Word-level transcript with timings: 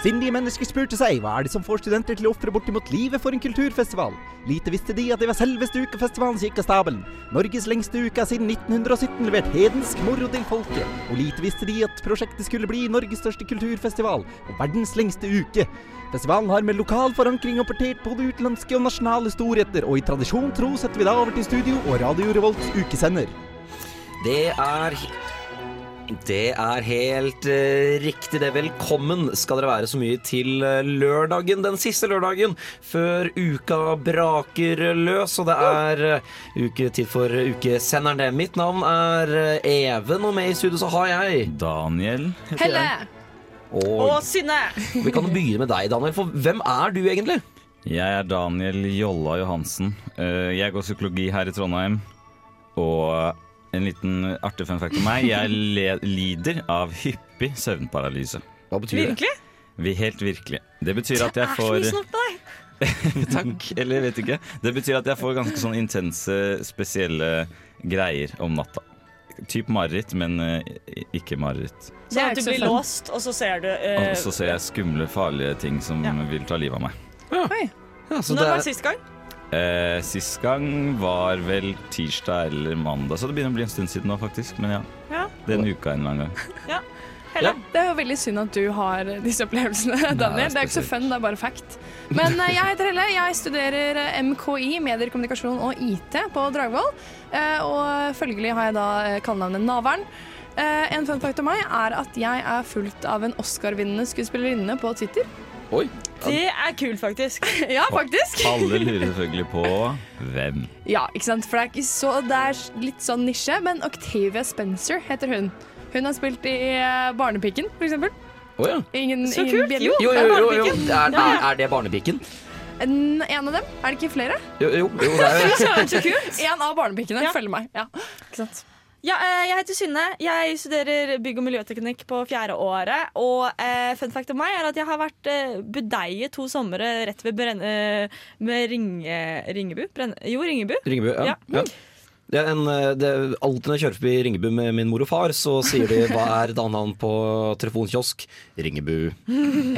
Sindige 0.00 0.32
mennesker 0.32 0.64
spurte 0.64 0.96
seg 0.96 1.18
hva 1.20 1.34
er 1.36 1.44
det 1.44 1.50
som 1.52 1.64
får 1.64 1.82
studenter 1.82 2.16
til 2.16 2.24
å 2.24 2.30
ofre 2.32 2.48
bortimot 2.54 2.86
livet 2.88 3.20
for 3.20 3.36
en 3.36 3.42
kulturfestival. 3.42 4.14
Lite 4.48 4.72
visste 4.72 4.94
de 4.96 5.10
at 5.12 5.20
det 5.20 5.26
var 5.28 5.36
selveste 5.36 5.82
ukefestivalen 5.82 6.38
som 6.38 6.46
gikk 6.46 6.60
av 6.62 6.64
stabelen. 6.64 7.02
Norges 7.36 7.66
lengste 7.68 8.06
uke 8.06 8.24
siden 8.24 8.48
1917 8.48 9.28
levert 9.28 9.50
hedensk 9.52 10.00
moro 10.06 10.30
til 10.32 10.46
folket. 10.48 10.94
Og 11.12 11.20
lite 11.20 11.44
visste 11.44 11.68
de 11.68 11.82
at 11.84 12.00
prosjektet 12.06 12.48
skulle 12.48 12.70
bli 12.70 12.86
Norges 12.88 13.20
største 13.20 13.44
kulturfestival 13.50 14.24
og 14.24 14.62
verdens 14.62 14.94
lengste 14.96 15.28
uke. 15.28 15.66
Festivalen 16.14 16.48
har 16.48 16.64
med 16.64 16.80
lokal 16.80 17.12
forankring 17.18 17.60
opportert 17.60 18.00
både 18.06 18.30
utenlandske 18.30 18.78
og 18.78 18.86
nasjonale 18.86 19.28
storheter, 19.34 19.84
og 19.84 20.00
i 20.00 20.06
tradisjon 20.08 20.48
tro 20.56 20.72
setter 20.80 21.04
vi 21.04 21.10
da 21.10 21.18
over 21.20 21.36
til 21.36 21.44
studio 21.44 21.76
og 21.84 22.00
Radio 22.00 22.32
Revolts 22.38 22.72
ukesender. 22.72 23.28
Det 24.24 24.46
er 24.56 24.96
det 26.26 26.52
er 26.58 26.82
helt 26.86 27.46
uh, 27.46 27.98
riktig 28.02 28.40
det. 28.42 28.50
Velkommen 28.54 29.28
skal 29.38 29.60
dere 29.60 29.70
være 29.70 29.90
så 29.90 29.98
mye 30.00 30.18
til 30.26 30.62
eh, 30.66 30.80
lørdagen, 30.86 31.62
den 31.64 31.78
siste 31.80 32.08
lørdagen 32.10 32.56
før 32.84 33.28
uka 33.36 33.78
braker 34.04 34.82
løs. 34.98 35.36
Og 35.42 35.48
det 35.50 35.56
er 35.56 36.02
uh, 36.18 36.32
uke, 36.66 36.88
tid 36.96 37.08
for 37.10 37.30
ukesenderen. 37.30 38.18
det. 38.20 38.28
Mitt 38.36 38.58
navn 38.58 38.82
er 38.86 39.32
uh, 39.36 39.70
Even, 39.70 40.26
og 40.26 40.34
med 40.36 40.50
i 40.50 40.58
studio 40.58 40.80
så 40.82 40.90
har 40.96 41.10
jeg 41.14 41.50
Daniel 41.60 42.30
Helle! 42.58 42.86
Og 43.70 44.00
Og 44.08 44.16
Synne! 44.26 44.58
vi 45.04 45.12
kan 45.14 45.28
begynne 45.30 45.62
med 45.62 45.70
deg, 45.70 45.90
Daniel. 45.92 46.14
For 46.16 46.26
hvem 46.34 46.58
er 46.66 46.90
du 46.96 47.04
egentlig? 47.06 47.38
Jeg 47.86 48.16
er 48.18 48.26
Daniel 48.28 48.82
Jolla 48.92 49.38
Johansen. 49.40 49.94
Eh, 50.18 50.56
Jeg 50.58 50.74
går 50.74 50.82
psykologi 50.84 51.28
her 51.32 51.46
i 51.48 51.54
Trondheim. 51.54 52.00
Og 52.76 53.36
en 53.72 53.84
liten 53.86 54.36
artig 54.42 54.66
fun 54.66 54.80
fact 54.82 54.98
om 54.98 55.04
meg. 55.06 55.28
Jeg 55.28 55.50
le 55.50 55.86
lider 56.02 56.62
av 56.70 56.92
hyppig 57.02 57.52
søvnparalyse. 57.60 58.40
Hva 58.70 58.80
betyr 58.82 58.98
det? 59.00 59.06
Virkelig? 59.12 59.32
Vi 59.80 59.94
helt 59.96 60.22
virkelig. 60.22 60.60
Det 60.84 60.94
betyr 60.98 61.24
at 61.28 61.38
jeg 61.38 61.46
Er 61.46 61.54
så 61.56 61.68
mye 61.72 61.92
får 61.94 62.08
på 62.10 62.24
deg. 62.26 62.38
Takk, 63.36 63.66
eller 63.76 63.98
jeg 63.98 64.04
vet 64.08 64.20
ikke. 64.22 64.38
Det 64.64 64.72
betyr 64.76 64.98
at 65.00 65.10
jeg 65.12 65.20
får 65.20 65.36
ganske 65.36 65.60
sånn 65.60 65.76
intense, 65.78 66.36
spesielle 66.66 67.30
greier 67.82 68.32
om 68.40 68.56
natta. 68.56 68.82
Typ 69.48 69.70
mareritt, 69.72 70.12
men 70.18 70.36
eh, 70.44 70.72
ikke 71.16 71.38
mareritt. 71.40 71.92
Så 72.10 72.24
at 72.24 72.36
du 72.36 72.42
blir 72.44 72.64
låst, 72.64 73.08
og 73.14 73.22
så 73.24 73.32
ser 73.32 73.62
du 73.62 73.68
uh, 73.70 74.10
Og 74.10 74.16
så 74.18 74.32
ser 74.34 74.50
jeg 74.50 74.64
skumle, 74.64 75.06
farlige 75.08 75.54
ting 75.62 75.78
som 75.84 76.02
Ja. 76.04 76.12
vil 76.28 76.44
ta 76.48 76.58
livet 76.60 76.76
av 76.80 76.88
meg. 76.88 76.98
Ja, 78.10 78.20
så 78.20 78.34
Når 78.34 78.42
det 78.42 78.48
var 78.50 78.56
det 78.58 78.66
sist 78.66 78.82
gang? 78.84 78.98
Eh, 79.50 79.98
sist 80.06 80.38
gang 80.42 80.96
var 81.00 81.40
vel 81.42 81.72
tirsdag 81.90 82.52
eller 82.52 82.76
mandag, 82.78 83.18
så 83.18 83.26
det 83.26 83.34
begynner 83.34 83.50
å 83.50 83.58
bli 83.58 83.64
en 83.66 83.72
stund 83.72 83.90
siden 83.90 84.06
nå, 84.12 84.18
faktisk. 84.20 84.58
Men 84.62 84.70
ja, 84.76 84.82
Ja. 85.10 85.24
den 85.46 85.64
uka 85.66 85.92
en 85.92 86.00
eller 86.06 86.10
annen 86.10 86.30
gang. 86.68 86.82
Helle? 87.34 87.52
Det 87.72 87.78
er 87.78 87.86
jo 87.88 87.94
veldig 87.94 88.16
synd 88.18 88.38
at 88.42 88.52
du 88.56 88.64
har 88.74 89.04
disse 89.22 89.44
opplevelsene, 89.46 89.98
Daniel. 90.18 90.50
Det 90.50 90.58
er 90.58 90.66
ikke 90.66 90.78
så 90.80 90.86
fun, 90.86 91.04
det 91.10 91.14
er 91.18 91.22
bare 91.22 91.38
fact. 91.38 91.76
Men 92.10 92.34
eh, 92.42 92.54
jeg 92.56 92.64
heter 92.72 92.88
Helle. 92.90 93.04
Jeg 93.14 93.36
studerer 93.38 94.00
eh, 94.02 94.22
MKI, 94.22 94.80
medier, 94.82 95.10
kommunikasjon 95.14 95.58
og 95.62 95.78
IT 95.82 96.16
på 96.34 96.46
Dragvoll. 96.54 96.90
Eh, 97.30 97.58
Og 97.62 98.16
følgelig 98.18 98.50
har 98.54 98.70
jeg 98.70 98.74
da 98.78 98.88
kallenavnet 99.22 99.62
Naveren. 99.66 100.02
Eh, 100.58 100.90
En 100.96 101.06
fun 101.06 101.20
fact 101.22 101.38
om 101.38 101.46
meg 101.46 101.62
er 101.62 101.94
at 102.00 102.18
jeg 102.18 102.42
er 102.42 102.66
fulgt 102.66 103.06
av 103.06 103.22
en 103.22 103.32
Oscar-vinnende 103.38 104.06
skuespillerinne 104.10 104.74
på 104.82 104.90
Twitter. 104.98 105.22
Oi. 105.70 105.84
Det 106.24 106.48
er 106.50 106.72
kult, 106.76 106.98
faktisk. 107.00 107.46
Ja, 107.76 107.84
faktisk. 107.94 108.42
Alle 108.48 108.80
lurer 108.82 109.04
selvfølgelig 109.12 109.46
på 109.52 109.62
hvem. 110.34 110.64
Ja, 110.90 111.04
ikke 111.14 111.28
sant? 111.28 111.46
For 111.46 111.56
det 111.60 111.62
er, 111.62 111.70
ikke 111.70 111.86
så, 111.86 112.14
det 112.26 112.40
er 112.50 112.62
litt 112.82 113.04
sånn 113.04 113.22
nisje, 113.28 113.60
men 113.64 113.80
Octavia 113.86 114.42
Spencer 114.44 115.00
heter 115.06 115.30
hun. 115.30 115.50
Hun 115.94 116.06
har 116.06 116.14
spilt 116.14 116.44
i 116.46 116.56
eh, 116.76 117.08
Barnepiken, 117.18 117.70
for 117.78 117.86
eksempel. 117.86 118.10
Oh, 118.60 118.66
ja. 118.68 118.80
Ingen, 118.98 119.24
Så 119.30 119.46
ingen 119.46 119.62
kult. 119.70 119.82
Jo, 119.86 119.94
Jo, 120.04 120.12
jo, 120.12 120.26
jo, 120.28 120.52
jo. 120.60 120.64
Det 120.74 120.92
er, 120.92 121.14
er, 121.16 121.44
er 121.52 121.60
det 121.62 121.70
barnepiken? 121.72 122.18
En, 122.80 122.92
en 123.22 123.48
av 123.50 123.54
dem? 123.58 123.70
Er 123.84 123.92
det 123.94 123.96
ikke 124.00 124.12
flere? 124.14 124.36
Jo, 124.60 124.68
jo, 124.72 124.90
jo 125.00 125.14
det 125.16 125.26
er 125.30 125.46
jo 125.46 125.56
så 125.94 126.02
kult. 126.04 126.42
En 126.44 126.62
av 126.66 126.74
barnepikene 126.78 127.24
Ja. 127.24 127.32
følger 127.34 127.52
meg. 127.52 127.70
Ja, 127.76 127.86
ikke 128.26 128.42
sant? 128.42 128.62
Ja, 129.02 129.14
eh, 129.16 129.44
jeg 129.48 129.56
heter 129.62 129.76
Synne. 129.78 130.02
Jeg 130.20 130.56
studerer 130.60 131.14
bygg- 131.24 131.38
og 131.40 131.46
miljøteknikk 131.46 132.04
på 132.10 132.20
fjerde 132.28 132.56
året. 132.60 133.14
Og 133.16 133.48
eh, 133.56 133.94
fun 133.96 134.12
fact 134.12 134.32
om 134.34 134.40
meg 134.42 134.52
er 134.58 134.68
at 134.68 134.76
jeg 134.76 134.88
har 134.88 135.00
vært 135.00 135.30
eh, 135.32 135.54
budeie 135.64 136.28
to 136.32 136.44
somre 136.52 136.90
rett 137.08 137.24
ved 137.24 137.38
brenne, 137.38 137.70
Eh, 137.70 138.08
med 138.40 138.70
Ringe, 138.70 139.16
Ringebu? 139.54 139.86
Brenne, 139.94 140.16
jo, 140.28 140.40
Ringebu. 140.44 140.74
Ringebu. 140.86 141.10
Ja. 141.14 141.24
Ja. 141.32 141.36
ja. 141.60 141.64
Det 142.30 142.44
en, 142.52 142.64
eh, 142.70 142.90
det, 142.98 143.12
alltid 143.42 143.70
når 143.70 143.78
jeg 143.78 143.84
kjører 143.84 143.98
forbi 144.00 144.16
Ringebu 144.26 144.50
med 144.54 144.74
min 144.76 144.90
mor 144.90 145.04
og 145.06 145.10
far, 145.10 145.34
så 145.36 145.58
sier 145.66 145.90
de 145.90 146.02
hva 146.10 146.26
er 146.40 146.54
danavn 146.56 146.96
på 147.00 147.10
telefonkiosk? 147.62 148.26
Ringebu. 148.60 149.10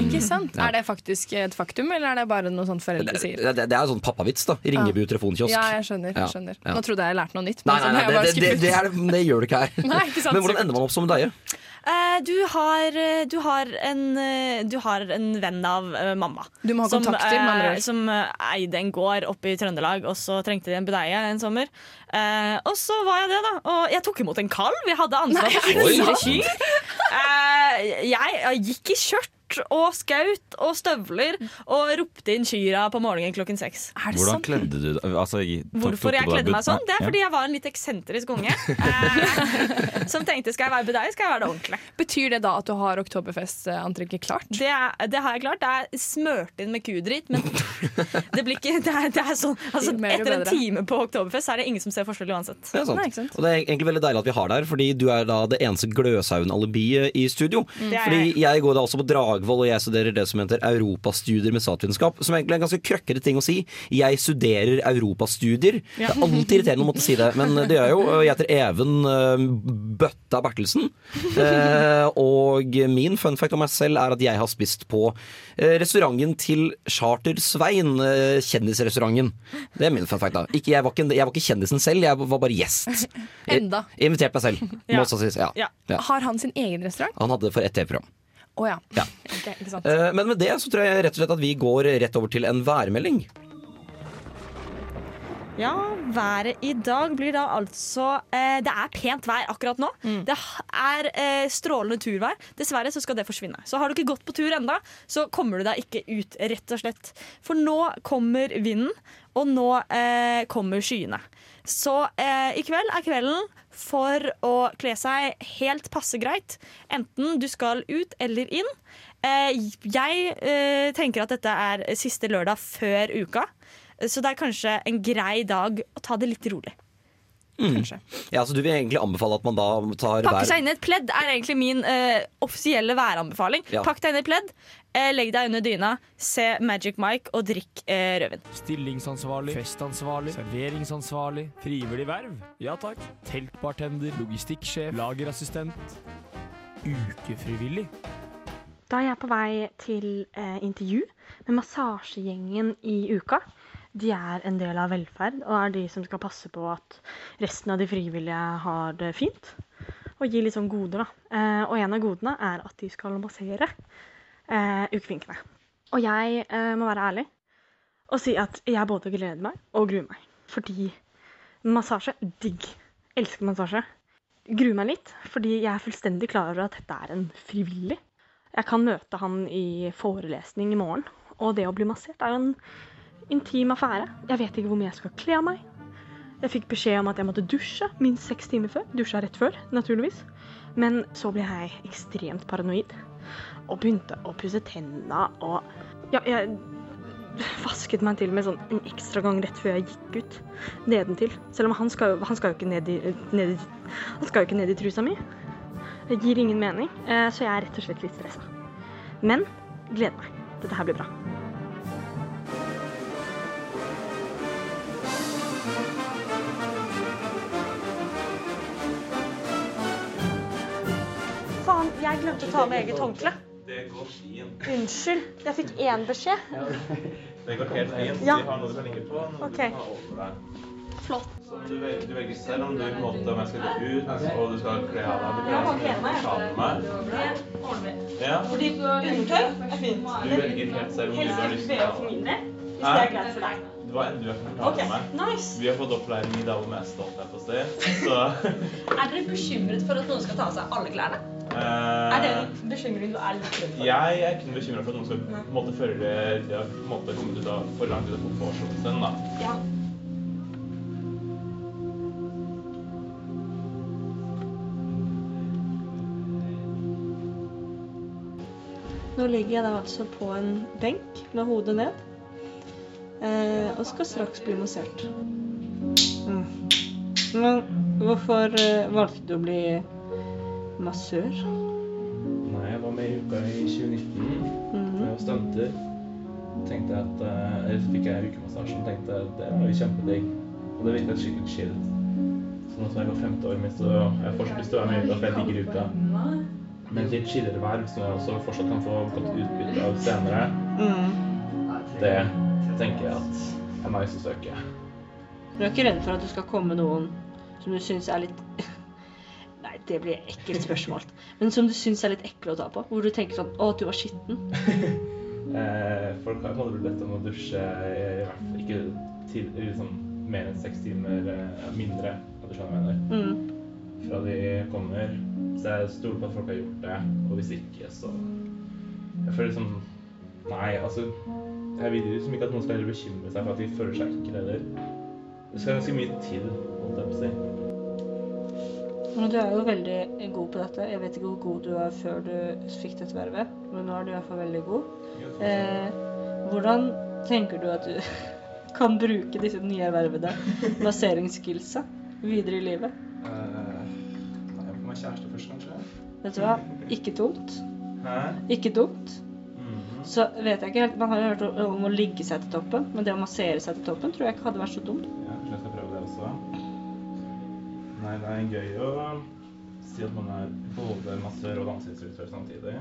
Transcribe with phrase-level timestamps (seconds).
[0.02, 0.56] Ikke sant?
[0.60, 3.56] Er det faktisk et faktum, eller er det bare noe sånt foreldre foreldre det, sier?
[3.56, 4.56] det er en sånn pappavits, da.
[4.64, 5.52] Ringebu telefonkiosk.
[5.52, 6.14] Ja, jeg skjønner.
[6.16, 6.60] Jeg skjønner.
[6.60, 6.76] ja.
[6.76, 7.64] Nå trodde jeg jeg lærte noe nytt.
[7.68, 9.76] Nei, nei, nei, nei det, det, det, det gjør du ikke her.
[9.92, 11.30] Nei, ikke sant, Men hvordan ender man opp som deie?
[11.82, 15.88] Eh, du, har, eh, du, har en, eh, du har en venn av
[16.18, 16.44] mamma.
[16.62, 17.82] Du må ha som, kontakter, med andre ord.
[17.82, 18.04] som
[18.52, 21.70] eide en gård oppe i Trøndelag, og så trengte de en budeie en sommer.
[22.68, 23.52] Og så var jeg det, da.
[23.72, 24.78] Og jeg tok imot en kalv.
[24.86, 26.50] Vi hadde ansvar for fire kyr.
[28.02, 29.32] Jeg, jeg gikk i skjørt
[29.72, 33.90] og skaut og støvler og ropte inn kyra på morgenen klokken seks.
[33.96, 34.46] Er det Hvordan sant?
[34.46, 35.00] kledde du deg?
[35.12, 35.42] Altså,
[35.84, 36.82] Hvorfor jeg kledde meg sånn?
[36.88, 38.54] Det er fordi jeg var en litt eksentrisk unge.
[38.72, 41.80] Eh, som tenkte skal jeg være bedre, skal jeg være det ordentlig.
[42.00, 44.48] Betyr det da at du har oktoberfestantrekket klart?
[44.50, 45.62] Det, er, det har jeg klart.
[45.62, 47.44] Det er smørt inn med kudritt, men
[48.36, 51.54] det blir ikke det er, det er sånn, altså, Etter en time på Oktoberfest så
[51.54, 52.60] er det ingen som ser forskjell uansett.
[52.64, 52.98] Det er sant.
[52.98, 53.36] Nei, ikke sant?
[53.36, 55.38] Og det er egentlig veldig deilig at vi har deg her, fordi du er da
[55.50, 57.64] det eneste gløshaugen-alibiet i studio.
[57.78, 58.62] Det er Fordi jeg.
[58.62, 59.06] går da også på
[59.42, 62.20] Dragvoll, og jeg studerer det som heter europastudier med statsvitenskap.
[62.22, 63.62] Som egentlig er en ganske krøkkete ting å si.
[63.92, 65.80] Jeg studerer europastudier.
[65.96, 68.04] Det er alltid irriterende å måtte si det, men det gjør jeg jo.
[68.22, 69.44] Jeg heter Even eh,
[70.02, 70.88] Bøtta Bertelsen.
[71.32, 75.76] Eh, og min fun fact om meg selv er at jeg har spist på eh,
[75.82, 77.94] restauranten til Charter-Svein,
[78.46, 79.32] kjendisrestauranten.
[79.78, 80.46] Det er min fun fact, da.
[80.52, 83.06] Ikke, jeg, var ikke, jeg var ikke kjendisen selv, jeg var bare gjest.
[83.50, 83.84] Enda.
[83.98, 85.38] Jeg inviterte meg selv, må også sies.
[85.40, 85.50] Ja.
[85.58, 85.70] Ja.
[85.90, 86.00] Ja.
[86.04, 87.16] Har han sin egen restaurant?
[87.18, 88.06] Han hadde det for ett TV-program.
[88.60, 88.78] Å ja.
[88.96, 89.06] Ja.
[89.38, 89.54] Okay.
[89.64, 92.32] Eh, Men med det så tror jeg rett og slett at vi går rett over
[92.32, 93.24] til en værmelding.
[95.60, 95.72] Ja,
[96.16, 99.90] været i dag blir da altså eh, Det er pent vær akkurat nå.
[100.24, 102.38] Det er eh, strålende turvær.
[102.56, 103.60] Dessverre så skal det forsvinne.
[103.68, 106.72] Så har du ikke gått på tur enda, så kommer du deg ikke ut, rett
[106.72, 107.12] og slett.
[107.44, 107.76] For nå
[108.08, 108.92] kommer vinden,
[109.36, 111.20] og nå eh, kommer skyene.
[111.68, 113.44] Så eh, i kveld er kvelden
[113.82, 116.58] for å kle seg helt passe greit.
[116.92, 118.68] Enten du skal ut eller inn.
[119.22, 119.50] Eh,
[119.82, 123.46] jeg eh, tenker at dette er siste lørdag før uka.
[124.02, 126.74] Så det er kanskje en grei dag å ta det litt rolig.
[127.62, 127.98] Kanskje.
[128.32, 129.66] Ja, så Du vil egentlig anbefale at man da
[130.00, 133.66] tar Pakke seg inn i et pledd er egentlig min eh, offisielle væranbefaling.
[133.74, 133.84] Ja.
[133.86, 134.50] Pakk deg inn i et pledd,
[134.92, 135.90] legg deg under dyna,
[136.20, 138.42] se Magic Mike og drikk eh, rødvin.
[138.58, 142.34] Stillingsansvarlig, festansvarlig, serveringsansvarlig, frivillig verv.
[142.60, 143.00] Ja takk.
[143.28, 145.96] Teltbartender, logistikksjef, lagerassistent.
[146.84, 147.86] Ukefrivillig.
[148.92, 149.50] Da er jeg på vei
[149.80, 151.00] til eh, intervju
[151.46, 153.40] med massasjegjengen i uka.
[153.96, 157.00] De er en del av velferd og er de som skal passe på at
[157.40, 159.54] resten av de frivillige har det fint.
[160.20, 161.08] Og gi litt sånn goder, da.
[161.32, 163.72] Eh, og en av godene er at de skal massere
[164.48, 165.38] eh, ukevinkene.
[165.92, 167.26] Og jeg eh, må være ærlig
[168.12, 170.20] og si at jeg både gleder meg og gruer meg.
[170.52, 170.90] Fordi
[171.64, 172.66] massasje digg.
[173.16, 173.82] Elsker massasje.
[174.52, 177.98] Gruer meg litt, fordi jeg er fullstendig klar over at dette er en frivillig.
[178.52, 181.04] Jeg kan møte han i forelesning i morgen,
[181.38, 182.50] og det å bli massert er jo en
[183.32, 184.10] intim affære.
[184.28, 185.62] Jeg vet ikke hvor mye jeg skal kle av meg.
[186.42, 188.84] Jeg fikk beskjed om at jeg måtte dusje minst seks timer før.
[188.98, 190.24] Dusja rett før, naturligvis.
[190.74, 192.92] Men så ble jeg ekstremt paranoid
[193.68, 195.60] og begynte å pusse tennene og
[196.12, 196.58] Ja, jeg
[197.62, 200.38] vasket meg til med sånn en ekstra gang rett før jeg gikk ut.
[200.90, 201.32] Nedentil.
[201.56, 202.98] Selv om han skal, han skal jo ikke ned i,
[203.32, 203.56] ned i
[204.18, 205.16] Han skal jo ikke ned i trusa mi.
[206.10, 208.44] Det gir ingen mening, eh, så jeg er rett og slett litt stressa.
[209.22, 209.46] Men
[209.94, 210.42] gleder meg.
[210.60, 211.08] Dette her blir bra.
[222.02, 223.32] Jeg glemte å ta med eget håndkle.
[223.66, 224.66] Det går fint.
[224.74, 225.22] Unnskyld.
[225.46, 226.38] Jeg fikk én beskjed.
[227.46, 228.26] Det går helt fint.
[228.26, 228.36] Ja.
[228.42, 229.56] Vi har noe du kan ligge på, noe Ok.
[229.56, 230.60] du kan over deg.
[231.02, 231.30] Flott.
[231.48, 233.88] Så du, velger, du velger selv om du på en måte om jeg skal gå
[233.96, 235.32] ut og du skal kle av deg.
[235.38, 236.14] Du Ja, kler gleder meg.
[236.22, 237.24] Det
[237.64, 237.98] på meg.
[238.22, 238.36] Ja.
[238.52, 240.06] Fordi undertøy er fint.
[240.06, 243.02] Du velger helt selv om du har lyst til å for min del, hvis det
[243.02, 243.68] er greit for deg.
[243.92, 245.02] Du har du er komfortabel Ok, med meg.
[245.34, 245.50] nice.
[245.60, 247.42] Vi har fått opplæring i det aller mest stolt her på.
[247.42, 247.50] Så
[248.94, 251.18] Er dere bekymret for at noen skal ta av seg alle klærne?
[251.52, 253.84] Eh, Er det en bekymring du er litt redd for?
[253.86, 256.16] Jeg er ikke noe bekymra for at noen skal på en måte føle det
[256.48, 259.00] de har på en måte kommet ut av for langt ut av komfortsonen sin.
[259.06, 259.14] da.
[259.42, 259.56] Ja.
[269.12, 272.00] Nå ligger jeg da altså på en benk med hodet ned.
[273.22, 275.04] Eh, og skal straks bli massert.
[276.26, 276.44] Mm.
[277.34, 277.62] Men
[278.00, 279.60] hvorfor eh, valgte du å bli
[280.84, 281.28] massør?
[282.52, 284.28] Nei, jeg var med i uka i 2019.
[284.72, 285.72] mm Jeg var stunter.
[286.68, 288.84] Tenkte at eh, Eller fikk jeg ukemassasjen.
[288.86, 290.26] Tenkte at det var jo kjempedigg.
[290.78, 291.72] Og det virket skikkelig chill.
[292.72, 294.82] Så nå som jeg går femte året mitt, så jeg har fortsatt lyst til å
[294.82, 295.82] være med i uka, for jeg digger uka.
[296.92, 300.42] Men litt chillere verv som jeg også fortsatt kan få godt utbytte av senere,
[300.78, 301.12] Mm.
[302.00, 302.16] det
[302.78, 304.56] tenker jeg at er nice å søke.
[305.58, 307.08] Du er ikke redd for at du skal komme noen
[307.60, 308.40] som du syns er litt
[309.88, 311.06] det blir et ekkelt spørsmål.
[311.40, 312.84] Men som du syns er litt ekle å ta på?
[312.88, 314.38] Hvor du tenker sånn Å, du var skitten.
[315.52, 318.76] Eh, folk har på en måte blitt bedt om å dusje i hvert fall ikke
[319.28, 319.90] til, liksom,
[320.32, 323.34] mer enn seks timer eh, mindre, om du skjønner hva jeg mener.
[323.34, 323.50] Mm.
[324.06, 324.36] fra de
[324.72, 325.12] kommer.
[325.60, 326.96] Så jeg stoler på at folk har gjort det.
[327.28, 328.14] Og hvis ikke, så
[329.26, 329.82] Jeg føler liksom
[330.48, 331.04] Nei, altså
[331.82, 334.40] Jeg vil liksom ikke at noen skal bekymre seg for at de føler seg ekle
[334.40, 334.64] heller.
[335.52, 336.48] Det skal ganske mye til,
[336.80, 337.71] holdt jeg på å si.
[339.12, 339.96] Du er jo veldig
[340.32, 340.84] god på dette.
[340.88, 342.34] Jeg vet ikke hvor god du var før du
[342.80, 344.86] fikk dette vervet, men nå er du i hvert fall veldig god.
[345.44, 345.98] Eh,
[346.52, 346.86] hvordan
[347.28, 347.98] tenker du at du
[348.78, 350.32] kan bruke disse nye ervervede
[350.82, 351.84] masseringsskillsa
[352.22, 352.96] videre i livet?
[353.22, 355.82] Uh, nei, jeg får meg kjæreste først, kanskje.
[356.22, 356.56] Vet du hva?
[356.96, 357.54] Ikke dumt.
[358.06, 358.16] Hæ?
[358.56, 359.16] Ikke dumt.
[359.58, 360.02] Mhm.
[360.08, 362.88] Så vet jeg ikke helt, Man har jo hørt om å ligge seg til toppen,
[362.94, 365.06] men det å massere seg til toppen tror jeg ikke hadde vært så dumt.
[365.28, 365.31] Ja,
[368.12, 369.16] Nei, det er gøy å
[369.88, 372.74] si at man er både massør og danseinstruktør samtidig.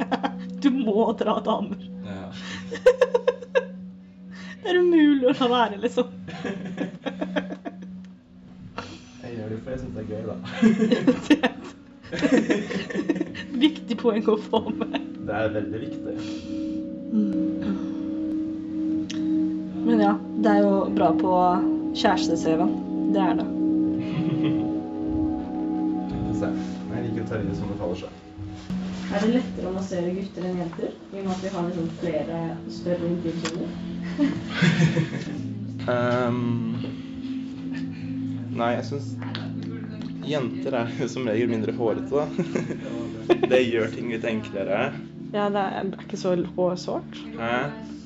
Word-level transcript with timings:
Du 0.62 0.68
må 0.70 1.10
dra 1.18 1.40
damer. 1.42 1.82
Ja. 2.06 2.30
Det 4.60 4.68
er 4.70 4.76
umulig 4.84 5.26
å 5.26 5.32
la 5.34 5.46
være, 5.50 5.76
liksom. 5.82 6.06
Jeg 9.24 9.30
gjør 9.34 9.48
det 9.50 9.58
for 9.64 9.70
jeg 9.72 9.80
syns 9.80 9.94
det 9.94 10.00
er 10.02 10.08
gøy, 10.10 10.22
da. 10.30 10.36
Viktig 13.64 13.94
poeng 14.00 14.24
å 14.30 14.36
få 14.46 14.58
med. 14.68 14.94
Det 15.26 15.34
er 15.40 15.48
veldig 15.54 15.78
viktig. 15.86 16.14
Men 19.86 19.96
ja, 20.06 20.14
det 20.38 20.48
er 20.54 20.60
jo 20.66 20.74
bra 20.98 21.08
på 21.18 21.30
kjæreste-CV-en. 21.98 22.72
Det 23.16 23.22
er 23.24 23.34
det. 23.40 23.48
Få. 26.40 26.50
Jeg 26.90 27.00
liker 27.06 27.22
å 27.22 27.40
det 27.46 27.56
som 27.58 27.70
det 27.70 27.78
faller 27.80 27.98
seg. 28.00 28.12
Er 29.10 29.24
det 29.24 29.30
lettere 29.34 29.66
å 29.66 29.74
massere 29.74 30.12
gutter 30.14 30.44
enn 30.46 30.60
jenter? 30.62 30.92
I 31.10 31.18
og 31.18 31.24
med 31.26 31.32
at 31.34 31.42
vi 31.42 31.50
har 31.54 31.62
liksom 31.66 31.88
flere 31.98 32.36
større 32.70 33.04
intimsoner? 33.10 33.68
um, 35.90 36.76
nei, 38.60 38.70
jeg 38.76 38.86
syns 38.90 39.08
jenter 40.30 40.76
er 40.82 40.94
som 41.12 41.26
regel 41.28 41.50
mindre 41.50 41.74
hårete, 41.76 42.10
da. 42.10 42.26
det 43.52 43.62
gjør 43.66 43.92
ting 43.94 44.12
litt 44.14 44.26
enklere. 44.30 44.80
Ja, 45.34 45.48
det 45.52 45.62
er 45.62 45.92
ikke 46.04 46.18
så 46.18 46.34
hårsårt. 46.56 47.20
Hæ? 47.38 47.52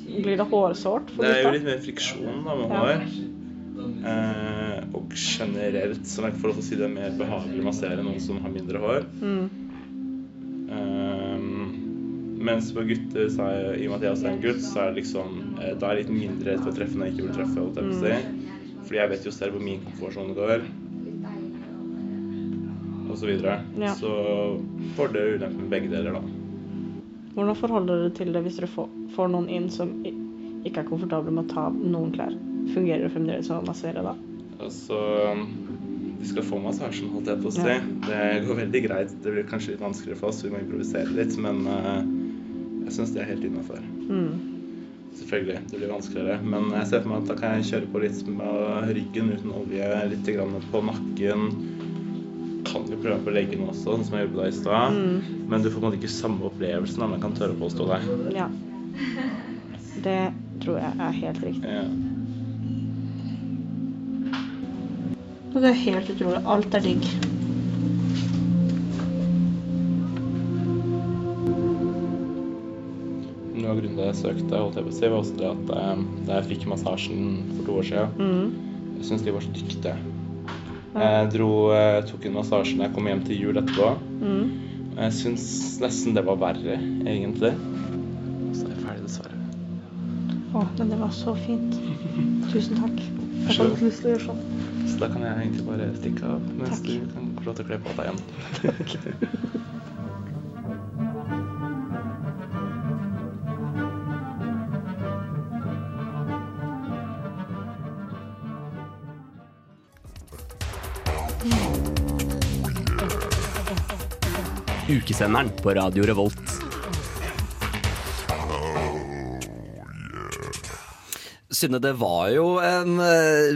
Blir 0.05 0.37
det 0.41 0.49
hårsårt 0.51 1.13
for 1.15 1.25
Det 1.25 1.31
er 1.33 1.47
jo 1.47 1.55
litt 1.57 1.69
mer 1.69 1.81
friksjon 1.85 2.43
da 2.45 2.59
med 2.59 2.75
Ja. 2.75 2.83
hår. 2.83 2.99
Og 4.93 5.15
generelt, 5.17 6.05
som 6.09 6.27
jeg 6.29 6.39
til 6.41 6.53
å 6.53 6.65
si, 6.65 6.77
det 6.79 6.87
er 6.89 6.93
mer 6.93 7.15
behagelig 7.19 7.65
massere 7.65 8.05
noen 8.05 8.21
som 8.23 8.43
har 8.45 8.53
mindre 8.53 8.83
hår. 8.83 9.07
Mm. 9.23 9.45
Um, 10.75 11.85
mens 12.45 12.73
på 12.75 12.85
gutter, 12.89 13.29
så 13.33 13.49
er, 13.49 13.79
i 13.79 13.87
og 13.89 13.95
med 13.95 13.99
at 14.01 14.07
jeg 14.07 14.17
også 14.17 14.27
er 14.29 14.33
en 14.35 14.43
gutt, 14.43 14.63
så 14.65 14.81
er 14.83 14.91
det 14.93 15.01
liksom 15.03 15.37
eh, 15.61 15.75
Da 15.81 15.89
er 15.89 16.01
jeg 16.01 16.05
litt 16.05 16.15
mindre 16.19 16.51
redd 16.51 16.65
for 16.65 16.73
å 16.73 16.77
treffe 16.77 16.99
når 16.99 17.09
jeg 17.09 17.15
ikke 17.15 17.27
vil 17.29 17.37
treffe. 17.39 17.61
holdt 17.61 17.81
jeg 17.81 18.01
si. 18.01 18.51
Fordi 18.85 19.01
jeg 19.01 19.13
vet 19.15 19.29
jo 19.29 19.33
selv 19.33 19.57
hvor 19.57 19.65
min 19.65 19.85
komfortsone 19.87 20.37
går. 20.37 20.67
Og 23.09 23.17
så 23.21 23.29
videre. 23.29 23.59
Ja. 23.81 23.95
Så 23.97 24.11
fordeler 24.99 25.31
og 25.31 25.39
ulemper 25.39 25.63
med 25.63 25.73
begge 25.73 25.93
deler, 25.93 26.19
da. 26.19 26.41
Hvordan 27.35 27.59
forholder 27.59 28.05
dere 28.05 28.15
til 28.15 28.31
det 28.35 28.45
hvis 28.45 28.61
dere 28.61 28.71
får, 28.71 28.91
får 29.17 29.33
noen 29.33 29.49
inn 29.51 29.71
som 29.73 29.97
ikke 30.05 30.85
er 30.85 30.89
komfortable 30.89 31.33
med 31.35 31.47
å 31.47 31.55
ta 31.55 31.65
noen 31.75 32.13
klær? 32.15 32.35
Fungerer 32.75 33.07
det 33.07 33.13
fremdeles 33.15 33.49
som 33.49 33.63
å 33.63 33.67
massere 33.67 34.05
da? 34.05 34.15
Altså 34.63 34.99
Vi 36.21 36.29
skal 36.31 36.47
få 36.47 36.59
massasjen, 36.63 37.11
holdt 37.13 37.29
jeg 37.29 37.43
på 37.43 37.51
å 37.51 37.55
si. 37.55 37.69
Ja. 37.69 37.81
Det 38.07 38.25
går 38.47 38.61
veldig 38.63 38.83
greit. 38.87 39.15
Det 39.25 39.35
blir 39.35 39.47
kanskje 39.51 39.75
litt 39.75 39.85
vanskeligere 39.85 40.21
for 40.21 40.31
oss, 40.31 40.41
vi 40.45 40.53
må 40.55 40.63
improvisere 40.63 41.13
litt, 41.13 41.37
men 41.43 41.67
uh, 41.69 42.01
jeg 42.87 42.97
syns 42.97 43.13
det 43.13 43.25
er 43.25 43.33
helt 43.35 43.45
innafor. 43.45 43.83
Mm. 44.09 44.55
Selvfølgelig, 45.15 45.59
det 45.71 45.79
blir 45.79 45.93
vanskeligere. 45.93 46.39
Men 46.43 46.71
jeg 46.75 46.89
ser 46.91 47.03
for 47.05 47.13
meg 47.13 47.23
at 47.23 47.31
da 47.31 47.37
kan 47.39 47.59
jeg 47.59 47.69
kjøre 47.71 47.91
på 47.93 48.03
litt 48.03 48.23
med 48.29 48.89
ryggen 48.97 49.31
uten 49.35 49.53
olje, 49.55 49.91
litt 50.11 50.31
grann 50.31 50.57
på 50.73 50.83
nakken. 50.89 51.45
Kan 52.67 52.89
jo 52.91 52.99
prøve 52.99 53.21
på 53.27 53.35
leggen 53.37 53.67
også, 53.69 53.85
sånn 53.85 54.07
som 54.09 54.17
jeg 54.19 54.27
gjorde 54.27 54.35
på 54.35 54.43
deg 54.43 54.51
i 54.51 54.59
stad. 54.59 54.99
Mm. 54.99 55.45
Men 55.53 55.65
du 55.65 55.71
får 55.71 55.79
på 55.79 55.85
en 55.85 55.89
måte 55.91 56.01
ikke 56.01 56.15
samme 56.17 56.49
opplevelsen, 56.49 57.05
men 57.05 57.17
jeg 57.19 57.25
kan 57.27 57.39
tørre 57.39 57.57
å 57.57 57.61
påstå 57.63 57.89
deg. 57.93 58.11
Ja. 58.35 58.49
Det 60.05 60.21
tror 60.65 60.81
jeg 60.81 61.01
er 61.07 61.17
helt 61.21 61.43
riktig. 61.45 61.77
Ja. 61.79 61.87
Og 65.55 65.61
det 65.63 65.71
er 65.71 65.79
helt 65.85 66.11
utrolig. 66.11 66.41
Alt 66.51 66.75
er 66.75 66.83
digg. 66.83 67.05
Noe 73.55 73.71
av 73.71 73.79
grunnen 73.79 73.95
til 73.97 74.03
at 74.03 74.11
jeg 74.11 74.19
søkte, 74.21 74.59
holdt 74.59 74.79
jeg 74.81 74.87
på 74.89 74.91
å 74.93 74.97
si, 74.97 75.07
var 75.13 75.21
også 75.21 75.37
det 75.39 75.47
at 75.51 75.71
eh, 75.79 76.03
da 76.27 76.39
jeg 76.41 76.49
fikk 76.51 76.65
massasjen 76.73 77.29
for 77.55 77.69
to 77.69 77.77
år 77.81 77.87
siden, 77.91 78.15
Mm. 78.19 78.49
jeg 78.99 79.07
syns 79.11 79.23
de 79.23 79.35
var 79.37 79.45
så 79.45 79.53
dyktige. 79.55 79.95
Jeg 80.95 81.31
dro, 81.35 81.51
eh, 81.75 82.01
tok 82.07 82.27
en 82.27 82.35
massasje 82.39 82.77
da 82.79 82.85
jeg 82.89 82.95
kom 82.95 83.07
hjem 83.11 83.23
til 83.27 83.41
jul 83.41 83.57
etterpå. 83.63 83.89
Mm. 84.21 84.51
Og 84.95 85.01
jeg 85.03 85.13
syns 85.21 85.47
nesten 85.83 86.15
det 86.15 86.25
var 86.27 86.37
verre, 86.43 86.77
egentlig. 87.07 87.55
Så 88.55 88.67
er 88.67 88.75
jeg 88.75 88.83
ferdig, 88.85 89.03
dessverre. 89.07 89.39
Å, 90.55 90.67
men 90.79 90.91
det 90.91 90.99
var 91.01 91.11
så 91.15 91.35
fint. 91.47 91.79
Tusen 92.53 92.79
takk. 92.79 93.01
Jeg 93.47 93.57
Så- 93.57 93.63
har 93.63 93.71
litt 93.71 93.83
lyst 93.83 94.01
til 94.03 94.11
å 94.11 94.15
gjøre 94.15 94.25
sånn. 94.27 94.43
Så 94.89 94.99
da 94.99 95.09
kan 95.09 95.23
jeg 95.23 95.35
egentlig 95.41 95.67
bare 95.67 95.89
stikke 95.99 96.25
av 96.25 96.41
mens 96.59 96.81
du 96.83 96.95
kan 97.13 97.31
få 97.37 97.45
lov 97.47 97.55
til 97.57 97.65
å 97.65 97.69
kle 97.69 97.79
på 97.79 97.97
deg 97.97 98.05
igjen. 98.07 99.55
Ukesenderen 114.89 115.51
på 115.63 115.75
Radio 115.75 116.05
Revolt. 116.05 116.44
Synne, 121.55 121.79
det 121.83 121.95
var 122.01 122.29
jo 122.35 122.47
en 122.63 122.99
eh, 123.03 123.49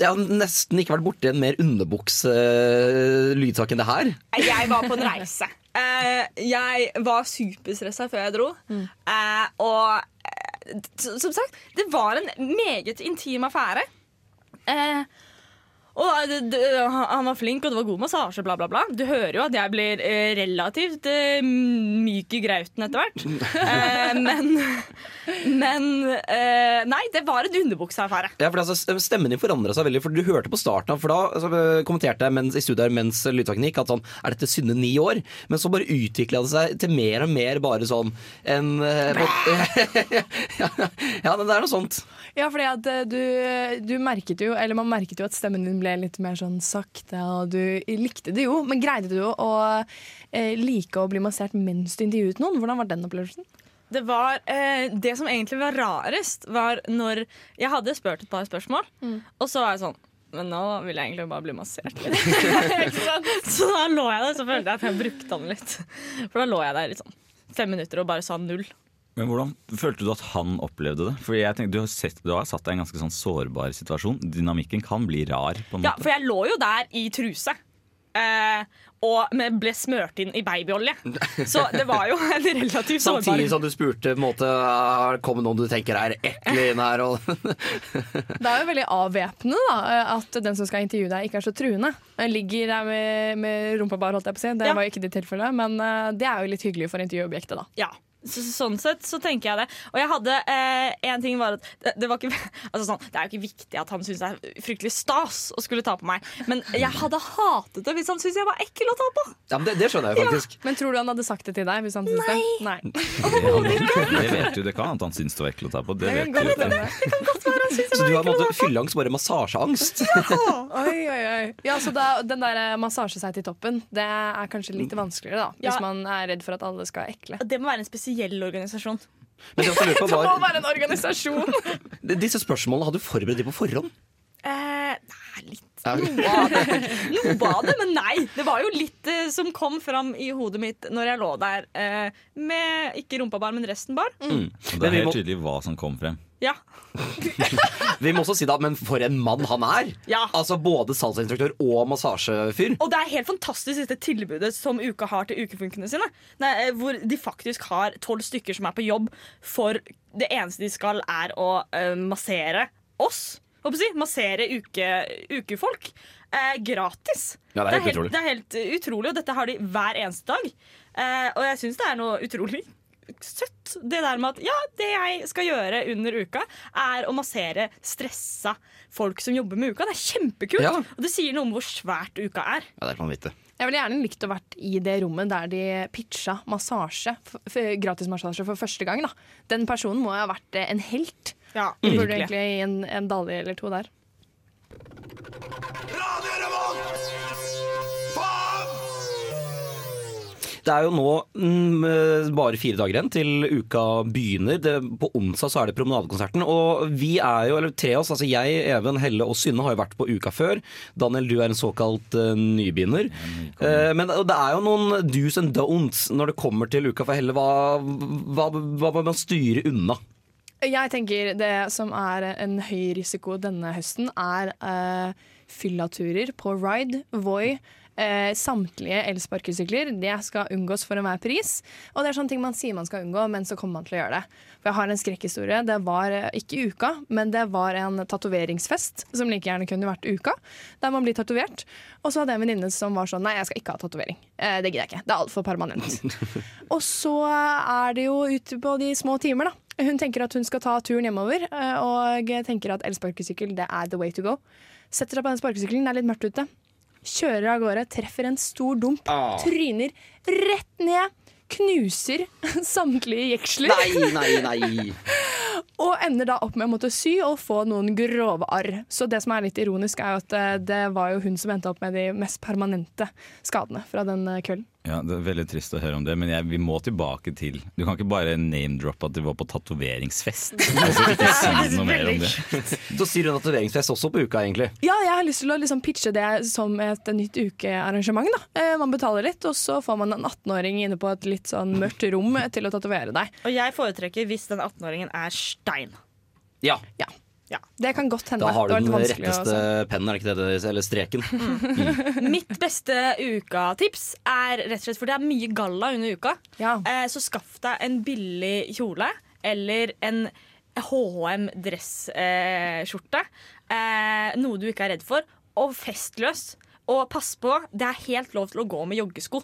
Jeg 0.00 0.08
har 0.08 0.16
nesten 0.40 0.78
ikke 0.80 0.94
vært 0.96 1.06
borti 1.06 1.26
en 1.30 1.40
mer 1.42 1.54
underbuks-lydsak 1.62 3.68
enn 3.74 3.82
det 3.82 3.88
her. 3.88 4.06
Jeg 4.42 4.64
var 4.70 4.82
på 4.88 4.94
en 4.96 5.04
reise. 5.06 5.46
Eh, 5.78 6.24
jeg 6.48 6.76
var 7.06 7.22
superstressa 7.28 8.04
før 8.10 8.22
jeg 8.24 8.34
dro. 8.34 8.48
Eh, 8.72 9.46
og 9.62 9.88
eh, 10.26 10.76
som 10.96 11.32
sagt, 11.34 11.52
det 11.78 11.86
var 11.92 12.12
en 12.18 12.28
meget 12.56 13.00
intim 13.04 13.44
affære. 13.48 13.84
Og 15.98 16.30
det, 16.30 16.38
det, 16.52 16.60
han 16.86 17.26
var 17.26 17.38
flink, 17.38 17.64
og 17.64 17.72
det 17.72 17.80
var 17.80 17.86
god 17.88 18.02
massasje, 18.04 18.44
bla, 18.46 18.54
bla, 18.60 18.68
bla. 18.70 18.84
Du 18.94 19.02
hører 19.08 19.40
jo 19.40 19.44
at 19.48 19.56
jeg 19.56 19.72
blir 19.72 20.02
eh, 20.04 20.30
relativt 20.38 21.08
eh, 21.10 21.42
myk 21.42 22.38
i 22.38 22.42
grauten 22.44 22.86
etter 22.86 23.04
hvert. 23.04 23.26
Eh, 23.68 24.14
men 24.16 24.54
men 25.44 25.84
eh, 26.08 26.84
Nei, 26.88 27.02
det 27.12 27.24
var 27.26 27.44
en 27.44 27.56
underbukseaffære. 27.60 28.30
Ja, 28.40 28.48
for 28.48 28.62
altså, 28.62 28.96
Stemmen 29.02 29.32
din 29.32 29.40
forandra 29.40 29.74
seg 29.76 29.84
veldig, 29.88 30.00
for 30.04 30.14
du 30.14 30.22
hørte 30.24 30.50
på 30.52 30.60
starten 30.60 30.94
av 30.94 31.02
For 31.02 31.12
da 31.12 31.18
altså, 31.36 31.50
kommenterte 31.88 32.24
jeg 32.24 32.36
mens, 32.38 32.56
i 32.56 32.62
studiet 32.64 32.94
mens 32.94 33.20
lydsaken 33.28 33.66
gikk 33.68 33.80
at 33.82 33.92
sånn 33.92 34.02
Er 34.22 34.34
dette 34.34 34.48
Synne 34.48 34.76
ni 34.78 34.94
år? 35.02 35.20
Men 35.52 35.60
så 35.60 35.70
bare 35.72 35.88
utvikla 35.88 36.42
det 36.44 36.52
seg 36.52 36.76
til 36.80 36.94
mer 36.94 37.26
og 37.26 37.32
mer 37.34 37.60
bare 37.64 37.88
sånn 37.88 38.12
en 38.48 38.70
ja, 40.60 40.68
ja, 40.70 41.32
det 41.36 41.44
er 41.44 41.62
noe 41.62 41.70
sånt. 41.70 42.00
Ja, 42.38 42.48
fordi 42.52 42.66
at 42.68 42.88
du, 43.10 43.20
du 43.84 43.94
merket 44.02 44.40
jo, 44.44 44.54
eller 44.56 44.78
man 44.78 44.88
merket 44.90 45.20
jo 45.20 45.26
at 45.28 45.36
stemmen 45.36 45.66
din 45.66 45.80
ble 45.82 45.87
litt 45.96 46.18
mer 46.22 46.36
sånn 46.38 46.58
sakte, 46.64 47.20
og 47.22 47.54
du 47.54 47.80
likte 47.88 48.34
det 48.36 48.44
jo, 48.44 48.60
men 48.68 48.82
greide 48.82 49.08
du 49.12 49.22
å 49.24 49.52
eh, 50.32 50.52
like 50.58 51.00
å 51.00 51.08
bli 51.10 51.22
massert 51.24 51.56
mens 51.56 51.96
du 51.96 52.04
intervjuet 52.04 52.42
noen? 52.42 52.58
Hvordan 52.60 52.82
var 52.82 52.90
den 52.90 53.06
opplevelsen? 53.08 53.46
Det 53.88 54.02
var 54.04 54.42
eh, 54.44 54.92
Det 54.92 55.14
som 55.16 55.30
egentlig 55.30 55.62
var 55.62 55.78
rarest, 55.78 56.44
var 56.52 56.82
når 56.92 57.22
jeg 57.56 57.72
hadde 57.72 57.96
spurt 57.96 58.26
et 58.26 58.30
par 58.30 58.44
spørsmål, 58.44 58.84
og 59.40 59.48
så 59.48 59.64
var 59.64 59.76
jeg 59.76 59.86
sånn 59.86 59.98
men 60.36 60.50
nå 60.52 60.58
vil 60.84 60.98
jeg 60.98 61.08
egentlig 61.08 61.24
bare 61.30 61.40
bli 61.46 61.54
massert 61.56 62.02
litt. 62.04 62.18
Så 63.48 63.64
da 63.72 63.86
lå 63.88 64.02
jeg 64.12 64.26
der, 64.26 64.34
så 64.36 64.44
følte 64.44 64.74
jeg 64.74 64.74
at 64.74 64.84
jeg 64.84 64.98
brukte 64.98 65.28
den 65.30 65.46
litt. 65.54 65.76
For 66.26 66.42
da 66.42 66.44
lå 66.50 66.58
jeg 66.66 66.76
der 66.76 66.92
i 66.92 66.98
sånn 66.98 67.14
fem 67.56 67.72
minutter 67.72 68.02
og 68.02 68.10
bare 68.10 68.24
sa 68.26 68.36
null. 68.36 68.66
Men 69.18 69.26
hvordan 69.30 69.52
følte 69.80 70.06
du 70.06 70.12
at 70.14 70.22
han 70.32 70.56
opplevde 70.64 71.10
det? 71.10 71.14
Fordi 71.26 71.42
jeg 71.42 71.58
tenker, 71.58 71.74
du, 71.74 71.80
har 71.82 71.90
sett, 71.92 72.20
du 72.22 72.32
har 72.36 72.46
satt 72.48 72.62
deg 72.64 72.76
i 72.76 72.78
en 72.78 72.84
ganske 72.86 73.00
sånn 73.02 73.14
sårbar 73.14 73.72
situasjon. 73.76 74.20
Dynamikken 74.22 74.84
kan 74.86 75.06
bli 75.10 75.24
rar. 75.28 75.58
på 75.70 75.76
en 75.78 75.82
måte. 75.82 75.90
Ja, 75.90 75.96
for 75.98 76.14
jeg 76.14 76.28
lå 76.28 76.42
jo 76.52 76.60
der 76.62 76.86
i 76.94 77.08
truse. 77.10 77.56
Eh, 78.18 78.62
og 79.04 79.30
ble 79.62 79.70
smørt 79.78 80.18
inn 80.18 80.32
i 80.34 80.40
babyolje. 80.42 80.94
Så 81.46 81.60
det 81.70 81.84
var 81.86 82.08
jo 82.10 82.16
en 82.18 82.46
relativt 82.48 83.02
sårbar 83.04 83.22
Samtidig 83.22 83.50
som 83.52 83.62
du 83.62 83.68
spurte 83.70 84.14
på 84.14 84.18
en 84.18 84.24
måte, 84.24 84.48
«Er- 84.48 85.20
det 85.38 85.44
noen 85.46 85.60
du 85.60 85.68
tenker 85.70 85.94
er 86.00 86.14
ekle 86.18 86.64
inn 86.72 86.80
her? 86.82 87.04
Og 87.04 87.20
Det 87.28 88.48
er 88.48 88.64
jo 88.64 88.66
veldig 88.72 88.86
avvæpnende 88.96 89.60
da, 89.68 90.00
at 90.16 90.40
den 90.42 90.58
som 90.58 90.66
skal 90.66 90.82
intervjue 90.88 91.12
deg, 91.12 91.28
ikke 91.28 91.38
er 91.42 91.46
så 91.46 91.54
truende. 91.54 91.92
Jeg 92.18 92.32
ligger 92.34 92.72
der 92.72 92.88
med, 92.90 93.38
med 93.44 93.78
rumpa 93.84 94.00
bar, 94.02 94.18
holdt 94.18 94.26
jeg 94.32 94.34
på 94.38 94.42
å 94.42 94.46
si. 94.48 94.54
Det 94.64 94.66
Ja. 94.72 94.74
var 94.74 94.88
jo 94.88 94.90
ikke 94.94 95.04
ditt 95.06 95.14
tilfelle, 95.20 95.52
men 95.54 95.78
eh, 95.78 96.10
det 96.18 96.26
er 96.26 96.42
jo 96.42 96.52
litt 96.56 96.66
hyggelig 96.66 96.90
for 96.90 97.04
intervjuobjektet, 97.04 97.54
da. 97.60 97.66
Ja. 97.78 97.92
Så, 98.26 98.42
sånn 98.42 98.74
sett 98.82 99.04
så 99.06 99.20
tenker 99.22 99.52
jeg 99.52 99.60
det. 99.60 99.66
Og 99.92 99.98
jeg 100.00 100.08
hadde 100.10 100.34
eh, 100.50 100.88
en 101.12 101.22
ting 101.22 101.38
var 101.38 101.54
at 101.58 101.68
det, 101.84 101.92
det, 102.02 102.08
var 102.10 102.18
ikke, 102.18 102.34
altså 102.72 102.84
sånn, 102.88 103.04
det 103.06 103.14
er 103.20 103.28
jo 103.28 103.30
ikke 103.30 103.42
viktig 103.46 103.78
at 103.78 103.92
han 103.94 104.02
syns 104.06 104.18
det 104.24 104.30
er 104.32 104.62
fryktelig 104.64 104.90
stas 104.96 105.38
å 105.54 105.62
skulle 105.62 105.84
ta 105.86 105.94
på 106.00 106.08
meg, 106.08 106.24
men 106.50 106.64
jeg 106.74 106.90
hadde 106.98 107.20
hatet 107.22 107.84
det 107.86 107.94
hvis 107.94 108.10
han 108.10 108.18
syntes 108.18 108.40
jeg 108.40 108.48
var 108.48 108.58
ekkel 108.64 108.90
å 108.90 108.96
ta 108.98 109.06
på. 109.20 109.24
ja, 109.52 109.60
men 109.60 109.68
det, 109.70 109.76
det 109.80 109.90
skjønner 109.92 110.16
jeg 110.18 110.26
faktisk. 110.26 110.56
Ja. 110.58 110.64
Men 110.66 110.78
tror 110.82 110.92
du 110.92 110.98
han 111.00 111.12
hadde 111.14 111.26
sagt 111.28 111.46
det 111.46 111.54
til 111.60 111.68
deg 111.70 111.86
hvis 111.86 111.98
han 112.00 112.10
syntes 112.10 112.26
det? 112.26 112.38
Nei. 112.66 112.78
Det, 113.68 113.76
det 114.10 114.28
vet 114.32 114.54
du, 114.56 114.60
det 114.66 114.72
kan 114.76 114.96
at 114.96 115.02
han 115.04 115.12
syns 115.14 115.34
det 115.36 115.42
var 115.44 115.50
ekkelt 115.52 115.68
å 115.70 115.72
ta 115.78 115.80
på. 115.86 115.94
Det 115.98 116.10
vet 116.14 116.30
kan 116.34 116.46
du. 116.48 116.52
godt 117.28 117.44
på. 117.44 117.52
Så 117.94 118.06
du 118.08 118.14
har 118.16 118.24
måttet 118.26 118.56
fylleangst, 118.58 118.96
bare 118.98 119.12
massasjeangst? 119.12 120.02
Oi, 120.82 120.96
oi, 121.10 121.18
oi. 121.28 121.44
Ja, 121.66 121.76
så 121.82 121.92
da, 121.94 122.06
den 122.26 122.42
der 122.42 122.58
eh, 122.60 122.74
massasje 122.80 123.20
seg 123.22 123.36
til 123.36 123.44
toppen, 123.46 123.80
det 123.94 124.04
er 124.04 124.48
kanskje 124.52 124.74
litt 124.76 124.92
vanskeligere, 124.96 125.48
da. 125.48 125.48
Hvis 125.58 125.76
Ja. 125.78 125.82
man 125.84 126.02
er 126.08 126.28
redd 126.32 126.44
for 126.46 126.56
at 126.56 126.64
alle 126.66 126.86
skal 126.88 127.06
være 127.06 127.16
ekle. 127.16 127.40
Det 127.48 127.58
må 127.60 127.68
være 127.70 127.84
en 127.84 127.88
spesiell 127.88 128.07
organisasjon. 128.48 129.00
Men 129.56 129.68
det 129.68 129.74
Det 130.00 130.10
må 130.10 130.38
være 130.42 130.60
en 130.62 130.68
organisasjon! 130.72 131.52
Disse 132.24 132.40
spørsmålene 132.42 132.88
hadde 132.88 133.00
du 133.00 133.04
forberedt 133.04 133.40
de 133.40 133.46
på 133.46 133.54
forhånd? 133.54 133.90
Eh, 134.42 134.94
nei, 134.98 135.44
litt. 135.52 135.67
Noe 135.86 136.32
av 136.32 136.48
det. 136.52 136.78
Noe 137.14 137.52
av 137.54 137.62
det, 137.66 137.74
men 137.80 137.94
nei. 137.96 138.14
Det 138.34 138.44
var 138.46 138.62
jo 138.64 138.70
litt 138.74 139.06
eh, 139.10 139.28
som 139.34 139.50
kom 139.56 139.78
fram 139.84 140.14
i 140.18 140.30
hodet 140.34 140.60
mitt 140.62 140.88
når 140.90 141.12
jeg 141.12 141.22
lå 141.22 141.32
der 141.42 141.66
eh, 141.78 142.22
med 142.38 142.98
ikke 143.02 143.20
rumpa 143.22 143.38
bar, 143.42 143.52
men 143.56 143.66
resten 143.68 143.94
bar. 143.98 144.10
Mm. 144.22 144.48
Og 144.50 144.72
det 144.74 144.80
Men 144.82 144.88
er 144.88 144.96
vi 144.96 145.02
må- 145.04 145.12
helt 145.12 145.18
tydelig 145.20 145.38
hva 145.44 145.58
som 145.64 145.76
kom 145.78 145.98
frem. 146.00 146.18
Ja. 146.38 146.52
Vi 147.98 148.12
må 148.14 148.22
også 148.22 148.36
si 148.38 148.46
da, 148.46 148.54
men 148.62 148.76
for 148.78 149.02
en 149.02 149.16
mann 149.18 149.42
han 149.50 149.64
er! 149.66 149.88
Ja. 150.06 150.20
Altså 150.38 150.54
Både 150.62 150.94
salsainstruktør 150.94 151.56
og 151.58 151.88
massasjefyr. 151.90 152.76
Og 152.78 152.92
det 152.92 153.00
er 153.00 153.10
helt 153.16 153.26
fantastisk 153.26 153.80
dette 153.82 153.96
tilbudet 154.06 154.52
som 154.54 154.78
Uka 154.78 155.08
har 155.10 155.26
til 155.26 155.42
ukefunkene 155.42 155.88
sine. 155.90 156.06
Nei, 156.42 156.52
eh, 156.68 156.70
hvor 156.78 156.94
de 157.02 157.18
faktisk 157.18 157.66
har 157.72 157.96
tolv 158.04 158.22
stykker 158.22 158.54
som 158.54 158.68
er 158.70 158.76
på 158.78 158.86
jobb 158.86 159.10
for 159.42 159.80
det 160.18 160.30
eneste 160.30 160.62
de 160.62 160.70
skal, 160.70 161.02
er 161.10 161.34
å 161.38 161.48
eh, 161.74 161.96
massere 161.98 162.68
oss. 163.02 163.40
Si? 163.76 163.90
Massere 163.98 164.46
uke, 164.56 164.88
ukefolk. 165.40 165.90
Eh, 166.32 166.56
gratis. 166.60 167.36
Ja, 167.54 167.64
det 167.64 167.74
er 167.74 167.80
helt 167.84 167.94
utrolig. 167.96 168.10
Det 168.12 168.18
er 168.22 168.28
helt 168.28 168.54
eh, 168.60 168.72
utrolig, 168.76 169.10
og 169.12 169.16
dette 169.20 169.34
har 169.36 169.46
de 169.48 169.58
hver 169.60 169.96
eneste 170.00 170.26
dag. 170.32 170.50
Eh, 170.98 171.28
og 171.36 171.44
jeg 171.46 171.58
syns 171.62 171.76
det 171.80 171.86
er 171.90 171.96
noe 172.00 172.18
utrolig 172.24 172.64
søtt. 173.24 173.76
Det 173.80 174.00
der 174.04 174.18
med 174.20 174.36
at 174.36 174.42
ja, 174.44 174.56
det 174.76 174.88
jeg 174.92 175.28
skal 175.30 175.46
gjøre 175.48 175.78
under 175.94 176.16
uka, 176.20 176.42
er 176.76 177.06
å 177.08 177.14
massere 177.16 177.68
stressa 177.80 178.52
folk 178.92 179.20
som 179.24 179.32
jobber 179.36 179.56
med 179.60 179.72
uka. 179.72 179.86
Det 179.88 179.94
er 179.96 180.02
kjempekult. 180.02 180.64
Ja. 180.64 180.74
Og 180.76 181.00
det 181.04 181.10
sier 181.12 181.32
noe 181.36 181.46
om 181.48 181.54
hvor 181.56 181.64
svært 181.64 182.20
uka 182.20 182.44
er. 182.58 182.68
Ja, 182.76 182.84
det 182.88 182.92
er 182.94 183.00
vanvittig. 183.00 183.32
Jeg 183.58 183.66
ville 183.66 183.80
gjerne 183.80 184.02
likt 184.04 184.22
å 184.22 184.30
vært 184.30 184.54
i 184.60 184.78
det 184.84 184.98
rommet 185.02 185.32
der 185.32 185.48
de 185.50 185.62
pitcha 185.90 186.36
massasje, 186.46 187.16
f- 187.26 187.40
f- 187.50 187.72
gratis 187.82 188.06
massasje 188.12 188.44
for 188.46 188.60
første 188.60 188.86
gang. 188.86 189.02
Da. 189.02 189.10
Den 189.50 189.64
personen 189.66 189.98
må 190.04 190.12
jo 190.14 190.20
ha 190.22 190.28
vært 190.30 190.60
eh, 190.60 190.68
en 190.70 190.84
helt. 190.92 191.32
Ja, 191.58 191.72
Vi 191.82 191.96
burde 191.96 192.14
virkelig. 192.14 192.38
egentlig 192.38 192.44
gi 192.46 192.60
en, 192.66 192.76
en 193.00 193.08
dalje 193.10 193.42
eller 193.42 193.58
to 193.58 193.72
der. 193.74 193.90
Det 200.68 200.74
er 200.74 200.84
jo 200.84 200.92
nå 200.92 201.12
mm, 201.32 201.84
eh, 201.88 202.26
bare 202.36 202.58
fire 202.60 202.76
dager 202.76 202.98
igjen 202.98 203.10
til 203.12 203.46
uka 203.48 203.84
begynner. 204.04 204.58
Det, 204.60 204.74
på 205.00 205.08
onsdag 205.16 205.52
så 205.52 205.62
er 205.62 205.70
det 205.70 205.76
promenadekonserten. 205.78 206.44
Og 206.44 206.92
vi 206.92 207.14
er 207.24 207.48
jo, 207.48 207.56
eller 207.56 207.72
tre 207.72 207.94
av 207.94 208.02
oss, 208.02 208.12
altså 208.12 208.28
jeg, 208.28 208.58
Even, 208.68 209.00
Helle 209.00 209.24
og 209.24 209.38
Synne 209.40 209.64
har 209.64 209.72
jo 209.72 209.80
vært 209.80 209.96
på 209.96 210.08
uka 210.10 210.32
før. 210.34 210.60
Daniel, 211.00 211.30
du 211.30 211.38
er 211.38 211.48
en 211.48 211.56
såkalt 211.56 212.18
uh, 212.18 212.34
nybegynner. 212.36 213.08
Uh, 213.62 213.94
men 213.96 214.12
det 214.12 214.36
er 214.36 214.58
jo 214.58 214.60
noen 214.66 215.08
do's 215.08 215.40
and 215.40 215.56
don'ts 215.56 216.08
når 216.12 216.34
det 216.34 216.38
kommer 216.44 216.68
til 216.68 216.90
uka 216.92 217.08
for 217.08 217.16
Helle. 217.16 217.32
Hva, 217.32 217.80
hva, 217.80 218.50
hva 218.52 218.92
må 218.98 219.06
man 219.08 219.16
styre 219.16 219.64
unna? 219.72 219.96
Jeg 220.58 220.90
tenker 220.90 221.36
det 221.38 221.70
som 221.70 221.92
er 221.94 222.32
en 222.32 222.56
høy 222.66 222.96
risiko 222.98 223.36
denne 223.38 223.70
høsten, 223.76 224.08
er 224.18 224.50
uh, 224.58 225.12
fyllaturer 225.46 226.32
på 226.34 226.56
ride, 226.58 227.04
Voi. 227.14 227.58
Eh, 227.98 228.34
samtlige 228.34 229.02
elsparkesykler. 229.10 229.90
Det 230.00 230.14
skal 230.22 230.46
unngås 230.54 230.84
for 230.86 231.00
enhver 231.00 231.18
pris. 231.18 231.64
Og 231.96 232.04
det 232.04 232.12
er 232.12 232.18
sånne 232.20 232.30
ting 232.30 232.42
man 232.42 232.54
sier 232.54 232.76
man 232.76 232.86
skal 232.86 233.02
unngå, 233.02 233.24
men 233.32 233.46
så 233.48 233.56
kommer 233.58 233.80
man 233.80 233.88
til 233.88 233.96
å 233.96 234.02
gjøre 234.04 234.20
det. 234.20 234.44
For 234.60 234.70
jeg 234.70 234.76
har 234.76 234.92
en 234.92 235.00
skrekkhistorie. 235.00 235.58
Det 235.66 235.78
var 235.82 236.14
eh, 236.14 236.28
ikke 236.38 236.68
uka, 236.70 236.92
men 237.10 237.32
det 237.34 237.48
var 237.50 237.74
en 237.80 237.98
tatoveringsfest 238.06 239.08
som 239.10 239.32
like 239.32 239.50
gjerne 239.50 239.66
kunne 239.66 239.88
vært 239.90 240.06
uka. 240.06 240.36
Der 240.78 240.94
man 240.94 241.08
blir 241.08 241.16
tatovert. 241.18 241.64
Og 242.04 242.14
så 242.14 242.22
hadde 242.22 242.36
jeg 242.36 242.38
en 242.38 242.46
venninne 242.46 242.70
som 242.74 242.94
var 242.94 243.10
sånn 243.10 243.26
Nei, 243.26 243.34
jeg 243.40 243.50
skal 243.50 243.62
ikke 243.64 243.74
ha 243.74 243.82
tatovering. 243.82 244.20
Eh, 244.36 244.60
det 244.62 244.70
gidder 244.70 244.84
jeg 244.84 244.92
ikke. 244.92 245.02
Det 245.02 245.16
er 245.16 245.24
altfor 245.24 245.48
permanent. 245.50 246.22
og 246.74 246.84
så 246.86 247.16
er 247.26 247.98
det 247.98 248.06
jo 248.06 248.20
ute 248.30 248.60
på 248.62 248.76
de 248.78 248.92
små 249.02 249.18
timer, 249.26 249.50
da. 249.50 249.84
Hun 249.90 249.98
tenker 249.98 250.22
at 250.22 250.38
hun 250.38 250.46
skal 250.46 250.62
ta 250.62 250.78
turen 250.86 251.06
hjemover, 251.06 251.50
eh, 251.50 251.74
og 251.82 252.30
tenker 252.46 252.78
at 252.78 252.86
elsparkesykkel 252.86 253.58
det 253.58 253.66
er 253.66 253.90
the 253.90 253.98
way 253.98 254.14
to 254.14 254.22
go. 254.22 254.38
Setter 254.86 255.18
seg 255.18 255.26
på 255.26 255.34
den 255.34 255.42
sparkesykkelen, 255.42 255.86
det 255.86 255.96
er 255.96 255.98
litt 255.98 256.10
mørkt 256.14 256.30
ute. 256.30 256.46
Kjører 257.08 257.48
av 257.54 257.62
gårde, 257.64 257.86
treffer 257.96 258.28
en 258.28 258.36
stor 258.40 258.76
dump, 258.76 259.02
Ah. 259.08 259.38
tryner 259.42 259.94
rett 260.28 260.84
ned. 260.84 261.14
Knuser 261.48 262.26
samtlige 262.68 263.30
jeksler. 263.38 263.72
Nei, 263.72 264.10
nei, 264.44 264.58
nei. 264.60 264.92
Og 265.82 265.94
ender 266.04 266.26
da 266.28 266.36
opp 266.44 266.56
med 266.58 266.66
å 266.68 266.72
måtte 266.74 266.90
sy 266.92 267.14
og 267.24 267.38
få 267.40 267.62
noen 267.66 267.94
grove 267.96 268.44
arr. 268.52 268.82
Så 268.92 269.06
det 269.10 269.22
som 269.24 269.32
er 269.34 269.46
litt 269.46 269.58
ironisk, 269.62 270.02
er 270.04 270.18
at 270.20 270.34
eh, 270.36 270.56
det 270.60 270.82
var 270.94 271.14
jo 271.14 271.22
hun 271.24 271.38
som 271.40 271.52
endte 271.54 271.70
opp 271.70 271.80
med 271.82 271.94
de 271.96 272.08
mest 272.18 272.40
permanente 272.44 273.08
skadene 273.46 273.80
fra 273.90 274.04
den 274.06 274.26
eh, 274.28 274.42
kvelden. 274.44 274.66
Ja, 274.88 275.02
Det 275.04 275.18
er 275.18 275.24
veldig 275.26 275.44
trist 275.50 275.74
å 275.76 275.80
høre 275.82 275.98
om 275.98 276.04
det, 276.06 276.14
men 276.16 276.30
jeg, 276.32 276.46
vi 276.48 276.58
må 276.62 276.78
tilbake 276.80 277.34
til 277.36 277.58
Du 277.76 277.82
kan 277.84 277.92
ikke 277.98 278.06
bare 278.08 278.36
name-droppe 278.40 279.10
at 279.10 279.16
du 279.18 279.20
var 279.26 279.36
på 279.38 279.46
tatoveringsfest. 279.50 280.56
Altså, 280.88 281.04
ikke 281.12 281.28
si 281.36 281.76
noe 281.76 281.84
mer 281.88 282.08
om 282.08 282.22
det. 282.22 282.30
Så 282.96 283.06
sier 283.10 283.28
du 283.28 283.32
tatoveringsfest 283.36 283.92
også 283.92 284.10
på 284.14 284.22
uka, 284.24 284.40
egentlig. 284.46 284.70
Ja, 284.86 284.96
jeg 285.04 285.12
har 285.12 285.26
lyst 285.28 285.44
til 285.44 285.52
å 285.52 285.58
liksom 285.60 285.82
pitche 285.84 286.12
det 286.16 286.26
som 286.48 286.78
et 286.80 287.12
nytt 287.14 287.36
ukearrangement. 287.36 288.30
da. 288.34 288.40
Eh, 288.62 288.74
Man 288.80 288.92
betaler 288.94 289.26
litt, 289.28 289.44
og 289.48 289.56
så 289.58 289.78
får 289.84 290.00
man 290.00 290.16
en 290.16 290.24
18-åring 290.28 290.80
inne 290.86 290.96
på 291.00 291.10
et 291.12 291.28
litt 291.28 291.50
sånn 291.52 291.76
mørkt 291.82 292.06
rom 292.14 292.38
til 292.54 292.68
å 292.68 292.72
tatovere 292.72 293.12
deg. 293.16 293.32
Og 293.44 293.52
jeg 293.52 293.76
foretrekker 293.76 294.28
hvis 294.30 294.48
den 294.50 294.62
18-åringen 294.64 295.12
er 295.12 295.34
stein. 295.34 295.92
Ja. 296.64 296.78
Ja. 296.98 297.06
Det 297.80 297.94
kan 297.96 298.08
godt 298.12 298.28
hende. 298.34 298.44
Da 298.44 298.52
har 298.52 298.68
du 298.68 298.74
den 298.74 298.92
retteste 298.92 299.86
pennen, 299.88 300.08
er 300.08 300.18
det 300.18 300.20
ikke 300.22 300.34
det? 300.34 300.48
det- 300.48 300.68
Eller 300.68 300.84
streken. 300.84 301.22
Mitt 302.34 302.52
beste 302.60 302.96
ukatips 303.22 304.10
er 304.28 304.64
rett 304.68 304.82
og 304.82 304.86
slett 304.88 304.98
For 305.00 305.06
det 305.08 305.16
er 305.16 305.24
mye 305.24 305.48
galla 305.56 305.92
under 305.96 306.12
uka. 306.18 306.34
Eh, 306.84 307.06
så 307.08 307.22
skaff 307.24 307.56
deg 307.64 307.78
en 307.86 308.00
billig 308.04 308.74
kjole 308.76 309.08
eller 309.46 309.94
en 310.02 310.26
HM 310.78 311.48
dressskjorte. 311.64 313.22
Eh, 313.72 314.32
noe 314.40 314.58
du 314.60 314.68
ikke 314.70 314.86
er 314.88 314.94
redd 314.96 315.04
for. 315.06 315.24
Og 315.58 315.72
festløs. 315.76 316.52
Og 316.88 317.04
pass 317.12 317.34
på, 317.36 317.52
det 317.72 317.84
er 317.84 317.98
helt 318.06 318.34
lov 318.36 318.48
til 318.52 318.62
å 318.62 318.68
gå 318.68 318.84
med 318.88 318.96
joggesko. 319.00 319.42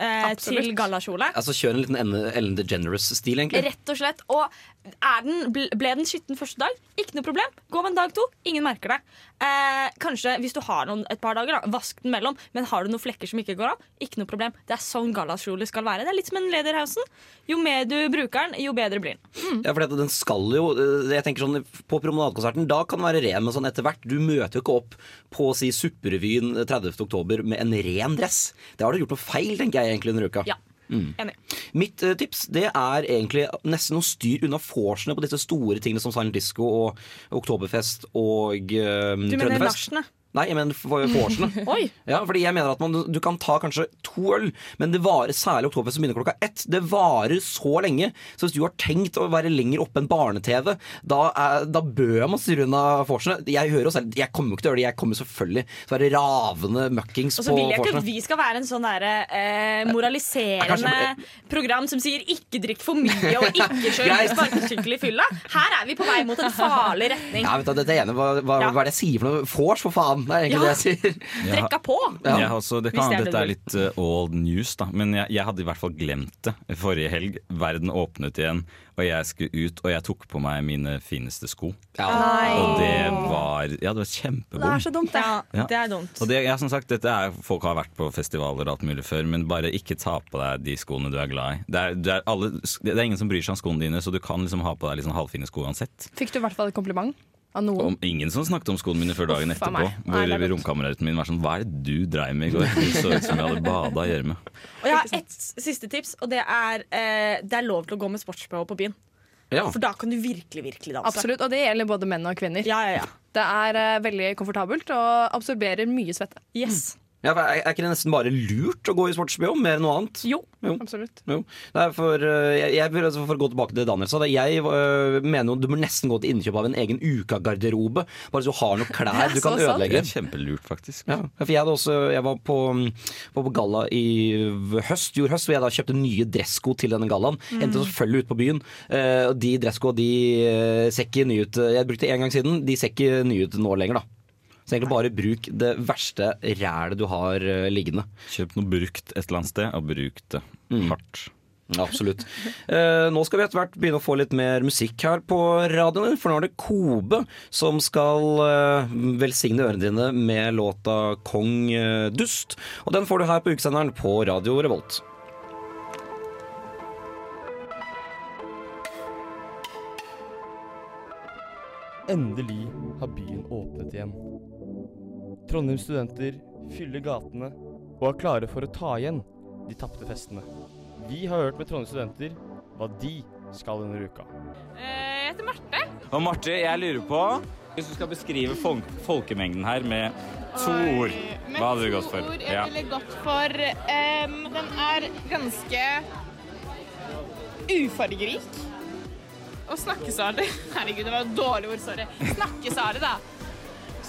Eh, 0.00 0.30
til 0.40 0.70
gallakjole. 0.74 1.26
Altså 1.36 1.52
Kjør 1.54 1.74
en 1.76 1.82
liten 1.82 1.98
Ellen- 2.32 2.56
DeGeneres-stil, 2.56 3.36
egentlig. 3.42 3.60
Rett 3.68 3.92
og 3.92 3.98
slett. 4.00 4.22
Og 4.32 4.48
den, 4.80 5.50
ble 5.52 5.92
den 5.98 6.06
skitten 6.08 6.38
første 6.38 6.60
dag, 6.62 6.76
ikke 7.00 7.16
noe 7.16 7.24
problem. 7.26 7.56
Gå 7.72 7.82
med 7.84 7.92
en 7.92 7.98
dag 7.98 8.14
to, 8.16 8.24
ingen 8.48 8.64
merker 8.64 8.94
det. 8.94 8.98
Eh, 9.44 9.88
kanskje 10.00 10.36
hvis 10.40 10.54
du 10.56 10.60
har 10.64 10.88
noen 10.88 11.04
et 11.12 11.20
par 11.20 11.36
dager, 11.36 11.58
da, 11.58 11.70
vask 11.72 12.00
den 12.04 12.14
mellom. 12.14 12.38
Men 12.56 12.68
har 12.70 12.84
du 12.84 12.92
noen 12.92 13.02
flekker 13.02 13.28
som 13.28 13.40
ikke 13.42 13.56
går 13.58 13.74
av, 13.74 13.84
ikke 14.02 14.22
noe 14.22 14.30
problem. 14.30 14.56
Det 14.68 14.76
er 14.76 14.82
sånn 14.84 15.12
gallaskjole 15.16 15.68
skal 15.68 15.84
være. 15.86 16.06
Det 16.06 16.14
er 16.14 16.18
litt 16.18 16.30
som 16.30 16.40
en 16.40 16.48
Lederhausen. 16.52 17.12
Jo 17.50 17.58
mer 17.60 17.84
du 17.88 17.96
bruker 18.12 18.48
den, 18.48 18.58
jo 18.64 18.74
bedre 18.76 19.02
blir 19.02 19.18
den. 19.18 19.60
Ja, 19.66 19.74
for 19.76 19.84
den 20.00 20.12
skal 20.12 20.46
jo 20.54 20.70
eh, 20.78 21.10
Jeg 21.12 21.24
tenker 21.26 21.42
sånn 21.44 21.64
På 21.90 21.98
promenadekonserten 22.02 22.68
Da 22.70 22.82
kan 22.88 23.00
den 23.00 23.06
være 23.08 23.22
ren, 23.24 23.44
men 23.44 23.54
sånn 23.54 23.66
etter 23.68 23.84
hvert 23.84 24.02
Du 24.06 24.16
møter 24.22 24.58
jo 24.58 24.62
ikke 24.62 24.76
opp 24.80 24.96
på 25.34 25.50
si 25.58 25.70
Supperevyen 25.74 26.54
30. 26.62 26.94
oktober 27.04 27.44
med 27.46 27.60
en 27.62 27.74
ren 27.74 28.16
dress. 28.18 28.52
Det 28.76 28.86
har 28.86 28.94
du 28.94 29.02
gjort 29.02 29.14
noe 29.14 29.22
feil, 29.22 29.54
tenker 29.58 29.82
jeg 29.82 29.96
egentlig 29.96 30.14
under 30.14 30.28
uka. 30.30 30.44
Ja. 30.48 30.56
Mm. 30.90 31.10
Enig. 31.22 31.58
Mitt 31.78 32.02
uh, 32.02 32.14
tips 32.18 32.46
det 32.52 32.66
er 32.68 33.06
egentlig 33.06 33.46
nesten 33.64 34.00
å 34.00 34.04
styre 34.04 34.48
unna 34.48 34.60
vorsene 34.62 35.16
på 35.16 35.24
disse 35.24 35.38
store 35.40 35.78
tingene 35.82 36.02
som 36.02 36.14
Silent 36.14 36.34
Disco 36.34 36.66
og 36.66 37.02
Oktoberfest 37.40 38.10
og 38.12 38.74
uh, 38.74 39.14
Du 39.14 39.36
mener 39.38 39.62
nachene? 39.62 40.04
Nei, 40.32 40.44
jeg 40.46 40.54
mener 40.54 40.74
for- 40.78 41.06
vorsene. 41.10 41.48
Oi. 41.74 41.88
Ja, 42.06 42.20
fordi 42.24 42.44
jeg 42.44 42.54
mener 42.54 42.70
at 42.70 42.80
man, 42.80 42.92
Du 43.10 43.18
kan 43.20 43.36
ta 43.42 43.58
kanskje 43.58 43.86
to 44.06 44.28
øl, 44.36 44.52
men 44.78 44.92
det 44.94 45.00
varer 45.02 45.34
særlig 45.34 45.70
Oktoberfest 45.72 45.96
som 45.98 46.04
begynner 46.04 46.18
klokka 46.20 46.36
ett. 46.40 46.62
Det 46.70 46.80
varer 46.90 47.40
så 47.42 47.80
lenge. 47.82 48.12
Så 48.38 48.46
hvis 48.46 48.54
du 48.54 48.60
har 48.62 48.70
tenkt 48.78 49.18
å 49.18 49.26
være 49.32 49.50
lenger 49.50 49.82
oppe 49.82 49.98
enn 49.98 50.06
barne-TV, 50.10 50.76
da, 51.02 51.20
er- 51.34 51.66
da 51.66 51.80
bør 51.82 52.28
man 52.30 52.38
styre 52.38 52.68
unna 52.68 52.82
vorsene. 53.08 53.40
Jeg 53.50 53.70
hører 53.74 53.90
selv, 53.90 54.14
jeg 54.14 54.30
kommer 54.32 54.54
jo 54.54 54.56
ikke 54.60 54.62
til 54.66 54.70
å 54.70 54.74
gjøre 54.74 54.82
det. 54.82 54.86
Jeg 54.90 54.98
kommer 55.02 55.18
selvfølgelig 55.18 55.64
til 55.66 55.90
å 55.90 55.98
være 55.98 56.12
ravende 56.14 56.86
møkkings 57.00 57.38
Og 57.40 57.44
så 57.48 57.56
vil 57.56 57.70
jeg 57.74 57.80
ikke 57.82 57.96
at 57.98 58.06
vi 58.06 58.16
skal 58.22 58.38
være 58.38 58.62
en 58.62 58.68
sånn 58.70 58.86
derre 58.86 59.12
eh, 59.34 59.82
moraliserende 59.90 61.16
program 61.50 61.86
som 61.90 62.00
sier 62.02 62.22
'ikke 62.22 62.60
drikk 62.62 62.82
for 62.84 62.94
mye' 62.94 63.34
og 63.38 63.50
'ikke 63.50 63.92
kjør 63.98 64.30
sparkesykkel 64.34 64.94
i 64.94 64.98
fylla'. 65.02 65.26
Her 65.50 65.76
er 65.82 65.86
vi 65.86 65.94
på 65.98 66.06
vei 66.06 66.22
mot 66.24 66.38
en 66.38 66.50
farlig 66.54 67.10
retning. 67.14 67.42
Ja, 67.44 67.56
vet 67.58 67.66
du, 67.66 67.74
dette 67.82 67.96
ene, 67.98 68.12
hva, 68.14 68.30
hva, 68.42 68.60
Ja. 68.60 68.70
hva 68.70 68.80
er 68.82 68.90
det 68.90 68.94
jeg 68.94 69.00
sier 69.02 69.18
for 69.20 69.28
noe? 69.30 69.44
Vors, 69.50 69.80
for 69.82 69.90
faen! 69.90 70.19
Det 70.26 70.36
er 70.36 70.46
egentlig 70.46 70.60
Ja. 70.60 70.66
det 70.66 70.72
jeg 70.74 70.98
sier. 70.98 71.16
Ja. 71.46 71.50
Trekka 71.54 71.80
på! 71.86 71.98
Ja. 72.24 72.50
også, 72.56 72.80
det 72.84 72.92
kan, 72.96 73.10
det 73.10 73.20
er 73.20 73.24
dette 73.30 73.40
er 73.44 73.50
litt 73.50 73.74
uh, 73.78 74.00
old 74.00 74.34
news, 74.36 74.74
da. 74.80 74.88
men 74.92 75.14
jeg, 75.16 75.26
jeg 75.38 75.46
hadde 75.48 75.64
i 75.64 75.66
hvert 75.70 75.80
fall 75.80 75.94
glemt 75.96 76.50
det 76.50 76.78
forrige 76.80 77.10
helg. 77.12 77.38
Verden 77.60 77.90
åpnet 77.92 78.38
igjen, 78.40 78.64
og 79.00 79.04
jeg 79.06 79.28
skulle 79.30 79.66
ut, 79.68 79.80
og 79.84 79.90
jeg 79.94 80.04
tok 80.10 80.26
på 80.28 80.42
meg 80.42 80.64
mine 80.66 80.96
fineste 81.04 81.48
sko. 81.50 81.72
Nei. 81.98 82.50
Og 82.58 82.80
det 82.80 82.94
var 83.30 83.74
Ja, 83.80 83.92
det 83.94 84.02
var 84.02 84.10
kjempebom. 84.10 84.60
Det 84.64 84.70
er 84.74 84.84
så 84.84 84.92
dumt, 84.94 85.12
det. 85.14 85.24
Ja. 85.56 85.66
Det 85.70 85.76
er 85.78 85.90
dumt. 85.92 86.20
Og 86.20 86.28
det, 86.30 86.42
ja, 86.44 86.56
som 86.60 86.70
sagt, 86.72 86.88
dette 86.92 87.08
er, 87.10 87.32
Folk 87.44 87.64
har 87.66 87.76
vært 87.78 87.92
på 87.96 88.08
festivaler 88.14 88.66
og 88.68 88.74
alt 88.76 88.84
mulig 88.86 89.04
før, 89.06 89.24
men 89.28 89.46
bare 89.50 89.70
ikke 89.74 89.96
ta 90.00 90.18
på 90.20 90.40
deg 90.40 90.64
de 90.66 90.76
skoene 90.80 91.10
du 91.12 91.18
er 91.20 91.30
glad 91.30 91.60
i. 91.60 91.64
Det 91.70 91.80
er, 91.80 91.96
det 91.96 92.14
er, 92.18 92.24
alle, 92.30 92.52
det 92.60 92.94
er 92.96 93.02
ingen 93.06 93.20
som 93.20 93.30
bryr 93.30 93.42
seg 93.44 93.56
om 93.56 93.60
skoene 93.62 93.84
dine, 93.86 94.00
så 94.04 94.12
du 94.14 94.20
kan 94.22 94.42
liksom 94.44 94.62
ha 94.66 94.74
på 94.76 94.90
deg 94.90 95.04
sånn 95.06 95.16
halvfine 95.16 95.48
sko 95.48 95.64
uansett. 95.66 96.10
Fikk 96.18 96.32
du 96.34 96.40
i 96.40 96.44
hvert 96.44 96.56
fall 96.56 96.70
et 96.70 96.76
kompliment 96.76 97.14
av 97.56 97.64
noen? 97.66 97.96
Og 97.96 98.06
ingen 98.06 98.30
som 98.32 98.44
snakket 98.46 98.72
om 98.72 98.78
skoene 98.80 99.02
mine 99.02 99.16
før 99.18 99.32
dagen 99.32 99.52
Uff, 99.52 99.58
etterpå. 99.58 99.90
Nei, 100.06 100.22
er 100.24 100.42
Hvor 100.42 100.54
romkameraten 100.54 101.06
min 101.08 101.18
var 101.18 101.28
sånn 101.28 101.40
Hva 101.42 101.58
er 101.58 101.66
det 101.66 101.82
du 101.86 102.08
dreiv 102.10 102.38
med 102.38 102.50
i 102.50 102.56
går? 102.56 102.66
Du 102.76 102.88
så 102.94 103.12
ut 103.12 103.26
som 103.26 103.40
jeg 103.40 103.46
hadde 103.46 103.62
bada 103.66 104.06
i 104.06 104.12
gjørme. 104.12 104.38
Og 104.80 104.88
jeg 104.88 104.96
har 104.96 105.14
ett 105.20 105.38
siste 105.66 105.90
tips, 105.90 106.16
og 106.20 106.32
det 106.32 106.42
er 106.44 106.86
eh, 106.88 107.36
det 107.42 107.60
er 107.60 107.66
lov 107.66 107.88
til 107.88 107.98
å 107.98 108.02
gå 108.04 108.10
med 108.12 108.22
sports-BH 108.22 108.66
på 108.70 108.78
byen. 108.84 108.96
Ja. 109.50 109.66
For 109.66 109.82
da 109.82 109.90
kan 109.98 110.12
du 110.12 110.16
virkelig, 110.22 110.62
virkelig 110.62 110.94
danse. 110.94 111.10
Absolutt, 111.10 111.42
og 111.42 111.50
det 111.50 111.64
gjelder 111.64 111.88
både 111.90 112.06
menn 112.06 112.26
og 112.30 112.38
kvinner. 112.38 112.62
Ja, 112.66 112.84
ja, 112.86 113.00
ja. 113.00 113.06
Det 113.34 113.42
er 113.42 113.78
eh, 113.78 114.00
veldig 114.04 114.32
komfortabelt 114.38 114.90
og 114.94 115.38
absorberer 115.38 115.90
mye 115.90 116.14
svette. 116.14 116.42
Yes. 116.54 116.94
Ja, 117.20 117.34
for 117.36 117.42
er, 117.44 117.58
er 117.60 117.74
ikke 117.74 117.84
det 117.84 117.90
nesten 117.92 118.12
bare 118.14 118.30
lurt 118.32 118.88
å 118.88 118.94
gå 118.96 119.10
i 119.10 119.12
sportsbh 119.12 119.50
mer 119.60 119.76
enn 119.76 119.82
noe 119.84 119.96
annet? 119.98 120.22
Jo, 120.24 120.38
absolutt. 120.72 121.20
Jo. 121.28 121.42
Nei, 121.76 121.86
for, 121.92 122.16
øh, 122.24 122.52
jeg, 122.56 122.72
jeg, 122.78 122.92
vil 122.94 123.04
altså 123.08 123.24
for 123.28 123.36
å 123.36 123.42
gå 123.42 123.48
tilbake 123.52 123.74
til 123.74 123.80
det 123.82 123.86
Daniel 123.90 124.08
sa, 124.08 124.20
det, 124.22 124.30
jeg 124.32 124.62
øh, 124.64 125.18
mener 125.24 125.52
jo 125.52 125.56
du 125.60 125.66
må 125.68 125.76
nesten 125.80 126.08
gå 126.12 126.16
til 126.22 126.32
innkjøp 126.32 126.56
av 126.62 126.68
en 126.70 126.76
egen 126.80 127.00
ukagarderobe. 127.04 128.06
Bare 128.32 128.44
så 128.46 128.54
du 128.54 128.58
har 128.60 128.80
noen 128.80 128.92
klær 128.96 129.34
du 129.34 129.40
kan 129.44 129.58
Det 129.58 129.66
ødelegge. 129.68 130.00
er 130.00 130.08
kjempelurt, 130.10 130.64
faktisk. 130.68 131.04
Ja, 131.12 131.18
for 131.42 131.52
jeg, 131.52 131.60
hadde 131.60 131.74
også, 131.76 131.96
jeg 132.14 132.24
var 132.24 132.38
på, 132.50 132.56
på, 133.34 133.44
på 133.48 133.52
galla 133.60 133.84
i 133.92 134.04
høst, 134.88 135.12
fjor 135.16 135.32
høst, 135.34 135.48
hvor 135.48 135.58
jeg 135.58 135.64
da 135.66 135.72
kjøpte 135.76 135.96
nye 135.98 136.24
dressko 136.38 136.76
til 136.80 136.94
denne 136.96 137.08
gallaen. 137.10 137.36
Mm. 137.50 137.66
Endte 137.66 137.84
selvfølgelig 137.84 138.24
ut 138.24 138.30
på 138.32 138.38
byen. 138.40 138.62
eh, 138.88 139.28
de 139.40 139.52
dressko 139.60 139.92
de 139.96 140.08
eh, 140.46 140.86
ser 140.94 141.08
ikke 141.08 141.28
nye 141.28 141.44
ut. 141.44 141.60
Jeg 141.76 141.88
brukte 141.88 142.08
en 142.08 142.24
gang 142.24 142.32
siden, 142.34 142.64
de 142.64 142.78
ser 142.80 142.94
ikke 142.94 143.20
nye 143.28 143.44
ut 143.44 143.60
nå 143.60 143.76
lenger, 143.80 144.00
da. 144.00 144.19
Så 144.70 144.76
egentlig 144.76 144.92
bare 144.92 145.10
bruk 145.10 145.50
det 145.64 145.72
verste 145.82 146.30
rælet 146.62 147.00
du 147.00 147.08
har 147.10 147.42
eh, 147.42 147.66
liggende. 147.72 148.06
Kjøp 148.30 148.54
noe 148.54 148.70
brukt 148.78 149.10
et 149.16 149.24
eller 149.24 149.40
annet 149.40 149.50
sted, 149.50 149.68
og 149.74 149.90
bruk 149.90 150.22
det 150.30 150.44
hardt. 150.86 151.26
Absolutt. 151.78 152.24
Eh, 152.66 153.06
nå 153.14 153.22
skal 153.26 153.38
vi 153.38 153.44
etter 153.44 153.60
hvert 153.60 153.76
begynne 153.78 154.00
å 154.00 154.02
få 154.02 154.16
litt 154.18 154.32
mer 154.34 154.64
musikk 154.66 155.02
her 155.06 155.22
på 155.22 155.38
radioen, 155.70 156.16
for 156.18 156.32
nå 156.32 156.40
er 156.40 156.48
det 156.48 156.56
Kobe 156.58 157.22
som 157.54 157.78
skal 157.82 158.42
eh, 158.46 158.96
velsigne 159.20 159.66
ørene 159.66 159.84
dine 159.84 160.08
med 160.16 160.58
låta 160.58 161.16
'Kong 161.26 161.70
eh, 161.74 162.08
Dust'. 162.14 162.58
Og 162.86 162.96
den 162.96 163.06
får 163.06 163.22
du 163.22 163.30
her 163.30 163.44
på 163.44 163.54
ukesenderen 163.54 163.94
på 163.94 164.18
Radio 164.26 164.58
Revolt. 164.62 165.02
Endelig 172.10 172.66
har 172.98 173.06
byen 173.14 173.44
åpnet 173.54 173.94
igjen. 173.94 174.10
Trondheims 175.50 175.82
studenter 175.84 176.36
fyller 176.76 177.02
gatene 177.04 177.48
og 178.00 178.04
er 178.12 178.18
klare 178.20 178.48
for 178.50 178.64
å 178.64 178.70
ta 178.72 178.94
igjen 179.00 179.20
de 179.68 179.74
tapte 179.78 180.06
festene. 180.08 180.42
Vi 181.10 181.24
har 181.30 181.42
hørt 181.48 181.58
med 181.58 181.68
Trondheim 181.70 181.90
studenter 181.90 182.36
hva 182.78 182.86
de 183.02 183.16
skal 183.56 183.82
denne 183.82 184.04
uka. 184.06 184.24
Jeg 184.78 185.32
heter 185.32 185.48
Marte. 185.48 185.80
Og 186.10 186.22
Marte, 186.22 186.54
jeg 186.54 186.80
lurer 186.82 187.02
på 187.06 187.22
Hvis 187.74 187.86
du 187.90 187.94
skal 187.94 188.08
beskrive 188.10 188.54
folk 188.58 188.86
folkemengden 189.06 189.62
her 189.66 189.84
med 189.86 190.16
to 190.58 190.72
ord, 190.98 191.12
hva 191.54 191.68
hadde 191.68 191.84
du 191.86 191.92
gått 191.94 192.08
for? 192.10 192.30
Ord, 192.32 192.42
jeg 192.42 192.50
Ja. 192.54 192.64
ville 192.66 192.82
gått 192.90 193.12
for 193.22 193.54
um, 193.54 194.34
Den 194.54 194.72
er 194.86 195.06
ganske 195.30 195.82
ufargerik. 197.70 198.48
Og 199.70 199.78
snakkesalig. 199.78 200.48
Herregud, 200.74 201.04
det 201.06 201.12
var 201.14 201.20
et 201.28 201.36
dårlig 201.38 201.70
ord, 201.70 201.82
sorry. 201.84 202.06
Snakkesalig, 202.34 203.02
da. 203.04 203.12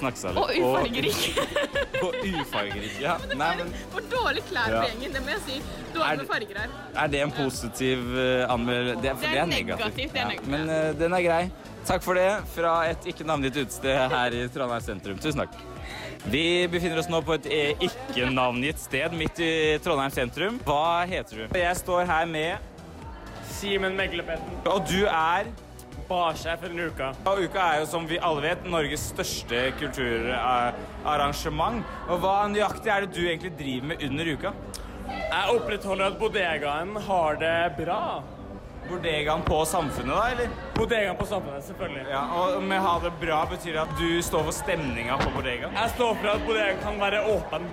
Snakkesalig. 0.02 0.42
Og 0.42 0.50
ufargerik. 0.58 1.22
Og, 2.02 2.08
og 2.08 2.16
ufargerike, 2.42 2.98
ja. 3.04 3.16
Nei, 3.38 3.50
men 3.60 3.68
For 3.94 4.06
dårlig 4.10 4.42
klær 4.50 4.72
Ja. 4.74 4.80
på 4.82 4.88
gjengen, 4.90 5.12
det 5.14 5.22
må 5.22 5.30
jeg 5.36 5.42
si. 5.46 5.58
Dårlig 5.94 6.10
det- 6.10 6.18
med 6.24 6.28
farger 6.32 6.62
her. 6.64 6.70
er 7.04 7.12
det 7.14 7.20
en 7.22 7.34
positiv 7.38 8.00
uh, 8.16 8.54
anmeldelse? 8.54 9.02
Det, 9.04 9.12
Det 9.22 9.38
er 9.38 9.46
negativt, 9.52 10.14
det 10.16 10.22
er 10.24 10.32
negativt, 10.32 10.48
Men 10.56 10.70
uh, 10.70 10.94
den 10.98 11.14
er 11.14 11.22
grei. 11.28 11.44
Takk 11.86 12.04
for 12.06 12.14
det 12.18 12.28
fra 12.56 12.74
et 12.92 13.06
ikke 13.10 13.26
navngitt 13.26 13.56
utested 13.58 14.10
her 14.14 14.34
i 14.38 14.48
Trondheim 14.54 14.82
sentrum. 14.86 15.18
Tusen 15.22 15.42
takk. 15.46 15.56
Vi 16.30 16.68
befinner 16.70 17.00
oss 17.02 17.08
nå 17.10 17.22
på 17.26 17.34
et 17.40 17.48
eh, 17.50 17.86
ikke 17.88 18.28
navngitt 18.30 18.78
sted 18.80 19.14
midt 19.18 19.40
i 19.42 19.80
Trondheim 19.82 20.14
sentrum. 20.14 20.60
Hva 20.68 21.02
heter 21.10 21.40
du? 21.48 21.58
Jeg 21.58 21.80
står 21.80 22.06
her 22.06 22.28
med 22.30 22.58
Simen 23.58 23.98
Meglepetten. 23.98 24.62
Og 24.70 24.86
du 24.90 25.06
er 25.10 25.50
Barsjef 26.12 26.66
en 26.68 26.80
uka. 26.90 27.14
Og 27.30 27.40
uka 27.46 27.62
er 27.64 27.78
jo, 27.82 27.86
som 27.88 28.08
vi 28.10 28.18
alle 28.20 28.42
vet, 28.44 28.66
Norges 28.68 29.04
største 29.14 29.72
kulturarrangement. 29.80 31.86
Og 32.10 32.20
hva 32.24 32.48
nøyaktig 32.52 32.92
er 32.92 33.06
det 33.06 33.16
du 33.16 33.22
egentlig 33.24 33.54
driver 33.60 33.86
med 33.94 34.04
under 34.10 34.26
uka? 34.36 34.52
Jeg 35.08 35.56
opprettholder 35.56 36.06
at 36.12 36.20
bodegaen 36.20 36.92
har 37.08 37.32
det 37.40 37.56
bra. 37.80 38.02
Bodegaen 38.90 39.44
på 39.48 39.62
samfunnet, 39.70 40.12
da, 40.12 40.24
eller? 40.34 40.48
Bodegaen 40.76 41.16
på 41.16 41.26
samfunnet, 41.30 41.64
selvfølgelig. 41.70 42.04
Ja, 42.12 42.24
og 42.42 42.64
med 42.68 42.80
ha 42.84 42.94
det 43.06 43.14
bra 43.22 43.40
betyr 43.48 43.74
det 43.78 43.84
at 43.86 43.94
du 44.00 44.10
står 44.26 44.44
for 44.50 44.56
stemninga 44.58 45.16
på 45.22 45.32
bodegaen? 45.38 45.72
Jeg 45.80 45.90
står 45.96 46.14
for 46.20 46.28
at 46.34 46.44
bodegaen 46.48 46.80
kan 46.84 47.00
være 47.00 47.24
åpen. 47.38 47.64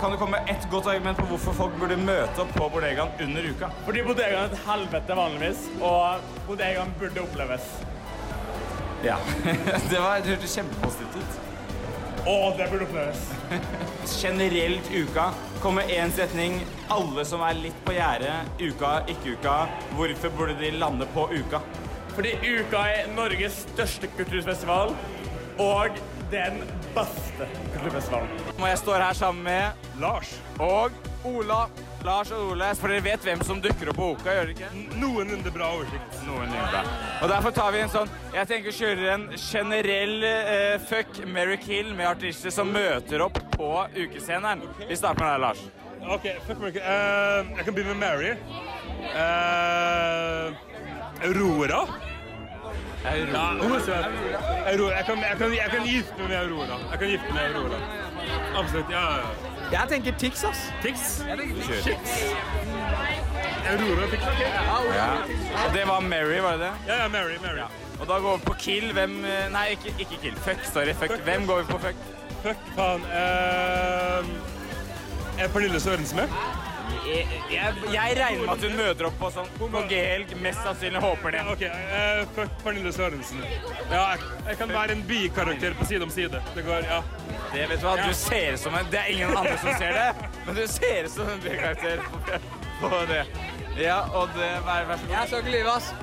Kan 0.00 0.10
du 0.10 0.16
komme 0.18 0.38
med 0.40 0.56
ett 0.56 0.70
godt 0.70 0.86
argument 0.86 1.18
på 1.18 1.24
hvorfor 1.28 1.54
folk 1.56 1.74
burde 1.80 1.96
møte 1.96 2.42
opp 2.42 2.50
på 2.56 2.66
bodegaen 2.74 3.12
under 3.22 3.46
uka? 3.46 3.70
Fordi 3.86 4.02
bodegaen 4.02 4.40
er 4.40 4.52
et 4.52 4.64
helvete 4.66 5.16
vanligvis, 5.16 5.60
og 5.80 6.24
bodegaen 6.48 6.90
burde 7.00 7.22
oppleves. 7.22 7.68
Ja. 9.04 9.16
det, 9.90 9.98
var, 10.00 10.20
det 10.24 10.34
hørtes 10.34 10.56
kjempepositivt 10.58 11.20
ut. 11.20 11.40
Å, 12.24 12.34
det 12.58 12.66
burde 12.72 12.88
oppleves. 12.88 13.22
Generelt 14.22 14.90
uka. 14.90 15.28
Kom 15.62 15.78
med 15.78 15.92
én 15.92 16.12
setning. 16.16 16.58
Alle 16.92 17.24
som 17.28 17.44
er 17.46 17.58
litt 17.60 17.78
på 17.86 17.94
gjerdet. 17.94 18.50
Uka, 18.60 18.96
ikke 19.12 19.38
uka. 19.38 19.56
Hvorfor 19.94 20.34
burde 20.38 20.58
de 20.58 20.72
lande 20.80 21.08
på 21.14 21.28
uka? 21.36 21.62
Fordi 22.14 22.34
uka 22.42 22.82
er 22.94 23.08
Norges 23.14 23.64
største 23.68 24.10
kulturfestival, 24.16 24.92
og 25.60 25.96
den 26.30 26.60
beste 26.94 27.48
kulturfestivalen. 27.72 28.44
Og 28.58 28.68
jeg 28.68 28.78
står 28.78 29.02
her 29.06 29.18
sammen 29.18 29.44
med 29.44 30.00
Lars 30.00 30.36
og 30.58 30.90
Ola. 31.24 31.64
Lars 32.04 32.30
og 32.36 32.50
Ole, 32.52 32.66
for 32.76 32.92
dere 32.92 33.04
vet 33.04 33.22
hvem 33.24 33.40
som 33.48 33.60
dukker 33.64 33.88
opp 33.88 33.96
på 33.96 34.08
Oka, 34.12 34.32
gjør 34.36 34.50
dere 34.50 34.56
ikke? 34.58 34.98
Noenlunde 35.00 35.52
bra 35.54 35.70
oversikt. 35.72 36.18
Noenlunde 36.26 36.66
bra. 36.72 36.82
Og 37.22 37.32
derfor 37.32 37.54
tar 37.56 37.70
vi 37.72 37.80
en 37.80 37.92
sånn 37.92 38.12
Jeg 38.34 38.50
tenker 38.50 38.74
å 38.74 38.76
kjøre 38.76 39.14
en 39.14 39.24
generell 39.40 40.26
eh, 40.28 40.74
fuck, 40.90 41.22
Mary 41.32 41.56
Kill 41.62 41.94
med 41.96 42.10
artister 42.10 42.52
som 42.52 42.68
møter 42.74 43.24
opp 43.24 43.40
på 43.56 43.70
ukescenen. 43.96 44.66
Vi 44.84 45.00
starter 45.00 45.24
med 45.24 45.32
deg, 45.32 45.44
Lars. 45.46 45.64
OK, 46.04 46.28
fuck 46.44 46.60
meg. 46.60 46.76
Uh, 46.76 47.54
jeg 47.56 47.64
kan 47.64 47.76
begynne 47.78 47.94
med 47.94 48.02
Mary. 48.04 48.34
Uh, 49.14 50.52
Aurora. 51.24 51.86
Ja, 53.04 53.10
hun 53.62 53.72
er 53.74 53.80
søt. 53.84 54.04
Aurora. 54.72 54.96
Jeg, 54.96 55.04
kan, 55.06 55.16
jeg, 55.18 55.36
kan, 55.38 55.52
jeg 55.52 55.68
kan 55.70 55.82
gifte 55.86 56.14
meg 56.18 56.28
med 56.28 56.36
Aurora. 56.36 56.76
Jeg 56.90 56.98
kan 56.98 57.08
gifte 57.08 57.26
meg 57.32 57.42
med 57.42 57.54
Aurora. 57.60 57.78
Absolutt. 58.56 58.90
ja, 58.90 59.04
ja. 59.20 59.26
Jeg 59.72 59.88
tenker 59.88 60.12
Tix, 60.18 60.44
ass. 60.44 60.72
Tix? 60.82 61.24
Tix. 61.84 61.98
Aurora 63.70 64.06
Tix, 64.10 64.22
OK? 64.22 64.40
Ja. 64.94 65.08
Og 65.66 65.74
det 65.74 65.88
var 65.88 66.00
Mary, 66.00 66.38
var 66.40 66.50
det 66.52 66.60
det? 66.60 66.72
Ja, 66.88 67.02
ja, 67.02 67.08
Mary. 67.08 67.36
Mary. 67.42 67.60
Og 68.00 68.06
da 68.08 68.18
går 68.18 68.36
vi 68.36 68.42
på 68.44 68.54
Kill. 68.58 68.92
Hvem 68.92 69.24
eh, 69.24 69.52
Nei, 69.52 69.66
ikke, 69.76 69.94
ikke 69.98 70.16
Kill. 70.22 70.36
Fuck, 70.36 70.64
sorry. 70.72 70.94
Fuck. 70.94 71.10
Hvem 71.24 71.46
går 71.46 71.56
vi 71.62 71.72
på 71.72 71.78
fuck? 71.78 71.94
Fuck, 72.42 72.56
faen. 72.76 73.00
Uh, 73.00 74.24
er 75.40 75.48
Pernille 75.48 75.80
Sørensen 75.80 76.16
med? 76.16 76.28
Jeg, 77.04 77.26
jeg, 77.52 77.74
jeg 77.92 78.16
regner 78.18 78.40
med 78.44 78.52
at 78.54 78.64
hun 78.66 78.76
møter 78.78 79.08
opp 79.08 79.16
på 79.20 79.30
sånn 79.34 79.48
på 79.58 79.68
G-helg. 79.90 80.34
Mest 80.44 80.62
sannsynlig 80.64 81.02
håper 81.04 81.34
det. 81.36 81.42
OK, 81.52 81.64
uh, 81.68 82.22
fuck 82.36 82.54
Pernille 82.64 82.92
Sørensen. 82.94 83.42
Ja, 83.90 84.02
jeg, 84.14 84.30
jeg 84.50 84.58
kan 84.60 84.72
være 84.74 84.96
en 84.96 85.04
bikarakter 85.08 85.76
på 85.78 85.88
side 85.88 86.06
om 86.06 86.12
side. 86.14 86.40
Det 86.56 86.64
går, 86.66 86.88
ja. 86.90 87.00
Det 87.54 87.68
vet 87.70 87.82
du 87.82 87.86
hva, 87.86 87.96
du 88.00 88.14
ser 88.18 88.56
ut 88.56 88.62
som 88.64 88.74
en 88.74 88.88
Det 88.90 88.98
er 88.98 89.12
ingen 89.12 89.36
andre 89.36 89.54
som 89.62 89.76
ser 89.78 89.94
det, 89.94 90.30
men 90.46 90.56
du 90.58 90.64
ser 90.70 91.06
ut 91.06 91.14
som 91.14 91.28
en 91.30 91.44
B-karakter 91.44 92.02
på, 92.08 92.40
på 92.80 93.04
det. 93.12 93.22
Ja, 93.78 94.00
og 94.14 94.32
det 94.38 94.50
Vær, 94.66 94.88
vær 94.88 94.98
så 94.98 95.06
god. 95.06 95.14
Jeg 95.16 95.28
skal 95.28 95.44
ikke 95.44 95.56
lyve, 95.58 95.78
ass. 95.78 95.94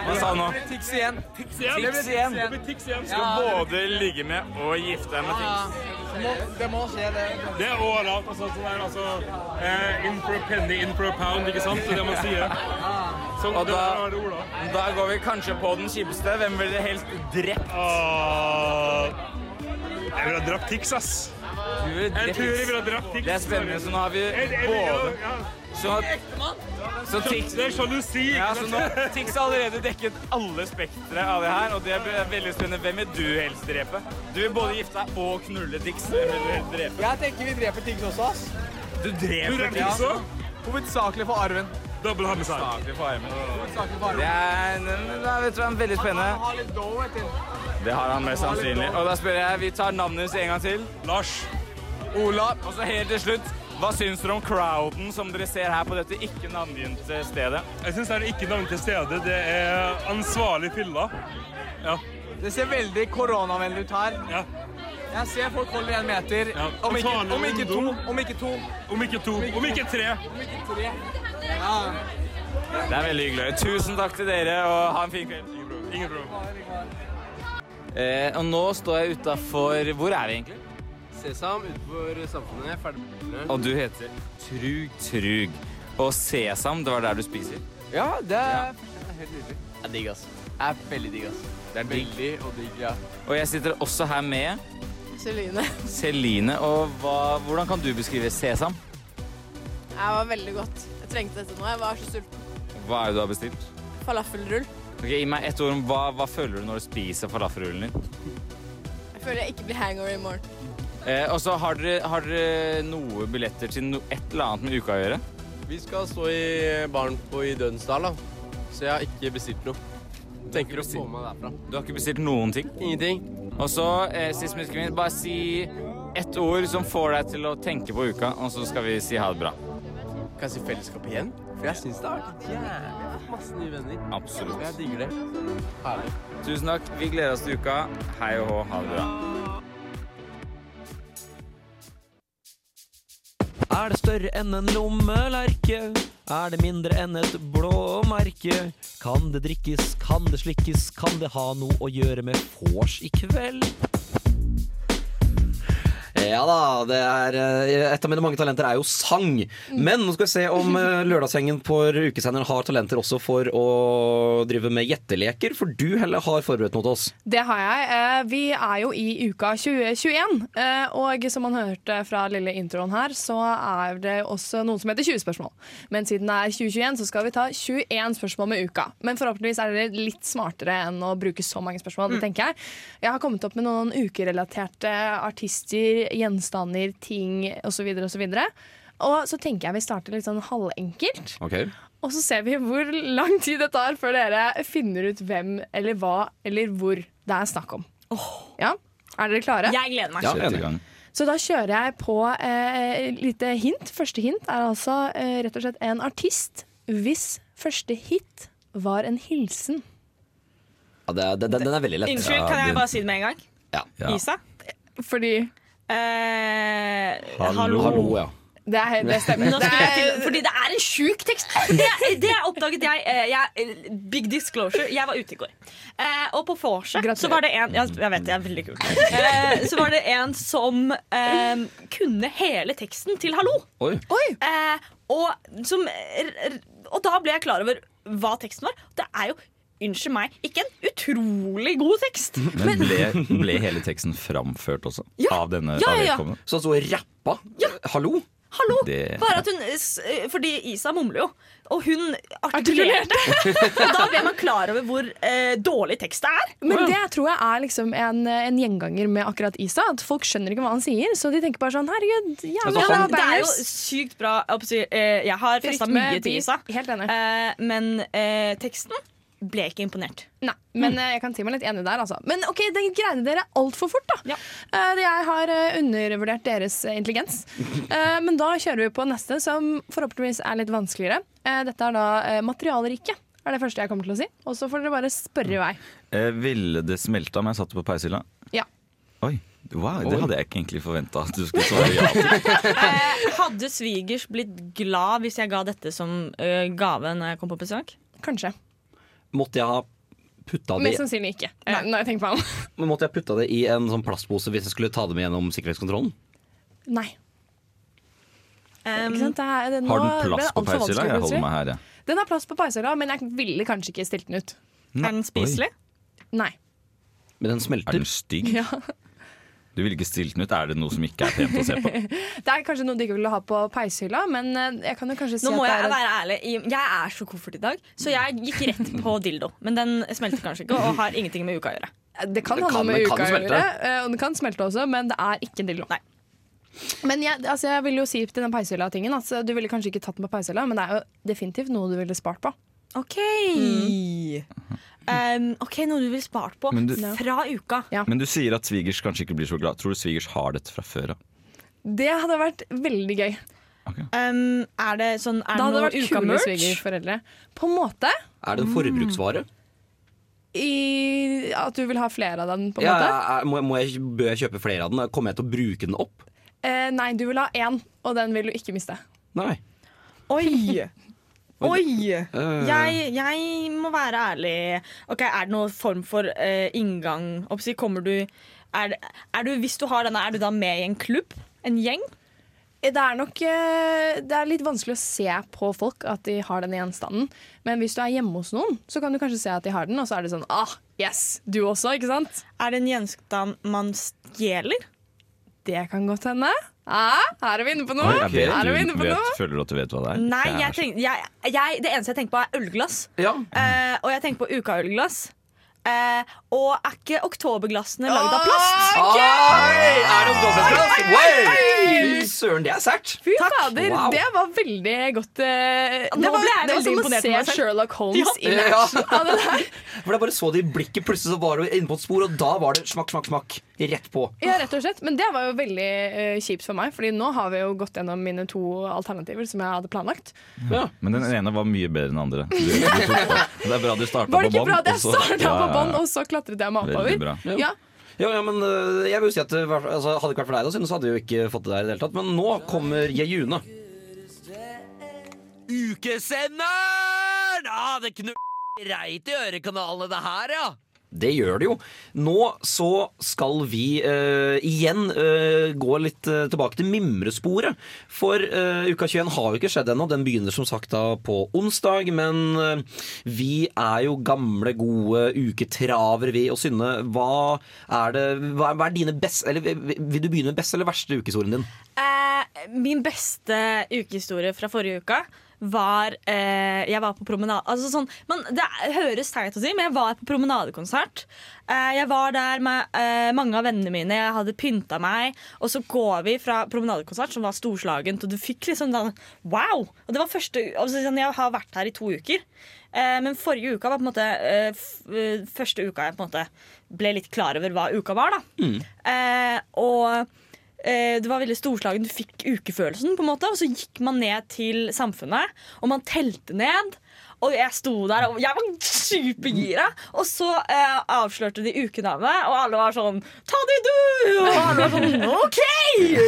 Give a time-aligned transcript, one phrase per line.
[0.00, 0.50] Hva sa han nå?
[0.70, 1.18] Tix igjen.
[1.36, 1.80] Tix igjen?
[1.84, 2.36] Tix igjen.
[2.36, 3.08] Det blir Tix igjen.
[3.10, 5.99] Skal både ligge med og gifte deg med Tix.
[6.12, 7.24] Det må, det må skje, det.
[7.58, 8.26] Det er overalt.
[8.32, 9.04] Altså, sånn der, altså,
[9.62, 11.80] eh, in for a penny, in for a pound, ikke sant?
[11.86, 12.56] Det er det man sier.
[13.42, 14.40] Sånn, Og det da, er det Ola.
[14.74, 16.34] da går vi kanskje på den kjipeste.
[16.42, 17.70] Hvem ville dere helst drept?
[17.72, 19.06] Ah,
[20.10, 21.10] jeg ville ha drept Tix, ass.
[21.40, 23.24] Du Jeg tror jeg ville ha drept Tix.
[23.24, 24.26] Det er spennende, så nå har vi
[24.66, 25.59] både.
[25.74, 26.02] Så,
[27.10, 28.24] så Tix Det er sjalusi.
[28.36, 28.80] ja, så nå,
[29.14, 32.80] Tix har allerede dekket alle spektre av det her, og det er veldig spennende.
[32.84, 34.02] Hvem vil du helst drepe?
[34.34, 36.08] Du vil både gifte deg og knulle Tix.
[36.10, 37.06] Hvem vil du helst drepe?
[37.06, 38.44] Jeg tenker vi dreper Tix også, ass.
[39.04, 40.12] Du dreper Tix også?
[40.66, 41.70] Hovedsakelig for arven.
[42.04, 42.58] Dobbel homicide.
[42.58, 43.32] Saklig for armen.
[43.32, 44.78] Hovedsakelig for Det er,
[45.44, 46.52] det er veldig spennende.
[46.58, 47.04] Litt dough.
[47.84, 48.90] Det har han mest sannsynlig.
[48.94, 50.86] Og da spør jeg, vi tar navnet hans en gang til.
[51.08, 51.32] Lars.
[52.16, 52.50] Ola.
[52.66, 55.96] Og så helt til slutt, hva syns dere om crowden som dere ser her på
[55.96, 57.62] dette ikke navngitte stedet?
[57.86, 59.20] Jeg syns det er ikke-navngitte stedet.
[59.24, 61.06] Det er ansvarlig fylla.
[61.84, 61.94] Ja.
[62.40, 64.18] Det ser veldig koronavennlig ut her.
[64.32, 64.44] ja.
[65.10, 66.52] Jeg ser folk holder en meter.
[66.54, 67.80] Ja, Om, ikke, om ikke to.
[68.08, 68.50] Om ikke to.
[68.94, 69.32] Om ikke to.
[69.58, 70.04] Om ikke tre.
[70.30, 70.84] Om ikke tre.
[71.48, 71.72] Ja.
[72.70, 73.56] Det er veldig hyggelig.
[73.58, 75.50] Tusen takk til dere, og ha en fin kveld.
[75.90, 76.28] Ingen problem.
[77.98, 80.58] Eh, og nå står jeg utafor Hvor er vi egentlig?
[81.20, 82.80] Sesam utenfor samfunnet.
[82.82, 84.08] Ferdig med Og du heter
[84.46, 85.58] Trug Trug.
[86.00, 87.60] Og Sesam, det var der du spiser?
[87.92, 88.72] Ja, det er
[89.18, 89.56] helt nydelig.
[89.80, 90.26] Det er digg, ass.
[90.60, 91.40] Det er veldig digg, ass.
[91.74, 92.12] Det er digg.
[92.16, 92.92] Veldig og digg, ja.
[93.26, 94.58] Og jeg sitter også her med
[95.20, 95.64] Celine.
[95.88, 96.56] Celine.
[96.64, 98.76] Og hva, hvordan kan du beskrive Sesam?
[99.90, 100.86] Jeg var veldig godt.
[101.02, 101.66] Jeg trengte dette nå.
[101.68, 102.46] Jeg var så sulten.
[102.88, 103.66] Hva er det du har bestilt?
[104.06, 104.64] Falafelrull.
[104.96, 108.40] Ok, Gi meg ett ord om hva, hva føler du når du spiser falafelrullen din?
[109.14, 110.69] Jeg føler jeg ikke blir hangover i morgen.
[111.08, 114.76] Eh, og så har dere, har dere noe billetter til no, et eller annet med
[114.80, 115.20] uka å gjøre?
[115.70, 116.42] Vi skal stå i
[116.92, 118.58] baren på i Dønsdal, da.
[118.74, 119.88] Så jeg har ikke bestilt noe.
[120.50, 121.52] Tenker få meg derfra.
[121.68, 122.68] Du har ikke bestilt noen ting?
[122.80, 123.22] Ingenting.
[123.56, 125.68] Og så, eh, sist men ikke minst, bare si
[126.16, 129.16] ett ord som får deg til å tenke på uka, og så skal vi si
[129.16, 129.52] ha det bra.
[130.40, 131.32] Kan jeg si fellesskap igjen?
[131.58, 134.06] For jeg syns det har vært jævlig masse nye venner.
[134.16, 134.62] Absolutt.
[134.64, 135.10] Jeg digger det.
[135.84, 136.14] Herlig.
[136.44, 136.94] Tusen takk.
[136.98, 137.82] Vi gleder oss til uka.
[138.18, 138.62] Hei og hå.
[138.72, 139.29] Ha det bra.
[143.80, 145.78] Er det større enn en lommelerke?
[146.28, 148.58] Er det mindre enn et blåmerke?
[149.00, 152.36] Kan det drikkes, kan det slikkes, kan det ha noe å gjøre med
[152.74, 153.64] vors i kveld?
[156.20, 159.38] Ja da, det er eh, et av mine mange talenter er jo sang.
[159.72, 161.78] Men nå skal vi se om eh, Lørdagsgjengen på
[162.10, 163.62] ukesenderen har talenter også for å
[164.48, 165.54] drive med gjetteleker.
[165.56, 167.06] For du, Helle, har forberedt noe til oss.
[167.24, 167.86] Det har jeg.
[167.96, 172.92] Eh, Vi er jo i uka 2021, eh, og som man hørte fra lille introen
[172.92, 175.50] her, så er det også noen som heter 20 spørsmål.
[175.90, 178.90] Men siden det er 2021, så skal vi ta 21 spørsmål med uka.
[179.00, 182.14] Men forhåpentligvis er det litt smartere enn å bruke så mange spørsmål.
[182.18, 182.60] Det tenker jeg.
[183.08, 187.88] Jeg har kommet opp med noen ukerelaterte artister, gjenstander, ting osv.
[187.94, 188.48] Og, så videre.
[189.06, 191.36] og så tenker jeg vi starter litt sånn halvenkelt.
[191.46, 191.70] Okay.
[192.00, 195.98] Og så ser vi hvor lang tid det tar før dere finner ut hvem eller
[196.00, 197.84] hva eller hvor det er snakk om.
[198.60, 198.74] Ja,
[199.20, 199.70] Er dere klare?
[199.74, 200.24] Jeg gleder meg.
[200.24, 200.72] Ja.
[201.12, 203.90] Så da kjører jeg på eh, lite hint.
[203.92, 209.18] Første hint er altså eh, rett og slett en artist hvis første hit var en
[209.20, 209.82] hilsen.
[211.06, 212.14] Ja, det, det, den, den er veldig lett.
[212.14, 213.42] Unnskyld, kan jeg bare si det med en gang?
[213.74, 213.82] Ja.
[214.14, 214.36] Isa?
[215.02, 215.34] Fordi
[215.90, 217.82] eh, Hallo.
[217.86, 218.28] Hallo, ja.
[218.70, 219.54] Det, er, det stemmer.
[219.58, 221.54] Det er, fordi det er en sjuk tekst.
[221.70, 221.86] Det,
[222.22, 223.76] det oppdaget jeg, eh, jeg.
[224.12, 224.86] Big disclosure.
[224.92, 225.52] Jeg var ute i går.
[225.96, 228.86] Eh, og på vorset så var det en ja, Jeg vet det er veldig kult.
[229.10, 231.64] Eh, så var det en som eh,
[231.96, 233.58] kunne hele teksten til 'Hallo'.
[233.82, 233.94] Oi.
[234.36, 235.32] Eh, og,
[235.66, 235.82] som,
[236.90, 237.80] og da ble jeg klar over
[238.20, 238.84] hva teksten var.
[238.96, 239.40] Det er jo
[239.80, 242.36] Unnskyld meg, ikke en utrolig god tekst.
[242.66, 245.06] Men ble, ble hele teksten framført også?
[245.32, 246.36] Av denne Ja, ja, ja.
[246.48, 247.38] Så så rappa?
[247.94, 248.20] Hallo?
[248.50, 248.80] Hallo!
[248.84, 249.60] Det- Bare at hun,
[250.32, 251.26] fordi Isa mumler jo,
[251.70, 252.16] og hun
[252.48, 253.14] artikulerte.
[253.84, 256.50] og da blir man klar over hvor eh, dårlig tekst det er.
[256.66, 259.84] men det tror jeg er liksom en, en gjenganger med akkurat Isa.
[259.92, 262.90] At Folk skjønner ikke hva han sier, så de tenker bare sånn Herregud, jævla Altså,
[262.90, 264.34] han, det er jo sykt bra.
[264.50, 267.06] Jeg, eh, jeg har festa mye til Isa, Helt enig.
[267.14, 268.98] eh, men eh, teksten
[269.40, 270.26] ble ikke imponert.
[270.44, 271.00] Nei, men mm.
[271.14, 272.18] jeg kan si meg litt enig der, altså.
[272.28, 274.36] Men ok, det greide dere altfor fort, da.
[274.36, 277.42] Eh, jeg har eh, undervurdert deres eh, intelligens.
[277.88, 281.22] Uh, men da kjører vi på neste, som forhåpentligvis er litt vanskeligere.
[281.40, 283.16] Uh, dette er da uh, materialrike.
[283.40, 284.28] Er det første jeg kommer til å si.
[284.44, 285.70] Og så får dere bare spørre i vei.
[286.12, 288.20] Eh, ville det smelte om jeg satte på peishylla?
[288.52, 288.66] Ja.
[289.24, 289.38] Oi,
[289.72, 292.28] wow, det hadde jeg ikke egentlig forventa at du skulle svare ja til.
[292.90, 296.28] Eh, hadde svigers blitt glad hvis jeg ga dette som
[296.76, 297.96] gave når jeg kom på besøk?
[298.24, 298.52] Kanskje.
[299.36, 299.80] Måtte jeg ha
[300.50, 301.50] putta det Mest sannsynlig ikke.
[301.68, 301.82] Nei.
[301.86, 302.54] når jeg tenker meg om.
[302.80, 305.28] Men Måtte jeg putta det i en sånn plastpose hvis jeg skulle ta det med
[305.28, 306.10] gjennom sikkerhetskontrollen?
[306.90, 307.06] Nei.
[308.82, 309.36] ikke sant?
[309.38, 311.06] Det er, det, Har den plass på peishylla?
[311.10, 311.86] Jeg holder meg her, jeg.
[312.10, 314.56] Den har plass på peishylla, men jeg ville kanskje ikke stilt den ut.
[314.96, 315.04] Nei.
[315.04, 315.68] Er den spiselig?
[316.34, 316.50] Nei.
[317.38, 317.94] Men den smelter.
[317.94, 318.50] Er den stygg?
[318.56, 318.66] Ja.
[319.80, 320.52] Du ville ikke stilt den ut?
[320.52, 321.92] Er det noe som ikke er pent å se på?
[322.44, 325.16] Det er kanskje noe du ikke ville ha på peishylla, men eh, jeg kan jo
[325.16, 326.38] kanskje si Nå må at jeg det er være ærlig.
[326.74, 329.50] Jeg er så koffert i dag, så jeg gikk rett på dildo.
[329.64, 331.90] Men den smelter kanskje ikke og har ingenting med uka å gjøre.
[332.36, 334.84] Det kan ha noe med det uka å gjøre, eh, og den kan smelte også,
[334.90, 335.88] men det er ikke en dildo.
[335.88, 336.02] Nei.
[337.08, 340.04] Men jeg, altså jeg vil jo si til den peishylla-tingen altså, Du ville kanskje ikke
[340.04, 342.52] tatt den på peishylla, men det er jo definitivt noe du ville spart på.
[342.98, 343.16] OK.
[345.10, 347.82] Um, ok, Noe du vil spart på du- fra uka.
[348.06, 349.76] Men du sier at svigers kanskje ikke blir så glad.
[349.80, 351.18] Tror du svigers har dette fra før av?
[351.84, 353.36] Det hadde vært veldig gøy.
[354.14, 356.44] Um, er det sånn er Da hadde det vært kule uka-merch?
[356.46, 357.20] svigerforeldre.
[357.58, 358.10] På en måte.
[358.46, 359.44] Er det en forbruksvare?
[360.54, 363.46] I at du vil ha flere av den, på en Ja, måte?
[363.46, 365.02] må, må jeg, bør jeg kjøpe flere av den?
[365.14, 366.24] Kommer jeg til å bruke den opp?
[366.66, 368.98] Eh, nei, du vil ha én, og den vil du ikke miste.
[369.38, 369.58] Nei.
[370.30, 370.88] Oi!
[371.60, 372.12] Oi!
[372.16, 372.62] Eh.
[372.68, 374.54] Jeg, jeg må være ærlig.
[375.12, 377.44] Ok, Er det noen form for uh, inngang?
[377.52, 378.94] Oppsi, kommer du er,
[379.34, 381.34] er du Hvis du har denne, er du da med i en klubb?
[381.66, 382.02] En gjeng?
[382.80, 386.64] Det er nok eh, Det er litt vanskelig å se på folk at de har
[386.64, 387.26] den gjenstanden.
[387.68, 389.90] Men hvis du er hjemme hos noen, så kan du kanskje se at de har
[389.90, 392.40] den, og så er det sånn ah, yes, du også, ikke sant?
[392.56, 394.88] Er det en gjenstand man stjeler?
[395.68, 396.48] Det kan godt hende.
[396.86, 398.14] Ah, her er vi inne på noe!
[398.26, 398.46] Okay.
[398.50, 399.34] her er vi inne på vet, noe.
[399.38, 400.22] føler du at du vet hva det er?
[400.32, 402.96] Nei, jeg tenk, jeg, jeg, det eneste jeg tenker på, er ølglass.
[403.20, 403.34] Ja.
[403.36, 405.20] Uh, og jeg tenker på uka-ølglass.
[405.80, 408.98] Eh, og er ikke oktoberglassene lagd av plast?
[409.00, 410.90] Oi, er det oktoberglass?
[412.30, 413.14] Søren, det er sært.
[413.24, 414.10] Fy fader, Wow.
[414.12, 417.00] det var veldig godt eh, Nå Det var, ble jeg det var veldig som å
[417.00, 417.50] imponert se meg.
[417.56, 418.34] Sherlock Holmes ja.
[418.40, 419.04] i action.
[419.10, 419.64] Ja, det der.
[420.04, 422.24] For jeg bare så det i blikket, plutselig så var du inne på et spor,
[422.24, 423.58] og da var det smakk, smakk, smakk.
[423.80, 424.26] Rett på.
[424.44, 425.00] Ja, rett og slett.
[425.04, 427.96] Men det var jo veldig uh, kjipt for meg, Fordi nå har vi jo gått
[427.96, 428.60] gjennom mine to
[428.92, 430.34] alternativer som jeg hadde planlagt.
[431.00, 432.44] Men den ene var mye bedre enn den andre.
[432.52, 432.70] Du, du.
[433.64, 434.84] Det er bra du starta Var det på ikke bra bånn.
[434.84, 437.30] at jeg starta på ja, og så klatret jeg meg oppover?
[437.58, 437.70] Ja.
[438.20, 440.56] Ja, ja, men øh, jeg vil si at øh, altså, Hadde det ikke vært for
[440.58, 442.16] deg, da, Synne, så hadde vi jo ikke fått det der i det hele tatt.
[442.18, 443.62] Men nå kommer Jejune.
[445.70, 447.68] Ukesenderen!
[447.70, 448.34] Ah, det knu...
[448.80, 450.68] Reit i ørekanalene, det her, ja.
[451.10, 451.76] Det gjør det jo.
[452.22, 457.78] Nå så skal vi øh, igjen øh, gå litt øh, tilbake til mimresporet.
[458.06, 460.06] For øh, uka 21 har jo ikke skjedd ennå.
[460.10, 462.12] Den begynner som sagt da på onsdag.
[462.14, 462.84] Men øh,
[463.26, 466.46] vi er jo gamle, gode uketravere, vi.
[466.52, 467.58] Og Synne, hva
[467.90, 468.26] er det
[468.58, 471.68] Hva er, dine beste Eller vil du begynne med beste eller verste ukehistorien din?
[471.98, 473.56] Eh, min beste
[473.90, 475.18] ukehistorie fra forrige uke
[475.60, 478.64] var eh, Jeg var på promenade altså sånn, man, Det
[478.96, 481.26] høres teit å si, men jeg var på promenadekonsert.
[481.68, 484.16] Eh, jeg var der med eh, mange av vennene mine.
[484.16, 485.38] Jeg hadde pynta meg.
[485.60, 489.12] Og så går vi fra promenadekonsert, som var storslagent, og du fikk liksom den
[489.44, 489.86] Wow!
[490.06, 492.44] Og det var første altså, sånn, Jeg har vært her i to uker.
[492.90, 496.30] Eh, men forrige uka var på en måte eh, eh, første uka jeg på en
[496.30, 496.46] måte
[497.00, 498.38] ble litt klar over hva uka var.
[498.38, 498.70] da
[499.10, 500.26] Eh, og
[500.84, 502.06] det var veldig storslagen.
[502.06, 503.50] Du fikk ukefølelsen, på en måte.
[503.50, 506.96] Og så gikk man ned til Samfunnet, og man telte ned.
[507.40, 509.86] Og jeg sto der, og jeg var supergira.
[510.12, 513.94] Og så eh, avslørte de ukenavnet, og alle var sånn Ta det, du!
[514.42, 515.60] Og alle var sånn OK!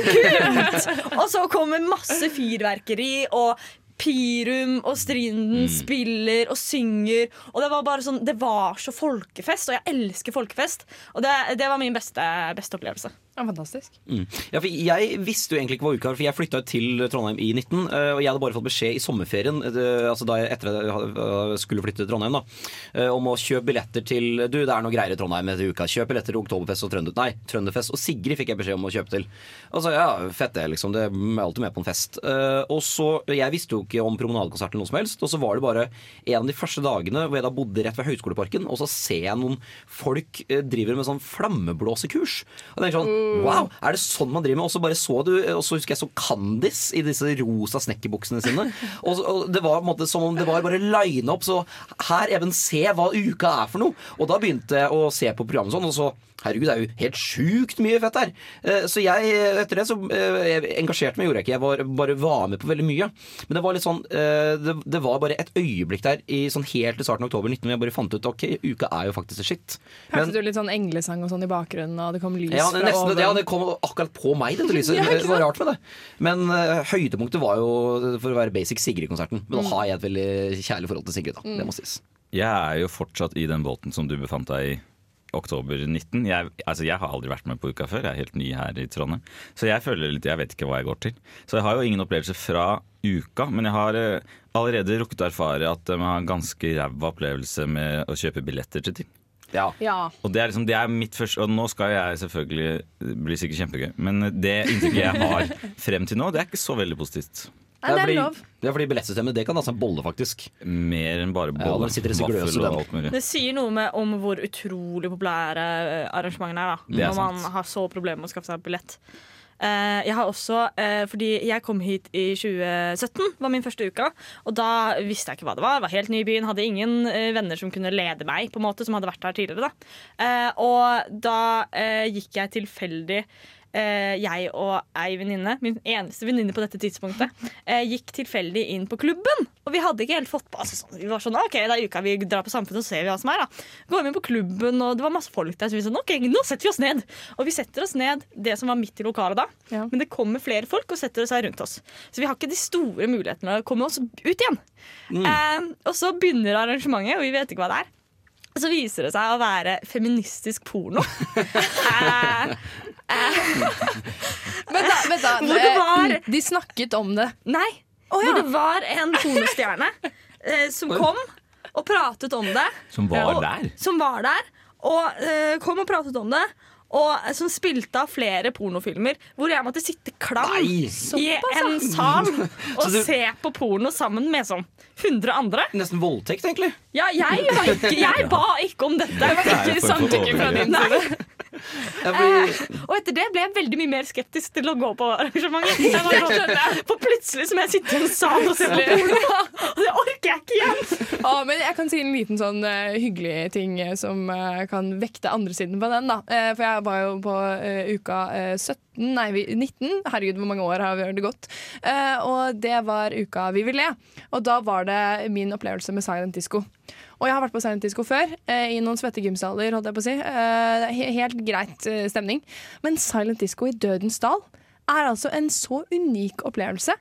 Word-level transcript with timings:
Kult! 0.09 0.89
Og 1.19 1.27
så 1.33 1.45
kommer 1.53 1.85
masse 1.85 2.33
fyrverkeri 2.33 3.29
og 3.29 3.61
Pirum 4.03 4.79
og 4.81 4.97
Strinden 4.99 5.69
spiller 5.71 6.49
og 6.51 6.59
synger. 6.59 7.29
Og 7.53 7.61
det 7.63 7.69
var 7.71 7.85
bare 7.87 8.03
sånn 8.03 8.23
Det 8.25 8.35
var 8.41 8.81
så 8.83 8.95
folkefest, 8.97 9.69
og 9.69 9.77
jeg 9.77 9.85
elsker 9.93 10.35
folkefest. 10.35 10.89
Og 11.13 11.23
det, 11.27 11.37
det 11.61 11.69
var 11.69 11.79
min 11.83 11.95
beste, 11.95 12.25
beste 12.57 12.81
opplevelse. 12.81 13.13
Ja, 13.33 13.47
fantastisk. 13.49 13.95
Mm. 14.05 14.27
Ja, 14.53 14.61
for 14.61 14.69
jeg 14.69 15.15
visste 15.25 15.55
jo 15.55 15.59
egentlig 15.63 15.79
ikke 15.79 15.87
hva 15.89 15.95
uka 15.97 16.11
var, 16.11 16.17
for 16.19 16.25
jeg 16.27 16.37
flytta 16.37 16.59
til 16.69 17.01
Trondheim 17.09 17.39
i 17.41 17.47
19. 17.57 17.87
eh, 17.89 18.11
Og 18.13 18.21
jeg 18.21 18.29
hadde 18.29 18.43
bare 18.43 18.53
fått 18.53 18.67
beskjed 18.67 18.99
i 18.99 19.01
sommerferien, 19.01 19.63
eh, 19.65 20.05
altså 20.11 20.27
da 20.29 20.37
jeg 20.43 20.51
etter 20.53 20.69
jeg 20.77 21.61
skulle 21.63 21.81
flytte 21.87 22.03
til 22.03 22.11
Trondheim, 22.11 22.37
da, 22.37 22.43
eh, 22.93 23.09
om 23.09 23.31
å 23.31 23.37
kjøpe 23.41 23.65
billetter 23.71 24.05
til 24.05 24.43
Du, 24.53 24.59
det 24.61 24.69
er 24.69 24.85
noe 24.85 24.93
greier 24.93 25.15
i 25.15 25.17
Trondheim 25.17 25.49
etter 25.49 25.71
uka. 25.73 25.87
Kjøp 25.89 26.11
billetter 26.13 26.35
til 26.37 26.43
Oktoberfest 26.43 26.85
og 26.85 26.93
Trønder... 26.93 27.17
Nei, 27.17 27.31
Trønderfest 27.49 27.95
og 27.97 28.03
Sigrid 28.03 28.37
fikk 28.37 28.53
jeg 28.53 28.61
beskjed 28.61 28.77
om 28.77 28.85
å 28.85 28.93
kjøpe 28.93 29.15
til. 29.17 29.25
Altså, 29.73 29.95
ja, 29.97 30.05
fett 30.37 30.53
det, 30.61 30.67
liksom. 30.75 30.93
Det 30.93 31.07
er 31.09 31.43
alltid 31.47 31.65
med 31.65 31.73
på 31.73 31.81
en 31.81 31.89
fest. 31.89 32.21
Eh, 32.21 32.61
Og 32.69 32.83
så, 32.85 33.09
Jeg 33.33 33.49
visste 33.57 33.79
jo 33.79 33.83
ikke 33.87 34.05
om 34.05 34.21
promenadekonsert 34.21 34.75
eller 34.77 34.85
noe 34.85 34.93
som 34.93 35.01
helst, 35.01 35.25
og 35.25 35.33
så 35.33 35.41
var 35.41 35.57
det 35.57 35.65
bare 35.65 35.87
en 36.29 36.43
av 36.43 36.47
de 36.53 36.59
første 36.61 36.85
dagene 36.85 37.25
hvor 37.25 37.41
jeg 37.41 37.49
da 37.49 37.55
bodde 37.57 37.89
rett 37.89 37.97
ved 37.97 38.11
Høgskoleparken, 38.13 38.69
og 38.69 38.77
så 38.85 38.91
ser 38.93 39.25
jeg 39.31 39.41
noen 39.41 39.57
folk 39.89 40.45
eh, 40.53 40.61
driver 40.61 41.01
med 41.01 41.09
sånn 41.09 41.25
flammeblåsekurs. 41.25 42.43
Og 42.77 42.85
det 42.85 42.93
er 42.93 42.99
sånn 43.01 43.13
Wow, 43.45 43.71
er 43.83 43.97
det 43.97 44.01
sånn 44.03 44.33
man 44.33 44.45
driver 44.45 44.61
med? 44.63 44.69
Og 44.69 44.75
så 44.75 44.83
bare 44.83 44.99
så 44.99 45.19
du, 45.27 45.33
og 45.55 45.63
så 45.67 45.79
husker 45.79 45.95
jeg 45.95 46.03
så 46.03 46.11
Candice 46.19 46.97
i 46.99 47.05
disse 47.07 47.33
rosa 47.43 47.81
snekkerbuksene 47.83 48.43
sine. 48.45 48.69
Og, 49.09 49.19
og 49.23 49.47
det 49.53 49.63
var 49.65 49.81
på 49.81 49.87
en 49.87 49.91
måte 49.93 50.07
som 50.11 50.25
om 50.27 50.37
det 50.39 50.47
var 50.49 50.63
bare 50.65 50.79
line 50.83 51.33
opp. 51.33 51.45
Så 51.47 51.63
her, 52.09 52.31
Even, 52.35 52.53
se 52.55 52.85
hva 52.95 53.11
uka 53.15 53.55
er 53.65 53.73
for 53.73 53.83
noe. 53.83 53.97
Og 54.19 54.29
da 54.31 54.39
begynte 54.43 54.85
jeg 54.85 54.93
å 54.95 55.09
se 55.15 55.33
på 55.35 55.47
programmet 55.49 55.75
sånn, 55.75 55.89
og 55.89 55.97
så 55.97 56.13
Herregud, 56.43 56.67
det 56.67 56.73
er 56.75 56.81
jo 56.83 56.95
helt 56.99 57.19
sjukt 57.19 57.79
mye 57.85 58.01
fett 58.03 58.17
her. 58.19 58.31
Eh, 58.67 58.87
Så 58.91 58.99
jeg, 58.99 59.29
etter 59.63 59.79
det 59.79 59.85
så 59.87 59.95
eh, 60.11 60.65
engasjerte 60.81 61.21
meg, 61.21 61.29
gjorde 61.29 61.39
jeg 61.39 61.47
ikke. 61.47 61.53
Jeg 61.55 61.63
var, 61.63 61.83
bare 62.01 62.17
var 62.19 62.49
med 62.51 62.59
på 62.63 62.67
veldig 62.67 62.87
mye. 62.89 63.07
Men 63.47 63.59
det 63.59 63.63
var 63.63 63.77
litt 63.77 63.85
sånn 63.85 64.01
eh, 64.11 64.57
Det, 64.59 64.75
det 64.91 65.03
var 65.05 65.21
bare 65.23 65.37
et 65.39 65.53
øyeblikk 65.55 66.03
der 66.03 66.25
i 66.27 66.41
sånn 66.51 66.67
helt 66.73 66.99
til 66.99 67.07
starten 67.07 67.29
av 67.29 67.31
oktober 67.31 67.53
19 67.53 67.63
hvor 67.63 67.77
jeg 67.77 67.83
bare 67.85 67.95
fant 67.95 68.17
ut 68.17 68.27
ok, 68.33 68.43
uka 68.65 68.91
er 68.91 69.07
jo 69.07 69.15
faktisk 69.15 69.47
shit. 69.47 69.77
Hørte 70.11 70.35
du 70.35 70.41
litt 70.43 70.59
sånn 70.59 70.73
englesang 70.73 71.23
og 71.23 71.31
sånn 71.31 71.47
i 71.47 71.51
bakgrunnen, 71.51 72.03
og 72.03 72.17
det 72.19 72.23
kom 72.25 72.35
lys 72.35 72.57
ja, 72.59 72.67
nesten, 72.75 73.12
oven? 73.13 73.23
ja, 73.25 73.33
det 73.39 73.45
kom 73.49 73.65
akkurat 73.75 74.13
på 74.17 74.35
meg, 74.39 74.57
dette 74.61 74.75
lyset. 74.79 74.97
Ja, 74.99 75.05
det 75.13 75.29
var 75.31 75.41
rart 75.45 75.59
med 75.63 75.73
det. 75.73 75.77
Men 76.25 76.45
uh, 76.51 76.83
høydepunktet 76.93 77.41
var 77.43 77.61
jo, 77.63 77.69
for 78.23 78.33
å 78.35 78.39
være 78.41 78.55
basic, 78.55 78.81
Sigrid-konserten. 78.83 79.45
Men 79.49 79.59
nå 79.61 79.67
Mm. 79.67 79.73
har 79.75 79.85
jeg 79.91 79.99
et 80.01 80.07
veldig 80.09 80.29
kjærlig 80.63 80.89
forhold 80.93 81.07
til 81.11 81.17
Sigrid, 81.21 81.37
da. 81.39 81.43
Det 81.61 81.67
må 81.69 81.75
sies. 81.77 81.99
Jeg 82.33 82.49
er 82.49 82.81
jo 82.81 82.89
fortsatt 82.89 83.37
i 83.37 83.45
den 83.47 83.63
båten 83.67 83.93
som 83.93 84.09
du 84.09 84.17
befant 84.17 84.49
deg 84.49 84.71
i 84.73 84.81
oktober 85.33 85.81
19. 85.89 86.27
Jeg, 86.29 86.51
altså 86.69 86.85
jeg 86.85 86.99
har 87.01 87.09
aldri 87.09 87.31
vært 87.33 87.47
med 87.49 87.61
på 87.61 87.71
uka 87.73 87.87
før. 87.89 88.03
Jeg 88.05 88.13
er 88.13 88.21
helt 88.21 88.35
ny 88.37 88.51
her 88.53 88.77
i 88.77 88.85
Trondheim. 88.93 89.23
Så 89.57 89.65
jeg 89.69 89.81
føler 89.85 90.13
litt, 90.13 90.27
jeg 90.29 90.37
vet 90.41 90.53
ikke 90.53 90.69
hva 90.69 90.81
jeg 90.83 90.89
går 90.91 90.99
til. 91.07 91.15
Så 91.49 91.57
jeg 91.57 91.65
har 91.65 91.79
jo 91.79 91.87
ingen 91.89 92.03
opplevelse 92.05 92.35
fra 92.37 92.67
uka, 93.05 93.47
men 93.49 93.65
jeg 93.69 93.73
har 93.77 93.97
eh, 93.97 94.35
allerede 94.59 94.99
rukket 95.01 95.25
å 95.25 95.29
erfare 95.31 95.71
at 95.73 95.89
man 95.97 96.05
har 96.09 96.21
en 96.21 96.29
ganske 96.29 96.75
ræva 96.77 97.09
opplevelse 97.15 97.65
med 97.67 98.13
å 98.13 98.17
kjøpe 98.21 98.45
billetter 98.45 98.85
til 98.85 98.99
ting. 99.01 99.09
Ja. 99.53 99.67
Ja. 99.83 99.97
Og 100.23 100.33
det 100.33 100.43
er, 100.43 100.53
liksom, 100.53 100.67
det 100.69 100.77
er 100.79 100.89
mitt 100.89 101.17
første 101.19 101.43
Og 101.45 101.51
nå 101.53 101.67
skal 101.69 101.93
jeg 101.93 102.21
selvfølgelig 102.23 102.71
Det 103.03 103.17
blir 103.27 103.41
sikkert 103.41 103.59
kjempegøy, 103.63 103.91
men 104.01 104.29
det 104.41 104.55
inntrykket 104.65 105.03
jeg 105.03 105.27
har 105.27 105.53
frem 105.89 106.09
til 106.09 106.21
nå, 106.21 106.31
det 106.33 106.43
er 106.43 106.49
ikke 106.49 106.61
så 106.63 106.77
veldig 106.79 106.97
positivt. 107.01 107.51
Nei, 107.83 107.91
det 107.91 107.99
er 107.99 108.05
fordi, 108.07 108.15
lov. 108.21 108.37
Det 108.63 108.69
er 108.69 108.75
fordi 108.77 108.87
billettsystemet 108.93 109.35
det 109.35 109.43
kan 109.49 109.59
altså 109.59 109.73
en 109.75 109.79
bolle, 109.81 110.03
faktisk. 110.07 110.45
Mer 110.63 111.23
enn 111.25 111.33
bare 111.35 111.51
Ja, 111.51 111.73
det 111.75 112.05
vaffel 112.15 112.63
og 112.63 112.79
alt 112.79 112.93
mulig. 112.95 113.11
Det 113.11 113.23
sier 113.27 113.57
noe 113.57 113.73
med, 113.75 113.89
om 113.99 114.15
hvor 114.23 114.39
utrolig 114.39 115.11
populære 115.11 115.65
eh, 115.83 116.07
arrangementene 116.15 116.63
er. 116.63 116.77
da 116.77 116.79
Det 116.87 117.03
er 117.03 117.11
Når 117.11 117.19
man 117.19 117.53
har 117.57 117.67
så 117.67 117.89
problemer 117.91 118.23
med 118.23 118.31
å 118.31 118.33
skaffe 118.37 118.53
seg 118.53 118.63
billett. 118.63 118.97
Eh, 119.63 120.01
jeg 120.09 120.15
har 120.17 120.27
også, 120.27 120.71
eh, 120.77 121.05
fordi 121.07 121.31
jeg 121.47 121.63
kom 121.63 121.81
hit 121.81 122.09
i 122.13 122.35
2017, 122.35 123.37
var 123.39 123.53
min 123.53 123.63
første 123.63 123.87
uka. 123.87 124.11
Og 124.45 124.57
da 124.59 124.99
visste 125.07 125.31
jeg 125.31 125.39
ikke 125.39 125.49
hva 125.51 125.57
det 125.57 125.65
var. 125.65 125.79
Jeg 125.79 125.83
Var 125.83 125.97
helt 125.97 126.09
ny 126.09 126.21
i 126.21 126.29
byen. 126.29 126.49
Hadde 126.49 126.65
ingen 126.65 127.07
eh, 127.07 127.33
venner 127.33 127.57
som 127.57 127.71
kunne 127.71 127.93
lede 127.95 128.27
meg, 128.27 128.51
på 128.53 128.59
en 128.59 128.67
måte, 128.67 128.85
som 128.85 128.95
hadde 128.95 129.11
vært 129.11 129.23
her 129.23 129.33
tidligere. 129.33 129.71
Da. 129.71 130.53
Og 130.59 131.21
da 131.23 131.67
gikk 132.11 132.35
jeg 132.35 132.51
tilfeldig 132.59 133.25
jeg 133.73 134.51
og 134.53 134.83
ei 134.99 135.17
venninne, 135.21 135.57
min 135.65 135.79
eneste 135.81 136.27
venninne 136.29 136.53
på 136.53 136.61
dette 136.61 136.81
tidspunktet, 136.83 137.33
eh, 137.65 137.83
gikk 137.89 138.13
tilfeldig 138.19 138.67
inn 138.75 138.87
på 138.91 138.99
klubben. 139.01 139.47
Og 139.63 139.73
vi 139.73 139.81
hadde 139.81 140.05
ikke 140.05 140.19
helt 140.19 140.31
fått 140.31 140.49
på 140.51 140.59
altså, 140.61 140.81
sånn, 140.81 140.99
Vi 140.99 141.09
var 141.09 141.23
sånn, 141.23 141.37
ok, 141.39 141.55
det 141.55 141.77
er 141.77 141.85
uka 141.87 142.03
vi 142.03 142.17
drar 142.25 142.43
på 142.45 142.51
Samfunnet 142.53 142.83
og 142.83 142.87
ser 142.87 143.05
vi 143.05 143.11
hva 143.13 143.19
som 143.21 143.31
er. 143.33 143.45
da 143.45 143.93
Går 143.93 144.03
vi 144.03 144.11
inn 144.11 144.17
på 144.17 144.25
klubben, 144.27 144.83
og 144.83 144.99
det 144.99 145.07
var 145.07 145.15
masse 145.15 145.33
folk 145.33 145.57
der. 145.57 145.71
Så 145.71 145.79
vi 145.79 145.85
sånn, 145.87 145.97
ok, 146.01 146.17
nå 146.27 146.43
setter 146.45 146.67
vi 146.67 146.73
oss 146.73 146.81
ned. 146.83 147.05
Og 147.39 147.47
vi 147.47 147.55
setter 147.55 147.87
oss 147.87 147.95
ned 147.99 148.27
det 148.35 148.59
som 148.61 148.73
var 148.73 148.81
midt 148.81 149.01
i 149.01 149.07
lokalet 149.07 149.39
da. 149.39 149.47
Men 149.93 150.03
det 150.03 150.11
kommer 150.13 150.43
flere 150.43 150.69
folk 150.69 150.93
og 150.93 150.99
setter 151.01 151.29
seg 151.31 151.47
rundt 151.47 151.63
oss. 151.65 151.79
Så 152.11 152.21
vi 152.23 152.29
har 152.29 152.37
ikke 152.37 152.51
de 152.51 152.59
store 152.59 153.09
mulighetene 153.09 153.61
å 153.63 153.67
komme 153.67 153.87
oss 153.89 154.01
ut 154.03 154.35
igjen. 154.35 154.59
Eh, 155.23 155.73
og 155.87 155.95
så 155.97 156.13
begynner 156.19 156.59
arrangementet, 156.65 157.17
og 157.17 157.23
vi 157.25 157.33
vet 157.35 157.55
ikke 157.55 157.63
hva 157.65 157.71
det 157.73 157.83
er. 157.85 157.93
Så 158.59 158.69
viser 158.69 159.07
det 159.09 159.13
seg 159.15 159.33
å 159.33 159.39
være 159.41 159.79
feministisk 159.89 160.65
porno. 160.69 161.01
eh, 161.37 162.53
Vent 164.73 164.89
da, 164.89 164.97
men 165.09 165.23
da. 165.23 165.33
Hvor 165.41 165.55
det 165.59 165.73
var 165.79 166.17
De 166.27 166.43
snakket 166.43 166.95
om 166.99 167.15
det. 167.17 167.31
Nei. 167.49 167.69
Hvor 168.13 168.35
det 168.37 168.45
var 168.53 168.85
en 168.93 169.15
pornostjerne 169.17 169.89
eh, 170.05 170.67
som 170.73 170.93
kom 170.93 171.17
og 171.73 171.87
pratet 171.89 172.35
om 172.37 172.45
det. 172.53 172.67
Som 172.93 173.09
var 173.09 173.31
og, 173.33 173.41
der? 173.45 173.71
Som 173.81 173.97
var 174.01 174.21
der. 174.27 174.51
Og 174.85 175.23
eh, 175.25 175.57
kom 175.65 175.81
og 175.81 175.89
pratet 175.89 176.17
om 176.21 176.29
det. 176.35 176.43
og, 176.93 177.15
eh, 177.25 177.33
som 177.33 177.49
spilte 177.49 178.03
av 178.03 178.11
flere 178.13 178.53
pornofilmer. 178.53 179.17
Hvor 179.39 179.49
jeg 179.49 179.65
måtte 179.65 179.81
sitte 179.81 180.13
klam 180.21 180.53
Nei. 180.59 180.91
i 181.17 181.31
en 181.57 181.79
sal 181.81 182.29
og 182.81 182.85
du- 182.93 183.01
se 183.07 183.23
på 183.41 183.53
porno 183.57 183.89
sammen 183.95 184.29
med 184.33 184.45
sånn 184.49 184.67
100 185.03 185.33
andre. 185.33 185.67
Nesten 185.77 186.01
voldtekt, 186.03 186.47
egentlig. 186.47 186.73
Ja, 186.97 187.11
jeg, 187.15 187.47
var 187.51 187.71
ikke, 187.73 187.95
jeg 187.99 188.27
ba 188.35 188.45
ikke 188.65 188.89
om 188.89 188.99
dette. 189.01 189.19
Det 189.19 189.37
var 189.39 189.53
ikke 189.59 189.87
samtykke 189.87 190.35
fra 190.39 190.51
din 190.57 190.77
side. 190.77 191.29
Eh, 191.53 192.61
og 192.89 192.95
etter 192.97 193.15
det 193.15 193.27
ble 193.33 193.43
jeg 193.43 193.53
veldig 193.55 193.79
mye 193.83 193.91
mer 193.93 194.07
skeptisk 194.09 194.55
til 194.57 194.71
å 194.73 194.75
gå 194.79 194.93
på 194.99 195.09
arrangementet. 195.15 195.83
Jeg 195.93 196.07
var 196.07 196.33
sånn, 196.33 196.81
For 196.89 197.01
plutselig 197.03 197.49
så 197.51 197.57
må 197.57 197.67
jeg 197.67 197.73
sitte 197.77 197.95
i 197.95 198.01
en 198.01 198.09
sal 198.11 198.47
og 198.49 198.57
se 198.59 198.69
på 198.71 198.79
porno, 198.89 199.19
og 199.69 199.79
det 199.79 199.91
orker 200.03 200.31
jeg 200.31 200.43
ikke 200.43 200.57
igjen. 200.57 201.21
Ah, 201.29 201.43
men 201.47 201.61
jeg 201.61 201.77
kan 201.77 201.91
si 201.93 202.01
en 202.03 202.13
liten 202.15 202.41
sånn 202.41 202.63
uh, 202.65 202.97
hyggelig 202.97 203.53
ting 203.55 203.77
eh, 203.83 203.93
som 203.99 204.25
uh, 204.33 204.65
kan 204.71 204.91
vekte 205.03 205.33
andre 205.33 205.55
siden 205.57 205.79
på 205.83 205.91
den. 205.93 206.09
da 206.11 206.19
uh, 206.25 206.51
For 206.57 206.65
jeg 206.67 206.87
var 206.89 207.03
jo 207.05 207.13
på 207.23 207.37
uka 207.93 208.19
eh, 208.37 208.55
17, 208.57 208.79
nei 209.01 209.29
19. 209.33 210.03
Herregud, 210.11 210.39
hvor 210.41 210.49
mange 210.51 210.65
år 210.67 210.85
har 210.85 210.99
vi 210.99 211.09
det 211.17 211.25
gått? 211.25 211.49
Uh, 211.85 212.19
og 212.27 212.61
det 212.61 212.79
var 212.87 213.15
uka 213.15 213.49
Vi 213.57 213.65
vil 213.67 213.79
le. 213.81 213.89
Og 214.33 214.45
da 214.45 214.59
var 214.65 214.87
det 214.89 215.31
min 215.33 215.53
opplevelse 215.55 215.95
med 215.97 216.05
silent 216.05 216.37
disco. 216.37 216.63
Og 217.21 217.29
jeg 217.29 217.35
har 217.37 217.45
vært 217.45 217.55
på 217.55 217.63
silent 217.65 217.85
disco 217.85 218.05
før, 218.07 218.33
uh, 218.51 218.69
i 218.69 218.81
noen 218.85 219.01
svette 219.01 219.25
gymsaler, 219.25 219.73
holdt 219.73 219.89
jeg 219.89 219.97
på 219.97 220.05
å 220.05 220.09
si. 220.09 220.17
Uh, 220.21 220.89
helt 221.19 221.45
greit 221.47 221.91
stemning. 222.13 222.43
Men 222.85 223.01
silent 223.01 223.41
disco 223.43 223.71
i 223.71 223.77
Dødens 223.77 224.21
dal 224.23 224.45
er 224.91 225.07
altså 225.07 225.33
en 225.33 225.49
så 225.53 225.85
unik 225.93 226.45
opplevelse. 226.49 226.97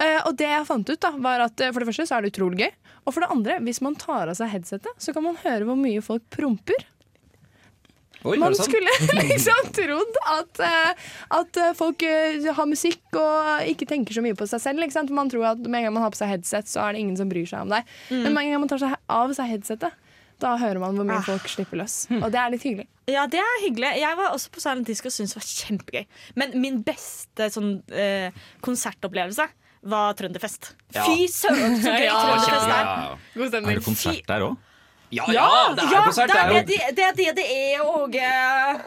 Og 0.00 0.32
det 0.40 0.46
jeg 0.48 0.64
fant 0.64 0.88
ut, 0.88 0.96
da, 0.96 1.10
var 1.20 1.42
at 1.44 1.60
for 1.60 1.82
det 1.82 1.86
første 1.90 2.06
så 2.08 2.16
er 2.16 2.24
det 2.24 2.30
utrolig 2.32 2.62
gøy. 2.62 2.70
Og 3.04 3.12
for 3.12 3.20
det 3.20 3.28
andre, 3.34 3.58
hvis 3.66 3.82
man 3.84 3.98
tar 4.00 4.32
av 4.32 4.38
seg 4.38 4.48
headsetet, 4.48 4.96
så 4.96 5.12
kan 5.12 5.26
man 5.26 5.36
høre 5.42 5.68
hvor 5.68 5.76
mye 5.76 6.00
folk 6.04 6.24
promper. 6.32 6.86
Oi, 8.28 8.36
Man 8.40 8.52
sånn? 8.56 8.68
skulle 8.68 8.92
liksom 9.30 9.70
trodd 9.76 10.18
at, 10.34 10.60
eh, 10.66 11.06
at 11.38 11.56
eh, 11.62 11.70
folk 11.78 12.02
eh, 12.04 12.44
har 12.56 12.68
musikk 12.68 13.16
og 13.16 13.64
ikke 13.70 13.88
tenker 13.88 14.12
så 14.16 14.24
mye 14.24 14.36
på 14.36 14.48
seg 14.50 14.60
selv. 14.60 14.84
Ikke 14.84 14.98
sant? 14.98 15.12
Man 15.16 15.30
tror 15.32 15.46
at 15.54 15.62
Med 15.64 15.80
en 15.80 15.88
gang 15.88 15.96
man 15.96 16.04
har 16.04 16.12
på 16.12 16.20
seg 16.20 16.34
headset, 16.34 16.68
så 16.68 16.84
er 16.84 16.94
det 16.96 17.00
ingen 17.06 17.16
som 17.16 17.30
bryr 17.32 17.48
seg 17.48 17.64
om 17.64 17.72
deg. 17.72 17.88
Mm. 18.10 18.22
Men 18.26 18.32
med 18.36 18.44
en 18.44 18.54
gang 18.56 18.64
man 18.66 18.72
tar 18.74 18.82
seg 18.82 18.96
av 19.08 19.32
seg 19.38 19.52
headsetet, 19.54 19.96
da 20.40 20.54
hører 20.56 20.80
man 20.80 20.96
hvor 20.96 21.04
mye 21.08 21.20
folk 21.24 21.48
slipper 21.52 21.80
løs. 21.82 21.96
Og 22.16 22.28
det 22.32 22.38
er 22.40 22.52
litt 22.54 22.62
hyggelig. 22.64 22.86
Ja, 23.12 23.26
det 23.28 23.40
er 23.42 23.56
hyggelig. 23.64 23.90
Jeg 24.00 24.16
var 24.16 24.32
også 24.32 24.52
på 24.54 24.62
Silent 24.62 24.88
Disco 24.88 25.10
og 25.10 25.12
syntes 25.16 25.34
det 25.34 25.40
var 25.40 25.48
kjempegøy. 25.50 26.06
Men 26.40 26.54
min 26.62 26.78
beste 26.86 27.50
sånn, 27.52 27.74
eh, 27.92 28.32
konsertopplevelse 28.64 29.48
var 29.90 30.16
Trønderfest. 30.16 30.74
Ja. 30.94 31.04
Fy 31.08 31.26
søren, 31.32 31.76
så 31.80 31.92
gøy 31.92 32.06
Ja. 32.08 32.16
Trønderfest 32.24 32.72
er. 32.72 32.88
Ja. 32.88 33.18
God 33.36 33.54
Er 33.60 33.68
det 33.74 33.84
konsert 33.84 34.26
der 34.28 34.46
òg? 34.48 34.56
Ja, 35.10 35.24
ja, 35.34 35.46
det 35.74 35.82
er 35.82 36.04
konsert. 36.06 36.30
det 36.30 36.36
Det 36.36 36.40
er 36.40 36.46
er 36.46 36.64
det 36.64 36.74
jo 36.78 36.94
det, 36.94 37.04
er 37.04 37.14
det, 37.18 37.28
det 37.36 37.46
er, 37.50 37.80
Åge. 37.82 38.28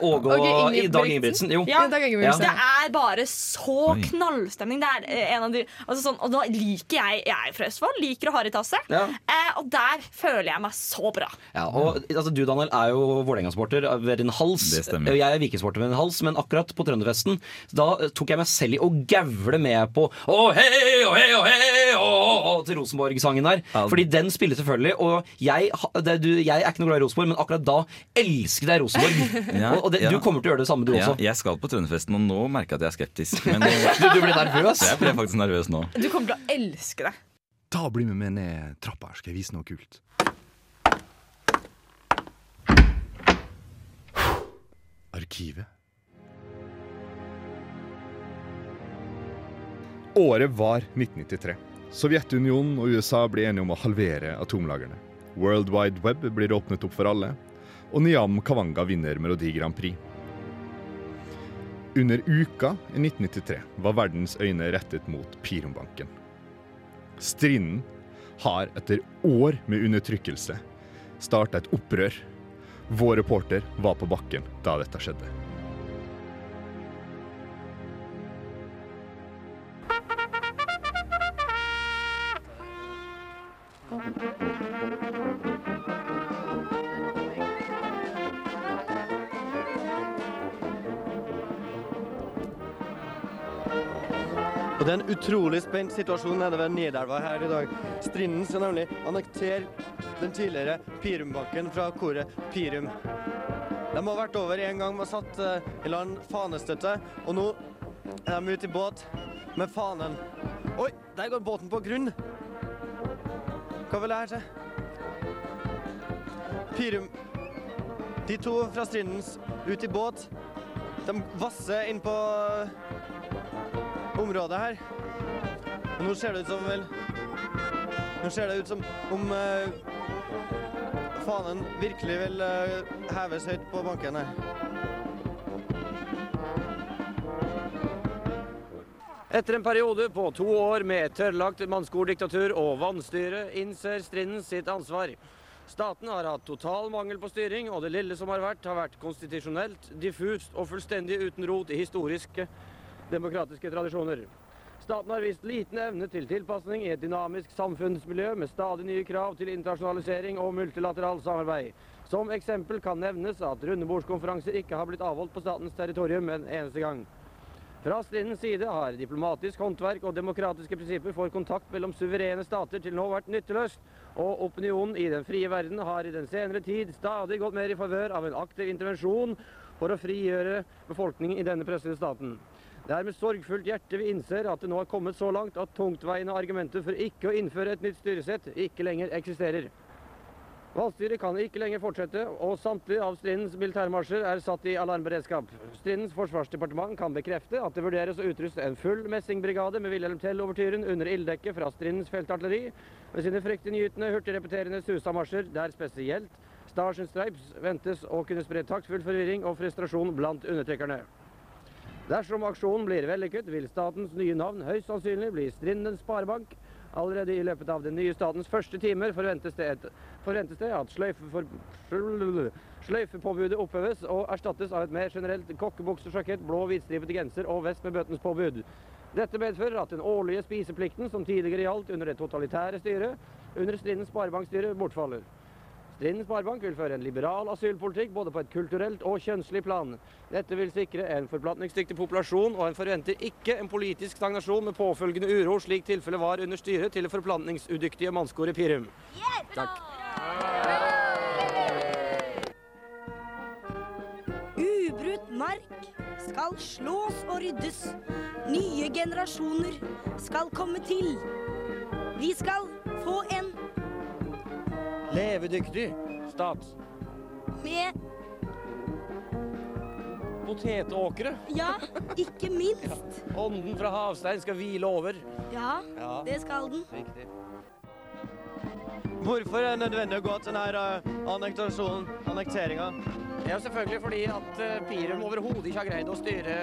Åge 0.01 0.35
og. 0.37 0.77
Dag 0.93 1.07
Ingebrigtsen. 1.09 1.51
Jo. 1.51 1.63
Ja. 1.67 1.81
Dag 1.91 2.05
Ingebrigtsen. 2.07 2.45
Det 2.45 2.53
er 2.53 2.91
bare 2.93 3.25
så 3.27 3.95
knallstemning. 4.07 4.79
Det 4.83 4.89
er 4.97 5.07
eh, 5.11 5.33
en 5.35 5.43
av 5.47 5.51
de 5.55 5.65
altså 5.87 5.99
sånn, 6.05 6.19
Og 6.23 6.31
da 6.33 6.43
liker 6.47 6.97
jeg 6.99 7.23
Jeg 7.27 7.49
er 7.49 7.55
fra 7.57 7.67
Østfold, 7.67 7.99
liker 8.03 8.31
å 8.31 8.35
ha 8.37 8.43
i 8.47 8.53
tasset. 8.53 8.87
Ja. 8.91 9.03
Eh, 9.27 9.49
og 9.59 9.67
der 9.73 10.03
føler 10.15 10.49
jeg 10.53 10.63
meg 10.63 10.75
så 10.77 11.11
bra. 11.15 11.27
Ja, 11.55 11.67
og 11.69 11.99
altså, 12.07 12.31
Du 12.33 12.43
Daniel 12.47 12.71
er 12.71 12.93
jo 12.93 13.03
Vålerenga-sporter 13.27 13.87
ved 14.03 14.21
din 14.23 14.31
hals. 14.39 14.69
Det 14.77 14.85
stemmer. 14.87 15.11
Og 15.15 15.19
Jeg 15.19 15.27
er 15.37 15.43
Viking-sporter 15.43 15.83
ved 15.83 15.91
din 15.93 15.99
hals, 15.99 16.21
men 16.25 16.39
akkurat 16.39 16.71
på 16.75 16.85
Trønderfesten 16.87 17.39
Da 17.75 17.89
eh, 17.99 18.11
tok 18.15 18.31
jeg 18.33 18.39
meg 18.41 18.49
selv 18.51 18.77
i 18.77 18.81
å 18.83 18.89
gavle 19.11 19.59
med 19.61 19.93
på 19.95 20.07
Å 20.31 20.39
hei, 20.55 20.69
å 21.07 21.13
hei, 21.17 21.27
å 21.35 21.43
hei, 21.45 21.69
å, 21.97 22.07
å, 22.07 22.33
å, 22.53 22.55
til 22.67 22.79
Rosenborg-sangen 22.79 23.45
der. 23.45 23.61
Ja. 23.73 23.85
Fordi 23.91 24.05
den 24.09 24.29
spiller 24.33 24.57
selvfølgelig, 24.59 24.95
og 25.03 25.27
jeg, 25.43 25.69
ha- 25.81 25.91
det, 26.05 26.12
du, 26.21 26.29
jeg 26.41 26.53
er 26.61 26.69
ikke 26.69 26.83
noe 26.83 26.89
glad 26.91 27.01
i 27.01 27.03
Rosenborg, 27.05 27.29
men 27.31 27.39
akkurat 27.41 27.63
da 27.65 27.77
elsket 28.23 28.69
jeg 28.73 28.83
Rosenborg. 28.83 29.19
Ja, 29.63 29.71
og 29.77 29.85
og 29.87 29.91
det, 29.95 30.01
ja. 30.05 30.11
du 30.13 30.19
kommer 30.23 30.41
til 30.43 30.51
å 30.51 30.53
gjøre 30.53 30.63
det 30.65 30.69
samme, 30.69 30.85
du 30.87 30.93
Ja, 30.95 31.09
også. 31.13 31.23
jeg 31.23 31.35
skal 31.39 31.57
på 31.61 31.69
Trønderfesten, 31.71 32.15
og 32.19 32.25
nå 32.27 32.39
merker 32.51 32.75
jeg 32.75 32.81
at 32.81 32.87
jeg 32.87 32.91
er 32.91 32.97
skeptisk. 32.99 33.45
Men 33.49 33.63
Du, 34.03 34.07
du 34.17 34.21
blir 34.23 34.33
nervøs. 34.35 34.81
jeg 34.89 34.99
ble 35.01 35.13
faktisk 35.17 35.39
nervøs 35.41 35.69
nå. 35.73 35.83
Du 35.97 36.09
kommer 36.13 36.33
til 36.33 36.37
å 36.37 36.57
elske 36.59 37.07
det. 37.09 37.13
Da 37.73 37.87
bli 37.89 38.05
med 38.05 38.19
meg 38.21 38.35
ned 38.37 38.75
trappa 38.83 39.09
her, 39.13 39.17
skal 39.21 39.33
jeg 39.33 39.39
vise 39.41 39.55
noe 39.55 39.65
kult. 39.65 40.01
Arkivet. 45.11 45.65
Året 50.15 50.49
var 50.49 50.77
1993. 50.93 51.55
Sovjetunionen 51.93 52.77
og 52.81 52.89
USA 52.93 53.23
ble 53.29 53.45
enige 53.49 53.65
om 53.65 53.73
å 53.73 53.77
halvere 53.83 54.35
atomlagrene. 54.41 54.97
World 55.35 55.69
Wide 55.73 56.03
Web 56.03 56.25
blir 56.35 56.53
åpnet 56.55 56.83
opp 56.83 56.93
for 56.95 57.09
alle, 57.09 57.33
og 57.93 58.03
Niam 58.05 58.41
Kavanga 58.41 58.85
vinner 58.89 59.19
Melodi 59.21 59.51
Grand 59.55 59.75
Prix. 59.77 59.95
Under 61.95 62.21
uka 62.25 62.73
i 62.95 63.01
1993 63.05 63.59
var 63.85 63.97
verdens 63.99 64.37
øyne 64.41 64.71
rettet 64.73 65.07
mot 65.07 65.37
Pirumbanken. 65.45 66.09
Strinden 67.21 67.83
har 68.41 68.71
etter 68.75 69.03
år 69.23 69.59
med 69.69 69.85
undertrykkelse 69.85 70.57
starta 71.23 71.61
et 71.61 71.71
opprør. 71.73 72.13
Vår 72.89 73.17
reporter 73.21 73.63
var 73.77 73.95
på 73.95 74.09
bakken 74.09 74.45
da 74.65 74.77
dette 74.81 74.99
skjedde. 75.01 75.42
Utrolig 95.13 95.61
spent 95.61 95.91
situasjon 95.91 96.39
nede 96.39 96.57
ved 96.57 96.71
Nidelva 96.71 97.19
her 97.19 97.43
i 97.43 97.47
dag. 97.47 97.67
Strinden 98.01 98.45
skal 98.45 98.61
nemlig 98.61 98.87
annektere 99.07 99.63
den 100.19 100.31
tidligere 100.31 100.79
Pirumbanken 101.01 101.69
fra 101.71 101.91
koret 101.91 102.27
Pirum. 102.53 102.87
De 103.93 104.01
har 104.07 104.17
vært 104.17 104.35
over 104.39 104.57
en 104.57 104.79
gang 104.81 104.95
med 104.97 105.09
satt 105.09 105.39
eh, 105.39 105.67
i 105.85 105.91
land 105.93 106.17
fanestøtte, 106.31 106.95
og 107.27 107.35
nå 107.37 107.45
er 108.25 108.39
de 108.39 108.55
ute 108.55 108.65
i 108.65 108.71
båt 108.73 109.03
med 109.59 109.69
fanen. 109.69 110.17
Oi, 110.81 110.89
der 111.17 111.29
går 111.29 111.43
båten 111.45 111.69
på 111.69 111.81
grunn! 111.85 112.09
Hva 113.91 113.99
vil 114.01 114.09
det 114.09 114.21
her 114.23 114.31
til? 114.33 114.41
Pirum 116.73 117.05
De 118.25 118.39
to 118.41 118.55
fra 118.73 118.87
Strindens 118.89 119.35
ut 119.67 119.83
i 119.83 119.91
båt. 119.91 120.25
De 121.05 121.13
vasser 121.37 121.91
inn 121.91 122.01
på 122.01 122.15
området 124.23 124.57
her. 124.57 124.92
Og 126.03 126.09
nå 126.09 126.13
ser 126.19 126.33
det 126.35 126.41
ut 126.43 126.49
som 126.51 126.65
vel 126.67 126.81
Nå 128.19 128.29
ser 128.35 128.49
det 128.49 128.57
ut 128.59 128.71
som 128.73 128.81
om 129.15 129.29
uh, 129.31 129.69
fanen 131.23 131.61
virkelig 131.79 132.17
vil 132.19 132.43
uh, 132.43 132.89
heves 133.15 133.45
høyt 133.47 133.63
på 133.71 133.83
banken 133.85 134.19
her. 134.19 134.33
Etter 139.31 139.55
en 139.55 139.63
periode 139.63 140.09
på 140.11 140.27
to 140.35 140.49
år 140.57 140.83
med 140.91 141.15
tørrlagt 141.15 141.63
mannskordiktatur 141.71 142.51
og 142.51 142.83
vanstyre, 142.83 143.45
innser 143.63 144.03
Strinden 144.03 144.43
sitt 144.43 144.67
ansvar. 144.67 145.15
Staten 145.71 146.11
har 146.11 146.27
hatt 146.33 146.43
total 146.43 146.91
mangel 146.91 147.15
på 147.23 147.31
styring, 147.31 147.71
og 147.71 147.79
det 147.87 147.95
lille 147.95 148.19
som 148.19 148.27
har 148.35 148.43
vært, 148.43 148.67
har 148.67 148.81
vært 148.83 148.99
konstitusjonelt, 148.99 149.93
diffust 150.03 150.51
og 150.51 150.67
fullstendig 150.75 151.23
uten 151.23 151.47
rot 151.47 151.71
i 151.71 151.79
historiske 151.79 152.51
demokratiske 153.11 153.71
tradisjoner. 153.71 154.27
Staten 154.83 155.11
har 155.15 155.21
vist 155.23 155.43
liten 155.47 155.79
evne 155.79 156.09
til 156.11 156.25
tilpasning 156.27 156.81
i 156.83 156.89
et 156.91 156.99
dynamisk 156.99 157.53
samfunnsmiljø 157.55 158.33
med 158.35 158.49
stadig 158.51 158.83
nye 158.83 159.05
krav 159.07 159.37
til 159.39 159.47
internasjonalisering 159.53 160.35
og 160.43 160.49
multilateralt 160.57 161.23
samarbeid. 161.23 161.69
Som 162.11 162.33
eksempel 162.35 162.81
kan 162.83 162.99
nevnes 162.99 163.39
at 163.47 163.63
rundebordskonferanser 163.63 164.57
ikke 164.59 164.75
har 164.75 164.89
blitt 164.89 165.05
avholdt 165.07 165.31
på 165.37 165.43
statens 165.45 165.77
territorium 165.77 166.27
en 166.35 166.43
eneste 166.51 166.83
gang. 166.83 167.05
Fra 167.85 168.01
Strindens 168.03 168.43
side 168.43 168.67
har 168.67 168.99
diplomatisk 168.99 169.63
håndverk 169.63 170.03
og 170.03 170.17
demokratiske 170.19 170.75
prinsipper 170.75 171.15
for 171.15 171.31
kontakt 171.31 171.71
mellom 171.71 171.95
suverene 171.95 172.43
stater 172.43 172.83
til 172.83 172.95
nå 172.99 173.07
vært 173.15 173.31
nytteløst, 173.31 173.79
og 174.19 174.43
opinionen 174.49 174.99
i 174.99 175.07
den 175.15 175.23
frie 175.27 175.47
verden 175.51 175.79
har 175.79 176.03
i 176.03 176.11
den 176.15 176.27
senere 176.27 176.59
tid 176.63 176.91
stadig 176.99 177.39
gått 177.39 177.55
mer 177.55 177.71
i 177.71 177.79
favør 177.79 178.17
av 178.19 178.27
en 178.27 178.35
aktiv 178.43 178.67
intervensjon 178.75 179.37
for 179.79 179.95
å 179.95 179.99
frigjøre 180.03 180.65
befolkningen 180.91 181.39
i 181.39 181.47
denne 181.47 181.67
pressede 181.67 181.95
staten. 181.95 182.35
Det 182.83 182.91
er 182.91 183.05
med 183.07 183.15
sorgfullt 183.15 183.63
hjerte 183.63 183.95
vi 183.95 184.09
innser 184.11 184.49
at 184.51 184.59
det 184.59 184.67
nå 184.67 184.81
er 184.81 184.87
kommet 184.91 185.15
så 185.15 185.29
langt 185.31 185.55
at 185.55 185.71
tungtveiende 185.77 186.33
argumenter 186.35 186.83
for 186.83 186.97
ikke 186.99 187.29
å 187.29 187.37
innføre 187.39 187.77
et 187.77 187.85
nytt 187.85 188.01
styresett 188.01 188.49
ikke 188.59 188.83
lenger 188.83 189.13
eksisterer. 189.15 189.69
Valgstyret 190.73 191.21
kan 191.21 191.37
ikke 191.37 191.61
lenger 191.61 191.79
fortsette, 191.79 192.25
og 192.41 192.57
samtlige 192.59 193.05
av 193.05 193.15
Strindens 193.21 193.55
militærmarsjer 193.61 194.25
er 194.25 194.41
satt 194.41 194.65
i 194.65 194.73
alarmberedskap. 194.81 195.51
Strindens 195.77 196.15
forsvarsdepartement 196.17 196.97
kan 196.99 197.13
bekrefte 197.13 197.61
at 197.61 197.77
det 197.77 197.85
vurderes 197.85 198.19
å 198.19 198.25
utruste 198.25 198.65
en 198.65 198.75
full 198.75 199.05
messingbrigade 199.13 199.79
med 199.79 199.93
Wilhelm 199.93 200.19
Tell-overtyren 200.19 200.83
under 200.89 201.13
ilddekket 201.13 201.55
fra 201.55 201.69
Strindens 201.77 202.09
feltartilleri, 202.11 202.71
med 203.13 203.23
sine 203.23 203.45
fryktinngytende, 203.45 204.11
hurtigrepeterende 204.17 204.83
Susa-marsjer, 204.83 205.45
der 205.53 205.71
spesielt 205.77 206.41
Stars 206.73 206.99
and 206.99 207.13
Stripes 207.13 207.53
ventes 207.61 208.01
å 208.09 208.25
kunne 208.25 208.43
spre 208.43 208.65
taktfull 208.65 209.05
forvirring 209.05 209.45
og 209.45 209.59
frustrasjon 209.61 210.17
blant 210.17 210.49
undertrykkerne. 210.49 211.03
Dersom 212.09 212.43
aksjonen 212.43 212.83
blir 212.89 213.05
vellykket, 213.07 213.47
vil 213.47 213.69
statens 213.71 214.11
nye 214.19 214.33
navn 214.35 214.59
høyst 214.67 214.89
sannsynlig 214.89 215.29
bli 215.31 215.45
Strindens 215.55 216.01
Sparebank. 216.03 216.51
Allerede 216.99 217.31
i 217.39 217.43
løpet 217.47 217.69
av 217.71 217.85
den 217.85 217.95
nye 217.95 218.11
statens 218.13 218.49
første 218.51 218.77
timer 218.77 219.13
forventes 219.15 219.55
det, 219.55 219.69
et, 219.77 219.85
forventes 220.25 220.59
det 220.59 220.73
at 220.75 220.91
sløyfefor, 220.93 221.47
sløyfepåbudet 222.89 223.55
oppheves 223.57 224.03
og 224.03 224.27
erstattes 224.35 224.75
av 224.75 224.83
et 224.85 224.93
mer 224.93 225.15
generelt 225.15 225.47
kokkebuksersjakett, 225.57 226.43
blå 226.43 226.65
hvitstripete 226.69 227.15
genser 227.15 227.47
og 227.49 227.63
vest 227.69 227.87
med 227.87 227.95
bøtens 227.95 228.21
påbud. 228.21 228.59
Dette 229.15 229.39
medfører 229.39 229.79
at 229.85 229.95
den 229.95 230.03
årlige 230.03 230.43
spiseplikten 230.43 231.09
som 231.13 231.23
tidligere 231.25 231.69
gjaldt 231.69 231.95
under 231.95 232.11
det 232.11 232.17
totalitære 232.19 232.83
styret, 232.83 233.15
under 233.55 233.79
Strindens 233.79 234.11
Sparebankstyre, 234.11 234.75
bortfaller. 234.75 235.23
Strindens 235.93 236.25
Sparebank 236.25 236.63
vil 236.65 236.73
føre 236.75 236.97
en 236.97 237.03
liberal 237.05 237.51
asylpolitikk 237.53 238.13
både 238.15 238.31
på 238.33 238.41
et 238.41 238.49
kulturelt 238.51 239.03
og 239.05 239.21
kjønnslig 239.21 239.61
plan. 239.63 239.93
Dette 240.31 240.57
vil 240.57 240.71
sikre 240.73 241.05
en 241.15 241.27
forplantningsdyktig 241.29 241.95
populasjon, 241.95 242.55
og 242.57 242.65
en 242.67 242.77
forventer 242.77 243.19
ikke 243.21 243.59
en 243.61 243.69
politisk 243.69 244.17
stagnasjon 244.17 244.65
med 244.65 244.77
påfølgende 244.77 245.29
uro, 245.29 245.59
slik 245.61 245.85
tilfellet 245.85 246.19
var 246.19 246.41
under 246.41 246.57
styret 246.57 246.95
til 246.95 247.05
det 247.05 247.13
forplantningsudyktige 247.13 248.11
mannskoret 248.11 248.57
Pirum. 248.57 248.87
Takk. 249.53 249.77
Ubrutt 254.57 255.29
mark 255.29 255.85
skal 256.25 256.57
slås 256.57 257.21
og 257.27 257.37
ryddes. 257.43 257.83
Nye 258.49 258.89
generasjoner 258.93 259.77
skal 260.17 260.49
komme 260.57 260.81
til. 260.89 261.13
Vi 262.17 262.33
skal 262.33 262.65
få 263.05 263.21
en 263.37 263.53
Levedyktig 265.13 265.93
stat. 266.33 266.57
med 267.63 267.93
Potetåkre. 270.45 271.35
Ja, 271.55 271.69
ikke 272.19 272.49
minst. 272.51 273.21
Ånden 273.39 273.77
fra 273.79 273.89
havstein 273.93 274.41
skal 274.43 274.57
hvile 274.59 274.85
over. 274.89 275.15
Ja, 275.53 275.77
Ja. 275.97 276.21
det 276.25 276.41
skal 276.41 276.67
den. 276.69 276.83
Riktig. 276.93 277.27
Hvorfor 279.23 279.57
er 279.63 279.69
det 279.77 279.79
nødvendig 279.85 280.17
å 280.19 280.23
gå 280.25 280.33
til 280.43 280.51
denne 280.51 281.27
annektasjonen, 281.31 282.09
annekteringa? 282.27 282.89
Ja, 283.47 283.55
selvfølgelig 283.63 284.01
fordi 284.03 284.19
at 284.31 284.59
eh, 284.59 284.81
Pirum 284.89 285.23
overhodet 285.23 285.69
ikke 285.69 285.79
har 285.79 285.87
greid 285.89 286.09
å 286.11 286.15
styre, 286.19 286.57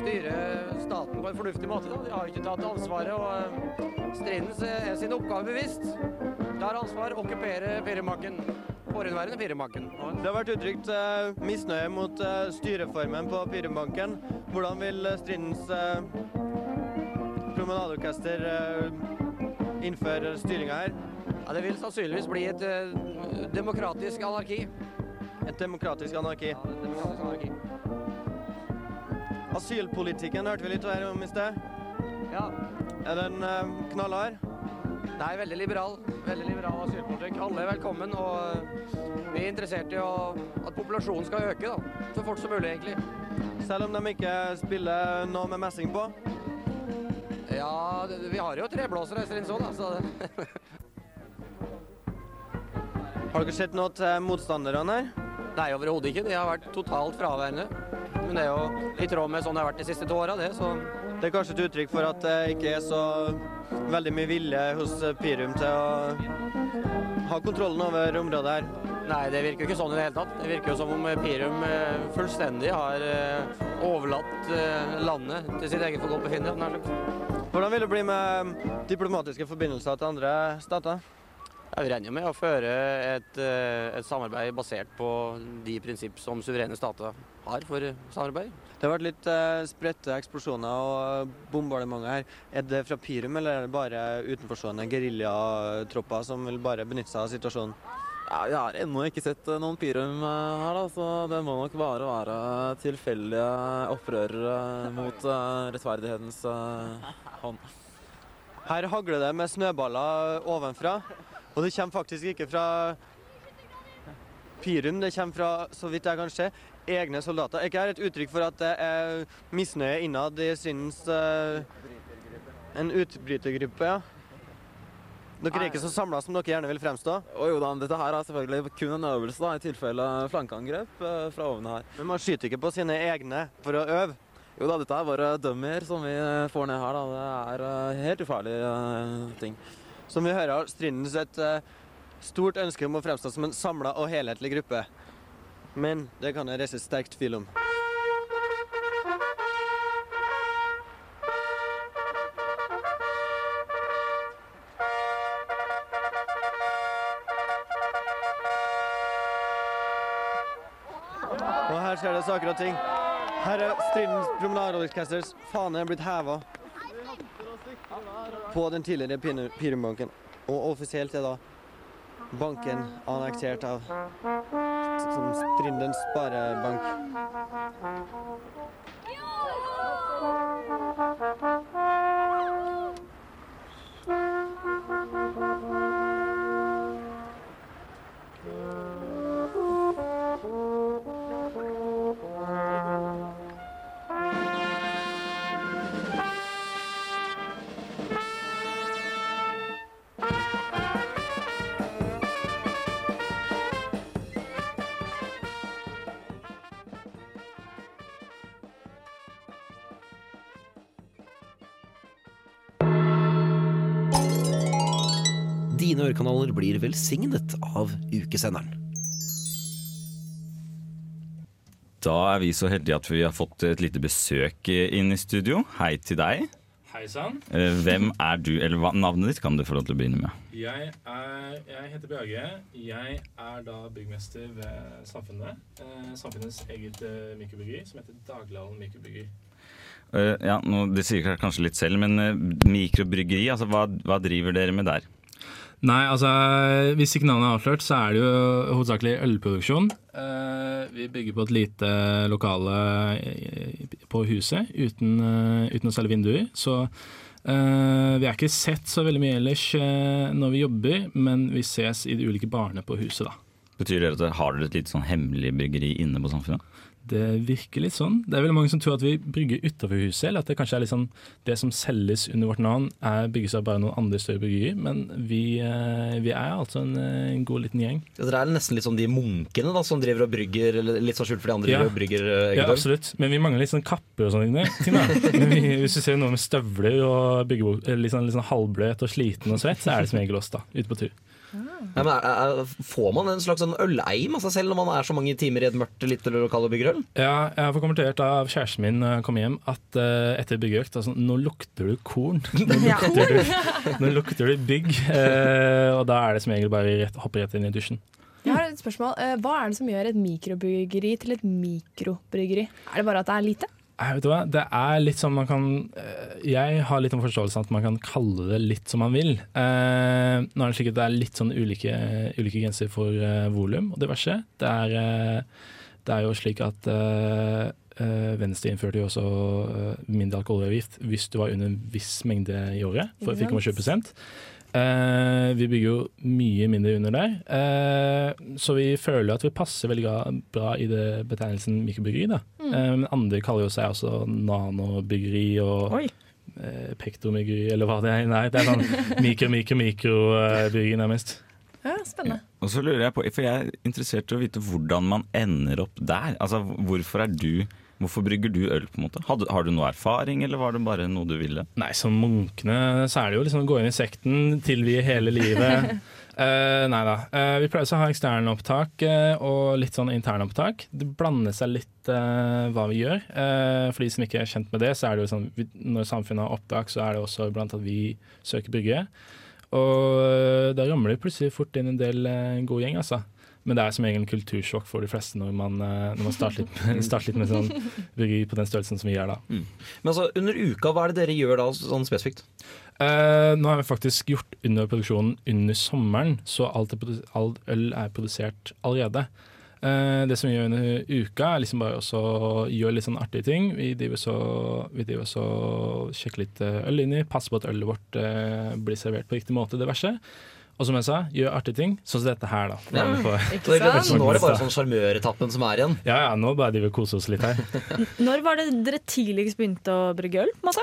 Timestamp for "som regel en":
383.94-384.30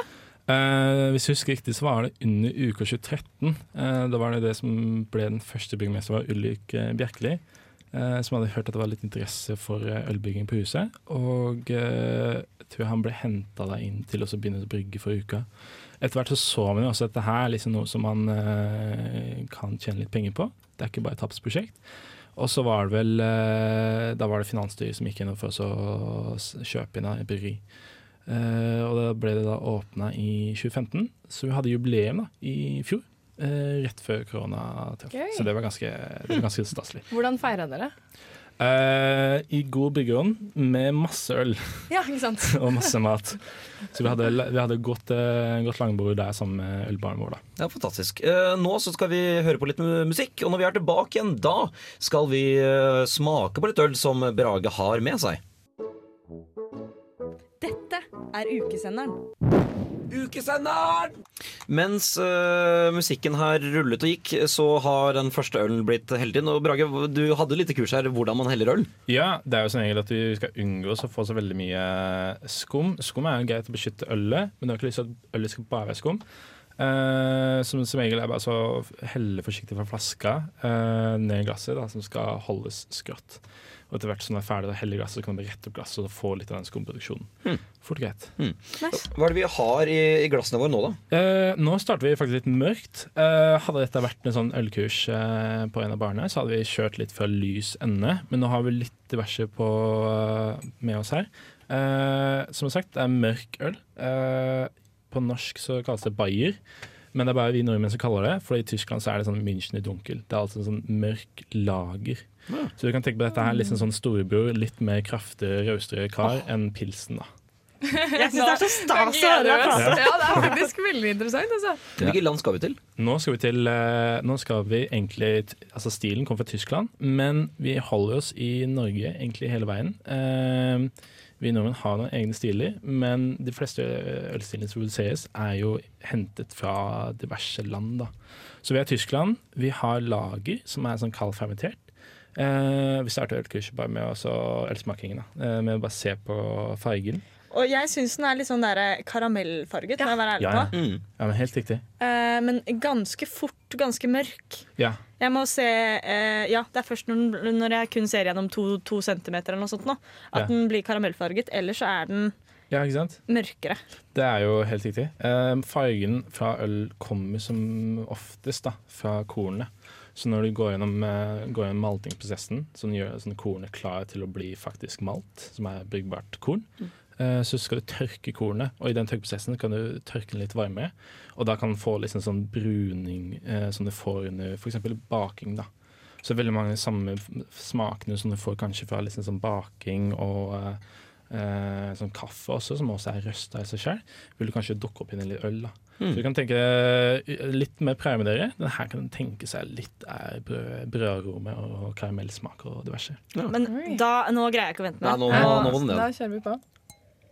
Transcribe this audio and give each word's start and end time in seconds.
Eh, 0.50 1.08
hvis 1.14 1.28
jeg 1.28 1.36
husker 1.36 1.54
riktig, 1.58 1.76
så 1.78 1.86
var 1.86 2.08
det 2.08 2.14
under 2.26 2.54
uka 2.70 2.86
2013. 2.86 3.52
Eh, 3.76 4.04
da 4.14 4.22
var 4.22 4.34
det 4.38 4.44
det 4.48 4.56
som 4.58 4.72
ble 5.12 5.28
den 5.28 5.42
første 5.46 5.78
byggmesteren, 5.78 6.22
var 6.22 6.32
Ulrik 6.34 6.74
eh, 6.78 6.94
Bjerkeli. 6.98 7.36
eh, 7.92 8.22
som 8.26 8.38
hadde 8.40 8.54
hørt 8.56 8.70
at 8.70 8.74
det 8.78 8.82
var 8.82 8.90
litt 8.94 9.04
interesse 9.06 9.58
for 9.60 9.84
eh, 9.86 10.06
ølbygging 10.10 10.48
på 10.50 10.62
huset. 10.62 10.96
Og 11.14 11.70
eh, 11.74 12.40
jeg 12.62 12.72
tror 12.74 12.90
han 12.94 13.04
ble 13.06 13.14
henta 13.20 13.68
inn 13.82 14.04
til 14.10 14.26
å 14.26 14.30
begynne 14.38 14.64
å 14.66 14.70
brygge 14.70 15.02
for 15.02 15.14
uka. 15.18 15.44
Etter 16.00 16.20
hvert 16.22 16.32
så 16.32 16.38
så 16.39 16.66
man 16.74 16.86
jo 16.86 16.89
også 16.93 17.10
at 17.10 17.12
dette 17.14 17.26
her 17.26 17.45
er 17.45 17.52
liksom 17.56 17.74
noe 17.76 17.88
som 17.91 18.06
man 18.06 18.22
eh, 18.32 19.41
kan 19.52 19.76
tjene 19.82 20.06
litt 20.06 20.12
penger 20.14 20.32
på. 20.38 20.47
Det 20.78 20.86
er 20.86 20.91
ikke 20.93 21.04
bare 21.04 21.18
et 21.18 21.24
tapsprosjekt. 21.26 21.76
Og 22.39 22.47
så 22.47 22.64
var 22.64 22.88
det 22.88 22.93
vel 22.95 23.20
eh, 23.20 24.14
Da 24.16 24.28
var 24.32 24.39
det 24.39 24.47
finansstyret 24.47 24.95
som 24.95 25.10
gikk 25.10 25.20
inn 25.26 25.34
for 25.36 25.52
å 25.52 26.36
kjøpe 26.39 27.02
inn 27.02 27.10
et 27.12 27.28
bryggeri. 27.28 27.58
Eh, 28.30 28.82
og 28.86 28.95
da 28.95 29.06
ble 29.18 29.34
det 29.39 29.43
da 29.47 29.58
åpna 29.58 30.12
i 30.16 30.54
2015, 30.56 31.10
så 31.34 31.50
vi 31.50 31.56
hadde 31.58 31.72
jubileum 31.74 32.24
da, 32.24 32.28
i 32.45 32.56
fjor. 32.88 33.02
eh, 33.41 33.82
rett 33.84 34.00
før 34.04 34.24
korona 34.30 34.62
traff. 35.02 35.16
Så 35.36 35.43
det 35.47 35.56
var 35.58 35.66
ganske, 35.66 35.89
det 35.89 36.36
var 36.38 36.45
ganske 36.47 36.66
staselig. 36.70 37.04
Hvordan 37.12 37.39
feira 37.41 37.66
dere? 37.72 37.91
Eh, 38.60 39.39
I 39.55 39.62
god 39.72 39.93
byggeånd 39.95 40.36
med 40.60 40.91
masse 40.97 41.32
øl 41.32 41.53
Ja, 41.95 42.01
ikke 42.03 42.20
sant? 42.20 42.43
og 42.62 42.74
masse 42.76 42.99
mat. 42.99 43.32
Så 43.95 44.03
vi 44.03 44.10
hadde, 44.12 44.28
vi 44.36 44.60
hadde 44.60 44.76
godt, 44.84 45.14
uh, 45.16 45.62
godt 45.64 45.80
langbord 45.80 46.18
der 46.20 46.36
sammen 46.36 46.60
med 46.60 46.89
ølbaren 46.91 47.22
vår. 47.24 47.38
da. 47.38 47.39
Ja, 47.62 47.70
Fantastisk. 47.72 48.20
Uh, 48.20 48.57
nå 48.60 48.76
så 48.84 48.91
skal 48.95 49.12
vi 49.14 49.22
høre 49.45 49.62
på 49.62 49.70
litt 49.70 49.80
musikk, 49.80 50.43
og 50.43 50.51
når 50.51 50.60
vi 50.60 50.68
er 50.68 50.76
tilbake 50.76 51.16
igjen, 51.16 51.38
da 51.39 51.55
skal 52.03 52.28
vi 52.32 52.43
smake 53.07 53.64
på 53.64 53.72
litt 53.72 53.80
øl 53.86 53.95
som 53.95 54.28
Brage 54.36 54.76
har 54.76 55.05
med 55.07 55.24
seg. 55.24 55.39
Dette 57.64 58.03
er 58.36 58.51
ukesenderen. 58.60 59.89
Ukesenderen! 60.10 61.16
Mens 61.70 62.12
uh, 62.20 62.89
musikken 62.95 63.38
her 63.39 63.64
rullet 63.76 64.03
og 64.03 64.12
gikk, 64.12 64.34
så 64.51 64.66
har 64.84 65.16
den 65.18 65.32
første 65.34 65.62
ølen 65.62 65.86
blitt 65.88 66.12
heldig 66.12 66.41
inn. 66.41 66.51
Og 66.51 66.62
Brage, 66.66 66.88
du 67.14 67.24
hadde 67.39 67.60
litt 67.60 67.74
kurs 67.78 67.93
her 67.95 68.10
hvordan 68.10 68.39
man 68.41 68.51
heller 68.51 68.74
øl. 68.76 68.86
Ja, 69.12 69.38
det 69.45 69.60
er 69.60 69.68
jo 69.68 69.74
som 69.74 69.84
regel 69.84 70.01
at 70.01 70.14
vi 70.14 70.22
skal 70.39 70.62
unngå 70.66 70.95
å 70.95 71.12
få 71.12 71.28
så 71.30 71.38
veldig 71.38 71.57
mye 71.60 71.84
skum. 72.49 72.95
Skum 73.03 73.30
er 73.30 73.41
jo 73.41 73.49
greit 73.53 73.70
å 73.70 73.76
beskytte 73.76 74.10
ølet, 74.14 74.55
men 74.57 74.68
du 74.68 74.74
har 74.74 74.82
ikke 74.82 74.89
lyst 74.89 75.03
til 75.03 75.12
at 75.12 75.38
ølet 75.39 75.55
skal 75.55 75.70
bare 75.72 75.91
være 75.91 76.01
skum. 76.01 76.24
Eh, 76.80 77.60
som 77.68 77.82
som 77.84 78.00
regel 78.00 78.22
er 78.22 78.30
bare 78.32 78.44
så 78.44 78.54
helle 79.14 79.44
forsiktig 79.44 79.76
fra 79.76 79.88
flaska 79.90 80.36
uh, 80.64 81.16
ned 81.20 81.42
i 81.42 81.48
glasset, 81.50 81.76
da, 81.76 81.90
som 81.92 82.04
skal 82.06 82.40
holdes 82.46 82.86
skrått. 82.96 83.42
Og 83.90 83.98
etter 83.98 84.12
hvert 84.12 84.22
som 84.22 84.36
det 84.38 84.44
er 84.44 84.46
ferdig, 84.46 84.70
da 84.70 84.78
heller 84.78 85.00
i 85.00 85.02
glasset, 85.02 85.18
så 85.18 85.26
kan 85.26 85.38
du 85.38 85.42
rette 85.42 85.72
opp 85.72 85.76
glasset 85.80 86.04
og 86.04 86.12
få 86.14 86.36
litt 86.38 86.52
av 86.54 86.60
den 86.60 86.68
skumproduksjonen. 86.68 87.26
Hmm. 87.42 87.58
Fort 87.82 87.98
og 87.98 88.04
greit. 88.06 88.28
Hva 88.38 89.26
er 89.26 89.34
det 89.34 89.40
vi 89.40 89.48
har 89.56 89.90
i, 89.90 90.00
i 90.22 90.30
glassene 90.30 90.60
våre 90.62 90.70
nå, 90.70 90.82
da? 90.86 90.92
Eh, 91.18 91.58
nå 91.58 91.74
starter 91.82 92.06
vi 92.06 92.18
faktisk 92.20 92.38
litt 92.38 92.52
mørkt. 92.54 93.08
Eh, 93.18 93.56
hadde 93.66 93.82
dette 93.82 94.04
vært 94.06 94.30
en 94.30 94.36
sånn 94.36 94.52
ølkurs 94.62 95.00
eh, 95.10 95.64
på 95.74 95.82
en 95.82 95.96
av 95.96 96.02
barene, 96.04 96.30
så 96.30 96.44
hadde 96.44 96.54
vi 96.54 96.70
kjørt 96.70 97.02
litt 97.02 97.16
fra 97.16 97.26
lys 97.32 97.74
ende. 97.82 98.20
Men 98.30 98.46
nå 98.46 98.52
har 98.54 98.68
vi 98.68 98.78
litt 98.78 99.00
diverse 99.10 99.50
på, 99.58 99.70
eh, 100.12 100.70
med 100.86 101.02
oss 101.02 101.16
her. 101.18 101.26
Eh, 101.74 102.46
som 102.54 102.70
sagt, 102.70 102.94
det 102.94 103.02
er 103.08 103.18
mørk 103.26 103.58
øl. 103.72 103.82
På 105.14 105.24
norsk 105.24 105.62
så 105.62 105.82
kalles 105.86 106.05
det 106.05 106.16
bayer. 106.18 106.57
Men 107.18 107.26
det 107.26 107.34
er 107.34 107.39
bare 107.39 107.53
vi 107.55 107.64
nordmenn 107.66 107.89
som 107.89 108.01
kaller 108.01 108.28
det, 108.28 108.36
for 108.45 108.60
i 108.60 108.66
Tyskland 108.68 109.01
så 109.01 109.12
er 109.12 109.22
det 109.22 109.30
sånn 109.30 109.41
München 109.41 109.80
i 109.80 109.84
dunkel. 109.86 110.22
Det 110.30 110.36
er 110.36 110.43
altså 110.43 110.62
en 110.62 110.68
sånn 110.68 110.99
mørk 111.01 111.43
lager. 111.55 112.22
Så 112.49 112.88
du 112.88 112.93
kan 112.93 113.03
tenke 113.05 113.20
på 113.20 113.26
dette 113.26 113.43
her 113.45 113.57
litt 113.57 113.70
sånn, 113.70 113.93
storebror, 113.93 114.53
litt 114.57 114.80
mer 114.82 115.01
kraftig, 115.05 115.49
raustere 115.68 116.10
kar 116.14 116.41
enn 116.49 116.70
pilsen, 116.76 117.22
da. 117.22 117.28
Jeg 117.80 118.32
syns 118.34 118.34
det 118.36 118.45
er 118.51 118.60
så 118.60 118.68
stas 118.74 119.18
å 119.22 119.30
høre 119.32 119.43
deg 119.45 119.62
prate. 119.64 119.91
Ja, 120.03 120.16
det 120.20 120.26
er 120.28 120.41
faktisk 120.43 120.82
veldig 120.84 121.12
interessant. 121.16 121.53
Altså. 121.55 121.76
Hvilket 122.01 122.26
land 122.26 122.41
skal 122.41 122.57
vi 122.57 122.62
til? 122.66 122.74
Nå 123.07 123.16
skal 123.24 123.36
vi 123.38 123.39
til 123.45 123.70
eh, 123.72 124.18
Nå 124.28 124.36
skal 124.41 124.66
vi 124.68 124.82
egentlig 124.89 125.30
Altså 125.70 125.93
Stilen 125.93 126.28
kommer 126.28 126.43
fra 126.43 126.49
Tyskland, 126.51 126.89
men 126.99 127.45
vi 127.55 127.78
holder 127.80 128.20
oss 128.20 128.34
i 128.36 128.66
Norge 128.68 129.14
egentlig 129.14 129.51
hele 129.53 129.70
veien. 129.70 129.93
Eh, 130.03 131.07
vi 131.40 131.52
nordmenn 131.56 131.78
har 131.82 131.98
noen 131.98 132.12
egne 132.16 132.36
stiler, 132.36 132.74
men 132.84 133.36
de 133.40 133.52
fleste 133.56 133.84
ølstilene 134.34 134.68
som 134.68 134.82
produseres, 134.82 135.28
er 135.36 135.54
jo 135.62 135.78
hentet 136.10 136.54
fra 136.56 137.12
diverse 137.16 137.64
land. 137.64 138.00
da. 138.02 138.08
Så 138.62 138.74
vi 138.76 138.80
har 138.82 138.86
Tyskland. 138.90 139.38
Vi 139.56 139.70
har 139.70 140.02
lager, 140.02 140.60
som 140.66 140.86
er 140.86 140.98
sånn 141.00 141.16
kaldfermentert. 141.16 141.78
Eh, 142.38 143.00
vi 143.04 143.10
starter 143.10 143.40
ølkurset 143.42 143.76
bare 143.76 143.90
med 143.90 144.04
ølsmakingen. 144.04 145.24
eh, 145.40 145.62
Med 145.62 145.78
å 145.78 145.82
bare 145.82 145.92
se 145.92 146.16
på 146.16 146.78
fargen. 146.78 147.22
Og 147.58 147.66
jeg 147.70 147.89
syns 147.89 148.16
den 148.20 148.26
er 148.30 148.36
litt 148.38 148.47
sånn 148.50 148.62
der 148.62 149.02
karamellfarget, 149.10 150.00
må 150.04 150.12
jeg 150.14 150.20
være 150.20 150.34
ærlig 150.38 150.45
Ja, 150.45 150.52
ja. 150.54 150.66
på. 150.70 150.82
ja, 151.20 151.28
men 151.30 151.36
helt 151.39 151.56
riktig. 151.58 151.80
Eh, 152.00 152.39
men 152.45 152.60
ganske 152.80 153.28
fort, 153.28 153.78
ganske 153.80 154.08
mørk. 154.12 154.60
Ja. 154.78 154.93
Jeg 155.20 155.32
må 155.36 155.45
se 155.50 155.64
eh, 155.66 156.45
Ja, 156.52 156.62
det 156.72 156.80
er 156.84 156.88
først 156.88 157.08
når, 157.10 157.50
når 157.58 157.76
jeg 157.80 157.89
kun 157.95 158.08
ser 158.08 158.26
gjennom 158.30 158.50
to, 158.54 158.78
to 158.88 159.02
centimeter 159.02 159.54
eller 159.54 159.66
noe 159.66 159.72
sånt 159.74 159.86
nå, 159.89 159.97
at 160.32 160.43
Ja. 160.43 160.45
den 160.47 160.68
blir 160.72 160.84
karamellfarget. 160.86 161.50
Ellers 161.52 161.82
så 161.82 161.89
er 161.89 162.06
den 162.12 162.30
Ja, 162.70 162.84
ikke 162.86 162.93
sant? 163.00 163.20
mørkere. 163.28 163.78
Det 164.14 164.24
er 164.24 164.43
jo 164.45 164.64
helt 164.64 164.84
riktig. 164.86 165.10
Eh, 165.20 165.56
fargen 165.66 166.24
fra 166.30 166.56
øl 166.62 166.91
kommer 167.02 167.39
som 167.41 168.06
oftest 168.08 168.64
da, 168.70 168.74
fra 168.88 169.24
kornene. 169.26 169.68
Så 170.14 170.28
når 170.30 170.43
du 170.43 170.52
går 170.54 170.74
gjennom, 170.76 170.95
eh, 171.04 171.47
går 171.50 171.66
gjennom 171.70 171.82
maltingsprosessen, 171.82 172.66
som 172.76 172.91
gjør 172.91 173.18
sånn 173.24 173.36
kornet 173.39 173.72
klar 173.72 174.06
til 174.06 174.22
å 174.22 174.28
bli 174.32 174.54
faktisk 174.56 175.02
malt, 175.02 175.50
som 175.56 175.66
er 175.66 175.84
bryggbart 175.86 176.39
korn, 176.43 176.64
eh, 176.82 176.86
så 177.43 177.57
skal 177.59 177.82
du 177.82 177.86
tørke 177.91 178.32
kornet, 178.36 178.72
og 178.80 178.89
i 178.89 178.93
den 178.95 179.07
tørkeprosessen 179.09 179.57
kan 179.59 179.72
du 179.76 179.99
tørke 180.07 180.32
den 180.36 180.41
litt 180.43 180.55
varmere. 180.55 180.91
Og 181.36 181.45
da 181.49 181.55
kan 181.59 181.74
du 181.74 181.80
få 181.82 181.97
liksom 181.99 182.22
sånn 182.24 182.45
bruning 182.53 183.39
eh, 183.45 183.70
som 183.76 183.86
du 183.88 183.91
får 183.91 184.30
under 184.32 184.53
f.eks. 184.55 184.80
baking. 185.09 185.57
da. 185.59 185.65
Så 186.24 186.36
veldig 186.36 186.51
mange 186.55 186.78
samme 186.80 187.13
smakene 187.55 188.17
som 188.20 188.32
du 188.32 188.38
får 188.39 188.57
kanskje 188.59 188.88
fra 188.89 188.99
liksom 189.05 189.24
sånn 189.24 189.38
baking 189.43 190.09
og 190.15 190.55
eh, 190.57 190.74
eh, 191.32 191.91
sånn 191.99 192.11
kaffe 192.15 192.55
også, 192.57 192.76
som 192.80 192.89
også 192.91 193.13
er 193.13 193.28
røsta 193.30 193.61
i 193.63 193.70
seg 193.70 193.80
selv, 193.84 194.17
vil 194.39 194.49
du 194.49 194.55
kanskje 194.55 194.76
dukke 194.80 195.05
opp 195.05 195.13
i 195.13 195.20
en 195.20 195.30
litt 195.30 195.45
øl. 195.47 195.61
da. 195.67 195.72
Mm. 195.99 196.09
Så 196.09 196.15
du 196.15 196.24
kan 196.24 196.36
tenke 196.36 196.55
eh, 196.59 197.45
litt 197.51 197.82
mer 197.84 197.95
prøve 197.99 198.22
med 198.24 198.28
dere. 198.32 198.49
Den 198.59 198.72
her 198.76 198.88
kan 198.91 199.07
tenke 199.11 199.47
seg 199.51 199.67
litt 199.76 200.05
er 200.07 200.39
brød, 200.47 200.88
brødarome 200.91 201.55
og 201.59 201.89
karamellsmak 201.99 202.63
og 202.72 202.82
diverse. 202.88 203.15
Men 203.36 203.67
da, 203.99 204.11
nå 204.32 204.47
greier 204.51 204.70
jeg 204.72 204.78
ikke 204.78 204.86
å 204.86 204.89
vente 204.89 205.03
mer. 205.03 205.20
nå- 205.20 205.32
nå- 205.32 205.63
nå 205.67 205.72
nå, 205.76 205.82
nå. 205.91 205.97
Da 205.99 206.09
kjører 206.15 206.36
vi 206.38 206.43
på. 206.47 206.55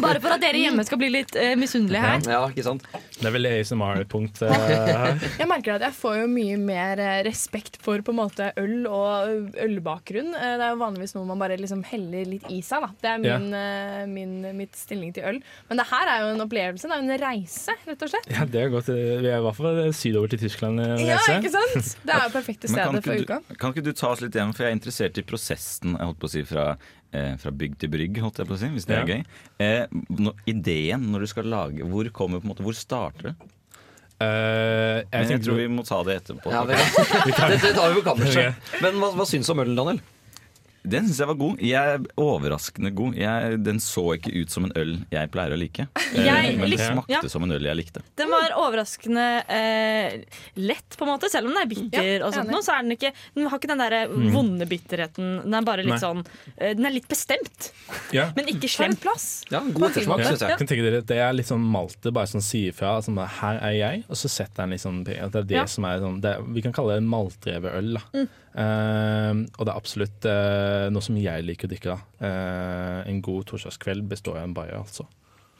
Bare 0.00 0.20
for 0.22 0.32
at 0.34 0.42
dere 0.42 0.60
hjemme 0.62 0.84
skal 0.86 0.98
bli 1.00 1.08
litt 1.12 1.34
uh, 1.36 1.52
misunnelige 1.58 2.00
her. 2.02 2.22
Ja, 2.30 2.40
ikke 2.50 2.64
sant? 2.66 2.84
Det 3.20 3.26
er 3.28 3.34
vel 3.34 3.48
ASMR-punkt 3.50 4.42
uh, 4.46 4.52
her. 4.52 5.18
Jeg 5.40 5.48
merker 5.50 5.76
at 5.76 5.84
jeg 5.86 5.96
får 5.96 6.18
jo 6.22 6.26
mye 6.30 6.56
mer 6.60 7.00
eh, 7.02 7.18
respekt 7.26 7.78
for 7.84 8.00
på 8.04 8.12
en 8.14 8.18
måte 8.20 8.50
øl 8.60 8.86
og 8.88 9.54
ølbakgrunn. 9.60 10.30
Eh, 10.36 10.54
Det 10.60 10.64
er 10.66 10.72
jo 10.74 10.78
vanligvis 10.80 11.14
noe 11.16 11.26
man 11.28 11.40
bare 11.40 11.56
liksom 11.60 11.82
heller 11.88 12.28
litt 12.28 12.46
i 12.52 12.60
seg. 12.64 12.84
Da. 12.84 12.90
Det 13.00 13.10
er 13.10 13.26
Ja. 13.30 13.38
min, 13.40 13.54
eh, 13.56 14.04
min, 14.10 14.34
mitt 14.58 14.76
stilling 14.78 15.12
til 15.16 15.26
øl. 15.30 15.40
Men 15.68 15.80
det 15.82 15.86
her 15.90 16.10
er 16.14 16.24
jo 16.24 16.30
en 16.34 16.44
opplevelse. 16.46 16.88
Det 16.88 16.96
er 16.96 17.02
jo 17.02 17.08
en 17.10 17.22
reise, 17.24 17.76
rett 17.88 18.04
og 18.06 18.12
slett. 18.14 18.30
Ja, 18.32 18.44
det 18.48 18.62
er 18.64 18.72
godt. 18.72 18.88
Vi 18.92 19.28
er 19.30 19.38
i 19.40 19.44
hvert 19.46 19.58
fall 19.60 19.80
sydover 19.96 20.32
til 20.32 20.42
Tyskland. 20.46 20.80
eh, 20.84 21.04
Ja, 21.10 21.18
ikke 21.36 21.52
sant? 21.56 21.92
Det 22.06 22.14
er 22.16 22.24
jo 22.28 22.32
perfekte 22.36 22.70
Men 22.70 22.80
kan 22.80 23.00
stedet 23.00 23.04
for 23.04 23.12
ikke, 23.24 23.28
uka. 23.40 23.40
du, 23.48 23.60
kan 23.64 23.74
ikke 23.76 23.86
du 23.88 23.92
ta 23.92 24.12
oss 24.14 24.24
litt 24.24 24.36
hjem, 24.38 24.54
for 24.56 24.64
jeg 24.66 24.72
er 24.72 24.78
interessert 24.80 25.18
i 25.20 25.26
prosessen 25.26 25.96
jeg 25.96 26.06
holdt 26.10 26.20
på 26.22 26.28
å 26.30 26.34
si, 26.36 26.44
fra, 26.48 26.66
eh, 27.12 27.36
fra 27.42 27.50
bygg 27.50 27.78
til 27.78 27.90
brygg, 27.92 28.18
holdt 28.22 28.38
jeg 28.42 28.46
på 28.50 28.54
å 28.56 28.60
si, 28.60 28.68
hvis 28.74 28.86
det 28.86 28.96
Ja. 28.96 29.02
er 29.02 29.06
gøy. 29.06 29.24
Eh, 29.58 29.86
no, 30.18 30.32
ideen 30.46 31.08
når 31.12 31.20
du 31.20 31.26
skal 31.26 31.44
lage, 31.50 31.82
hvor 31.86 32.10
kommer 32.12 32.40
på 32.40 32.46
en 32.48 32.52
måte, 32.54 32.62
hvor 32.66 32.76
starter 32.76 33.30
det? 33.30 33.34
Eh, 34.20 35.00
Men 35.12 35.30
jeg 35.32 35.40
tror 35.46 35.56
vi 35.56 35.68
må 35.72 35.82
ta 35.86 36.02
det 36.04 36.18
etterpå. 36.22 36.50
Ja, 36.52 36.64
det, 36.68 36.76
det 37.62 37.74
tar 37.74 37.88
vi 37.94 38.00
på 38.00 38.04
kammerset. 38.10 38.54
Men 38.84 38.98
hva, 39.00 39.12
hva 39.16 39.24
syns 39.28 39.46
du 39.48 39.54
om 39.54 39.62
ølen, 39.64 39.76
Daniel? 39.78 40.00
Den 40.82 41.04
syns 41.08 41.18
jeg 41.20 41.28
var 41.28 41.36
god. 41.36 41.58
Jeg 41.60 41.94
er 41.94 42.04
overraskende 42.16 42.90
god. 42.96 43.14
Jeg, 43.20 43.58
den 43.66 43.80
så 43.84 44.04
ikke 44.16 44.32
ut 44.40 44.50
som 44.50 44.64
en 44.64 44.72
øl 44.80 44.94
jeg 45.12 45.30
pleier 45.30 45.52
å 45.52 45.58
like. 45.60 45.86
Eh, 46.10 46.24
Jeg 46.26 46.56
men 46.58 46.70
det 46.72 46.80
smakte 46.80 47.12
ja. 47.12 47.20
som 47.30 47.44
en 47.46 47.52
øl 47.54 47.62
jeg 47.68 47.76
likte. 47.78 48.00
Den 48.18 48.30
var 48.32 48.50
overraskende 48.58 49.26
eh, 49.46 50.16
lett, 50.58 50.96
på 50.98 51.04
en 51.06 51.10
måte. 51.12 51.28
Selv 51.30 51.46
om 51.46 51.54
den 51.54 51.62
er 51.62 51.68
bitter, 51.70 52.08
Ja, 52.18 52.24
og 52.26 52.34
sånt 52.34 52.50
nå, 52.50 52.58
så 52.66 52.74
er 52.74 52.82
den 52.82 52.96
ikke 52.96 53.12
Den 53.36 53.46
har 53.46 53.60
ikke 53.60 53.70
den 53.70 53.78
der 53.84 53.96
Mm. 54.10 54.30
vonde 54.34 54.66
bitterheten. 54.66 55.28
Den 55.44 55.54
er 55.54 55.62
bare 55.66 55.84
litt 55.84 55.92
Nei. 55.94 56.00
sånn 56.02 56.24
eh, 56.56 56.72
Den 56.74 56.86
er 56.88 56.94
litt 56.96 57.06
bestemt, 57.10 57.70
Ja. 58.14 58.30
men 58.36 58.48
ikke 58.50 58.68
slem. 58.70 58.96
plass. 59.00 59.44
Ja, 59.50 59.60
god 59.60 59.90
en 59.90 59.92
syns 59.94 60.40
jeg. 60.42 60.50
Ja. 60.50 60.56
Kan 60.58 60.66
tenke 60.66 60.82
dere, 60.88 61.02
det 61.06 61.18
er 61.22 61.32
litt 61.36 61.46
sånn 61.46 61.62
Malte 61.62 62.10
bare 62.12 62.26
sånn 62.26 62.42
sier 62.42 62.74
fra. 62.74 62.96
Sånn, 63.04 63.14
bare, 63.20 63.30
her 63.40 63.60
er 63.70 63.76
jeg, 63.78 64.04
og 64.08 64.16
så 64.18 64.28
setter 64.32 64.64
han 64.64 64.70
liksom 64.74 65.04
Det 65.06 65.18
er 65.20 65.30
det 65.44 65.50
Ja. 65.56 65.64
som 65.66 65.84
er 65.84 65.98
sånn 66.02 66.20
det, 66.20 66.34
Vi 66.54 66.62
kan 66.62 66.72
kalle 66.72 66.98
det 66.98 67.04
maltdrevet 67.06 67.74
øl. 67.78 67.94
Da. 67.94 68.02
Mm. 68.18 68.28
Eh, 68.54 69.32
og 69.58 69.62
det 69.66 69.70
er 69.70 69.76
absolutt 69.78 70.26
uh, 70.26 70.88
noe 70.90 71.04
som 71.04 71.16
jeg 71.20 71.44
liker 71.46 71.68
å 71.68 71.70
drikke. 71.70 71.94
Eh, 72.20 72.98
en 73.10 73.20
god 73.22 73.46
torsdagskveld 73.52 74.08
består 74.10 74.40
av 74.40 74.48
en 74.48 74.54
bayer, 74.56 74.76
altså. 74.80 75.06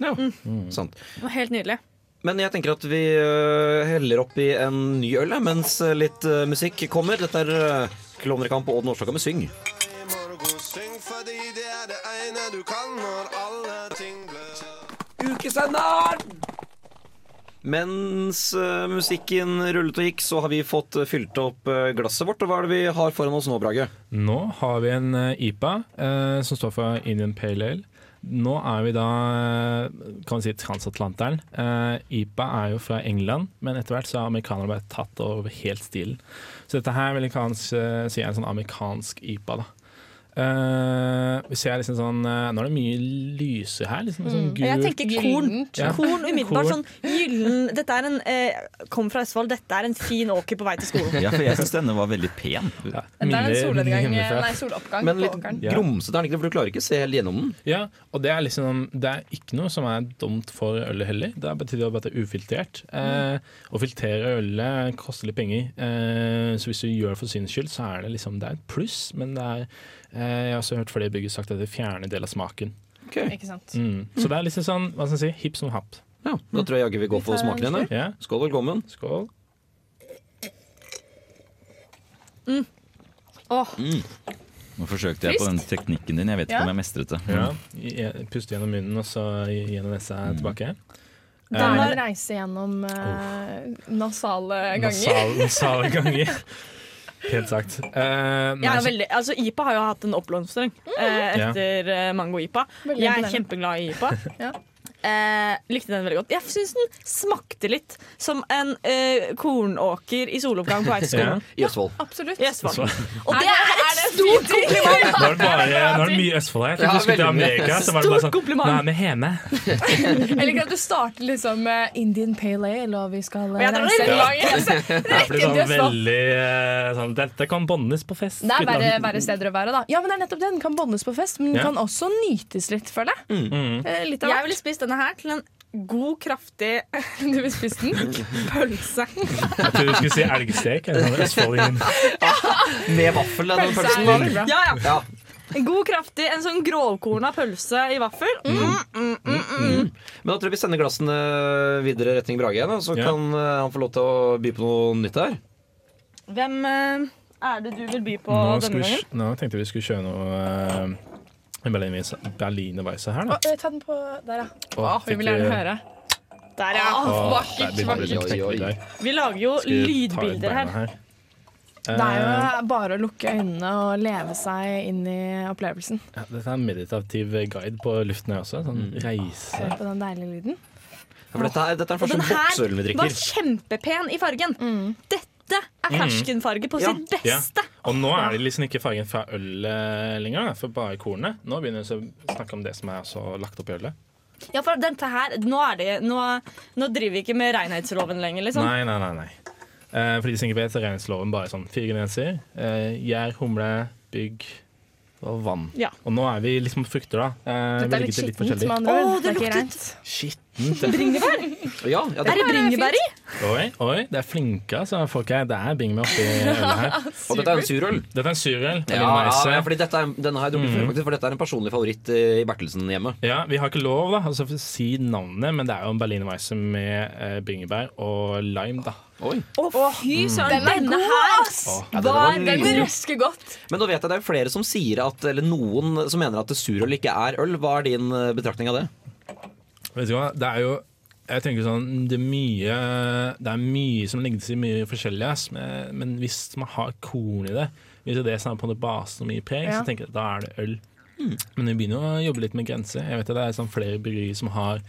Ja, 0.00 0.14
Mm. 0.16 0.70
sant. 0.72 0.94
Det 1.16 1.22
var 1.22 1.34
helt 1.36 1.52
nydelig. 1.52 1.78
Men 2.24 2.38
jeg 2.40 2.52
tenker 2.52 2.72
at 2.72 2.82
vi 2.84 3.00
øh, 3.16 3.86
heller 3.88 4.20
opp 4.20 4.34
i 4.36 4.50
en 4.56 5.00
ny 5.00 5.14
øl 5.16 5.32
mens 5.40 5.78
øh, 5.80 5.94
litt 5.96 6.24
musikk 6.48 6.82
kommer. 6.92 7.16
Dette 7.16 7.40
er 7.46 7.88
Klovnekamp 8.20 8.68
og 8.68 8.80
Odd 8.82 8.90
Nordstoga 8.90 9.12
med 9.16 9.24
Syng. 9.24 9.46
Ukesenderen! 15.20 16.39
Mens 17.62 18.54
øh, 18.56 18.86
musikken 18.88 19.58
rullet 19.60 19.98
og 20.00 20.06
gikk, 20.06 20.22
så 20.24 20.40
har 20.40 20.48
vi 20.52 20.62
fått 20.64 20.96
øh, 20.96 21.04
fylt 21.08 21.36
opp 21.42 21.68
øh, 21.68 21.90
glasset 21.98 22.24
vårt. 22.28 22.40
Og 22.40 22.48
hva 22.48 22.60
er 22.62 22.68
det 22.68 22.72
vi 22.72 22.82
har 22.96 23.12
foran 23.12 23.36
oss 23.36 23.48
nå, 23.50 23.58
Brage? 23.60 23.88
Nå 24.16 24.38
har 24.62 24.80
vi 24.80 24.92
en 24.94 25.10
eh, 25.18 25.42
IPA 25.50 25.74
eh, 26.00 26.38
som 26.46 26.56
står 26.56 26.72
for 26.78 27.00
Indian 27.04 27.34
Pale 27.36 27.72
Ale. 27.74 27.84
Nå 28.20 28.54
er 28.68 28.82
vi 28.84 28.94
da 28.96 29.04
eh, 29.32 30.08
kan 30.28 30.38
man 30.38 30.44
si 30.44 30.54
transatlanteren. 30.60 31.38
Eh, 31.52 32.00
IPA 32.22 32.46
er 32.62 32.72
jo 32.74 32.80
fra 32.84 33.02
England, 33.08 33.52
men 33.64 33.76
etter 33.80 33.96
hvert 33.98 34.08
så 34.08 34.22
har 34.22 34.32
amerikanerne 34.32 34.68
bare 34.72 34.88
tatt 34.92 35.20
over 35.24 35.52
helt 35.60 35.84
stilen. 35.84 36.16
Så 36.64 36.78
dette 36.80 36.96
her 36.96 37.12
vil 37.16 37.28
jeg 37.28 37.36
kanskje 37.36 37.84
si 38.12 38.24
er 38.24 38.32
en 38.32 38.40
sånn 38.40 38.48
amerikansk 38.48 39.20
IPA. 39.36 39.60
da. 39.62 39.68
Eh, 40.38 41.40
vi 41.50 41.56
ser 41.58 41.80
liksom 41.80 41.96
sånn 41.98 42.20
uh, 42.22 42.50
Nå 42.54 42.62
er 42.62 42.68
det 42.68 42.74
mye 42.74 42.98
lyse 43.40 43.86
her. 43.88 44.04
Liksom, 44.06 44.28
sånn 44.30 44.38
Mm. 44.50 44.56
Jeg 44.62 44.94
tenker 44.96 45.22
korn. 45.22 45.50
Ja. 45.76 45.90
Korn 45.94 46.24
umiddelbart. 46.24 46.68
Korn. 46.70 46.82
Sånn 46.82 47.10
gyllen 47.14 47.68
Dette 47.76 47.96
er 47.96 48.06
en 48.08 48.16
uh, 48.22 48.86
Kom 48.92 49.10
fra 49.12 49.22
Østfold, 49.24 49.50
dette 49.52 49.76
er 49.76 49.88
en 49.88 49.96
fin 49.96 50.30
åker 50.32 50.58
på 50.58 50.66
vei 50.66 50.74
til 50.80 50.88
skolen. 50.88 51.16
Ja, 51.22 51.32
for 51.34 51.44
jeg 51.44 51.58
syns 51.58 51.72
denne 51.74 51.94
var 51.96 52.08
veldig 52.10 52.30
pen. 52.38 52.70
Det 52.82 52.94
er 52.96 53.36
en 53.36 53.56
solnedgang, 53.58 54.08
nei, 54.14 54.52
soloppgang 54.58 55.06
Men 55.06 55.20
litt 55.22 55.36
ja. 55.64 55.74
grumsete 55.74 56.14
er 56.14 56.18
den 56.18 56.30
ikke, 56.30 56.40
for 56.40 56.50
du 56.50 56.56
klarer 56.56 56.72
ikke 56.72 56.82
å 56.82 56.86
se 56.86 57.00
helt 57.02 57.16
gjennom 57.16 57.40
den. 57.42 57.52
Ja, 57.68 57.82
og 58.10 58.24
det 58.24 58.32
er 58.32 58.44
liksom 58.46 58.82
Det 58.94 59.12
er 59.12 59.36
ikke 59.36 59.58
noe 59.60 59.72
som 59.72 59.86
er 59.90 60.08
dumt 60.22 60.52
for 60.54 60.80
ølet 60.80 61.10
heller. 61.10 61.34
Det 61.36 61.54
betyr 61.62 61.84
bare 61.86 62.02
at 62.02 62.08
det 62.08 62.14
er 62.14 62.26
ufiltrert. 62.26 62.82
Mm. 62.90 63.40
å 63.70 63.80
filtrere 63.80 64.34
ølet 64.40 64.98
koster 64.98 65.28
litt 65.28 65.38
penger, 65.38 65.70
eh, 65.80 66.52
så 66.60 66.70
hvis 66.70 66.82
du 66.84 66.88
gjør 66.90 67.14
det 67.14 67.20
for 67.20 67.30
syns 67.30 67.54
skyld, 67.54 67.70
så 67.72 67.86
er 67.94 68.04
det 68.04 68.14
liksom 68.16 68.38
Det 68.40 68.48
er 68.48 68.58
et 68.58 68.68
pluss, 68.70 68.98
men 69.18 69.34
det 69.36 69.44
er 69.44 69.66
Jeg 70.12 70.52
har 70.52 70.58
også 70.58 70.76
hørt 70.80 70.90
flere 70.90 71.10
bygget 71.10 71.30
sagt 71.32 71.50
at 71.54 71.58
det 71.60 71.68
fjerner 71.70 72.08
del 72.10 72.22
av 72.26 72.28
smaken. 72.32 72.72
Ikke 73.10 73.46
sant. 73.46 73.74
Mm. 73.74 74.06
Så 74.16 74.28
det 74.28 74.36
er 74.38 74.42
liksom 74.46 74.64
sånn, 74.66 74.88
hva 74.94 75.06
skal 75.06 75.18
jeg 75.18 75.34
si, 75.34 75.42
hipp 75.44 75.56
som 75.56 75.70
happ. 75.74 75.96
Ja, 76.24 76.34
Da 76.52 76.62
tror 76.62 76.76
jeg 76.78 76.84
jaggu 76.86 76.98
vi 77.00 77.08
går 77.08 77.22
for 77.24 77.36
smaken 77.40 77.74
igjen. 77.74 77.88
ja. 77.90 78.08
Skål, 78.20 78.42
velkommen. 78.48 78.82
Skål. 78.90 79.28
Åh. 83.50 83.68
Mm. 83.78 84.02
Nå 84.80 84.86
forsøkte 84.88 85.28
jeg 85.28 85.40
på 85.40 85.46
den 85.48 85.58
teknikken 85.60 86.20
din. 86.20 86.28
Jeg 86.30 86.38
vet 86.40 86.48
ikke 86.48 86.60
Ja. 86.60 86.62
om 86.62 86.70
jeg 86.72 86.78
mestret 86.80 87.08
det. 87.08 87.20
Ja, 87.98 88.12
Puste 88.30 88.54
gjennom 88.54 88.70
munnen, 88.70 88.96
og 88.96 89.04
så 89.04 89.24
gjennom 89.50 89.92
nesa 89.92 90.32
tilbake. 90.36 90.74
Det 91.50 91.58
Eh, 91.58 91.64
er 91.64 91.92
en 91.92 91.98
reise 91.98 92.34
gjennom 92.34 92.84
eh, 92.84 93.74
nasale 93.90 94.78
ganger. 94.78 94.86
Nasal, 94.86 95.34
nasale 95.38 95.90
ganger. 95.90 96.30
Pent 97.20 97.50
sagt. 97.50 97.78
Uh, 97.84 97.92
nei, 97.92 98.64
Jeg 98.64 98.70
er 98.72 98.84
veldig, 98.86 99.06
altså 99.18 99.34
IPA 99.36 99.66
har 99.68 99.76
jo 99.76 99.84
hatt 99.84 100.06
en 100.08 100.16
oppblomstring 100.16 100.72
uh, 100.88 101.02
etter 101.04 101.90
eh, 101.92 102.10
mango-IPA. 102.16 102.64
Jeg 102.96 103.10
er 103.12 103.28
kjempeglad 103.34 103.82
i 103.84 103.90
IPA. 103.92 104.12
Ja. 104.46 104.52
Eh, 105.02 105.54
likte 105.72 105.92
den 105.94 106.04
veldig 106.04 106.18
godt. 106.20 106.32
Jeg 106.34 106.42
syns 106.52 106.74
den 106.76 106.88
smakte 107.08 107.70
litt 107.72 107.96
som 108.20 108.42
en 108.52 108.74
eh, 108.84 109.30
kornåker 109.40 110.28
i 110.28 110.40
soloppgang 110.42 110.84
på 110.84 110.92
vei 110.92 111.00
til 111.04 111.12
skolen. 111.14 111.42
I 111.56 111.64
Østfold. 111.68 111.94
Absolutt. 112.02 112.40
I 112.42 112.48
Østfold. 112.50 112.78
Og 113.24 113.38
det 113.40 113.48
er 113.48 113.72
et 113.80 114.02
stort 114.14 114.50
kompliment! 114.50 115.06
Nå 115.20 115.24
er 115.24 115.34
det 115.34 115.38
bare 115.40 115.66
nå 115.70 116.04
er 116.04 116.12
det 116.12 116.18
mye 116.20 116.36
Østfold 116.40 116.66
her. 116.66 116.70
Jeg 116.70 116.78
trodde 116.80 116.90
Ja, 116.90 116.92
du 116.92 117.00
skulle 117.00 117.16
til 117.16 117.24
veldig. 117.24 117.44
Amerika. 117.44 117.80
Så 117.80 117.94
var 117.96 118.02
det 118.02 118.10
bare 118.10 118.20
Stort 118.20 118.26
sånn 118.26 118.34
kompliment. 118.36 118.68
Nå 118.68 118.74
er 118.76 118.84
vi 118.90 118.94
hjemme. 119.00 119.30
Jeg 120.40 120.46
liker 120.50 120.62
at 120.66 120.70
du 120.74 120.76
starter 120.80 121.24
liksom 121.30 121.62
med 121.64 121.96
Indian 122.00 122.34
Pale 122.38 122.70
Ale, 122.82 123.00
og 123.04 123.10
vi 123.14 123.20
skal 123.24 123.54
jeg 123.60 123.72
tror 123.74 123.86
reise 123.86 123.96
det 124.00 124.06
er 124.06 124.10
en 124.10 124.20
lang 124.20 124.38
Det 125.00 125.28
blir 125.30 125.40
inn 125.40 125.50
sånn 125.50 125.60
Østfold. 125.60 125.80
veldig 125.80 126.18
eh, 126.34 126.90
sånn, 127.00 127.14
Dette 127.18 127.46
kan 127.50 127.66
båndes 127.68 128.04
på 128.08 128.16
fest. 128.18 128.42
Det 128.46 128.56
er 128.60 128.68
verre, 128.68 128.90
verre 129.04 129.22
steder 129.24 129.50
å 129.50 129.54
være, 129.54 129.74
da. 129.74 129.82
Ja, 129.90 130.00
men 130.02 130.10
det 130.12 130.16
er 130.16 130.22
nettopp 130.24 130.40
det. 130.42 130.50
Den 130.54 130.62
kan 130.62 130.76
båndes 130.78 131.04
på 131.06 131.14
fest, 131.16 131.40
men 131.40 131.52
den 131.54 131.60
Ja. 131.60 131.66
kan 131.68 131.78
også 131.80 132.08
nytes 132.14 132.70
litt, 132.72 132.88
føler 132.92 133.12
jeg. 133.16 133.40
Mm. 133.50 133.86
Eh, 133.86 134.04
Litt 134.10 134.22
av 134.24 134.30
Jeg 134.30 134.36
hvert. 134.36 134.46
ville 134.48 134.58
spist 134.58 134.82
denne 134.90 135.00
her 135.04 135.16
til 135.20 135.30
en 135.38 135.42
god, 135.86 136.16
kraftig 136.18 136.72
Du 137.22 137.38
vil 137.40 137.50
spise 137.54 137.78
den? 137.94 138.10
pølse. 138.50 139.06
Jeg 139.14 139.70
trodde 139.70 139.86
du 139.86 139.94
skulle 140.00 140.14
si 140.18 140.24
elgstek. 140.26 140.88
eller 140.90 141.30
sånn 141.30 141.78
Med 142.98 143.14
vaffel, 143.14 143.52
den 143.54 143.62
er 143.68 143.74
pølsen. 143.78 144.40
Ja, 144.50 144.62
ja. 144.72 144.74
Ja. 144.84 144.96
En 145.50 145.64
god, 145.66 145.80
kraftig, 145.88 146.26
en 146.30 146.42
sånn 146.44 146.60
grovkorna 146.62 147.32
pølse 147.34 147.88
i 147.90 147.96
vaffel. 147.98 148.30
Mm, 148.46 148.58
mm, 148.94 149.14
mm, 149.26 149.40
mm. 149.50 149.88
Men 150.22 150.30
da 150.30 150.36
tror 150.38 150.46
jeg 150.46 150.54
vi 150.54 150.60
sender 150.60 150.78
glassene 150.78 151.16
videre 151.82 152.14
retning 152.20 152.38
Brage 152.38 152.60
igjen, 152.60 152.74
så 152.86 152.94
Ja. 152.98 153.08
kan 153.08 153.24
eh, 153.34 153.48
han 153.64 153.72
få 153.74 153.82
lov 153.82 153.90
til 153.96 154.02
å 154.06 154.38
by 154.42 154.52
på 154.54 154.62
noe 154.62 154.94
nytt 155.00 155.18
her. 155.18 155.34
Hvem 156.30 156.54
eh, 156.70 157.08
er 157.50 157.64
det 157.66 157.72
du 157.80 157.82
vil 157.96 158.04
by 158.12 158.16
på 158.22 158.30
Nå, 158.30 158.60
denne 158.62 158.78
gangen? 158.78 159.06
nå 159.24 159.30
tenkte 159.40 159.58
vi 159.58 159.66
skulle 159.72 159.88
kjøre 159.90 160.06
noe 160.06 161.09
uh, 163.08 163.14
her, 163.14 163.26
da. 163.28 163.38
eh, 163.44 163.56
ta 163.60 163.70
den 163.70 163.80
på 163.84 163.96
der, 164.26 164.44
ja. 164.44 164.46
Å, 164.76 164.86
Å, 164.86 164.94
vi 165.06 165.14
vil 165.20 165.26
gjerne 165.28 165.50
høre. 165.52 165.74
Der, 166.60 166.76
ja. 166.76 166.88
Å, 166.96 167.04
Å, 167.04 167.28
vakkert, 167.34 167.78
vakkert. 167.88 168.98
Vi 169.04 169.12
lager 169.16 169.40
jo 169.40 169.52
lydbilder 169.68 170.56
her. 170.56 170.72
her. 170.78 170.98
Det 171.80 171.94
er 171.96 172.18
Eh, 172.20 172.56
jo 172.60 172.66
bare 172.68 172.96
å 172.98 173.00
lukke 173.00 173.30
øynene 173.32 173.68
og 173.80 174.02
leve 174.04 174.34
seg 174.36 174.88
inn 174.90 174.98
i 175.08 175.20
opplevelsen. 175.48 176.00
ja, 176.14 176.24
dette 176.28 176.42
er 176.44 176.52
en 176.52 176.66
meditativ 176.66 177.32
guide 177.32 177.78
på 177.82 177.94
luften 178.04 178.34
her 178.34 178.42
også. 178.44 178.60
Sånn 178.66 178.82
reise 179.00 179.56
Hør 179.56 179.76
på 179.78 179.86
den 179.88 180.02
deilige 180.04 180.28
lyden. 180.34 180.58
Ja, 180.60 181.38
for 181.38 181.46
dette, 181.46 181.64
er, 181.64 181.76
dette 181.80 181.94
er 181.94 181.98
den 181.98 182.76
vi 182.76 182.84
drikker. 182.84 183.00
den 183.00 183.00
her 183.00 183.00
var 183.00 183.16
kjempepen 183.16 184.10
i 184.12 184.18
fargen. 184.20 184.54
Dette 185.08 185.29
er 185.58 185.90
ferskenfarge 185.98 186.68
på 186.70 186.80
Ja. 186.80 186.92
sitt 186.94 187.12
Ja. 187.24 187.38
beste. 187.38 187.64
Og 187.84 187.94
nå 187.96 188.10
er 188.16 188.32
det 188.32 188.40
liksom 188.40 188.64
ikke 188.68 188.80
fargen 188.80 189.06
fra 189.06 189.24
øl 189.32 189.64
eh, 189.64 190.18
lenger, 190.20 190.54
for 190.56 190.68
bare 190.68 190.96
kornet. 190.96 191.36
Nå 191.44 191.60
begynner 191.60 191.82
vi 191.84 191.96
å 191.96 192.34
snakke 192.36 192.52
om 192.52 192.62
det 192.62 192.74
som 192.76 192.88
er 192.90 193.02
lagt 193.38 193.58
opp 193.60 193.68
i 193.70 193.78
ølet. 193.78 193.94
Ja, 194.54 194.62
for 194.62 194.76
dette 194.76 195.02
her, 195.08 195.36
nå, 195.38 195.58
er 195.72 195.76
det, 195.76 196.02
nå, 196.02 196.16
nå 196.76 196.88
driver 196.92 197.12
vi 197.12 197.22
ikke 197.22 197.36
med 197.36 197.54
renhetsloven 197.54 198.20
lenger, 198.20 198.42
liksom. 198.46 198.64
Nei, 198.64 198.84
nei, 198.84 198.98
nei. 198.98 199.12
nei. 199.14 199.30
Eh, 199.92 200.20
for 200.20 200.28
de 200.30 200.36
som 200.36 200.48
ikke 200.48 200.54
vet, 200.56 200.70
så 200.72 200.78
er 200.80 200.86
renhetsloven 200.88 201.30
bare 201.32 201.48
sånn 201.50 201.68
fire 201.68 201.92
grenser. 201.92 202.40
Eh, 202.56 202.96
gjær, 203.04 203.34
humle, 203.40 203.88
bygg 204.12 204.44
og 205.22 205.42
vann. 205.44 205.66
Ja. 205.76 205.90
Og 206.06 206.12
nå 206.16 206.24
er 206.34 206.40
vi 206.40 206.54
liksom 206.60 206.86
på 206.86 206.94
frukter, 206.94 207.18
da. 207.20 207.26
Eh, 207.44 207.80
Dette 207.84 207.98
er 207.98 208.06
litt 208.06 208.14
skittent, 208.16 208.62
med 208.62 208.70
andre 208.78 208.94
ord. 209.04 209.22
Det 209.22 209.34
det 209.34 209.42
luktet- 209.42 209.54
rent. 209.58 210.06
Bringebær. 210.94 211.42
Ja, 211.88 212.02
ja, 212.02 212.20
Er 212.20 212.26
det, 212.26 212.34
det 212.36 212.46
bringebær 212.50 212.96
i? 212.98 213.02
Oi, 213.46 213.64
oi, 213.80 213.96
det 214.10 214.18
er 214.20 214.26
flinke, 214.26 214.80
altså, 214.82 215.00
folk 215.08 215.30
her. 215.32 215.44
Det 215.48 215.56
er 215.56 215.76
bringebær 215.78 216.04
oppi 216.04 216.24
ølet 216.50 216.80
her. 216.80 216.96
og 217.30 217.38
dette 217.40 217.52
er 217.54 217.60
en 217.62 217.68
surøl. 217.70 218.00
Dette 218.10 218.24
er 218.26 218.32
en 218.34 218.40
surøl. 218.40 218.80
Ja, 218.90 219.00
ja, 219.00 219.34
ja, 219.54 219.60
fordi 219.66 219.78
dette 219.80 220.00
er, 220.02 220.14
denne 220.28 220.42
har 220.42 220.50
jeg 220.50 220.56
drukket 220.58 220.72
før, 220.74 220.80
Mhm. 220.80 220.90
faktisk, 220.90 221.06
for 221.08 221.16
dette 221.16 221.28
er 221.30 221.36
en 221.36 221.42
personlig 221.44 221.72
favoritt 221.74 222.10
eh, 222.14 222.40
i 222.42 222.46
Bertelsen 222.48 222.90
hjemme. 222.90 223.14
Ja, 223.24 223.44
Vi 223.50 223.60
har 223.62 223.70
ikke 223.72 223.82
lov 223.84 224.12
da, 224.16 224.22
altså, 224.28 224.46
for 224.50 224.58
å 224.58 224.62
si 224.62 224.90
navnet, 225.00 225.54
men 225.54 225.66
det 225.70 225.76
er 225.76 225.86
jo 225.86 225.94
en 225.94 226.02
Berliner 226.02 226.28
Weisse 226.30 226.56
med 226.58 227.14
eh, 227.20 227.38
bringebær 227.46 227.92
og 227.98 228.42
lime. 228.44 228.82
da. 228.84 228.96
Oi. 229.20 229.36
Å, 229.60 229.66
fy 229.98 230.22
søren. 230.32 230.62
Den 230.64 230.64
er 230.64 230.78
Denne 230.80 230.96
her 230.96 231.50
ja, 231.92 232.00
var. 232.06 232.38
Den 232.40 232.62
røsker 232.80 233.18
godt. 233.20 233.58
Men 233.70 233.82
nå 233.82 233.88
vet 233.90 233.98
jeg 234.00 234.08
det 234.08 234.16
er 234.16 234.24
flere 234.24 234.48
som 234.52 234.64
sier 234.64 235.02
at, 235.04 235.26
eller 235.28 235.44
noen 235.44 236.06
som 236.08 236.22
mener 236.22 236.40
at 236.40 236.54
surøl 236.56 236.96
ikke 236.96 237.12
er 237.12 237.36
øl. 237.42 237.52
Hva 237.60 237.74
er 237.82 237.88
din 237.90 238.08
eh, 238.16 238.30
betraktning 238.38 238.70
av 238.72 238.78
det? 238.78 238.86
Vet 239.96 240.08
du 240.10 240.14
hva, 240.16 240.30
det 240.36 240.46
er 240.48 240.64
jo 240.64 240.78
jeg 241.30 241.44
tenker 241.44 241.62
sånn, 241.62 241.84
det 242.10 242.16
er 242.18 242.22
mye 242.26 242.76
Det 243.38 243.50
er 243.52 243.60
mye 243.62 244.06
som 244.10 244.22
legges 244.24 244.48
i 244.50 244.56
mye 244.58 244.86
forskjellig, 244.90 245.28
men, 245.54 245.92
men 246.00 246.14
hvis 246.18 246.40
man 246.58 246.70
har 246.74 246.94
korn 247.04 247.46
i 247.46 247.54
det, 247.54 247.68
hvis 248.02 248.18
det 248.26 248.34
er 248.34 248.56
på 248.58 248.66
en 248.66 248.80
basen 248.82 249.26
og 249.26 249.30
mye 249.30 249.44
preg, 249.46 249.68
Ja. 249.68 249.78
så 249.78 249.86
tenker 249.86 250.08
jeg 250.08 250.10
at 250.10 250.16
da 250.16 250.26
er 250.36 250.46
det 250.46 250.52
øl. 250.64 250.74
Men 251.54 251.68
vi 251.68 251.74
begynner 251.82 252.02
å 252.02 252.24
jobbe 252.24 252.40
litt 252.42 252.54
med 252.56 252.66
grenser. 252.66 253.04
Jeg 253.04 253.20
vet 253.20 253.30
at 253.30 253.36
det 253.36 253.44
er 253.44 253.56
sånn 253.58 253.70
flere 253.70 254.00
bryggerier 254.02 254.34
som 254.38 254.48
har 254.56 254.80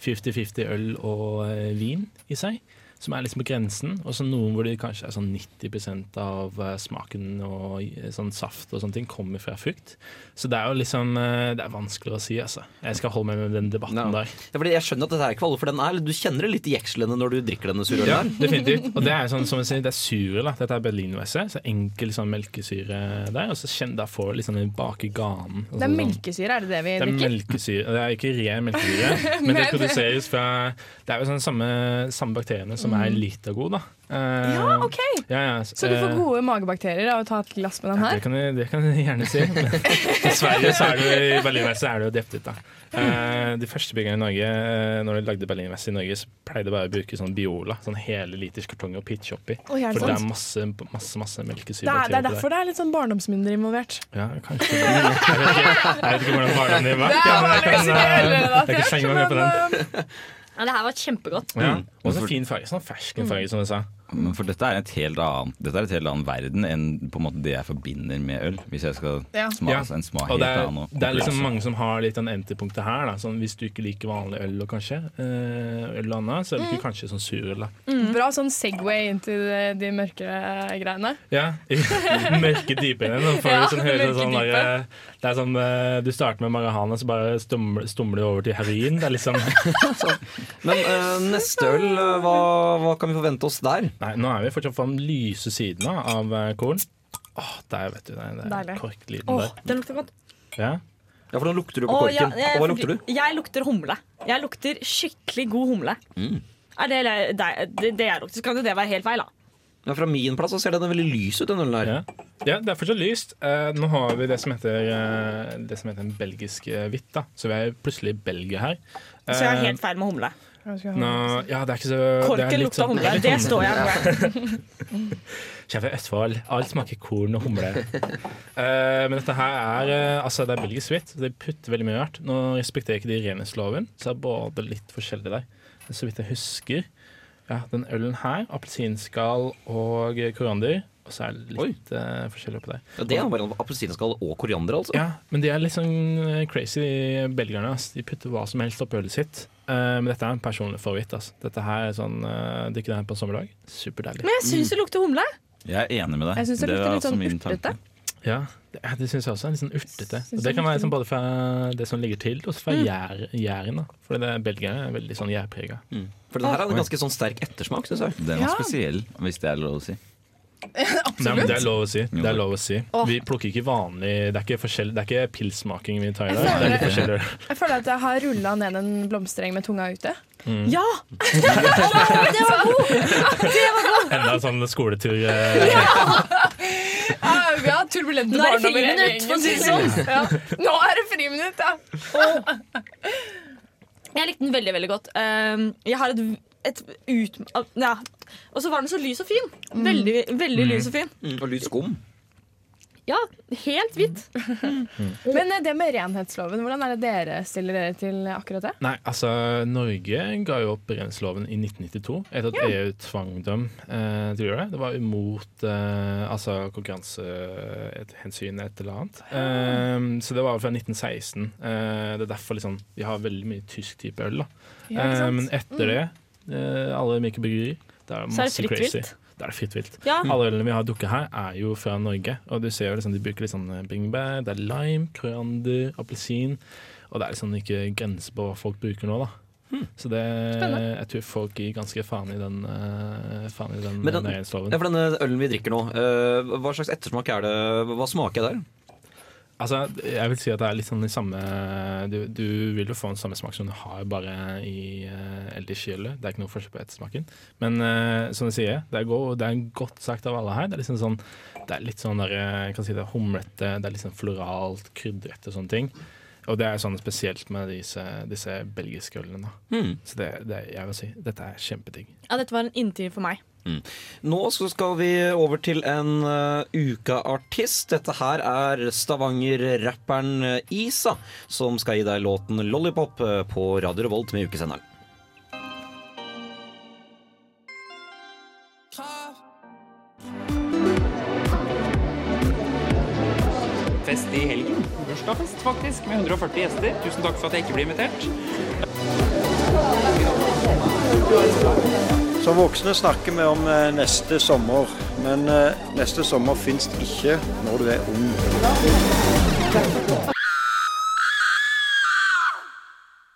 50-50 0.00 0.68
øl 0.70 0.86
og 1.02 1.50
eh, 1.50 1.72
vin 1.76 2.06
i 2.30 2.38
seg. 2.38 2.60
Som 3.00 3.14
er 3.16 3.24
liksom 3.24 3.40
på 3.40 3.46
grensen, 3.48 3.94
og 4.04 4.12
så 4.12 4.26
noen 4.26 4.52
hvor 4.52 4.66
det 4.66 4.74
kanskje 4.80 5.06
er 5.08 5.14
sånn 5.14 5.30
90% 5.32 6.18
av 6.20 6.58
eh, 6.60 6.74
smaken 6.80 7.40
og 7.46 7.78
eh, 7.80 8.10
sånn 8.12 8.28
saft 8.34 8.74
og 8.74 8.82
sånne 8.82 8.98
ting 8.98 9.06
kommer 9.08 9.40
fra 9.40 9.54
frukt. 9.56 9.94
Så 10.36 10.50
det 10.52 10.58
er 10.58 10.68
jo 10.68 10.76
liksom 10.78 11.14
eh, 11.16 11.52
Det 11.56 11.64
er 11.64 11.72
vanskelig 11.72 12.16
å 12.16 12.20
si, 12.20 12.36
altså. 12.42 12.66
Jeg 12.84 12.98
skal 13.00 13.14
holde 13.14 13.30
meg 13.32 13.40
med 13.40 13.56
den 13.56 13.70
debatten 13.72 13.96
no. 13.96 14.12
der. 14.18 14.28
Ja, 14.52 14.60
fordi 14.60 14.74
jeg 14.74 14.84
skjønner 14.84 15.08
at 15.08 15.14
dette 15.14 15.30
er 15.30 15.36
ikke 15.36 15.48
for 15.50 15.70
den 15.70 15.80
er, 15.80 16.00
du 16.04 16.12
kjenner 16.14 16.46
det 16.46 16.52
litt 16.52 16.68
i 16.68 16.74
jekslene 16.76 17.16
når 17.18 17.34
du 17.34 17.38
drikker 17.48 17.72
denne 17.72 17.86
surølen 17.88 18.10
Ja, 18.10 18.20
definitivt. 18.40 18.90
Og 18.92 19.00
det 19.06 19.14
er 19.16 19.32
sånn 19.32 19.48
som 19.48 19.62
jeg 19.62 19.70
sier, 19.70 19.82
det 19.84 19.92
er 19.92 19.96
surøl. 19.96 20.52
Dette 20.60 20.76
er 20.76 20.84
berlinerweisse. 20.84 21.46
Så 21.56 21.64
enkel 21.72 22.12
sånn 22.14 22.30
melkesyre 22.32 23.00
der. 23.32 23.50
Og 23.52 23.58
så 23.58 23.70
kjenner 23.70 24.02
da 24.02 24.06
får 24.10 24.30
du 24.34 24.40
liksom 24.42 24.60
den 24.60 24.70
bake 24.76 25.10
ganen. 25.16 25.64
Det 25.72 25.86
er 25.88 25.94
melkesyre, 25.96 26.60
er 26.60 26.66
det 26.66 26.72
det 26.74 26.82
vi 26.84 26.94
Det 26.94 27.00
er 27.00 27.10
drikker? 27.14 27.34
melkesyre. 27.34 27.96
Det 27.96 28.04
er 28.04 28.14
ikke 28.18 28.32
ren 28.38 28.68
melkesyre, 28.68 29.10
men 29.46 29.58
det 29.58 29.66
produseres 29.72 30.28
fra 30.30 30.44
Det 30.76 31.14
er 31.16 31.24
jo 31.24 31.30
sånn 31.32 31.42
samme, 31.42 31.70
samme 32.14 32.36
bakteriene 32.36 32.76
som 32.80 32.89
er 32.98 33.10
Litago, 33.14 33.68
da. 33.72 33.80
Eh, 34.10 34.54
Ja, 34.56 34.78
OK! 34.82 34.96
ja, 35.30 35.40
ja, 35.40 35.56
Så 35.64 35.86
du 35.86 35.94
får 35.94 36.10
eh, 36.10 36.16
gode 36.18 36.40
magebakterier 36.42 37.12
av 37.14 37.20
å 37.22 37.26
ta 37.28 37.38
et 37.44 37.52
glass 37.54 37.78
med 37.84 37.92
den 37.92 38.00
ja, 38.02 38.08
det, 38.08 38.16
her? 38.16 38.22
kan 38.24 38.34
jeg, 38.34 38.54
det 38.58 38.66
kan 38.72 38.82
du 38.82 38.90
gjerne 39.06 39.28
si. 39.30 39.44
Men 39.54 39.68
I 40.30 40.34
Sverige 40.34 40.72
så 40.74 40.88
er 40.90 40.98
det 41.02 41.10
i 41.38 41.42
Berlinweisse 41.46 41.86
er 41.86 42.02
det 42.02 42.08
jo 42.10 42.14
deftet. 42.18 42.42
da. 42.48 42.56
Eh, 42.90 43.52
de 43.62 43.68
første 43.70 43.94
byggerne 43.94 44.18
i 44.18 44.22
Norge, 44.24 44.48
eh, 44.50 45.02
når 45.06 45.20
de 45.20 45.22
lagde 45.30 45.46
Berlinweisse 45.46 45.92
i 45.92 45.94
Norge, 45.94 46.16
så 46.18 46.32
pleide 46.50 46.66
de 46.66 46.74
bare 46.74 46.90
å 46.90 46.92
bruke 46.96 47.20
sånn 47.20 47.36
Biola. 47.36 47.76
Sånn 47.86 47.98
hele 48.02 48.40
liters 48.40 48.66
kartonger 48.70 48.98
og 48.98 49.06
pitche 49.06 49.36
oppi. 49.38 49.54
Oh, 49.70 49.78
er 49.78 49.94
det 49.94 50.02
For 50.02 50.10
det 50.10 50.16
er 50.18 50.26
masse, 50.26 50.66
masse, 50.90 51.22
masse, 51.22 51.44
masse 51.46 51.46
Det 51.46 51.86
er, 51.86 52.10
det 52.10 52.18
er 52.18 52.26
derfor 52.26 52.50
det 52.50 52.58
er 52.58 52.68
litt 52.72 52.80
sånn 52.82 52.90
barndomsmynder 52.94 53.54
involvert. 53.54 54.00
Ja, 54.16 54.26
kanskje. 54.42 54.74
Jeg 54.80 55.06
vet 55.06 55.22
ikke, 55.22 55.94
jeg 56.02 56.10
vet 56.10 56.26
ikke 56.26 56.34
hvordan 56.34 56.52
barndommen 56.58 56.90
din 56.90 56.98
var. 56.98 57.14
Det 57.14 57.22
er 57.22 57.48
jeg 57.54 57.62
kan 57.62 57.88
relatert, 58.34 58.84
slenge 58.90 59.14
meg 59.14 59.16
med 59.20 59.30
på 59.30 59.38
den. 59.38 59.48
men, 59.94 60.12
Ja, 60.60 60.66
det 60.68 60.74
her 60.76 60.84
var 60.84 60.92
kjempegodt. 61.00 61.54
Ja. 61.56 61.78
Mm. 61.80 61.86
Og 62.04 62.12
så 62.16 62.26
fin 62.28 62.44
farge. 62.44 62.68
Sånn 62.68 62.84
ferskenfarge, 62.84 63.48
som 63.48 63.62
du 63.64 63.68
sa. 63.70 63.80
Men 64.12 64.32
for 64.34 64.42
dette 64.42 64.66
er 64.66 64.80
et 64.80 64.88
helt 64.96 65.20
annet 65.22 65.54
Dette 65.62 65.78
er 65.78 65.84
et 65.86 65.92
helt 65.94 66.08
annen 66.10 66.24
verden 66.26 66.64
enn 66.66 66.82
på 67.14 67.20
en 67.20 67.24
måte 67.28 67.42
det 67.44 67.52
jeg 67.52 67.66
forbinder 67.68 68.18
med 68.18 68.42
øl. 68.42 68.56
Hvis 68.72 68.82
jeg 68.88 68.96
skal 68.98 69.20
Ja. 69.32 69.44
smake 69.54 69.70
Ja. 69.70 69.94
en 69.94 70.02
smak 70.02 70.24
Og 70.24 70.28
helt 70.34 70.40
det 70.42 70.48
er, 70.50 70.66
annen. 70.66 70.88
det 70.92 71.02
er 71.06 71.14
liksom 71.14 71.38
mange 71.40 71.62
som 71.62 71.74
har 71.78 72.00
litt 72.02 72.16
den 72.18 72.26
endepunktet 72.28 72.82
her. 72.82 73.06
Da. 73.06 73.14
Sånn, 73.22 73.38
hvis 73.38 73.54
du 73.56 73.68
ikke 73.68 73.84
liker 73.86 74.08
vanlig 74.10 74.40
øl 74.42 74.60
og 74.62 74.68
kanskje 74.68 74.98
eh, 75.16 76.00
øl 76.02 76.10
og 76.12 76.18
annet, 76.18 76.46
så 76.48 76.56
er 76.56 76.58
du 76.58 76.64
ikke 76.74 76.82
kanskje 76.90 77.08
sånn 77.12 77.22
surøl. 77.22 77.68
Mm. 77.86 78.12
Bra 78.12 78.28
sånn 78.34 78.50
Segway 78.50 79.06
into 79.12 79.30
de, 79.30 79.74
de 79.78 79.92
mørkere 79.94 80.80
greiene. 80.82 81.14
Ja, 81.30 81.52
i 81.70 81.76
mørke 82.44 82.74
dypene. 82.76 83.20
Nå 83.22 83.36
får 83.40 83.50
Ja, 83.54 83.66
sånn, 83.70 83.84
høre 83.86 84.10
mørke 84.10 84.18
sånn 84.18 84.34
dype. 84.34 84.52
der, 84.52 84.86
Det 85.20 85.28
er 85.28 85.34
sånn 85.36 85.52
uh, 85.52 85.98
Du 86.04 86.08
starter 86.16 86.40
med 86.46 86.54
marihuana, 86.54 86.96
så 86.96 87.04
bare 87.08 87.34
stumler, 87.42 87.84
stumler 87.90 88.22
du 88.22 88.24
over 88.24 88.46
til 88.46 88.54
heroin. 88.56 88.96
Det 89.00 89.08
er 89.10 89.14
liksom 89.14 89.36
Men 90.66 90.80
uh, 90.86 91.18
neste 91.28 91.66
øl, 91.68 91.88
eh, 91.92 92.14
hva, 92.24 92.36
hva 92.84 92.94
kan 93.00 93.12
vi 93.12 93.18
forvente 93.18 93.48
oss 93.50 93.58
der? 93.64 93.90
Nei, 94.00 94.14
nå 94.20 94.30
er 94.32 94.46
vi 94.46 94.52
fortsatt 94.54 94.76
på 94.78 94.86
den 94.88 95.02
lyse 95.04 95.52
siden 95.52 95.90
av 95.90 96.32
korn. 96.60 96.80
Åh, 97.40 97.52
der, 97.72 97.92
vet 97.94 98.08
du. 98.08 98.14
Det, 98.16 98.46
det 98.50 98.60
er 98.74 98.80
korklyden 98.80 99.28
Åh, 99.34 99.42
der. 99.44 99.66
den 99.70 99.82
lukter 99.82 100.00
godt. 100.00 100.14
Ja. 100.58 100.72
Ja, 101.30 101.38
for 101.38 101.46
nå 101.46 101.52
lukter 101.60 101.84
du 101.84 101.86
på 101.86 101.94
korken. 101.94 102.16
ja, 102.16 102.30
jeg- 102.40 102.56
Og 102.56 102.64
hva 102.64 102.70
lukter 102.72 102.90
du? 102.90 103.12
Jeg 103.14 103.36
lukter 103.36 103.64
humle. 103.68 103.96
Jeg 104.26 104.42
lukter 104.42 104.80
skikkelig 104.82 105.44
god 105.52 105.68
humle. 105.74 105.94
Mm. 106.16 106.40
Er 106.80 106.90
det, 106.90 106.98
det, 107.38 107.50
det, 107.78 107.92
det 108.00 108.08
jeg 108.08 108.22
lukter, 108.24 108.40
så 108.40 108.42
kan 108.48 108.58
jo 108.58 108.64
det 108.66 108.74
være 108.76 108.90
helt 108.96 109.06
feil, 109.06 109.22
da. 109.22 109.28
Ja, 109.90 109.94
fra 109.98 110.06
min 110.06 110.36
plass 110.38 110.52
så 110.54 110.60
ser 110.62 110.76
den 110.76 110.86
veldig 110.86 111.06
lys 111.10 111.40
ut, 111.42 111.48
den 111.50 111.64
ølen 111.64 111.74
her. 111.80 111.88
Ja. 111.90 112.26
ja, 112.46 112.58
det 112.62 112.70
er 112.70 112.78
fortsatt 112.78 113.00
lyst. 113.00 113.34
Eh, 113.42 113.70
nå 113.74 113.88
har 113.90 114.14
vi 114.20 114.28
det 114.30 114.36
som 114.38 114.52
heter, 114.54 114.86
eh, 114.86 115.56
det 115.66 115.78
som 115.80 115.90
heter 115.90 116.04
en 116.06 116.12
belgisk 116.14 116.68
eh, 116.70 116.86
hvitt. 116.92 117.08
da 117.16 117.24
Så 117.34 117.50
vi 117.50 117.56
er 117.58 117.74
plutselig 117.74 118.14
i 118.14 118.20
Belgia 118.30 118.62
her. 118.62 118.78
Så 119.26 119.40
jeg 119.42 119.48
har 119.50 119.58
Eh, 119.58 119.66
helt 119.72 119.82
feil 119.82 119.98
med 119.98 120.12
humle. 120.12 120.30
Nå, 120.60 121.10
ja, 121.48 121.64
det 121.64 121.72
er 121.72 121.78
ikke 121.80 121.88
så 121.88 121.96
er 121.98 122.26
Korken 122.28 122.44
lukter 122.44 122.62
lukta 122.62 122.82
sånn- 122.84 122.90
humle. 122.92 123.12
Det 123.24 123.36
står 123.40 123.62
jeg 123.64 123.74
Jeg 123.80 125.18
Kjære 125.70 125.92
Østfold. 125.96 126.36
Alt 126.50 126.68
smaker 126.70 126.98
korn 127.00 127.34
og 127.38 127.44
humle. 127.46 127.70
Uh, 128.58 129.06
men 129.08 129.16
dette 129.20 129.34
her 129.38 129.56
er 129.60 129.90
uh, 130.18 130.24
altså 130.26 130.44
det 130.46 130.56
er 130.56 130.64
belgisk 130.66 130.92
hvitt. 130.92 131.14
De 131.18 131.30
putter 131.30 131.72
veldig 131.74 131.86
mye 131.88 132.00
rart. 132.00 132.18
Nå 132.26 132.38
respekterer 132.58 132.98
jeg 132.98 133.04
ikke 133.04 133.12
de 133.12 133.20
renhetsloven, 133.28 133.86
så 133.96 134.10
det 134.10 134.16
er 134.16 134.22
både 134.26 134.66
litt 134.66 134.94
forskjellig 134.94 135.30
der. 135.32 135.46
Så 135.90 136.06
vidt 136.06 136.20
jeg 136.22 136.28
husker, 136.30 136.84
ja, 137.50 137.64
den 137.72 137.84
ølen 137.90 138.14
her, 138.22 138.46
appelsinskall 138.54 139.50
og 139.66 140.20
koriander. 140.38 140.84
Og 141.10 141.14
så 141.16 141.24
er 141.26 141.34
det 141.34 141.56
litt 141.56 141.90
uh, 141.90 142.28
forskjellig 142.30 142.60
oppi 142.60 142.70
der. 142.70 142.82
Ja, 143.00 143.06
det 143.10 143.16
er 143.18 143.30
bare 143.32 143.46
appelsinskall 143.58 144.14
og 144.14 144.34
koriander, 144.38 144.76
altså. 144.78 144.94
Ja, 144.94 145.08
men 145.34 145.42
de 145.42 145.50
er 145.50 145.58
litt 145.58 145.74
sånn 145.74 145.90
eh, 146.22 146.44
crazy, 146.50 146.78
de 146.84 147.24
belgierne. 147.34 147.72
Altså. 147.74 147.96
De 147.96 148.04
putter 148.06 148.30
hva 148.30 148.44
som 148.46 148.62
helst 148.62 148.84
oppi 148.84 149.00
ølet 149.00 149.16
sitt. 149.16 149.44
Uh, 149.66 149.98
men 149.98 150.12
dette 150.12 150.22
er 150.22 150.36
en 150.36 150.42
personlig 150.44 150.78
favoritt. 150.82 151.10
Altså. 151.16 151.34
Dette 151.42 151.64
her 151.66 151.88
er 151.88 151.96
sånn, 151.98 152.20
uh, 152.22 152.68
Drikke 152.70 152.92
det 152.92 153.00
her 153.00 153.08
på 153.08 153.16
en 153.16 153.22
sommerdag. 153.24 153.54
Superdeilig. 153.74 154.26
Men 154.28 154.38
jeg 154.38 154.50
syns 154.52 154.70
det 154.70 154.78
lukter 154.78 155.02
humle. 155.02 155.26
Jeg 155.66 155.82
er 155.82 156.04
enig 156.04 156.20
med 156.20 156.30
deg. 156.30 156.38
Jeg 156.38 156.52
synes 156.52 156.62
det 156.62 156.70
lukter 156.70 156.94
litt 156.94 157.08
sånn 157.08 157.18
også 157.18 157.24
min 157.24 157.40
urtete. 157.40 157.74
Ja, 158.26 158.42
det, 158.72 158.80
ja, 158.84 158.90
det 158.98 159.06
syns 159.08 159.24
jeg 159.26 159.32
også 159.32 159.46
er 159.48 159.54
litt 159.54 159.62
sånn 159.62 159.72
urtete. 159.74 160.18
Og 160.36 160.42
det 160.44 160.52
kan 160.54 160.64
være 160.66 160.76
lukter- 160.76 160.82
sånn 160.84 160.90
både 160.92 161.06
fra 161.08 161.20
det 161.72 161.86
som 161.88 162.00
ligger 162.02 162.18
til, 162.20 162.42
og 162.46 162.54
fra 162.54 162.72
Mm. 162.76 162.84
da. 163.76 163.84
For 164.06 164.18
det 164.18 164.34
belgierne 164.44 164.88
er 164.88 164.92
veldig 165.00 165.16
sånn 165.16 165.32
gjærprega. 165.32 165.80
Mm. 165.90 166.06
For 166.30 166.38
det 166.38 166.46
her 166.52 166.58
har 166.58 166.68
en 166.70 166.76
ganske 166.76 166.98
sånn 167.00 167.10
sterk 167.10 167.40
ettersmak, 167.40 167.86
syns 167.88 168.00
jeg. 168.00 168.14
Den 168.26 168.40
var 168.44 168.54
spesiell, 168.60 169.02
hvis 169.18 169.38
det 169.40 169.50
er 169.50 169.56
lov 169.56 169.80
å 169.80 169.82
si. 169.82 169.96
Nei, 171.24 171.34
det 171.48 171.54
er 171.56 171.62
lov 171.64 171.86
å 171.86 171.88
si. 171.88 172.02
Det 172.12 172.20
er 172.28 172.34
lov 172.36 172.52
å 172.52 172.58
si. 172.60 172.76
Vi 173.08 173.14
plukker 173.24 173.48
ikke 173.48 173.62
vanlig 173.64 174.10
Det 174.28 174.36
er 174.36 174.44
ikke, 174.44 174.58
forskjell, 174.60 174.90
det 174.92 175.00
er 175.00 175.06
ikke 175.08 175.32
pilsmaking 175.32 176.02
vi 176.02 176.10
tar 176.12 176.28
i 176.28 176.34
dag. 176.36 176.44
Det 176.60 176.82
er 176.84 176.90
føler-. 176.92 177.24
Jeg 177.48 177.56
føler 177.56 177.74
at 177.80 177.86
jeg 177.88 177.98
har 178.02 178.20
rulla 178.20 178.52
ned 178.60 178.76
en 178.76 178.90
blomstereng 179.08 179.54
med 179.56 179.64
tunga 179.64 179.88
ute. 179.90 180.12
Mm. 180.44 180.68
Ja! 180.68 180.84
det 181.16 181.48
var 181.48 182.60
god! 182.60 182.92
Det 183.40 183.64
var 183.72 183.88
god! 183.88 184.12
Enda 184.12 184.34
en 184.36 184.40
sånn 184.44 184.60
skoletur. 184.68 185.16
eh, 185.16 185.72
Ja, 185.72 185.84
vi 187.64 187.70
har 187.72 187.86
turbulente 187.92 188.36
Nå 188.36 188.44
er 188.46 188.58
det 188.58 188.72
friminutt, 188.72 189.26
for 189.28 189.36
å 189.36 189.40
si 189.42 189.54
det 189.54 189.64
sånn. 189.64 189.88
Ja. 190.14 190.22
Nå 190.66 190.74
er 190.88 191.00
det 191.00 191.04
friminutt, 191.12 191.58
ja! 191.64 191.72
Jeg 194.10 194.26
likte 194.26 194.42
den 194.44 194.52
veldig, 194.54 194.72
veldig 194.74 194.88
godt. 194.90 195.08
Um, 195.14 195.66
jeg 195.86 195.98
har 196.00 196.10
et, 196.14 196.22
et 196.66 196.80
ut... 197.06 197.36
Ja. 197.78 197.92
Og 198.54 198.62
så 198.64 198.70
var 198.72 198.82
den 198.82 198.90
så 198.90 198.98
lys 198.98 199.20
og 199.22 199.28
fin. 199.30 199.46
Veldig, 199.86 200.16
veldig 200.40 200.64
Mm. 200.66 200.70
lys 200.72 200.88
og 200.90 200.96
fin. 200.96 201.10
Og 201.40 201.48
lys 201.52 201.68
skum. 201.70 201.92
Ja, 203.10 203.18
helt 203.64 203.96
hvitt. 203.98 204.20
Men 205.36 205.50
eh, 205.56 205.60
det 205.64 205.72
med 205.78 205.92
renhetsloven, 205.96 206.62
hvordan 206.62 206.84
er 206.86 206.92
det 206.94 207.00
dere 207.02 207.38
stiller 207.48 207.76
dere 207.76 207.96
til 207.98 208.20
akkurat 208.30 208.68
det? 208.68 208.72
Nei, 208.84 208.94
altså 209.10 209.30
Norge 209.68 210.20
ga 210.46 210.60
jo 210.62 210.74
opp 210.76 210.92
renhetsloven 210.94 211.48
i 211.50 211.58
1992 211.58 212.20
etter 212.30 212.50
at 212.52 212.60
EU 212.70 212.92
tvang 213.02 213.32
dem 213.46 213.66
eh, 213.88 214.30
til 214.38 214.44
å 214.44 214.48
gjøre 214.50 214.60
det. 214.64 214.70
Det 214.76 214.82
var 214.84 214.98
imot 215.00 215.66
eh, 215.66 216.24
altså 216.30 216.58
konkurransehensyn 216.76 218.60
et 218.64 218.80
eller 218.84 218.92
annet. 219.02 219.22
Eh, 219.30 219.98
så 220.24 220.36
det 220.36 220.44
var 220.46 220.60
fra 220.62 220.72
1916. 220.72 221.50
Eh, 221.60 222.16
det 222.20 222.26
er 222.26 222.32
derfor 222.36 222.58
liksom, 222.58 222.78
vi 222.96 223.06
har 223.06 223.22
veldig 223.22 223.46
mye 223.54 223.66
tysk 223.70 223.98
type 224.04 224.24
øl. 224.26 224.42
da. 224.44 224.48
Ja. 224.90 225.06
Eh, 225.06 225.30
men 225.34 225.48
etter 225.54 225.86
det, 225.94 226.02
eh, 226.50 226.92
alle 226.96 227.20
mikrobryggerier, 227.24 227.76
bryggerier, 227.80 227.86
det 228.10 228.16
er 228.16 228.20
Så 228.20 228.20
er 228.20 228.26
det 228.26 228.36
masse 228.36 228.62
fritt 228.62 228.70
crazy. 228.74 228.98
vilt. 229.00 229.16
Da 229.40 229.46
er 229.46 229.54
det 229.54 229.56
fritt 229.56 229.74
vilt. 229.78 229.94
Ja. 230.04 230.20
Alle 230.20 230.50
ølene 230.50 230.66
vi 230.68 230.74
har 230.76 230.84
dukket 230.84 231.08
her, 231.08 231.28
er 231.32 231.56
jo 231.56 231.72
fra 231.78 231.96
Norge. 231.96 232.36
Og 232.52 232.60
du 232.60 232.68
ser 232.68 232.90
jo 232.90 232.98
liksom, 232.98 233.14
De 233.16 233.22
bruker 233.24 233.46
litt 233.46 233.54
sånn 233.54 233.68
bringebær, 233.88 234.42
det 234.44 234.52
er 234.52 234.60
lime, 234.60 235.08
koriander, 235.16 235.94
appelsin. 236.00 236.58
Og 237.10 237.18
det 237.18 237.26
er 237.26 237.32
liksom 237.34 237.54
ikke 237.56 237.84
grenser 237.96 238.36
på 238.36 238.50
hva 238.50 238.58
folk 238.58 238.76
bruker 238.82 239.08
nå, 239.08 239.22
da. 239.24 239.30
Så 239.96 240.10
det, 240.10 240.20
Spennende. 240.58 240.96
jeg 240.98 241.08
tror 241.12 241.22
folk 241.22 241.58
gir 241.62 241.74
ganske 241.76 242.02
faen 242.02 242.32
i 242.34 242.38
den, 242.40 242.56
uh, 242.66 243.46
faen 243.54 243.76
i 243.76 243.82
den 243.84 244.00
den, 244.02 244.26
ja, 244.74 244.80
for 244.80 244.88
denne 244.88 245.04
ølen 245.22 245.38
vi 245.38 245.48
drikker 245.52 245.74
nå, 245.74 245.80
uh, 245.94 246.56
hva 246.58 246.72
slags 246.74 246.90
ettersmak 246.90 247.30
er 247.30 247.46
det? 247.46 247.52
Hva 247.94 248.08
smaker 248.10 248.40
jeg 248.40 248.48
der? 248.48 248.64
Altså, 249.60 249.80
jeg 250.00 250.32
vil 250.32 250.38
si 250.40 250.52
at 250.52 250.60
det 250.62 250.68
er 250.70 250.76
litt 250.78 250.88
sånn 250.88 251.04
i 251.04 251.10
samme 251.12 251.40
Du, 252.08 252.22
du 252.32 252.46
vil 252.78 252.88
jo 252.88 252.96
få 252.96 253.10
en 253.12 253.18
samme 253.20 253.36
smak 253.36 253.52
som 253.56 253.68
du 253.68 253.74
har 253.76 254.06
bare 254.08 254.34
i 254.64 255.04
uh, 255.04 255.50
eldiskylle. 255.58 256.14
Det 256.16 256.26
er 256.26 256.34
ikke 256.34 256.44
noe 256.44 256.52
forskjell 256.52 256.74
på 256.74 256.80
ettersmaken. 256.80 257.26
Men 257.62 257.76
uh, 257.84 258.30
som 258.36 258.48
du 258.48 258.54
sier, 258.56 258.86
det 258.92 259.02
er, 259.02 259.08
god, 259.10 259.34
det 259.40 259.50
er 259.50 259.60
godt 259.76 260.00
sagt 260.02 260.28
av 260.30 260.38
alle 260.38 260.56
her. 260.56 260.70
Det 260.70 260.78
er 260.78 260.82
liksom 260.84 261.00
sånn 261.02 261.18
Det 261.66 261.76
er 261.76 261.84
litt 261.84 262.00
sånn 262.00 262.22
der, 262.22 262.32
eh, 262.34 262.62
jeg 262.70 262.78
kan 262.78 262.86
si 262.86 262.96
det 262.96 263.04
er 263.04 263.12
humlete, 263.12 263.74
det 263.78 263.86
er 263.86 263.94
litt 263.94 264.02
sånn 264.02 264.16
floralt, 264.16 264.88
krydret 264.96 265.46
og 265.46 265.54
sånne 265.54 265.70
ting. 265.70 265.92
Og 266.50 266.56
det 266.58 266.66
er 266.66 266.80
sånn 266.82 266.96
spesielt 266.98 267.52
med 267.52 267.68
disse, 267.70 268.02
disse 268.30 268.56
belgiske 268.74 269.20
ølene. 269.20 269.52
Mm. 269.70 269.92
Så 270.02 270.18
det, 270.18 270.30
det, 270.48 270.64
jeg 270.72 270.88
vil 270.88 270.98
si, 270.98 271.10
dette 271.28 271.46
er 271.46 271.60
kjempedigg. 271.62 272.10
Ja, 272.26 272.40
dette 272.40 272.56
var 272.56 272.66
en 272.66 272.74
inntil 272.80 273.12
for 273.14 273.22
meg. 273.28 273.44
Mm. 273.66 273.80
Nå 274.32 274.50
så 274.54 274.68
skal 274.72 274.96
vi 275.00 275.10
over 275.36 275.60
til 275.62 275.82
en 275.88 276.24
uh, 276.24 276.64
ukeartist. 276.72 277.90
Dette 277.92 278.14
her 278.20 278.42
er 278.44 278.90
Stavanger-rapperen 278.94 280.44
eh, 280.46 280.60
Isa, 280.72 281.16
som 281.48 281.78
skal 281.80 282.00
gi 282.00 282.06
deg 282.08 282.22
låten 282.24 282.62
'Lollipop' 282.62 283.20
eh, 283.26 283.42
på 283.48 283.80
Radio 283.84 284.08
Revolt 284.08 284.32
med 284.36 284.48
ukesenderen. 284.48 284.84
Fest 294.10 294.26
i 294.34 294.38
helgen. 294.48 294.80
Bursdagsfest, 295.06 295.62
faktisk, 295.62 296.06
med 296.08 296.16
140 296.24 296.60
gjester. 296.64 296.94
Tusen 297.04 297.22
takk 297.22 297.36
for 297.38 297.46
at 297.46 297.54
jeg 297.54 297.62
ikke 297.62 297.76
ble 297.76 297.84
invitert. 297.86 298.18
Som 302.40 302.56
voksne 302.56 302.94
snakker 302.94 303.32
vi 303.36 303.44
om 303.44 303.66
eh, 303.68 303.90
neste 303.92 304.38
sommer, 304.40 304.88
men 305.20 305.42
eh, 305.48 305.80
neste 305.92 306.24
sommer 306.24 306.56
fins 306.56 306.86
ikke 306.96 307.34
når 307.66 307.82
du 307.82 307.88
er 307.92 308.06
ung. 308.08 308.22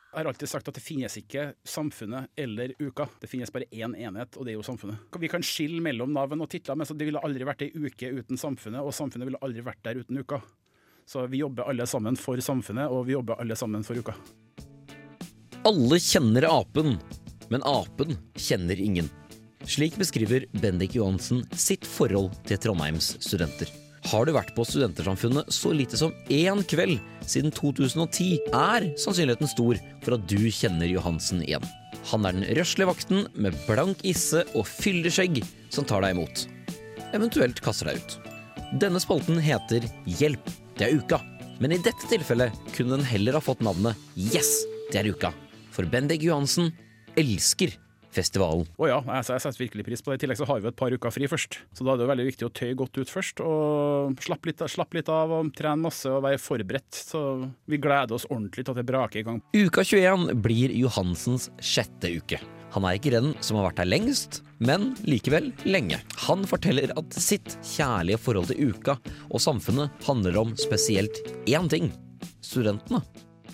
Jeg 0.09 0.16
har 0.16 0.30
alltid 0.30 0.48
sagt 0.48 0.70
at 0.70 0.78
det 0.78 0.82
finnes 0.86 1.18
ikke 1.20 1.44
samfunnet 1.68 2.32
eller 2.40 2.72
uka. 2.80 3.05
Det 3.20 3.28
finnes 3.28 3.52
bare 3.52 3.68
én 3.76 3.92
enhet, 3.92 4.38
og 4.38 4.46
det 4.46 4.55
er 4.55 4.57
jo 4.57 4.64
samfunnet. 4.64 5.02
Vi 5.20 5.28
kan 5.28 5.44
skille 5.44 5.82
mellom 5.84 6.14
navn 6.16 6.40
og 6.40 6.48
titler, 6.55 6.78
men 6.80 6.88
det 6.88 7.09
ville 7.11 7.20
aldri 7.28 7.44
vært 7.44 7.66
ei 7.66 7.74
uke 7.74 8.09
uten 8.09 8.40
samfunnet, 8.40 8.80
og 8.80 8.96
samfunnet 8.96 9.28
ville 9.28 9.42
aldri 9.44 9.66
vært 9.66 9.82
der 9.84 10.00
uten 10.00 10.22
uka. 10.22 10.40
Så 11.05 11.26
vi 11.28 11.42
jobber 11.42 11.68
alle 11.68 11.84
sammen 11.84 12.16
for 12.16 12.40
samfunnet, 12.40 12.88
og 12.88 13.05
vi 13.11 13.18
jobber 13.18 13.36
alle 13.42 13.59
sammen 13.59 13.84
for 13.84 14.00
uka. 14.00 14.16
Alle 15.68 16.00
kjenner 16.00 16.48
apen, 16.48 16.96
men 17.53 17.64
apen 17.68 18.16
kjenner 18.36 18.80
ingen. 18.80 19.11
Slik 19.64 19.97
beskriver 19.97 20.45
Bendik 20.61 20.95
Johansen 20.99 21.45
sitt 21.57 21.86
forhold 21.88 22.34
til 22.49 22.61
Trondheims 22.61 23.14
studenter. 23.24 23.70
Har 24.11 24.26
du 24.28 24.34
vært 24.36 24.53
på 24.57 24.66
Studentersamfunnet 24.68 25.49
så 25.53 25.72
lite 25.72 25.97
som 25.97 26.12
én 26.28 26.61
kveld 26.68 26.99
siden 27.24 27.55
2010, 27.57 28.51
er 28.53 28.90
sannsynligheten 29.01 29.49
stor 29.49 29.80
for 30.05 30.18
at 30.18 30.26
du 30.28 30.51
kjenner 30.53 30.90
Johansen 30.90 31.40
igjen. 31.47 31.64
Han 32.11 32.28
er 32.28 32.36
den 32.36 32.45
røslige 32.59 32.90
vakten 32.90 33.24
med 33.32 33.57
blank 33.64 34.05
isse 34.05 34.42
og 34.53 34.68
fylleskjegg 34.68 35.40
som 35.72 35.88
tar 35.88 36.05
deg 36.05 36.18
imot. 36.18 36.45
Eventuelt 37.16 37.62
kaster 37.64 37.88
deg 37.88 38.03
ut. 38.03 38.18
Denne 38.82 39.01
spalten 39.01 39.40
heter 39.40 39.86
Hjelp, 40.05 40.53
det 40.76 40.90
er 40.90 41.01
uka. 41.01 41.22
Men 41.62 41.72
i 41.72 41.80
dette 41.80 42.11
tilfellet 42.11 42.53
kunne 42.74 42.99
den 42.99 43.09
heller 43.09 43.38
ha 43.38 43.42
fått 43.45 43.62
navnet 43.64 43.97
Yes, 44.18 44.66
det 44.90 45.01
er 45.01 45.09
uka. 45.14 45.30
For 45.72 45.86
Bendik 45.88 46.22
Johansen 46.26 46.74
elsker 47.21 47.75
festivalen. 48.15 48.69
Å 48.79 48.89
ja, 48.89 48.99
jeg, 49.03 49.27
jeg 49.33 49.43
setter 49.43 49.62
virkelig 49.65 49.87
pris 49.89 50.05
på 50.05 50.12
det. 50.12 50.19
I 50.19 50.23
tillegg 50.25 50.41
så 50.41 50.49
har 50.49 50.62
vi 50.62 50.71
et 50.71 50.79
par 50.79 50.95
uker 50.95 51.15
fri 51.15 51.29
først. 51.31 51.59
Så 51.75 51.87
da 51.87 51.95
er 51.95 52.01
det 52.01 52.07
jo 52.07 52.12
veldig 52.12 52.27
viktig 52.29 52.49
å 52.49 52.53
tøye 52.55 52.79
godt 52.79 53.01
ut 53.01 53.11
først, 53.11 53.43
og 53.45 54.25
slappe 54.25 54.51
litt, 54.51 54.65
slapp 54.71 54.95
litt 54.97 55.11
av 55.12 55.35
og 55.35 55.53
trene 55.57 55.89
masse 55.89 56.11
og 56.11 56.25
være 56.27 56.41
forberedt. 56.43 57.01
Så 57.11 57.23
vi 57.71 57.81
gleder 57.83 58.17
oss 58.17 58.29
ordentlig 58.31 58.65
til 58.65 58.75
at 58.75 58.81
det 58.81 58.89
braker 58.91 59.23
i 59.23 59.27
gang. 59.27 59.43
Uka 59.57 59.85
21 59.87 60.31
blir 60.45 60.75
Johansens 60.79 61.51
sjette 61.62 62.12
uke. 62.15 62.41
Han 62.75 62.87
er 62.89 62.99
ikke 62.99 63.12
den 63.15 63.35
som 63.45 63.61
har 63.61 63.69
vært 63.69 63.85
her 63.85 63.91
lengst, 63.91 64.41
men 64.65 64.93
likevel 65.07 65.53
lenge. 65.67 66.01
Han 66.27 66.43
forteller 66.49 66.91
at 66.99 67.19
sitt 67.19 67.55
kjærlige 67.75 68.19
forhold 68.23 68.51
til 68.51 68.73
uka 68.75 68.97
og 69.29 69.43
samfunnet 69.43 70.07
handler 70.09 70.41
om 70.43 70.57
spesielt 70.59 71.23
én 71.47 71.71
ting 71.71 71.93
studentene. 72.43 73.03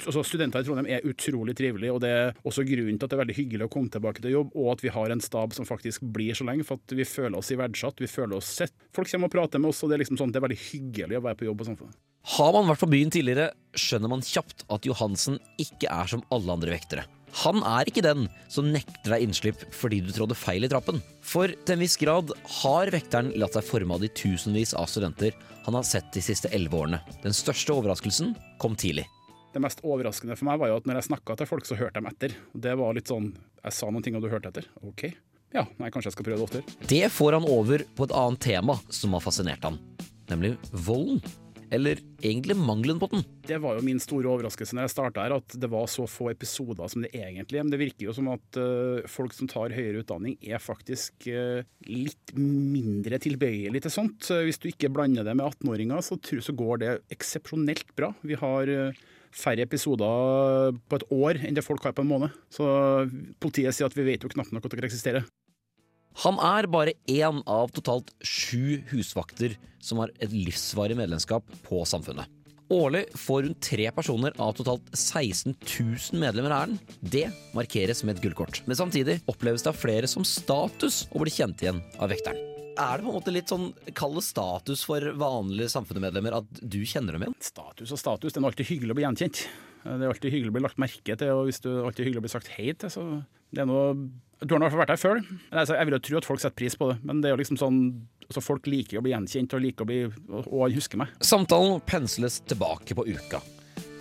Altså, 0.06 0.22
studenter 0.26 0.62
i 0.62 0.66
Trondheim 0.66 0.88
er 0.90 1.06
utrolig 1.08 1.54
trivelige, 1.58 1.94
og 1.94 2.00
det 2.04 2.10
er 2.10 2.36
også 2.46 2.64
grunnen 2.68 2.98
til 2.98 3.06
at 3.06 3.12
det 3.12 3.18
er 3.18 3.22
veldig 3.24 3.38
hyggelig 3.38 3.66
å 3.66 3.72
komme 3.72 3.92
tilbake 3.92 4.24
til 4.24 4.36
jobb, 4.36 4.54
og 4.56 4.72
at 4.74 4.84
vi 4.84 4.94
har 4.94 5.12
en 5.12 5.24
stab 5.24 5.56
som 5.56 5.68
faktisk 5.68 6.06
blir 6.14 6.36
så 6.38 6.46
lenge, 6.48 6.66
for 6.68 6.80
at 6.80 6.96
vi 6.96 7.08
føler 7.08 7.38
oss 7.38 7.52
verdsatt, 7.52 8.00
vi 8.00 8.10
føler 8.10 8.38
oss 8.38 8.50
sett. 8.62 8.74
Folk 8.96 9.10
kommer 9.12 9.30
og 9.30 9.34
prater 9.36 9.62
med 9.62 9.72
oss, 9.72 9.82
og 9.84 9.90
det 9.90 9.98
er 9.98 10.04
liksom 10.04 10.20
sånn, 10.20 10.32
det 10.32 10.40
er 10.40 10.46
veldig 10.48 10.62
hyggelig 10.70 11.20
å 11.20 11.24
være 11.28 11.40
på 11.40 11.48
jobb 11.50 11.60
på 11.60 11.68
Samfunnet. 11.70 12.00
Har 12.36 12.52
man 12.52 12.68
vært 12.68 12.82
på 12.82 12.90
byen 12.92 13.12
tidligere, 13.12 13.52
skjønner 13.80 14.12
man 14.12 14.24
kjapt 14.24 14.66
at 14.68 14.86
Johansen 14.86 15.38
ikke 15.60 15.88
er 15.88 16.10
som 16.10 16.24
alle 16.34 16.52
andre 16.52 16.74
vektere. 16.74 17.06
Han 17.44 17.62
er 17.62 17.86
ikke 17.86 18.02
den 18.04 18.26
som 18.50 18.72
nekter 18.74 19.14
deg 19.14 19.24
innslipp 19.24 19.62
fordi 19.74 20.00
du 20.02 20.10
trådde 20.14 20.38
feil 20.38 20.66
i 20.66 20.70
trappen. 20.70 20.98
For 21.22 21.52
til 21.52 21.76
en 21.76 21.84
viss 21.84 21.96
grad 22.00 22.32
har 22.60 22.90
vekteren 22.92 23.30
latt 23.38 23.54
seg 23.56 23.68
forme 23.68 23.94
av 23.94 24.02
de 24.02 24.10
tusenvis 24.10 24.74
av 24.74 24.90
studenter 24.90 25.36
han 25.64 25.76
har 25.78 25.86
sett 25.86 26.10
de 26.16 26.24
siste 26.24 26.50
elleve 26.56 26.82
årene. 26.82 27.00
Den 27.22 27.36
største 27.36 27.76
overraskelsen 27.76 28.34
kom 28.60 28.74
tidlig. 28.78 29.06
Det 29.50 29.62
mest 29.62 29.80
overraskende 29.82 30.36
for 30.38 30.46
meg 30.46 30.60
var 30.62 30.70
jo 30.70 30.76
at 30.78 30.86
når 30.86 31.00
jeg 31.00 31.08
snakka 31.10 31.34
til 31.40 31.48
folk, 31.50 31.66
så 31.66 31.78
hørte 31.80 31.98
de 31.98 32.10
etter. 32.12 32.36
Det 32.54 32.76
var 32.78 32.94
litt 32.94 33.10
sånn 33.10 33.32
Jeg 33.64 33.74
sa 33.76 33.90
noen 33.90 34.04
ting, 34.06 34.14
og 34.16 34.22
du 34.22 34.30
hørte 34.30 34.48
etter. 34.52 34.68
OK. 34.86 35.08
Ja, 35.52 35.64
nei, 35.80 35.90
kanskje 35.90 36.12
jeg 36.12 36.14
skal 36.14 36.26
prøve 36.28 36.38
det 36.38 36.46
oftere. 36.46 36.86
Det 36.88 37.02
får 37.10 37.34
han 37.40 37.46
over 37.50 37.82
på 37.98 38.06
et 38.06 38.14
annet 38.14 38.40
tema 38.44 38.76
som 38.94 39.16
har 39.16 39.24
fascinert 39.24 39.64
han, 39.66 39.80
nemlig 40.30 40.54
volden. 40.70 41.18
Eller 41.70 42.00
egentlig 42.18 42.56
mangelen 42.58 42.98
på 42.98 43.06
den. 43.12 43.20
Det 43.46 43.58
var 43.62 43.76
jo 43.78 43.84
min 43.86 44.00
store 44.02 44.26
overraskelse 44.26 44.74
når 44.74 44.88
jeg 44.88 44.92
starta 44.94 45.22
her, 45.22 45.34
at 45.38 45.54
det 45.62 45.68
var 45.70 45.84
så 45.90 46.02
få 46.10 46.30
episoder 46.32 46.88
som 46.90 47.04
det 47.04 47.12
egentlig 47.14 47.60
er. 47.60 47.66
Men 47.66 47.70
det 47.74 47.78
virker 47.82 48.08
jo 48.08 48.14
som 48.16 48.30
at 48.32 48.58
uh, 48.58 49.04
folk 49.10 49.34
som 49.36 49.46
tar 49.50 49.74
høyere 49.76 50.02
utdanning, 50.02 50.34
er 50.42 50.58
faktisk 50.62 51.28
uh, 51.30 51.60
litt 51.86 52.32
mindre 52.34 53.20
tilbøyelig 53.22 53.84
til 53.86 53.94
sånt. 53.94 54.30
Hvis 54.46 54.58
du 54.62 54.66
ikke 54.72 54.90
blander 54.90 55.26
det 55.26 55.36
med 55.38 55.46
18-åringer, 55.46 56.02
så, 56.06 56.18
tror- 56.18 56.42
så 56.46 56.56
går 56.58 56.82
det 56.82 56.90
eksepsjonelt 57.14 57.94
bra. 57.98 58.10
Vi 58.26 58.38
har 58.40 58.70
eh, 58.74 59.00
færre 59.34 59.66
episoder 59.66 60.74
på 60.90 60.98
et 60.98 61.06
år 61.14 61.40
enn 61.46 61.56
det 61.56 61.64
folk 61.66 61.84
har 61.86 61.94
på 61.96 62.04
en 62.04 62.10
måned. 62.10 62.40
Så 62.52 62.66
politiet 63.42 63.76
sier 63.76 63.90
at 63.90 63.96
vi 63.96 64.06
vet 64.06 64.24
jo 64.24 64.32
knapt 64.32 64.54
nok 64.54 64.66
at 64.66 64.76
dere 64.76 64.90
eksisterer. 64.90 65.28
Han 66.24 66.40
er 66.42 66.66
bare 66.70 66.96
én 67.08 67.38
av 67.46 67.70
totalt 67.72 68.10
sju 68.26 68.82
husvakter 68.90 69.54
som 69.80 70.02
har 70.02 70.12
et 70.18 70.34
livsvarig 70.34 70.98
medlemskap 70.98 71.46
på 71.64 71.84
Samfunnet. 71.88 72.26
Årlig 72.70 73.06
får 73.18 73.42
rundt 73.46 73.62
tre 73.66 73.88
personer 73.94 74.34
av 74.38 74.52
totalt 74.54 74.92
16 74.94 75.56
000 75.56 76.20
medlemmer 76.22 76.54
æren. 76.54 76.78
Det 77.02 77.26
markeres 77.56 78.04
med 78.04 78.18
et 78.18 78.22
gullkort. 78.26 78.62
Men 78.70 78.78
samtidig 78.78 79.18
oppleves 79.30 79.66
det 79.66 79.72
av 79.72 79.80
flere 79.80 80.10
som 80.10 80.26
status 80.26 81.02
å 81.10 81.24
bli 81.24 81.34
kjent 81.34 81.66
igjen 81.66 81.82
av 81.98 82.14
vekteren. 82.14 82.59
Er 82.80 82.96
det 82.96 83.04
på 83.04 83.10
en 83.10 83.18
måte 83.18 83.32
litt 83.34 83.50
sånn 83.52 83.66
kall 83.96 84.14
det 84.16 84.24
status 84.24 84.84
for 84.88 85.04
vanlige 85.20 85.68
samfunnsmedlemmer 85.74 86.38
at 86.38 86.62
du 86.62 86.78
kjenner 86.88 87.16
dem 87.16 87.26
igjen? 87.26 87.36
Status 87.44 87.92
og 87.92 88.00
status, 88.00 88.32
det 88.32 88.40
er 88.40 88.48
alltid 88.48 88.70
hyggelig 88.70 88.94
å 88.94 88.98
bli 88.98 89.04
gjenkjent. 89.04 89.42
Det 89.84 89.98
er 89.98 90.08
alltid 90.12 90.34
hyggelig 90.34 90.52
å 90.52 90.56
bli 90.56 90.64
lagt 90.64 90.80
merke 90.80 91.16
til, 91.20 91.32
og 91.34 91.46
hvis 91.48 91.60
er 91.72 91.86
alltid 91.88 92.08
hyggelig 92.08 92.22
å 92.22 92.26
bli 92.26 92.32
sagt 92.32 92.50
hei 92.56 92.72
til, 92.72 92.92
så 92.92 93.04
det 93.50 93.64
er 93.64 93.68
noe 93.68 93.94
Du 94.40 94.54
har 94.54 94.60
i 94.60 94.64
hvert 94.64 94.72
fall 94.72 94.80
vært 94.80 94.94
her 94.94 95.00
før. 95.00 95.20
Altså, 95.50 95.76
jeg 95.76 95.88
vil 95.88 95.96
jo 95.96 96.02
tro 96.06 96.20
at 96.20 96.28
folk 96.28 96.40
setter 96.40 96.56
pris 96.56 96.76
på 96.80 96.88
det, 96.92 96.98
men 97.04 97.20
det 97.20 97.28
er 97.28 97.34
jo 97.34 97.42
liksom 97.42 97.60
sånn 97.60 97.80
altså 98.30 98.44
Folk 98.46 98.68
liker 98.70 99.00
å 99.00 99.02
bli 99.02 99.10
gjenkjent 99.10 99.56
og 99.56 99.64
liker 99.64 99.84
å 99.84 99.88
bli 99.90 100.00
og, 100.06 100.52
han 100.62 100.76
husker 100.76 101.00
meg. 101.02 101.12
Samtalen 101.18 101.82
pensles 101.82 102.38
tilbake 102.46 102.94
på 102.94 103.04
uka. 103.10 103.42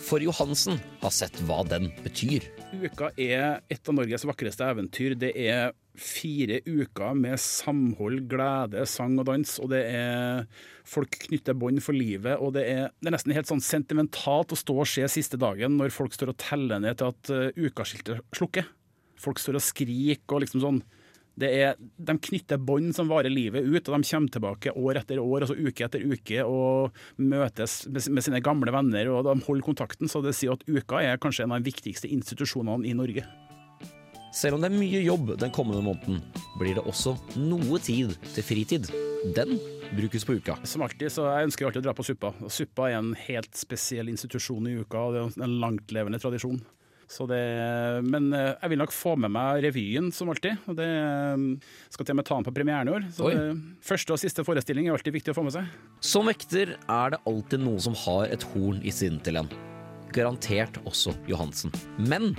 For 0.06 0.22
Johansen 0.24 0.78
har 1.02 1.12
sett 1.14 1.36
hva 1.50 1.64
den 1.68 1.90
betyr. 2.06 2.46
Uka 2.70 3.10
er 3.18 3.64
et 3.72 3.90
av 3.90 3.96
Norges 3.98 4.26
vakreste 4.30 4.66
eventyr. 4.70 5.16
Det 5.18 5.32
er 5.34 5.72
fire 6.00 6.60
uker 6.68 7.16
med 7.18 7.40
samhold, 7.42 8.22
glede, 8.30 8.86
sang 8.88 9.18
og 9.20 9.26
dans. 9.32 9.56
Og 9.64 9.72
det 9.74 9.82
er 9.90 10.44
folk 10.88 11.18
knytter 11.26 11.58
bånd 11.58 11.82
for 11.84 11.98
livet. 11.98 12.38
Og 12.38 12.54
det 12.56 12.68
er, 12.70 12.94
det 13.02 13.10
er 13.10 13.18
nesten 13.18 13.34
helt 13.36 13.50
sånn 13.50 13.64
sentimentalt 13.64 14.54
å 14.54 14.60
stå 14.60 14.78
og 14.84 14.90
se 14.90 15.08
siste 15.12 15.40
dagen 15.42 15.80
når 15.80 15.96
folk 15.96 16.14
står 16.16 16.34
og 16.34 16.40
teller 16.42 16.84
ned 16.84 17.02
til 17.02 17.10
at 17.10 17.34
uh, 17.34 17.50
ukaskiltet 17.58 18.22
slukker. 18.38 18.70
Folk 19.20 19.42
står 19.42 19.58
og 19.60 19.66
skriker 19.66 20.38
og 20.38 20.46
liksom 20.46 20.64
sånn. 20.64 20.84
Det 21.40 21.50
er, 21.56 21.78
de 21.80 22.16
knytter 22.20 22.60
bånd 22.60 22.92
som 22.96 23.08
varer 23.12 23.32
livet 23.32 23.64
ut, 23.64 23.88
og 23.88 23.94
de 23.96 24.10
kommer 24.10 24.34
tilbake 24.34 24.74
år 24.76 25.00
etter 25.00 25.22
år, 25.24 25.46
altså 25.46 25.56
uke 25.56 25.86
etter 25.88 26.04
uke, 26.04 26.44
og 26.44 26.96
møtes 27.22 27.86
med, 27.88 28.10
med 28.18 28.26
sine 28.26 28.42
gamle 28.44 28.74
venner, 28.76 29.12
og 29.14 29.24
de 29.28 29.38
holder 29.46 29.66
kontakten. 29.66 30.12
Så 30.12 30.24
det 30.26 30.36
sier 30.36 30.58
at 30.58 30.66
uka 30.68 31.00
er 31.04 31.22
kanskje 31.22 31.48
en 31.48 31.56
av 31.56 31.62
de 31.62 31.72
viktigste 31.72 32.12
institusjonene 32.12 32.90
i 32.90 32.96
Norge. 32.98 33.24
Selv 34.36 34.56
om 34.56 34.62
det 34.62 34.70
er 34.70 34.78
mye 34.78 35.00
jobb 35.02 35.32
den 35.42 35.54
kommende 35.54 35.82
måneden, 35.82 36.20
blir 36.60 36.76
det 36.78 36.84
også 36.86 37.16
noe 37.40 37.80
tid 37.82 38.14
til 38.36 38.46
fritid. 38.46 38.90
Den 39.36 39.56
brukes 39.96 40.26
på 40.28 40.36
uka. 40.38 40.60
Som 40.70 40.84
alltid, 40.86 41.10
så 41.12 41.26
Jeg 41.32 41.50
ønsker 41.50 41.66
alltid 41.66 41.82
å 41.82 41.88
dra 41.88 41.96
på 41.98 42.06
Suppa. 42.06 42.34
Suppa 42.52 42.92
er 42.92 43.00
en 43.00 43.16
helt 43.18 43.56
spesiell 43.58 44.12
institusjon 44.12 44.68
i 44.70 44.76
uka, 44.84 45.02
og 45.02 45.16
det 45.16 45.24
er 45.24 45.48
en 45.48 45.58
langtlevende 45.64 46.22
tradisjon. 46.22 46.62
Så 47.10 47.26
det, 47.26 47.42
men 48.06 48.30
eh, 48.38 48.52
jeg 48.54 48.70
vil 48.70 48.82
nok 48.84 48.92
få 48.94 49.16
med 49.18 49.34
meg 49.34 49.64
revyen, 49.66 50.12
som 50.14 50.30
alltid. 50.30 50.60
Og 50.70 50.78
det 50.78 50.86
eh, 50.86 51.72
skal 51.90 52.06
til 52.06 52.14
og 52.14 52.20
med 52.20 52.28
ta 52.30 52.38
den 52.38 52.46
på 52.46 52.54
premieren 52.54 52.92
i 52.92 52.94
år. 52.94 53.08
Så 53.16 53.32
det, 53.34 53.48
første 53.86 54.14
og 54.14 54.22
siste 54.22 54.46
forestilling 54.46 54.88
er 54.88 54.94
alltid 54.94 55.18
viktig 55.18 55.34
å 55.34 55.40
få 55.40 55.48
med 55.48 55.56
seg. 55.58 55.72
Som 56.06 56.30
vekter 56.30 56.76
er 56.78 57.16
det 57.16 57.22
alltid 57.30 57.66
noen 57.66 57.82
som 57.82 57.98
har 58.06 58.30
et 58.30 58.46
horn 58.54 58.84
i 58.86 58.94
siden 58.94 59.18
til 59.26 59.42
en. 59.42 59.50
Garantert 60.14 60.78
også 60.90 61.16
Johansen. 61.30 61.74
Men 61.98 62.32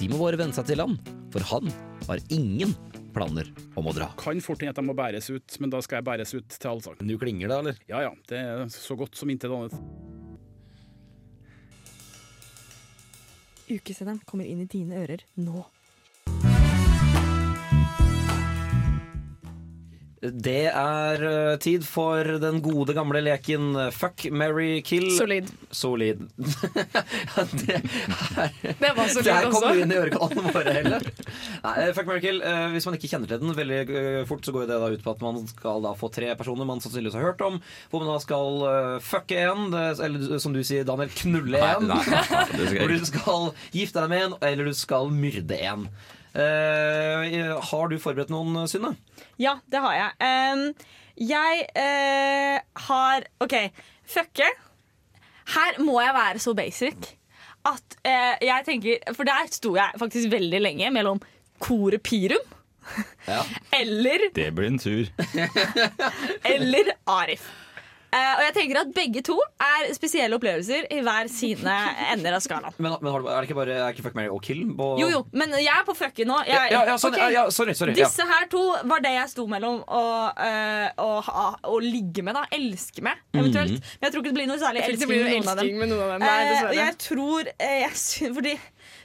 de 0.00 0.12
må 0.12 0.20
bare 0.20 0.40
venne 0.40 0.56
seg 0.56 0.68
til 0.68 0.84
han, 0.84 1.00
for 1.32 1.44
han 1.54 1.72
har 2.06 2.20
ingen 2.32 2.76
planer 3.16 3.48
om 3.80 3.88
å 3.88 3.96
dra. 3.96 4.12
Kan 4.20 4.40
fort 4.44 4.60
hende 4.60 4.76
at 4.76 4.80
jeg 4.80 4.88
må 4.88 4.96
bæres 5.00 5.32
ut, 5.32 5.58
men 5.64 5.72
da 5.72 5.80
skal 5.84 6.00
jeg 6.00 6.08
bæres 6.12 6.36
ut 6.36 6.54
til 6.60 6.72
allsang. 6.74 7.00
Du 7.00 7.16
klinger 7.20 7.50
da, 7.50 7.60
eller? 7.64 7.82
Ja 7.90 8.04
ja, 8.04 8.14
det 8.30 8.44
er 8.44 8.64
så 8.74 8.96
godt 9.00 9.16
som 9.18 9.32
intet 9.32 9.52
annet. 9.52 9.76
Ukesenderen 13.70 14.22
kommer 14.26 14.48
inn 14.50 14.64
i 14.64 14.70
dine 14.70 14.98
ører 15.04 15.22
nå. 15.38 15.62
Det 20.20 20.66
er 20.68 21.22
eh, 21.24 21.54
tid 21.64 21.80
for 21.88 22.28
den 22.42 22.58
gode 22.60 22.92
gamle 22.92 23.22
leken 23.24 23.70
eh, 23.80 23.86
fuck, 23.94 24.26
marry, 24.36 24.82
kill. 24.84 25.06
Solid. 25.16 25.48
Solid. 25.72 26.26
det, 26.36 27.78
her, 28.36 28.50
Det 28.82 28.90
var 28.98 29.08
solid 29.08 29.24
det 29.24 29.32
her 29.32 29.46
kommer 29.48 29.70
også. 29.70 29.80
inn 29.80 29.94
i 29.94 29.96
ørekanalene 29.96 30.52
våre 30.52 30.74
heller. 30.76 31.06
Nei, 31.64 31.72
eh, 31.86 31.92
fuck, 31.96 32.04
marry, 32.10 32.20
kill. 32.26 32.42
eh, 32.44 32.66
Hvis 32.74 32.88
man 32.90 32.98
ikke 32.98 33.10
kjenner 33.14 33.32
til 33.32 33.40
den 33.46 33.56
veldig 33.56 33.80
fort, 34.28 34.44
så 34.44 34.52
går 34.58 34.68
det 34.68 34.76
da 34.84 34.92
ut 34.92 35.06
på 35.08 35.14
at 35.16 35.24
man 35.24 35.40
skal 35.48 35.80
da 35.88 35.94
få 35.96 36.12
tre 36.12 36.34
personer 36.36 36.68
man 36.68 36.84
sannsynligvis 36.84 37.16
har 37.16 37.24
hørt 37.30 37.46
om, 37.48 37.56
hvor 37.88 38.04
man 38.04 38.12
da 38.12 38.20
skal 38.20 39.00
fucke 39.00 39.40
en, 39.48 39.72
eller 39.72 40.36
som 40.44 40.52
du 40.52 40.60
sier, 40.66 40.84
Daniel, 40.88 41.08
knulle 41.16 41.64
en. 41.64 41.88
Nei, 41.88 42.04
nei, 42.04 42.22
nei, 42.28 42.70
Hvor 42.84 42.92
du 42.92 43.08
skal 43.08 43.50
gifte 43.72 44.04
deg 44.04 44.12
med 44.12 44.26
en, 44.28 44.38
eller 44.52 44.68
du 44.68 44.76
skal 44.76 45.08
myrde 45.16 45.56
en. 45.64 45.88
Eh, 46.30 47.52
har 47.70 47.90
du 47.90 47.96
forberedt 47.98 48.30
noen, 48.30 48.62
Synne? 48.70 48.94
Ja, 49.40 49.58
det 49.70 49.82
har 49.82 49.96
jeg. 49.98 50.10
Um, 50.22 50.66
jeg 51.20 51.64
uh, 51.76 52.58
har 52.86 53.26
OK, 53.44 53.56
fucke. 54.08 54.46
Her 55.50 55.80
må 55.82 55.98
jeg 56.00 56.14
være 56.14 56.42
så 56.42 56.54
basic 56.54 57.16
at 57.66 57.96
uh, 58.06 58.36
jeg 58.40 58.64
tenker 58.64 59.12
For 59.12 59.28
der 59.28 59.50
sto 59.52 59.74
jeg 59.76 59.98
faktisk 60.00 60.30
veldig 60.32 60.60
lenge 60.62 60.90
mellom 60.94 61.18
koret 61.60 62.00
Pirum 62.06 62.54
Ja. 63.26 63.42
eller, 63.80 64.30
Det 64.34 64.46
blir 64.56 64.70
en 64.70 64.78
tur. 64.80 65.10
eller 66.54 66.94
Arif. 67.06 67.44
Eh, 68.12 68.30
og 68.36 68.42
jeg 68.42 68.54
tenker 68.56 68.78
at 68.80 68.88
begge 68.94 69.20
to 69.22 69.36
er 69.62 69.92
spesielle 69.94 70.34
opplevelser 70.34 70.88
i 70.90 70.98
hver 71.06 71.28
sine 71.30 71.74
ender 72.10 72.34
av 72.34 72.42
skalaen. 72.42 72.74
Men, 72.82 72.96
men 73.00 73.12
har 73.14 73.22
du, 73.22 73.28
er 73.30 73.36
det 73.44 73.48
ikke 73.50 73.58
bare 73.60 73.76
er 73.86 73.92
ikke 73.94 74.02
fuck, 74.08 74.16
marry 74.18 74.32
og 74.34 74.40
kill? 74.42 74.64
På, 74.74 74.88
Jo, 74.98 75.06
jo, 75.12 75.20
men 75.32 75.54
jeg 75.60 75.70
er 75.70 75.84
på 75.86 75.94
fucke 75.94 76.26
nå. 76.26 76.40
Jeg, 76.48 76.72
Ja, 76.74 76.82
ja, 76.90 76.96
sånn, 76.98 77.14
okay. 77.14 77.30
ja, 77.36 77.44
sorry, 77.54 77.74
sorry, 77.78 77.94
ja. 77.94 78.08
Disse 78.08 78.26
her 78.26 78.48
to 78.50 78.64
var 78.90 79.04
det 79.04 79.12
jeg 79.14 79.30
sto 79.30 79.46
mellom 79.50 79.80
å, 79.86 80.02
eh, 80.42 80.88
å, 80.98 81.08
ha- 81.28 81.54
å 81.70 81.78
ligge 81.84 82.24
med, 82.26 82.34
da. 82.34 82.42
Elske 82.56 83.02
med, 83.06 83.22
eventuelt. 83.32 83.78
Mhm. 83.78 83.94
Men 84.00 84.08
jeg 84.08 84.12
tror 84.16 84.24
ikke 84.24 84.32
det 84.32 84.38
blir 84.40 84.50
noe 84.50 84.58
særlig 84.64 84.82
Jeg 84.82 84.90
tror 84.90 84.98
ikke 84.98 85.06
elsking, 85.06 85.14
det 85.14 85.30
med 85.30 85.30
noen 85.30 85.48
av 85.54 85.62
dem. 85.62 85.78
noen 85.78 86.02
av 86.02 86.10
dem, 86.16 86.26
nei, 86.26 86.38
Eh, 86.50 86.74
jeg 86.80 86.98
tror 87.06 87.52
jeg, 87.54 88.34
Fordi 88.34 88.58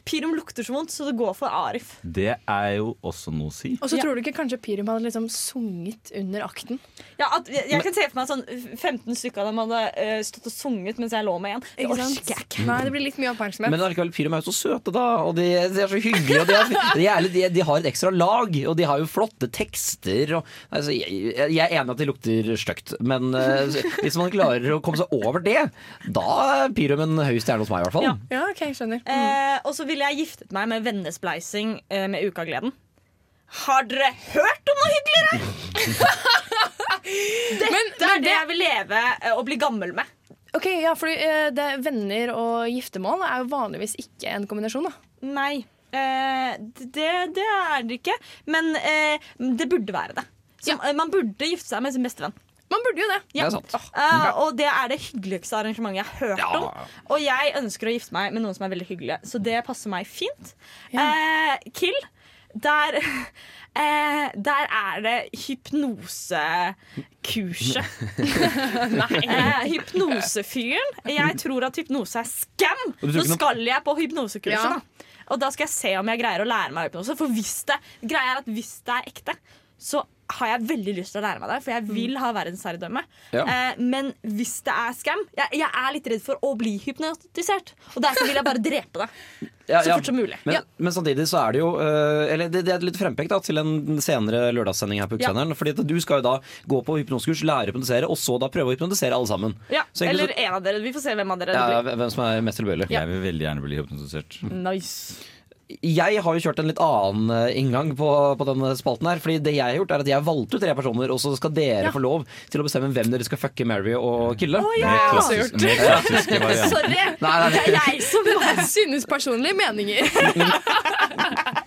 Pirum 0.06 0.36
lukter 0.38 0.64
så 0.64 0.74
vondt, 0.76 0.94
så 0.94 1.08
det 1.08 1.16
går 1.18 1.34
for 1.34 1.50
Arif. 1.50 1.96
Det 2.02 2.36
er 2.38 2.68
jo 2.78 2.92
også 3.02 3.32
noe 3.34 3.50
å 3.50 3.54
si. 3.54 3.72
Og 3.82 3.90
så 3.90 3.98
tror 3.98 4.14
du 4.14 4.22
ikke 4.22 4.36
kanskje 4.38 4.60
Pirum 4.62 4.90
hadde 4.92 5.02
liksom 5.08 5.26
sunget 5.34 6.12
under 6.14 6.46
akten? 6.46 6.78
Ja, 7.18 7.32
at, 7.40 7.50
jeg, 7.50 7.66
jeg 7.72 7.82
kan 7.88 7.96
se 7.96 8.06
for 8.12 8.20
meg 8.20 8.30
sånn 8.30 8.44
15 8.78 9.18
stykker 9.18 9.42
av 9.42 9.50
dem 9.50 9.62
hadde 9.64 9.80
uh, 9.98 10.20
stått 10.28 10.50
og 10.52 10.54
sunget 10.54 11.02
mens 11.02 11.16
jeg 11.18 11.26
lå 11.26 11.34
med 11.42 11.58
en. 11.58 11.66
Det 11.80 11.88
orker 11.90 12.04
jeg 12.06 12.46
ikke. 12.46 12.68
Nei, 12.68 12.78
det 12.86 12.94
blir 12.94 13.06
litt 13.08 13.18
mye 13.22 13.32
oppmerksomhet. 13.34 13.74
Men 13.74 13.86
allikevel, 13.88 14.14
Pyrum 14.14 14.38
er 14.38 14.44
jo 14.44 14.52
så 14.52 14.56
søte, 14.60 14.94
da. 14.94 15.08
Og 15.26 15.34
de, 15.40 15.48
de 15.74 15.84
er 15.88 15.90
så 15.90 16.02
hyggelige. 16.02 16.44
Og 16.44 16.52
de, 16.52 16.60
er, 16.60 16.70
de, 17.00 17.10
er, 17.16 17.30
de, 17.38 17.46
de 17.58 17.66
har 17.72 17.82
et 17.82 17.90
ekstra 17.90 18.14
lag, 18.14 18.60
og 18.70 18.78
de 18.78 18.88
har 18.92 19.02
jo 19.02 19.10
flotte 19.10 19.50
tekster. 19.58 20.36
Og, 20.38 20.54
altså, 20.70 20.94
jeg, 20.94 21.34
jeg 21.40 21.64
er 21.66 21.80
enig 21.80 21.96
at 21.96 22.04
de 22.04 22.10
lukter 22.12 22.54
stygt, 22.62 22.94
men 23.02 23.34
uh, 23.34 23.66
hvis 24.04 24.22
man 24.22 24.30
klarer 24.34 24.78
å 24.78 24.80
komme 24.86 25.02
seg 25.02 25.18
over 25.18 25.42
det, 25.42 25.66
da 26.06 26.28
er 26.46 26.78
Pyrum 26.78 27.02
en 27.08 27.26
høy 27.26 27.42
stjerne 27.42 27.66
hos 27.66 27.74
meg, 27.74 27.82
i 27.82 27.90
hvert 27.90 27.98
fall. 27.98 28.06
Ja. 28.06 28.16
Ja, 28.36 28.46
ok, 28.52 28.64
skjønner. 28.76 29.02
Eh, 29.10 29.58
og 29.66 29.74
så 29.78 29.86
ville 29.96 30.12
jeg 30.12 30.26
giftet 30.26 30.52
meg 30.56 30.68
med 30.72 30.84
vennespleising 30.86 31.78
eh, 31.88 32.08
med 32.12 32.28
Ukagleden. 32.28 32.74
Har 33.66 33.86
dere 33.88 34.12
hørt 34.34 34.72
om 34.74 34.82
noe 34.82 34.92
hyggeligere?! 34.92 35.38
Dette 37.62 38.08
er 38.10 38.24
det 38.24 38.34
jeg 38.34 38.50
vil 38.50 38.60
leve 38.60 39.02
eh, 39.22 39.32
og 39.36 39.46
bli 39.48 39.58
gammel 39.62 39.94
med. 39.96 40.10
Ok, 40.56 40.68
ja, 40.84 40.94
fordi 40.98 41.16
eh, 41.22 41.48
det, 41.56 41.68
Venner 41.86 42.34
og 42.36 42.68
giftermål 42.72 43.24
er 43.28 43.44
jo 43.44 43.50
vanligvis 43.54 43.96
ikke 44.02 44.34
en 44.34 44.48
kombinasjon. 44.50 44.90
da 44.90 45.30
Nei, 45.36 45.64
eh, 45.96 46.56
det, 46.82 47.12
det 47.36 47.46
er 47.46 47.86
det 47.88 48.00
ikke. 48.02 48.18
Men 48.52 48.74
eh, 48.80 49.30
det 49.40 49.70
burde 49.72 49.96
være 49.96 50.18
det. 50.20 50.26
Så, 50.60 50.74
ja. 50.74 50.94
Man 50.98 51.14
burde 51.14 51.52
gifte 51.52 51.70
seg 51.70 51.86
med 51.86 51.96
sin 51.96 52.06
beste 52.08 52.26
venn. 52.26 52.36
Man 52.72 52.82
burde 52.86 53.02
jo 53.04 53.08
det. 53.12 53.22
Ja. 53.38 53.44
Det 53.46 53.46
er 53.46 53.50
sant. 53.60 53.74
Eh, 53.94 54.30
og 54.42 54.50
det 54.58 54.66
er 54.66 54.88
det 54.90 54.98
hyggeligste 55.04 55.54
arrangementet 55.60 55.96
jeg 56.02 56.06
har 56.06 56.18
hørt 56.24 56.40
Ja. 56.42 56.48
om. 56.58 56.64
Og 57.14 57.18
jeg 57.22 57.54
ønsker 57.62 57.86
å 57.88 57.94
gifte 57.94 58.14
meg 58.18 58.34
med 58.34 58.42
noen 58.42 58.56
som 58.58 58.66
er 58.66 58.70
veldig 58.74 58.88
hyggelige, 58.90 59.20
så 59.24 59.38
det 59.42 59.60
passer 59.68 59.90
meg 59.94 60.08
fint. 60.10 60.56
Eh, 60.94 61.58
kill. 61.78 62.00
der 62.56 62.96
eh, 63.76 64.32
Der 64.40 64.66
er 64.72 65.02
det 65.04 65.30
hypnosekurset. 65.46 67.86
eh, 69.30 69.64
hypnosefyren. 69.70 70.90
Jeg 71.12 71.38
tror 71.42 71.66
at 71.70 71.76
hypnose 71.82 72.20
er 72.22 72.28
scam. 72.30 72.86
Nå 73.02 73.12
Så 73.14 73.26
skal 73.36 73.62
jeg 73.66 73.84
på 73.86 73.96
hypnosekurset, 74.00 74.58
Ja. 74.58 74.80
da. 74.80 75.06
Og 75.34 75.40
da 75.42 75.48
skal 75.50 75.66
jeg 75.66 75.74
se 75.74 75.92
om 75.98 76.06
jeg 76.12 76.20
greier 76.22 76.44
å 76.44 76.50
lære 76.50 76.72
meg 76.76 76.90
hypnose. 76.92 77.16
For 77.18 77.28
hvis 77.34 77.64
det, 77.66 77.78
greia 78.06 78.36
er 78.36 78.42
at 78.44 78.50
hvis 78.50 78.76
det 78.86 78.94
er 78.94 79.08
ekte, 79.10 79.34
så 79.82 80.04
har 80.28 80.48
jeg 80.48 80.66
veldig 80.70 80.94
lyst 80.98 81.14
til 81.14 81.22
å 81.22 81.26
lære 81.26 81.42
meg 81.44 81.52
det, 81.54 81.60
for 81.66 81.74
jeg 81.76 81.86
vil 81.90 82.16
ha 82.22 82.32
verdensherredømme. 82.36 83.04
Ja. 83.36 83.44
Eh, 83.46 83.82
men 83.82 84.14
hvis 84.26 84.58
det 84.66 84.74
er 84.74 84.96
scam 84.98 85.22
jeg, 85.38 85.60
jeg 85.62 85.70
er 85.70 85.92
litt 85.94 86.08
redd 86.14 86.24
for 86.26 86.42
å 86.46 86.56
bli 86.58 86.78
hypnotisert. 86.82 87.76
Og 87.94 88.02
derfor 88.06 88.26
vil 88.26 88.40
jeg 88.40 88.48
bare 88.48 88.64
drepe 88.64 89.06
det. 89.06 89.10
Ja, 89.66 89.80
så 89.82 89.90
ja. 89.90 89.96
fort 89.98 90.06
som 90.06 90.14
mulig. 90.16 90.36
Men, 90.44 90.62
men 90.78 90.94
samtidig 90.94 91.24
så 91.26 91.40
er 91.42 91.56
det 91.56 91.62
jo 91.64 91.72
uh, 91.80 92.28
Eller 92.30 92.52
det, 92.54 92.62
det 92.68 92.74
er 92.76 92.84
litt 92.86 93.00
frempekt 93.00 93.32
da, 93.34 93.40
til 93.42 93.58
en 93.58 93.98
senere 94.04 94.52
lørdagssending 94.54 95.02
her 95.02 95.10
på 95.10 95.18
Ja. 95.18 95.24
Ukesenderen. 95.32 95.58
Fordi 95.58 95.74
du 95.90 95.96
skal 96.04 96.22
jo 96.22 96.26
da 96.28 96.34
gå 96.70 96.82
på 96.86 97.00
hypnosekurs, 97.00 97.42
lære 97.50 97.72
å 97.72 97.74
hypnotisere, 97.74 98.06
og 98.06 98.20
så 98.22 98.38
da 98.42 98.52
prøve 98.54 98.70
å 98.70 98.76
hypnotisere 98.76 99.18
alle 99.18 99.26
sammen. 99.26 99.56
Ja, 99.74 99.82
Så 99.90 100.06
egentlig 100.06 100.28
Eller 100.28 100.46
en 100.46 100.58
av 100.60 100.66
dere. 100.68 100.84
Vi 100.86 100.94
får 100.94 101.08
se 101.08 101.16
hvem 101.18 101.34
av 101.34 101.42
dere 101.42 101.58
Ja, 101.58 101.66
det 101.72 101.82
blir. 101.88 101.98
hvem 102.04 102.14
som 102.14 102.26
er 102.28 102.46
mest 102.46 102.62
tilbøyelig. 102.62 102.92
Jeg 102.94 103.10
vil 103.10 103.24
veldig 103.26 103.48
gjerne 103.48 103.66
bli 103.66 103.80
hypnotisert. 103.82 104.38
Nice. 104.54 105.18
Jeg 105.82 106.20
har 106.22 106.36
jo 106.38 106.42
kjørt 106.44 106.60
en 106.62 106.68
litt 106.70 106.78
annen 106.84 107.32
eh, 107.34 107.56
inngang 107.58 107.96
på, 107.98 108.10
på 108.38 108.46
denne 108.46 108.70
spalten 108.78 109.08
her. 109.10 109.18
Fordi 109.24 109.40
det 109.42 109.56
jeg 109.56 109.66
har 109.66 109.80
gjort 109.80 109.94
er 109.96 110.04
at 110.04 110.10
jeg 110.12 110.18
har 110.20 110.26
valgt 110.28 110.54
ut 110.54 110.62
tre 110.62 110.76
personer, 110.78 111.10
og 111.16 111.18
så 111.24 111.32
skal 111.40 111.56
dere 111.58 111.88
Ja. 111.88 111.94
få 111.96 112.04
lov 112.04 112.28
til 112.54 112.62
å 112.62 112.68
bestemme 112.68 112.92
hvem 112.94 113.10
dere 113.10 113.26
skal 113.26 113.42
fucke, 113.42 113.66
marry 113.66 113.96
og 113.98 114.36
kille. 114.38 114.62
Oh, 114.62 114.76
ja! 114.78 114.92
Mer 114.94 115.16
klassisk- 115.16 115.58
mer 115.62 115.82
klassiske 115.82 116.40
varianter. 116.46 116.76
Sorry, 116.76 117.02
Nei, 117.26 117.36
nei, 117.42 117.50
det 117.56 117.64
er 117.66 117.80
jeg 117.80 118.06
som 118.06 118.32
synes 118.70 119.10
personlige 119.10 119.58
meninger. 119.58 120.06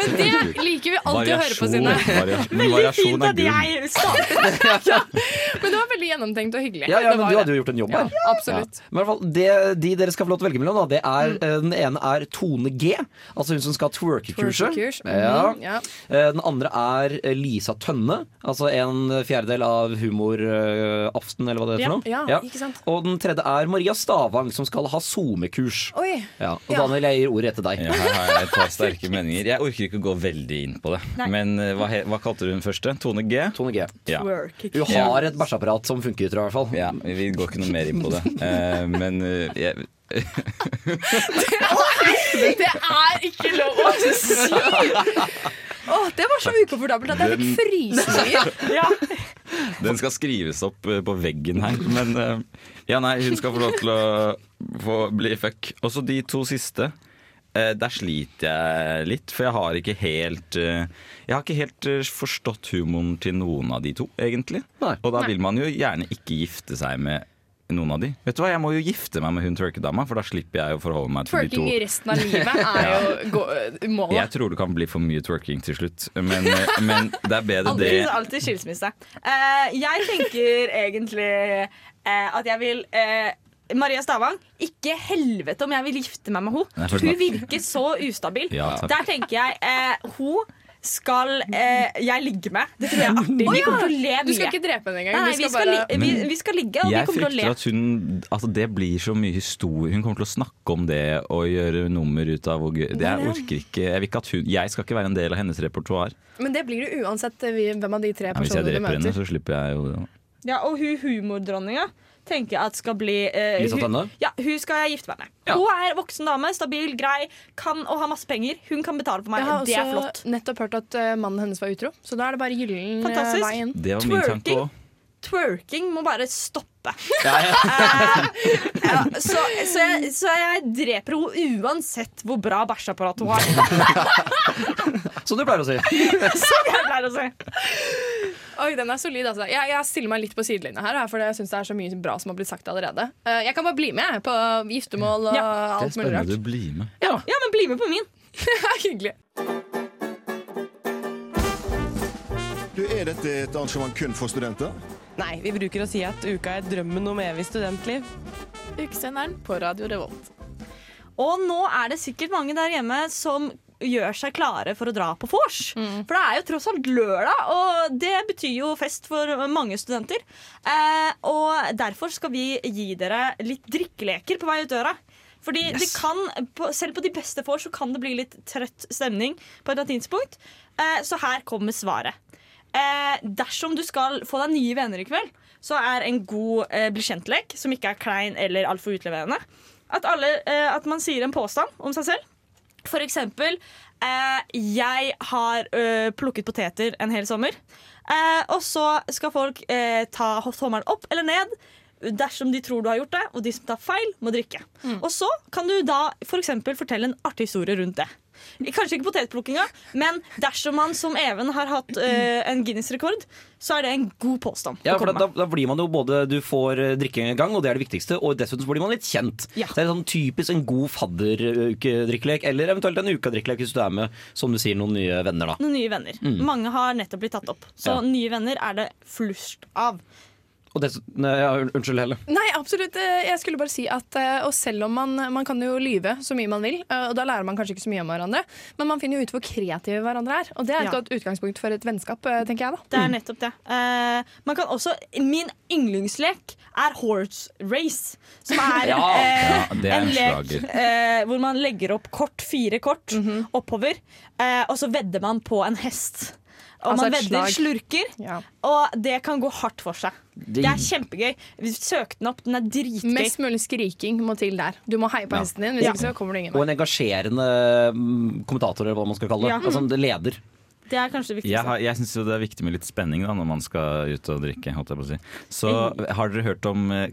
Men 0.00 0.14
det 0.16 0.28
liker 0.64 0.94
vi 0.94 0.98
alltid 1.04 1.32
å 1.34 1.38
høre 1.40 1.56
på, 1.60 1.68
Synne. 1.72 1.94
Variasjon, 2.06 2.60
variasjon 2.72 3.24
er 3.28 3.34
gull. 3.40 3.50
jeg 3.50 3.90
startet. 3.92 5.20
Men 5.60 5.66
det 5.74 5.76
var 5.80 5.88
veldig 5.90 6.08
gjennomtenkt 6.10 6.56
og 6.56 6.62
hyggelig. 6.64 6.86
Ja, 6.90 7.00
ja, 7.04 7.10
men 7.16 7.28
Du 7.30 7.36
hadde 7.36 7.52
jo 7.52 7.58
gjort 7.60 7.70
en 7.72 7.80
jobb 7.82 7.90
Ja, 7.92 8.00
absolutt. 8.30 8.78
Ja. 8.80 8.86
Men 8.90 8.96
i 8.96 9.00
hvert 9.00 9.08
fall, 9.10 9.20
det, 9.36 9.48
De 9.82 9.90
dere 10.00 10.14
skal 10.14 10.26
få 10.26 10.32
lov 10.32 10.40
til 10.40 10.46
å 10.46 10.50
velge 10.50 10.62
mellom, 10.62 10.78
da, 10.80 10.86
det 10.94 11.00
er, 11.04 11.30
Mm. 11.30 11.36
eh, 11.44 11.56
den 11.60 11.74
ene 11.76 12.00
er 12.10 12.24
Tone 12.32 12.70
G. 12.80 12.94
Altså 13.36 13.54
hun 13.56 13.60
som 13.64 13.74
skal 13.76 13.90
ha 13.90 13.94
twerkekurset. 13.98 14.72
Twerke 14.74 15.04
mm, 15.04 15.10
Ja. 15.20 15.54
ja. 15.60 15.76
Eh, 16.08 16.30
Den 16.32 16.40
andre 16.48 16.70
er 16.72 17.14
eh, 17.20 17.34
Lisa 17.36 17.74
Tønne. 17.82 18.22
Altså 18.40 18.70
en 18.72 19.10
fjerdedel 19.28 19.62
av 19.66 19.92
Humoraften, 20.00 21.48
eller 21.50 21.60
hva 21.60 21.68
det 21.70 21.76
er 21.76 21.84
Ja, 21.84 21.90
for 21.90 22.00
noe. 22.00 22.28
ja, 22.32 22.40
ikke 22.46 22.60
sant. 22.62 22.80
Og 22.88 23.04
den 23.04 23.18
tredje 23.20 23.44
er 23.46 23.68
Maria 23.70 23.92
Stavang, 23.96 24.50
som 24.54 24.64
skal 24.68 24.88
ha 24.90 25.00
SoMe-kurs. 25.04 25.90
Ja. 26.40 26.54
Og 26.56 26.72
Daniel, 26.76 27.06
jeg 27.10 27.20
gir 27.24 27.34
ordet 27.36 27.52
etter 27.54 27.66
deg. 27.68 27.84
Ja, 27.84 27.92
jeg 28.40 28.50
tar 28.54 28.72
sterke 28.72 29.10
meninger. 29.12 29.49
Jeg 29.50 29.58
orker 29.64 29.82
ikke 29.88 29.98
å 29.98 30.02
gå 30.04 30.12
veldig 30.22 30.58
inn 30.66 30.74
på 30.82 30.88
det. 30.94 31.00
Nei. 31.18 31.26
Men 31.32 31.48
eh, 31.62 31.72
hva, 31.78 31.86
he- 31.90 32.04
hva 32.06 32.18
kalte 32.22 32.44
du 32.46 32.50
den 32.52 32.62
første? 32.64 32.88
Tone 33.02 33.22
G? 33.26 33.34
Tone 33.56 33.72
G. 33.74 33.78
Ja. 34.10 34.20
Hun 34.22 34.94
har 34.94 35.22
et 35.26 35.36
bæsjeapparat 35.40 35.82
som 35.90 35.98
funker, 36.04 36.26
tror 36.30 36.40
jeg 36.44 36.44
i 36.44 36.46
hvert 36.50 36.58
fall. 36.58 36.68
Ja, 36.76 36.90
vi 37.02 37.30
går 37.34 37.46
ikke 37.50 37.62
noe 37.64 37.74
mer 37.74 37.86
inn 37.90 38.00
på 38.04 38.10
det. 38.14 38.22
Uh, 38.38 38.84
men 39.00 39.12
uh, 39.24 39.46
jeg, 39.58 39.72
Det 40.10 40.18
er 42.68 43.14
ikke 43.26 43.50
lov 43.56 43.74
å 43.82 43.84
si! 43.98 44.14
Åh, 45.90 46.06
det 46.14 46.26
var 46.30 46.38
så 46.44 46.50
ukomfortabelt 46.54 47.10
at 47.16 47.20
jeg 47.24 47.30
fikk 47.40 47.54
frysninger. 47.58 48.46
Den 49.86 49.96
skal 49.98 50.12
skrives 50.14 50.58
opp 50.66 50.78
på 50.86 51.12
veggen 51.18 51.58
her. 51.64 51.74
Men 51.90 52.08
ja, 52.86 52.98
nei, 53.02 53.16
hun 53.24 53.36
skal 53.38 53.52
få 53.54 53.58
lov 53.64 53.72
til 53.80 53.88
å 53.90 53.98
få 54.84 54.96
bli 55.16 55.30
fuck. 55.40 55.60
Også 55.86 56.00
de 56.06 56.22
to 56.30 56.40
siste. 56.46 56.84
Eh, 57.54 57.72
Der 57.78 57.94
sliter 57.94 58.48
jeg 58.48 59.08
litt, 59.10 59.34
for 59.34 59.48
jeg 59.48 59.56
har 59.56 59.80
ikke 59.80 59.96
helt 60.00 60.60
eh, 60.60 60.86
Jeg 61.26 61.34
har 61.34 61.44
ikke 61.44 61.58
helt 61.58 61.90
eh, 61.90 62.12
forstått 62.20 62.72
humoren 62.74 63.16
til 63.22 63.38
noen 63.40 63.74
av 63.76 63.84
de 63.86 63.94
to, 63.96 64.08
egentlig. 64.20 64.62
Og 64.80 65.10
da 65.10 65.20
Nei. 65.20 65.28
vil 65.32 65.42
man 65.42 65.60
jo 65.60 65.68
gjerne 65.68 66.08
ikke 66.10 66.40
gifte 66.42 66.78
seg 66.78 67.00
med 67.02 67.28
noen 67.74 67.94
av 67.94 68.00
de. 68.02 68.10
Vet 68.26 68.36
du 68.36 68.42
hva, 68.42 68.50
Jeg 68.52 68.60
må 68.62 68.72
jo 68.74 68.82
gifte 68.82 69.22
meg 69.22 69.34
med 69.36 69.46
hun 69.46 69.58
twerkedama, 69.58 70.06
for 70.08 70.20
da 70.20 70.24
slipper 70.26 70.60
jeg 70.62 70.78
å 70.78 70.80
forholde 70.82 71.12
meg 71.14 71.28
til 71.28 71.36
de 71.36 71.50
Twerking 71.50 71.66
to. 71.66 71.74
i 71.74 71.82
resten 71.82 72.12
av 72.12 72.22
livet 72.22 72.62
er 72.80 73.84
jo 73.84 73.92
målet. 73.94 74.16
Jeg 74.18 74.32
tror 74.36 74.54
det 74.54 74.58
kan 74.60 74.74
bli 74.76 74.88
for 74.90 75.04
mye 75.04 75.24
twerking 75.26 75.62
til 75.66 75.78
slutt, 75.78 76.08
men, 76.18 76.48
men 76.86 77.12
det 77.26 77.36
er 77.36 77.46
bedre 77.52 77.76
det 77.80 77.92
alltid 78.10 78.46
skilsmisse. 78.46 78.90
Uh, 79.22 79.68
jeg 79.76 80.08
tenker 80.08 80.74
egentlig 80.82 81.30
uh, 81.68 82.28
at 82.40 82.48
jeg 82.48 82.60
vil 82.62 82.84
eh, 82.96 83.30
Maria 83.78 84.02
Stavang, 84.04 84.38
ikke 84.62 84.96
helvete 85.10 85.66
om 85.66 85.74
jeg 85.76 85.86
vil 85.88 86.00
gifte 86.02 86.32
meg 86.34 86.46
med 86.46 86.56
henne. 86.60 86.88
Hun 86.94 87.20
virker 87.20 87.62
så 87.64 87.84
ustabil. 88.00 88.48
Ja. 88.54 88.72
Der 88.90 89.06
tenker 89.08 89.36
jeg 89.36 89.60
eh, 89.62 90.10
hun 90.16 90.48
skal 90.80 91.42
eh, 91.52 91.90
jeg 92.00 92.22
ligge 92.24 92.48
med. 92.54 92.70
Det 92.80 92.88
tror 92.88 93.02
jeg 93.02 93.10
er 93.10 93.18
artig. 93.20 93.44
Å, 93.44 93.52
Vi 93.52 93.62
kommer 93.66 93.82
til 93.84 93.90
å 93.90 94.00
le 94.00 94.12
mye. 94.16 94.24
Du 94.24 94.32
skal 94.32 94.46
ikke 94.48 94.62
drepe 94.64 94.88
henne 94.88 95.02
engang. 95.02 95.16
Nei, 95.18 95.34
vi, 95.36 95.48
skal 95.50 95.52
bare- 95.52 95.98
vi, 96.00 96.10
vi 96.30 96.38
skal 96.40 96.56
ligge, 96.56 96.84
og 96.86 96.88
vi 96.94 97.02
kommer 97.04 97.20
til 97.20 97.26
å 97.26 97.32
le. 97.34 97.42
Jeg 97.44 97.50
frykter 97.50 97.58
at 97.58 97.64
hun 97.68 98.22
altså 98.30 98.50
Det 98.60 98.66
blir 98.78 99.02
så 99.04 99.14
mye 99.18 99.34
historie. 99.36 99.92
Hun 99.92 100.04
kommer 100.06 100.22
til 100.22 100.28
å 100.28 100.30
snakke 100.30 100.76
om 100.76 100.86
det 100.88 101.02
og 101.28 101.44
gjøre 101.52 101.84
nummer 101.92 102.32
ut 102.32 102.48
av 102.48 102.64
hvor 102.64 102.72
gøy 102.72 102.88
det 102.94 103.04
Jeg 103.04 103.28
orker 103.34 103.58
ikke 103.60 103.84
Jeg, 103.84 104.00
vil 104.00 104.08
ikke 104.08 104.22
at 104.24 104.32
hun, 104.32 104.48
jeg 104.56 104.72
skal 104.72 104.86
ikke 104.86 104.98
være 105.02 105.12
en 105.12 105.18
del 105.20 105.36
av 105.36 105.42
hennes 105.42 105.60
repertoar. 105.66 106.16
Men 106.40 106.56
det 106.56 106.64
blir 106.64 106.86
det 106.86 107.02
uansett 107.04 107.44
eh, 107.44 107.52
hvem 107.76 107.98
av 108.00 108.00
de 108.00 108.14
tre 108.16 108.32
personene 108.32 108.40
Ja, 108.40 108.48
hvis 108.48 108.56
jeg 108.56 108.68
dreper 108.72 108.96
henne, 108.96 109.12
så 109.20 109.28
slipper 109.28 109.58
jeg 109.58 109.76
jo 109.76 109.84
det. 109.90 110.00
Ja, 110.48 110.62
og 110.64 110.80
hun 110.80 110.96
humordronninga 111.04 111.90
tenker 112.30 112.56
jeg 112.56 112.62
at 112.70 112.78
skal 112.78 112.96
bli 113.00 113.18
eh, 113.28 113.58
Lisa 113.64 113.76
hun- 113.76 113.84
Tønne? 113.88 114.04
Ja, 114.22 114.30
hun 114.38 114.58
skal 114.62 114.84
jeg 114.86 114.96
gifte 114.96 115.10
meg 115.12 115.24
med. 115.26 115.34
Hun 115.50 115.66
er 115.74 115.96
voksen 115.98 116.30
dame, 116.30 116.54
stabil, 116.54 116.94
grei, 117.00 117.26
kan 117.58 117.82
og 117.86 117.98
har 118.04 118.10
masse 118.14 118.26
penger. 118.30 118.60
Hun 118.70 118.84
kan 118.86 118.98
betale 119.00 119.26
for 119.26 119.34
meg. 119.34 119.42
Jeg 119.42 119.50
har 119.50 119.64
det 119.66 119.74
er 119.76 119.84
også 119.84 119.96
flott. 119.98 120.24
nettopp 120.38 120.64
hørt 120.64 120.78
at 120.80 120.98
eh, 121.02 121.14
mannen 121.18 121.42
hennes 121.48 121.60
var 121.62 121.74
utro, 121.74 121.90
så 122.06 122.16
da 122.20 122.28
er 122.30 122.38
det 122.38 122.44
bare 122.46 122.56
gyllen 122.58 123.00
eh, 123.00 123.06
Fantastisk. 123.08 123.44
vei 123.48 123.56
inn. 123.64 123.72
Det 123.74 123.96
var 123.98 124.06
min 124.06 124.20
tanke 124.22 124.30
Twerking. 124.46 124.62
òg. 124.64 124.76
Twerking 125.20 125.90
må 125.92 126.00
bare 126.06 126.24
stoppe. 126.32 126.66
Ja, 127.26 127.34
ja. 127.44 127.56
Eh, 127.60 128.62
ja, 128.86 129.00
så, 129.20 129.36
så, 129.68 129.82
jeg, 129.84 130.12
så 130.16 130.30
jeg 130.32 130.62
dreper 130.78 131.12
henne 131.18 131.58
uansett 131.66 132.22
hvor 132.24 132.38
bra 132.40 132.62
bæsjeapparat 132.70 133.20
hun 133.20 133.28
har. 133.34 133.44
Som 135.28 135.36
du 135.36 135.44
pleier 135.44 135.60
å 135.60 135.66
si. 135.68 135.76
Som 136.46 136.70
jeg 136.72 136.86
pleier 136.86 137.10
å 137.10 137.12
si. 137.18 137.26
Oi, 138.60 138.74
den 138.76 138.90
er 138.92 138.98
solid, 139.00 139.24
altså. 139.30 139.46
Jeg, 139.48 139.70
jeg 139.72 139.86
stiller 139.88 140.10
meg 140.12 140.20
litt 140.26 140.34
på 140.36 140.44
sidelinja 140.44 140.82
her, 140.84 140.98
for 141.08 141.22
jeg 141.22 141.36
syns 141.38 141.52
det 141.54 141.58
er 141.62 141.68
så 141.70 141.76
mye 141.78 141.96
bra 142.04 142.18
som 142.20 142.32
har 142.32 142.36
blitt 142.36 142.50
sagt 142.50 142.68
allerede. 142.68 143.06
Eh, 143.24 143.38
jeg 143.46 143.54
kan 143.56 143.64
bare 143.64 143.78
bli 143.78 143.88
med 143.96 144.18
på 144.26 144.34
giftermål 144.68 145.30
og 145.30 145.36
Det 145.36 145.40
er 145.40 145.76
alt 145.78 145.96
mulig 145.96 146.12
rart. 146.12 146.28
spennende 146.28 146.36
å 146.36 146.44
bli 146.50 146.62
med. 146.76 146.96
Ja, 147.06 147.14
men 147.44 147.54
bli 147.56 147.64
med 147.72 147.80
på 147.80 147.88
min. 147.88 148.10
Hyggelig. 148.84 149.14
Du, 152.76 152.82
Er 152.96 153.08
dette 153.10 153.32
et 153.46 153.56
arrangement 153.56 153.96
kun 153.96 154.12
for 154.16 154.30
studenter? 154.32 154.70
Nei, 155.20 155.34
vi 155.44 155.52
bruker 155.52 155.82
å 155.84 155.88
si 155.90 156.00
at 156.06 156.22
uka 156.24 156.58
er 156.60 156.68
drømmen 156.68 157.08
om 157.10 157.18
evig 157.20 157.44
studentliv. 157.48 158.06
Ukesenderen 158.78 159.34
på 159.44 159.58
Radio 159.60 159.88
Revolt. 159.90 160.30
Og 161.20 161.42
nå 161.44 161.58
er 161.68 161.90
det 161.92 161.98
sikkert 162.00 162.32
mange 162.32 162.54
der 162.56 162.72
hjemme 162.76 163.02
som 163.12 163.50
gjør 163.80 164.16
seg 164.16 164.34
klare 164.36 164.74
for 164.78 164.90
å 164.90 164.94
dra 164.94 165.10
på 165.18 165.28
vors. 165.30 165.60
For 165.74 166.14
det 166.16 166.22
er 166.22 166.38
jo 166.38 166.46
tross 166.52 166.68
alt 166.70 166.90
lørdag, 166.90 167.52
og 167.54 167.98
det 168.00 168.16
betyr 168.28 168.54
jo 168.58 168.74
fest 168.80 169.08
for 169.10 169.30
mange 169.52 169.78
studenter. 169.80 170.20
Eh, 170.68 171.10
og 171.30 171.72
derfor 171.78 172.12
skal 172.12 172.32
vi 172.34 172.52
gi 172.64 172.92
dere 173.00 173.32
litt 173.44 173.64
drikkeleker 173.70 174.40
på 174.40 174.50
vei 174.50 174.62
ut 174.64 174.72
døra. 174.72 174.94
Fordi 175.40 175.70
det 175.72 175.86
kan, 175.96 176.18
selv 176.76 176.98
på 176.98 177.00
de 177.00 177.12
beste 177.16 177.40
vors 177.46 177.64
kan 177.72 177.94
det 177.94 178.02
bli 178.02 178.12
litt 178.18 178.34
trøtt 178.44 178.84
stemning 178.92 179.38
på 179.64 179.72
et 179.72 179.78
latinspunkt 179.80 180.10
tidspunkt. 180.10 180.38
Eh, 180.76 181.02
så 181.02 181.16
her 181.20 181.40
kommer 181.44 181.72
svaret. 181.72 182.14
Eh, 182.72 183.18
dersom 183.22 183.74
du 183.74 183.82
skal 183.82 184.22
få 184.26 184.38
deg 184.44 184.54
nye 184.54 184.76
venner 184.78 185.02
i 185.02 185.06
kveld, 185.08 185.30
så 185.60 185.76
er 185.76 186.06
en 186.06 186.22
god 186.24 186.70
eh, 186.70 186.88
bli 186.94 187.02
kjent-lek, 187.02 187.56
som 187.58 187.72
ikke 187.74 187.92
er 187.92 188.00
klein 188.00 188.36
eller 188.38 188.68
altfor 188.70 188.94
utleverende, 188.96 189.38
at, 189.90 190.06
alle, 190.06 190.38
eh, 190.46 190.68
at 190.70 190.86
man 190.88 191.02
sier 191.02 191.24
en 191.26 191.34
påstand 191.34 191.68
om 191.78 191.92
seg 191.96 192.12
selv. 192.12 192.28
For 192.88 193.02
eksempel 193.04 193.58
eh, 194.02 194.40
Jeg 194.54 195.12
har 195.32 195.68
ø, 195.74 196.10
plukket 196.16 196.46
poteter 196.48 196.96
en 197.00 197.10
hel 197.14 197.26
sommer. 197.28 197.56
Eh, 198.10 198.42
og 198.48 198.62
så 198.64 199.00
skal 199.12 199.32
folk 199.34 199.60
eh, 199.68 200.04
ta 200.10 200.38
tommelen 200.56 200.86
opp 200.90 201.04
eller 201.10 201.26
ned 201.26 201.52
dersom 202.16 202.48
de 202.48 202.62
tror 202.64 202.80
du 202.80 202.88
har 202.88 202.96
gjort 202.96 203.12
det, 203.12 203.26
og 203.36 203.42
de 203.44 203.50
som 203.52 203.66
tar 203.68 203.76
feil, 203.76 204.14
må 204.24 204.32
drikke. 204.32 204.62
Og 205.02 205.10
så 205.12 205.26
kan 205.52 205.68
du 205.68 205.82
da 205.84 206.06
for 206.24 206.40
eksempel 206.40 206.72
fortelle 206.78 207.10
en 207.10 207.16
artig 207.28 207.44
historie 207.44 207.76
rundt 207.76 207.98
det. 208.00 208.06
Kanskje 208.60 208.98
ikke 208.98 209.10
potetplukkinga, 209.10 209.66
men 210.00 210.20
dersom 210.42 210.76
man 210.76 210.94
som 210.94 211.16
Even 211.20 211.52
har 211.56 211.66
hatt 211.70 211.90
uh, 211.96 212.40
en 212.50 212.64
Guinness-rekord, 212.64 213.26
så 213.60 213.76
er 213.76 213.84
det 213.84 213.90
en 213.92 214.06
god 214.22 214.38
påstand. 214.40 214.78
Ja, 214.86 214.94
for 214.98 215.10
da, 215.12 215.26
da 215.36 215.46
blir 215.50 215.68
man 215.68 215.80
jo 215.82 215.84
både 215.92 216.22
Du 216.30 216.38
får 216.40 216.78
drikkegang, 217.00 217.34
drikke 217.34 217.36
gang, 217.36 217.56
og 217.56 217.62
det 217.64 217.70
er 217.70 217.78
det 217.78 217.84
viktigste, 217.84 218.16
og 218.20 218.38
dessuten 218.40 218.64
så 218.64 218.70
blir 218.70 218.82
man 218.82 218.94
litt 218.94 219.04
kjent. 219.06 219.46
Ja. 219.58 219.68
Så 219.68 219.76
det 219.78 219.84
er 219.84 219.90
sånn 219.92 220.06
typisk 220.08 220.54
en 220.54 220.64
god 220.68 220.88
fadderukedrikkelek, 220.94 222.46
eller 222.48 222.72
eventuelt 222.74 222.98
en 223.02 223.12
ukadrikkelek 223.12 223.62
hvis 223.64 223.74
du 223.76 223.82
er 223.84 223.92
med 224.00 224.16
som 224.36 224.52
du 224.54 224.60
sier, 224.60 224.78
noen 224.78 224.94
nye 224.96 225.20
venner. 225.26 225.52
da 225.52 225.58
Noen 225.60 225.76
nye 225.76 225.92
venner. 225.92 226.18
Mm. 226.24 226.40
Mange 226.46 226.72
har 226.74 226.96
nettopp 226.98 227.24
blitt 227.24 227.36
tatt 227.36 227.52
opp. 227.52 227.68
Så 227.76 227.96
Ja. 227.96 228.00
nye 228.00 228.30
venner 228.32 228.56
er 228.60 228.74
det 228.74 228.88
flust 229.04 229.66
av. 229.74 230.00
Og 230.70 230.80
det, 230.84 230.92
nei, 231.18 231.32
ja, 231.40 231.48
unnskyld, 231.66 231.98
Helle. 231.98 232.16
Nei, 232.30 232.44
absolutt. 232.54 232.94
Eh, 232.94 233.24
Jeg 233.26 233.40
skulle 233.42 233.58
bare 233.58 233.72
si 233.72 233.88
at 233.90 234.14
eh, 234.14 234.44
Og 234.46 234.52
selv 234.54 234.84
om 234.86 234.92
man, 234.94 235.16
man 235.34 235.44
kan 235.48 235.58
jo 235.58 235.72
lyve 235.82 236.12
så 236.22 236.36
mye 236.38 236.46
man 236.52 236.62
vil, 236.62 236.76
eh, 236.86 237.08
og 237.08 237.16
da 237.18 237.24
lærer 237.26 237.42
man 237.48 237.56
kanskje 237.58 237.74
ikke 237.74 237.82
så 237.88 237.90
mye 237.90 238.04
om 238.04 238.12
hverandre, 238.12 238.44
men 238.78 238.86
man 238.92 239.00
finner 239.02 239.18
jo 239.18 239.26
ut 239.26 239.32
hvor 239.34 239.42
kreative 239.42 239.98
hverandre 240.04 240.36
er. 240.44 240.52
Og 240.56 240.68
det 240.68 240.76
er 240.76 240.84
et 240.84 240.92
Ja. 240.92 240.94
godt 241.00 241.10
utgangspunkt 241.16 241.58
for 241.58 241.74
et 241.74 241.82
vennskap, 241.88 242.22
tenker 242.46 242.68
jeg 242.68 242.76
da. 242.76 242.82
Det 242.94 243.00
er 243.02 243.10
nettopp 243.16 243.40
det. 243.42 243.50
Uh, 243.66 244.22
man 244.46 244.56
kan 244.60 244.70
også, 244.70 244.94
min 245.18 245.50
yndlingslek 245.74 246.54
er 246.78 246.94
horse 247.02 247.50
race. 247.60 248.16
Som 248.46 248.58
er 248.62 248.92
Ja. 248.92 248.98
uh, 249.00 249.10
Ja, 249.10 249.64
er 249.74 249.74
en 249.74 250.06
en 250.06 250.12
lek 250.14 250.54
eh, 250.70 251.24
hvor 251.26 251.40
man 251.42 251.58
legger 251.58 251.96
opp 251.98 252.06
kort, 252.14 252.40
fire 252.46 252.78
kort 252.78 253.10
Mhm. 253.18 253.48
oppover, 253.58 253.98
eh, 254.38 254.62
og 254.68 254.76
så 254.78 254.86
vedder 254.92 255.20
man 255.20 255.40
på 255.40 255.64
en 255.66 255.74
hest. 255.82 256.36
Og 256.80 256.92
Altså 256.94 257.02
man 257.04 257.12
vedder 257.12 257.28
slag. 257.28 257.50
slurker, 257.52 258.42
og 258.64 258.94
det 259.02 259.22
kan 259.22 259.40
gå 259.42 259.50
hardt 259.52 259.82
for 259.84 259.92
seg. 259.92 260.12
Det 260.34 260.64
er 260.64 260.78
kjempegøy. 260.80 261.34
Vi 261.60 261.72
søkte 261.76 262.16
den 262.22 262.28
opp, 262.30 262.40
den 262.46 262.54
er 262.56 262.60
dritgøy. 262.64 263.12
Mest 263.12 263.36
mulig 263.38 263.60
skriking 263.60 264.22
må 264.24 264.32
til 264.40 264.56
der. 264.56 264.78
Du 264.88 264.96
må 264.96 265.10
heie 265.12 265.26
på 265.28 265.36
Ja. 265.36 265.42
hesten 265.44 265.60
din, 265.60 265.74
hvis 265.76 265.84
Ja. 265.84 265.92
ikke 265.92 266.06
så 266.08 266.14
kommer 266.16 266.32
du 266.32 266.38
ingen 266.40 266.54
Og 266.56 266.62
en 266.62 266.72
engasjerende 266.76 267.92
mm, 267.94 268.44
kommentator, 268.46 268.86
eller 268.86 268.94
hva 268.96 269.06
man 269.06 269.14
skal 269.18 269.28
kalle 269.28 269.42
det. 269.42 269.50
Ja. 269.50 269.60
Altså 269.60 269.98
leder. 270.00 270.38
Det 270.90 270.98
er 270.98 271.08
kanskje 271.12 271.36
det 271.36 271.44
Jeg, 271.44 271.44
viktigste. 271.44 271.66
har, 271.68 271.78
jeg 271.78 271.96
syns 272.00 272.14
det 272.26 272.34
er 272.34 272.40
viktig 272.46 272.64
med 272.64 272.72
litt 272.72 272.84
spenning 272.88 273.22
da, 273.26 273.32
når 273.34 273.46
man 273.46 273.60
skal 273.60 274.08
ut 274.16 274.28
og 274.32 274.40
drikke. 274.42 274.72
Holdt 274.74 274.88
jeg 274.88 274.98
på 274.98 275.04
å 275.04 275.10
si. 275.12 275.18
Så 275.50 276.14
har 276.16 276.28
dere 276.32 276.42
hørt 276.42 276.64
om 276.66 276.90
eh, 276.90 277.10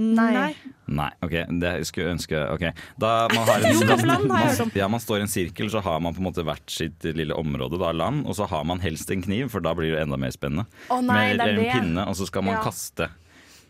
kapellan? 0.00 0.34
Nei. 0.34 0.74
Nei, 0.90 1.10
ok, 1.22 1.34
det 1.62 1.72
skulle 1.86 2.06
jeg 2.08 2.14
ønske 2.16 2.38
Ok, 2.50 2.64
da 2.98 3.10
man 3.30 3.44
har 3.46 3.62
en, 3.68 4.26
man, 4.26 4.70
ja, 4.74 4.88
man 4.90 5.00
står 5.00 5.20
i 5.20 5.24
en 5.26 5.30
sirkel, 5.30 5.68
så 5.70 5.82
har 5.84 6.00
man 6.02 6.16
på 6.16 6.18
en 6.22 6.26
måte 6.26 6.42
hvert 6.46 6.66
sitt 6.72 7.04
lille 7.14 7.36
område, 7.38 7.78
da, 7.78 7.92
land, 7.94 8.24
og 8.26 8.34
så 8.34 8.48
har 8.50 8.64
man 8.66 8.80
helst 8.82 9.10
en 9.14 9.22
kniv, 9.22 9.50
for 9.52 9.62
da 9.62 9.74
blir 9.78 9.94
det 9.94 10.02
enda 10.02 10.18
mer 10.18 10.34
spennende. 10.34 10.66
Å 10.90 10.98
nei, 11.04 11.36
Med, 11.36 11.38
det 11.38 11.46
er 11.46 11.52
en 11.54 11.60
det. 11.62 11.72
pinne, 11.76 12.06
og 12.10 12.16
så 12.18 12.26
skal 12.26 12.42
man 12.48 12.56
Ja. 12.58 12.62
kaste. 12.66 13.10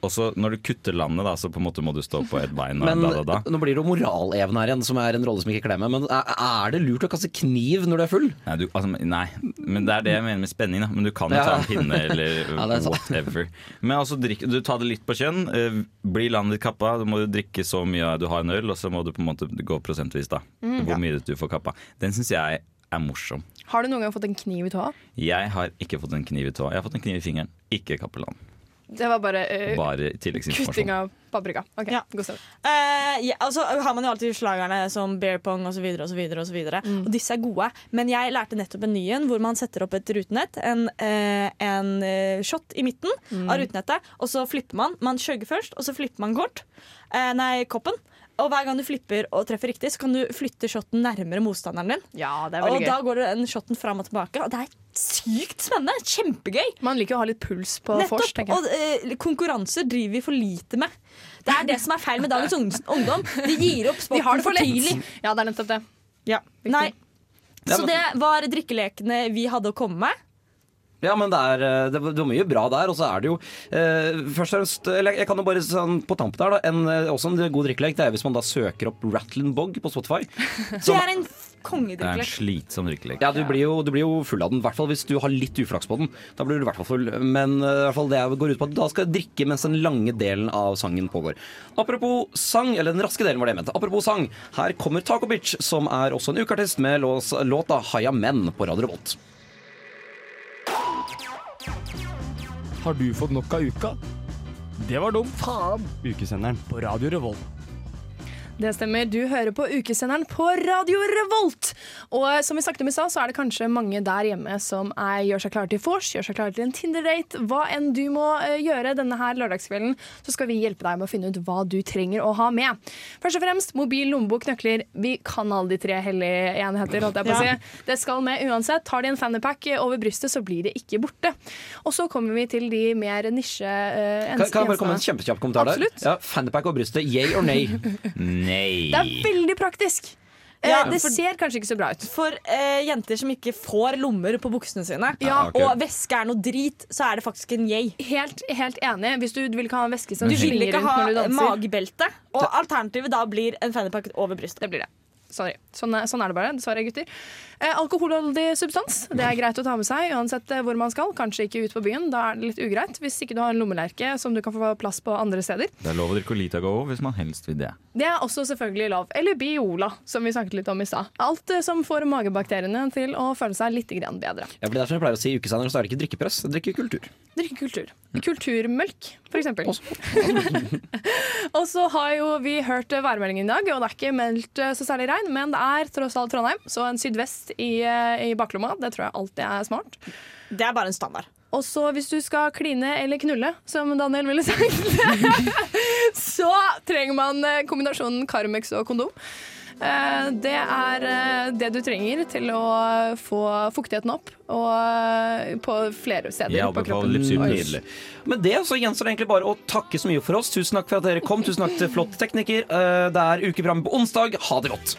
Og 0.02 0.08
så 0.10 0.30
når 0.40 0.54
du 0.54 0.58
kutter 0.64 0.94
landet, 0.96 1.24
da, 1.26 1.34
så 1.36 1.50
på 1.52 1.60
en 1.60 1.66
måte 1.66 1.82
må 1.84 1.92
du 1.92 2.00
stå 2.00 2.22
på 2.30 2.38
ett 2.40 2.54
bein. 2.56 2.78
Men 2.80 3.02
da, 3.04 3.10
da, 3.20 3.22
da. 3.28 3.50
nå 3.52 3.58
blir 3.60 3.74
det 3.76 3.82
jo 3.82 3.84
moral-Even 3.84 4.56
her 4.56 4.70
igjen, 4.72 4.84
som 4.86 4.96
er 5.02 5.18
en 5.18 5.26
rolle 5.28 5.42
som 5.44 5.50
ikke 5.52 5.66
klemmer. 5.68 5.90
Men 5.92 6.06
er, 6.08 6.70
det 6.72 6.80
lurt 6.80 7.04
å 7.04 7.10
kaste 7.12 7.28
kniv 7.36 7.84
når 7.90 8.00
du 8.00 8.04
er 8.06 8.10
full? 8.12 8.28
Nei, 8.46 8.56
du, 8.62 8.64
altså, 8.72 8.88
nei, 8.96 9.26
men 9.60 9.84
det 9.88 9.94
er 9.98 10.06
det 10.06 10.14
jeg 10.16 10.24
mener 10.24 10.40
med 10.46 10.52
spenning. 10.52 10.80
Da. 10.86 10.88
Men 10.94 11.04
du 11.04 11.12
kan 11.12 11.30
jo 11.34 11.36
Ja. 11.36 11.44
ta 11.44 11.58
en 11.60 11.68
pinne 11.68 12.00
eller 12.08 12.40
Ja, 12.56 12.64
er 12.78 12.88
whatever. 12.88 13.48
Men 13.82 13.96
altså, 13.98 14.16
drikk, 14.20 14.46
du 14.48 14.58
tar 14.64 14.80
det 14.80 14.88
litt 14.88 15.04
på 15.08 15.16
kjønn. 15.20 15.42
eh, 15.52 15.80
Blir 16.10 16.32
landet 16.32 16.56
ditt 16.58 16.64
kappa, 16.64 16.96
da 16.98 17.04
må 17.04 17.20
du 17.20 17.28
drikke 17.28 17.60
så 17.66 17.84
mye 17.84 18.16
du 18.18 18.26
har 18.32 18.40
en 18.44 18.50
øl, 18.56 18.72
og 18.72 18.76
så 18.80 18.88
må 18.92 19.04
du 19.04 19.12
på 19.12 19.20
en 19.20 19.28
måte 19.28 19.46
gå 19.52 19.80
prosentvis, 19.84 20.28
da. 20.32 20.40
Mm. 20.64 20.80
Hvor 20.84 20.94
Ja. 20.96 21.00
mye 21.04 21.20
du 21.20 21.34
får 21.36 21.52
kappa. 21.58 21.74
Den 22.00 22.12
syns 22.16 22.32
jeg 22.32 22.62
er 22.90 22.98
morsom. 23.04 23.44
Har 23.70 23.84
du 23.84 23.88
noen 23.92 24.00
gang 24.02 24.12
fått 24.12 24.24
en 24.26 24.34
kniv 24.34 24.66
i 24.66 24.70
tåa? 24.72 24.88
Jeg 25.14 25.50
har 25.54 25.70
ikke 25.78 26.00
fått 26.02 26.12
en 26.16 26.24
kniv 26.26 26.48
i 26.48 26.50
tåa. 26.56 26.72
Jeg 26.72 26.80
har 26.80 26.88
fått 26.88 26.96
en 26.98 27.04
kniv 27.04 27.20
i 27.20 27.22
fingeren. 27.22 27.48
Ikke 27.70 28.00
kappeland. 28.00 28.34
Det 28.90 29.08
var 29.08 29.20
bare, 29.22 29.44
uh, 29.46 29.76
Bare 29.78 30.10
kutting 30.18 30.90
av 30.90 31.10
paprika. 31.30 31.62
Ok, 31.78 31.92
god 32.10 32.26
start. 32.26 32.42
Uh, 32.66 33.20
ja, 33.22 33.36
altså 33.38 33.62
har 33.62 33.94
man 33.94 34.04
jo 34.04 34.10
alltid 34.10 34.34
slagerne 34.34 34.80
som 34.90 35.14
bear 35.22 35.38
pong 35.38 35.62
osv. 35.70 35.84
Og, 35.94 36.08
så 36.10 36.16
videre, 36.18 36.42
og, 36.42 36.48
så 36.48 36.56
videre. 36.56 36.80
Mm. 36.84 37.04
og 37.06 37.12
disse 37.14 37.34
er 37.36 37.42
gode. 37.42 37.70
Men 37.94 38.10
jeg 38.10 38.34
lærte 38.34 38.58
nettopp 38.58 38.88
en 38.88 38.94
ny 38.96 39.04
en 39.14 39.28
hvor 39.30 39.42
man 39.42 39.58
setter 39.58 39.86
opp 39.86 39.94
et 39.94 40.10
rutenett, 40.16 40.58
en, 40.66 40.88
uh, 40.90 41.48
en 41.70 41.92
shot 42.46 42.74
i 42.74 42.86
midten 42.86 43.10
Mm. 43.30 43.46
av 43.52 43.60
rutenettet, 43.60 44.06
og 44.18 44.28
så 44.30 44.42
flipper 44.48 44.78
man. 44.78 44.94
Man 45.04 45.18
skjøgger 45.20 45.46
først, 45.46 45.74
og 45.78 45.86
så 45.86 45.94
flipper 45.94 46.22
man 46.24 46.34
kort. 46.34 46.64
Eh, 47.14 47.32
nei, 47.36 47.64
koppen. 47.70 47.94
Og 48.40 48.50
hver 48.52 48.66
gang 48.66 48.78
du 48.78 48.84
flipper 48.86 49.26
og 49.34 49.46
treffer 49.48 49.72
riktig, 49.72 49.92
så 49.94 50.00
kan 50.02 50.14
du 50.14 50.20
flytte 50.34 50.68
shoten 50.70 51.02
nærmere 51.04 51.42
motstanderen 51.44 51.94
din. 51.94 52.04
Ja, 52.22 52.48
det 52.50 52.60
er 52.60 52.66
veldig 52.66 52.78
og 52.78 52.84
gøy. 52.84 52.88
da 52.90 52.98
går 53.06 53.20
den 53.22 53.50
shoten 53.50 53.78
fram 53.78 54.02
og 54.02 54.08
tilbake, 54.08 54.42
og 54.44 54.52
det 54.52 54.62
er 54.64 54.72
sykt 54.96 55.66
spennende. 55.66 55.94
Kjempegøy. 56.06 56.72
Man 56.86 56.98
liker 57.00 57.18
å 57.18 57.22
ha 57.22 57.28
litt 57.30 57.42
puls 57.44 57.76
på 57.84 57.98
Nettopp. 58.00 58.24
tenker 58.36 58.54
jeg. 58.54 59.04
Og 59.04 59.12
uh, 59.12 59.18
konkurranser 59.20 59.86
driver 59.88 60.16
vi 60.16 60.24
for 60.24 60.36
lite 60.36 60.80
med. 60.80 60.96
Det 61.44 61.54
er 61.56 61.68
det 61.68 61.78
som 61.82 61.94
er 61.96 62.02
feil 62.02 62.24
med 62.24 62.32
dagens 62.32 62.80
ungdom. 62.84 63.22
De 63.50 63.54
gir 63.60 63.90
opp 63.92 64.00
De 64.10 64.20
har 64.24 64.40
det 64.40 64.46
for 64.46 64.56
for 64.56 64.64
tidlig. 64.64 64.98
Ja, 65.24 65.32
det 65.34 65.44
er 65.44 65.50
nettopp 65.52 65.70
det. 65.70 65.80
Ja. 66.28 66.42
Nei. 66.68 66.90
Så 67.68 67.84
det 67.86 68.00
var 68.18 68.44
drikkelekene 68.50 69.26
vi 69.34 69.46
hadde 69.50 69.72
å 69.72 69.76
komme 69.76 70.08
med. 70.08 70.26
Ja, 71.02 71.14
men 71.16 71.32
det 71.32 71.38
er, 71.40 71.62
eh, 71.64 71.90
det, 71.94 72.00
var- 72.02 72.28
mye 72.30 72.44
bra 72.48 72.66
der. 72.72 72.90
Og 72.92 72.96
så 72.98 73.06
er 73.08 73.22
det 73.24 73.30
jo 73.30 73.36
eh, 73.72 74.20
først 74.36 74.52
og 74.54 74.58
fremst 74.60 74.90
Eller 74.92 75.16
jeg 75.20 75.26
kan 75.30 75.40
jo 75.40 75.44
bare 75.46 75.62
sånn 75.64 76.00
på 76.04 76.16
tampen 76.20 76.44
her, 76.44 76.56
da. 76.56 76.60
En, 76.68 76.82
eh, 76.88 77.08
også 77.12 77.32
en 77.32 77.52
god 77.52 77.70
drikkelek. 77.70 77.96
Det 77.96 78.06
er 78.06 78.14
hvis 78.14 78.24
man 78.26 78.36
da 78.36 78.42
søker 78.44 78.90
opp 78.92 79.04
Rattlin' 79.04 79.54
Bog 79.56 79.78
på 79.80 79.92
Spotify. 79.92 80.24
Det 80.84 80.96
er 80.96 81.14
en 81.16 81.24
Det 81.60 82.00
er 82.00 82.20
en 82.22 82.24
slitsom 82.24 82.86
drikkelek. 82.88 83.20
Ja, 83.20 83.32
du 83.36 83.42
blir, 83.44 83.60
jo, 83.66 83.82
du 83.84 83.90
blir 83.92 84.00
jo 84.04 84.22
full 84.24 84.40
av 84.44 84.48
den. 84.52 84.62
I 84.62 84.64
hvert 84.64 84.76
fall 84.78 84.88
hvis 84.88 85.04
du 85.08 85.18
har 85.20 85.28
litt 85.32 85.58
uflaks 85.60 85.88
på 85.90 85.98
den. 86.00 86.08
Da 86.38 86.44
blir 86.48 86.56
du 86.60 86.64
i 86.64 86.68
hvert 86.68 86.78
fall 86.80 86.88
full. 86.88 87.08
Men 87.20 87.58
eh, 87.60 87.68
i 87.68 87.84
hvert 87.88 87.96
fall 87.98 88.08
det 88.12 88.22
går 88.40 88.54
ut 88.54 88.60
på 88.62 88.68
at 88.70 88.76
da 88.78 88.88
skal 88.92 89.04
jeg 89.06 89.14
drikke 89.18 89.48
mens 89.50 89.66
den 89.68 89.80
lange 89.84 90.14
delen 90.16 90.48
av 90.56 90.76
sangen 90.80 91.08
pågår. 91.12 91.36
Apropos 91.80 92.28
sang, 92.38 92.72
eller 92.76 92.96
den 92.96 93.04
raske 93.04 93.24
delen 93.26 93.40
var 93.40 93.48
det 93.50 93.56
jeg 93.56 93.60
mente. 93.62 93.76
Apropos 93.76 94.04
sang, 94.08 94.28
her 94.56 94.76
kommer 94.80 95.04
Taco 95.04 95.28
Bitch, 95.30 95.56
som 95.64 95.88
er 95.92 96.16
også 96.16 96.32
en 96.32 96.40
ukeartist 96.44 96.80
med 96.80 97.00
lås, 97.04 97.32
låta 97.44 97.80
'Haya 97.80 98.12
Men' 98.12 98.52
på 98.56 98.68
Radio 98.68 98.86
Revolt. 98.88 99.16
Har 102.84 102.94
du 102.94 103.14
fått 103.14 103.30
nok 103.30 103.54
av 103.54 103.62
uka? 103.62 103.96
Det 104.88 104.98
var 104.98 105.12
dumt. 105.12 105.32
Faen. 105.36 105.82
Ukesenderen 106.04 106.56
på 106.68 106.80
Radio 106.80 107.10
Revolt. 107.10 107.59
Det 108.60 108.74
stemmer. 108.76 109.06
Du 109.08 109.22
hører 109.24 109.54
på 109.56 109.64
ukesenderen 109.72 110.26
på 110.28 110.44
Radio 110.60 110.98
Revolt. 111.08 111.70
Og 112.12 112.26
som 112.44 112.58
vi 112.58 112.62
snakket 112.66 112.82
om 112.84 112.90
i 112.90 112.92
stad, 112.92 113.08
så 113.08 113.22
er 113.22 113.30
det 113.30 113.36
kanskje 113.38 113.70
mange 113.72 114.02
der 114.04 114.26
hjemme 114.28 114.58
som 114.60 114.90
er, 115.00 115.22
gjør 115.24 115.40
seg 115.46 115.54
klare 115.54 115.70
til 115.72 115.80
vors, 115.80 116.10
gjør 116.12 116.26
seg 116.26 116.36
klare 116.36 116.52
til 116.52 116.66
en 116.66 116.74
Tinder-date. 116.76 117.40
Hva 117.48 117.62
enn 117.72 117.86
du 117.96 118.02
må 118.12 118.26
eh, 118.44 118.58
gjøre 118.60 118.92
denne 118.98 119.16
her 119.16 119.38
lørdagskvelden, 119.40 119.94
så 120.26 120.34
skal 120.34 120.50
vi 120.50 120.58
hjelpe 120.60 120.84
deg 120.84 121.00
med 121.00 121.06
å 121.06 121.08
finne 121.08 121.30
ut 121.32 121.38
hva 121.46 121.62
du 121.72 121.78
trenger 121.88 122.20
å 122.26 122.34
ha 122.36 122.50
med. 122.52 122.92
Først 123.24 123.40
og 123.40 123.44
fremst 123.46 123.72
mobil, 123.80 124.10
lommebok, 124.12 124.44
nøkler. 124.50 124.84
Vi 124.92 125.14
kan 125.24 125.56
alle 125.56 125.72
de 125.72 125.80
tre 125.86 125.96
hellige 126.04 126.52
enheter, 126.66 127.00
holdt 127.06 127.16
jeg 127.22 127.30
på 127.30 127.38
å 127.38 127.40
Ja. 127.40 127.56
si. 127.56 127.82
Det 127.88 127.96
skal 128.02 128.20
med 128.28 128.44
uansett. 128.44 128.84
Tar 128.84 129.06
de 129.08 129.14
en 129.14 129.18
fannypack 129.22 129.70
over 129.80 129.96
brystet, 130.04 130.34
så 130.36 130.44
blir 130.44 130.68
det 130.68 130.74
ikke 130.76 131.00
borte. 131.06 131.32
Og 131.86 131.96
så 131.96 132.10
kommer 132.12 132.36
vi 132.36 132.44
til 132.58 132.68
de 132.68 132.84
mer 132.92 133.30
nisje... 133.32 133.64
uh, 133.64 134.36
Kan, 134.36 134.44
jeg 134.44 134.52
bare 134.68 134.76
komme 134.76 134.92
med 134.92 135.00
en 135.00 135.06
kjempekjapp 135.08 135.40
kommentar 135.40 135.64
der? 135.72 135.80
Absolutt. 135.80 136.04
Ja, 136.04 136.18
Fannypack 136.20 136.68
over 136.68 136.82
brystet, 136.82 137.08
yay 137.08 137.32
or 137.32 137.40
nay? 137.48 137.64
Nei. 138.50 138.90
Det 138.92 139.00
er 139.00 139.12
veldig 139.30 139.56
praktisk. 139.58 140.16
Eh, 140.62 140.68
Ja, 140.68 140.82
det 140.84 140.98
for- 141.00 141.08
ser 141.14 141.38
kanskje 141.40 141.56
ikke 141.62 141.70
så 141.70 141.76
bra 141.78 141.86
ut. 141.94 142.02
For 142.04 142.28
uh, 142.36 142.80
jenter 142.84 143.16
som 143.16 143.30
ikke 143.32 143.54
får 143.56 143.96
lommer 143.96 144.36
på 144.42 144.50
buksene 144.52 144.84
sine, 144.84 145.14
Ja, 145.24 145.46
okay. 145.48 145.62
og 145.64 145.78
væske 145.80 146.12
er 146.18 146.26
noe 146.28 146.36
drit, 146.36 146.84
så 146.92 147.06
er 147.08 147.16
det 147.16 147.24
faktisk 147.24 147.54
en 147.56 147.64
yay. 147.70 147.94
Helt, 148.10 148.42
helt 148.50 148.76
enig. 148.84 149.14
Hvis 149.22 149.32
du 149.32 149.40
vil 149.48 149.64
ikke 149.70 149.78
ha 149.80 149.86
en 149.88 149.94
væske 149.96 150.18
som 150.18 150.28
Du 150.28 150.34
vil 150.36 150.50
svinger 150.50 150.68
ikke 150.68 150.82
rundt 150.82 150.90
ha 150.90 150.96
når 151.06 151.14
du 151.14 151.20
danser. 151.22 151.48
magebelte, 151.48 152.10
og 152.34 152.44
alternativet 152.60 153.10
da 153.10 153.24
blir 153.24 153.56
en 153.62 153.72
fannypack 153.72 154.10
over 154.16 154.36
brystet. 154.36 154.60
Det 154.60 154.70
blir 154.74 154.84
det. 154.84 154.90
Sorry. 155.30 155.54
Sånn, 155.72 155.94
sånn 156.10 156.20
er 156.24 156.28
det 156.28 156.34
bare. 156.34 156.52
Dessverre, 156.58 156.82
gutter. 156.84 157.06
Eh, 157.60 157.76
alkoholholdig 157.76 158.54
substans 158.56 159.02
det 159.12 159.20
er 159.20 159.34
greit 159.36 159.58
å 159.60 159.64
ta 159.64 159.74
med 159.76 159.84
seg 159.84 160.14
uansett 160.16 160.48
eh, 160.54 160.62
hvor 160.64 160.78
man 160.80 160.92
skal. 160.92 161.12
Kanskje 161.16 161.44
ikke 161.44 161.66
ut 161.66 161.74
på 161.76 161.82
byen, 161.84 162.08
da 162.12 162.30
er 162.30 162.38
det 162.38 162.48
litt 162.48 162.62
ugreit. 162.64 162.96
Hvis 163.02 163.18
ikke 163.20 163.36
du 163.36 163.42
har 163.44 163.52
en 163.52 163.60
lommelerke 163.60 164.14
som 164.22 164.32
du 164.32 164.40
kan 164.44 164.54
få 164.54 164.72
plass 164.80 165.02
på 165.04 165.12
andre 165.12 165.44
steder. 165.44 165.68
Det 165.82 165.92
er 165.92 165.98
lov 165.98 166.14
å 166.14 166.16
drikke 166.16 166.38
Litago 166.38 166.72
hvis 166.88 167.04
man 167.04 167.12
helst 167.18 167.50
vil 167.50 167.58
det. 167.60 167.74
Det 167.92 168.06
er 168.06 168.24
også 168.24 168.46
selvfølgelig 168.48 168.88
lov. 168.94 169.10
Eller 169.18 169.36
Biola, 169.36 169.90
som 170.08 170.24
vi 170.24 170.32
snakket 170.32 170.56
litt 170.60 170.68
om 170.72 170.80
i 170.80 170.88
stad. 170.88 171.10
Alt 171.20 171.52
eh, 171.52 171.60
som 171.66 171.84
får 171.84 172.08
magebakteriene 172.08 172.86
til 172.94 173.12
å 173.18 173.32
føle 173.36 173.58
seg 173.58 173.76
litt 173.76 173.90
bedre. 173.90 174.46
Ja, 174.60 174.68
for 174.68 174.76
det 174.76 174.80
er 174.80 174.88
som 174.88 174.96
jeg 174.96 175.02
pleier 175.02 175.18
å 175.18 175.20
si 175.20 175.34
i 175.34 175.40
ukesenderen, 175.40 175.72
så 175.72 175.80
er 175.80 175.84
det 175.84 175.90
ikke 175.90 176.00
drikkepress, 176.04 176.40
det 176.44 176.48
er 176.48 176.56
drikkekultur. 176.56 177.10
Drikkekultur. 177.40 177.92
Kulturmølk, 178.24 179.08
for 179.30 179.40
eksempel. 179.40 179.68
og 181.58 181.64
så 181.70 181.86
har 181.92 182.14
jo 182.16 182.30
vi 182.42 182.56
hørt 182.66 182.94
værmeldingen 182.94 183.46
i 183.46 183.52
dag, 183.52 183.68
og 183.74 183.82
det 183.82 183.90
er 183.90 183.96
ikke 183.98 184.14
meldt 184.16 184.62
eh, 184.62 184.72
så 184.78 184.86
særlig 184.86 185.10
regn, 185.10 185.32
men 185.34 185.52
det 185.54 185.60
er 185.60 185.92
tross 185.94 186.16
alt 186.20 186.32
Trondheim, 186.32 186.62
så 186.70 186.86
en 186.86 186.98
sydvest 187.00 187.49
i, 187.58 187.70
eh, 187.82 188.24
i 188.28 188.34
baklomma, 188.38 188.74
det 188.80 188.92
tror 188.94 189.06
jeg 189.08 189.14
alltid 189.20 189.44
er 189.46 189.68
smart. 189.68 189.98
Det 190.50 190.66
er 190.66 190.72
bare 190.76 190.90
en 190.92 190.96
standard. 190.96 191.28
Og 191.50 191.64
så 191.66 191.88
hvis 191.96 192.06
du 192.12 192.20
skal 192.22 192.52
kline 192.54 192.92
eller 193.02 193.18
knulle, 193.18 193.54
som 193.66 193.90
Daniel 193.98 194.28
ville 194.30 194.44
sagt, 194.46 194.82
så 196.14 196.50
trenger 196.86 197.16
man 197.18 197.42
eh, 197.44 197.64
kombinasjonen 197.66 198.26
Carmex 198.30 198.70
og 198.78 198.86
kondom. 198.86 199.10
Eh, 199.80 200.28
Det 200.44 200.52
er 200.54 201.06
det 201.56 201.70
du 201.74 201.80
trenger 201.82 202.22
til 202.30 202.50
å 202.54 202.60
få 203.18 203.40
fuktigheten 203.74 204.12
opp 204.12 204.30
og 204.52 205.60
på 205.64 205.76
flere 205.96 206.30
steder 206.34 206.58
ja, 206.58 206.68
på 206.74 206.84
kroppen. 206.86 207.14
Nydelig. 207.18 207.80
Men 208.28 208.42
det 208.44 208.58
så 208.68 208.76
gjenstår 208.78 209.08
det 209.08 209.14
egentlig 209.14 209.30
bare 209.30 209.48
å 209.50 209.56
takke 209.70 209.98
så 209.98 210.10
mye 210.10 210.22
for 210.22 210.38
oss. 210.38 210.50
Tusen 210.54 210.76
takk 210.78 210.90
for 210.90 211.00
at 211.00 211.06
dere 211.08 211.22
kom. 211.24 211.42
Tusen 211.46 211.64
takk 211.64 211.78
til 211.80 211.90
flott 211.94 212.14
tekniker. 212.20 212.66
Eh, 212.68 213.06
Det 213.14 213.26
er 213.26 213.46
ukeprogrammet 213.48 213.86
på 213.88 213.94
onsdag. 213.98 214.36
Ha 214.50 214.60
det 214.66 214.74
godt. 214.76 214.98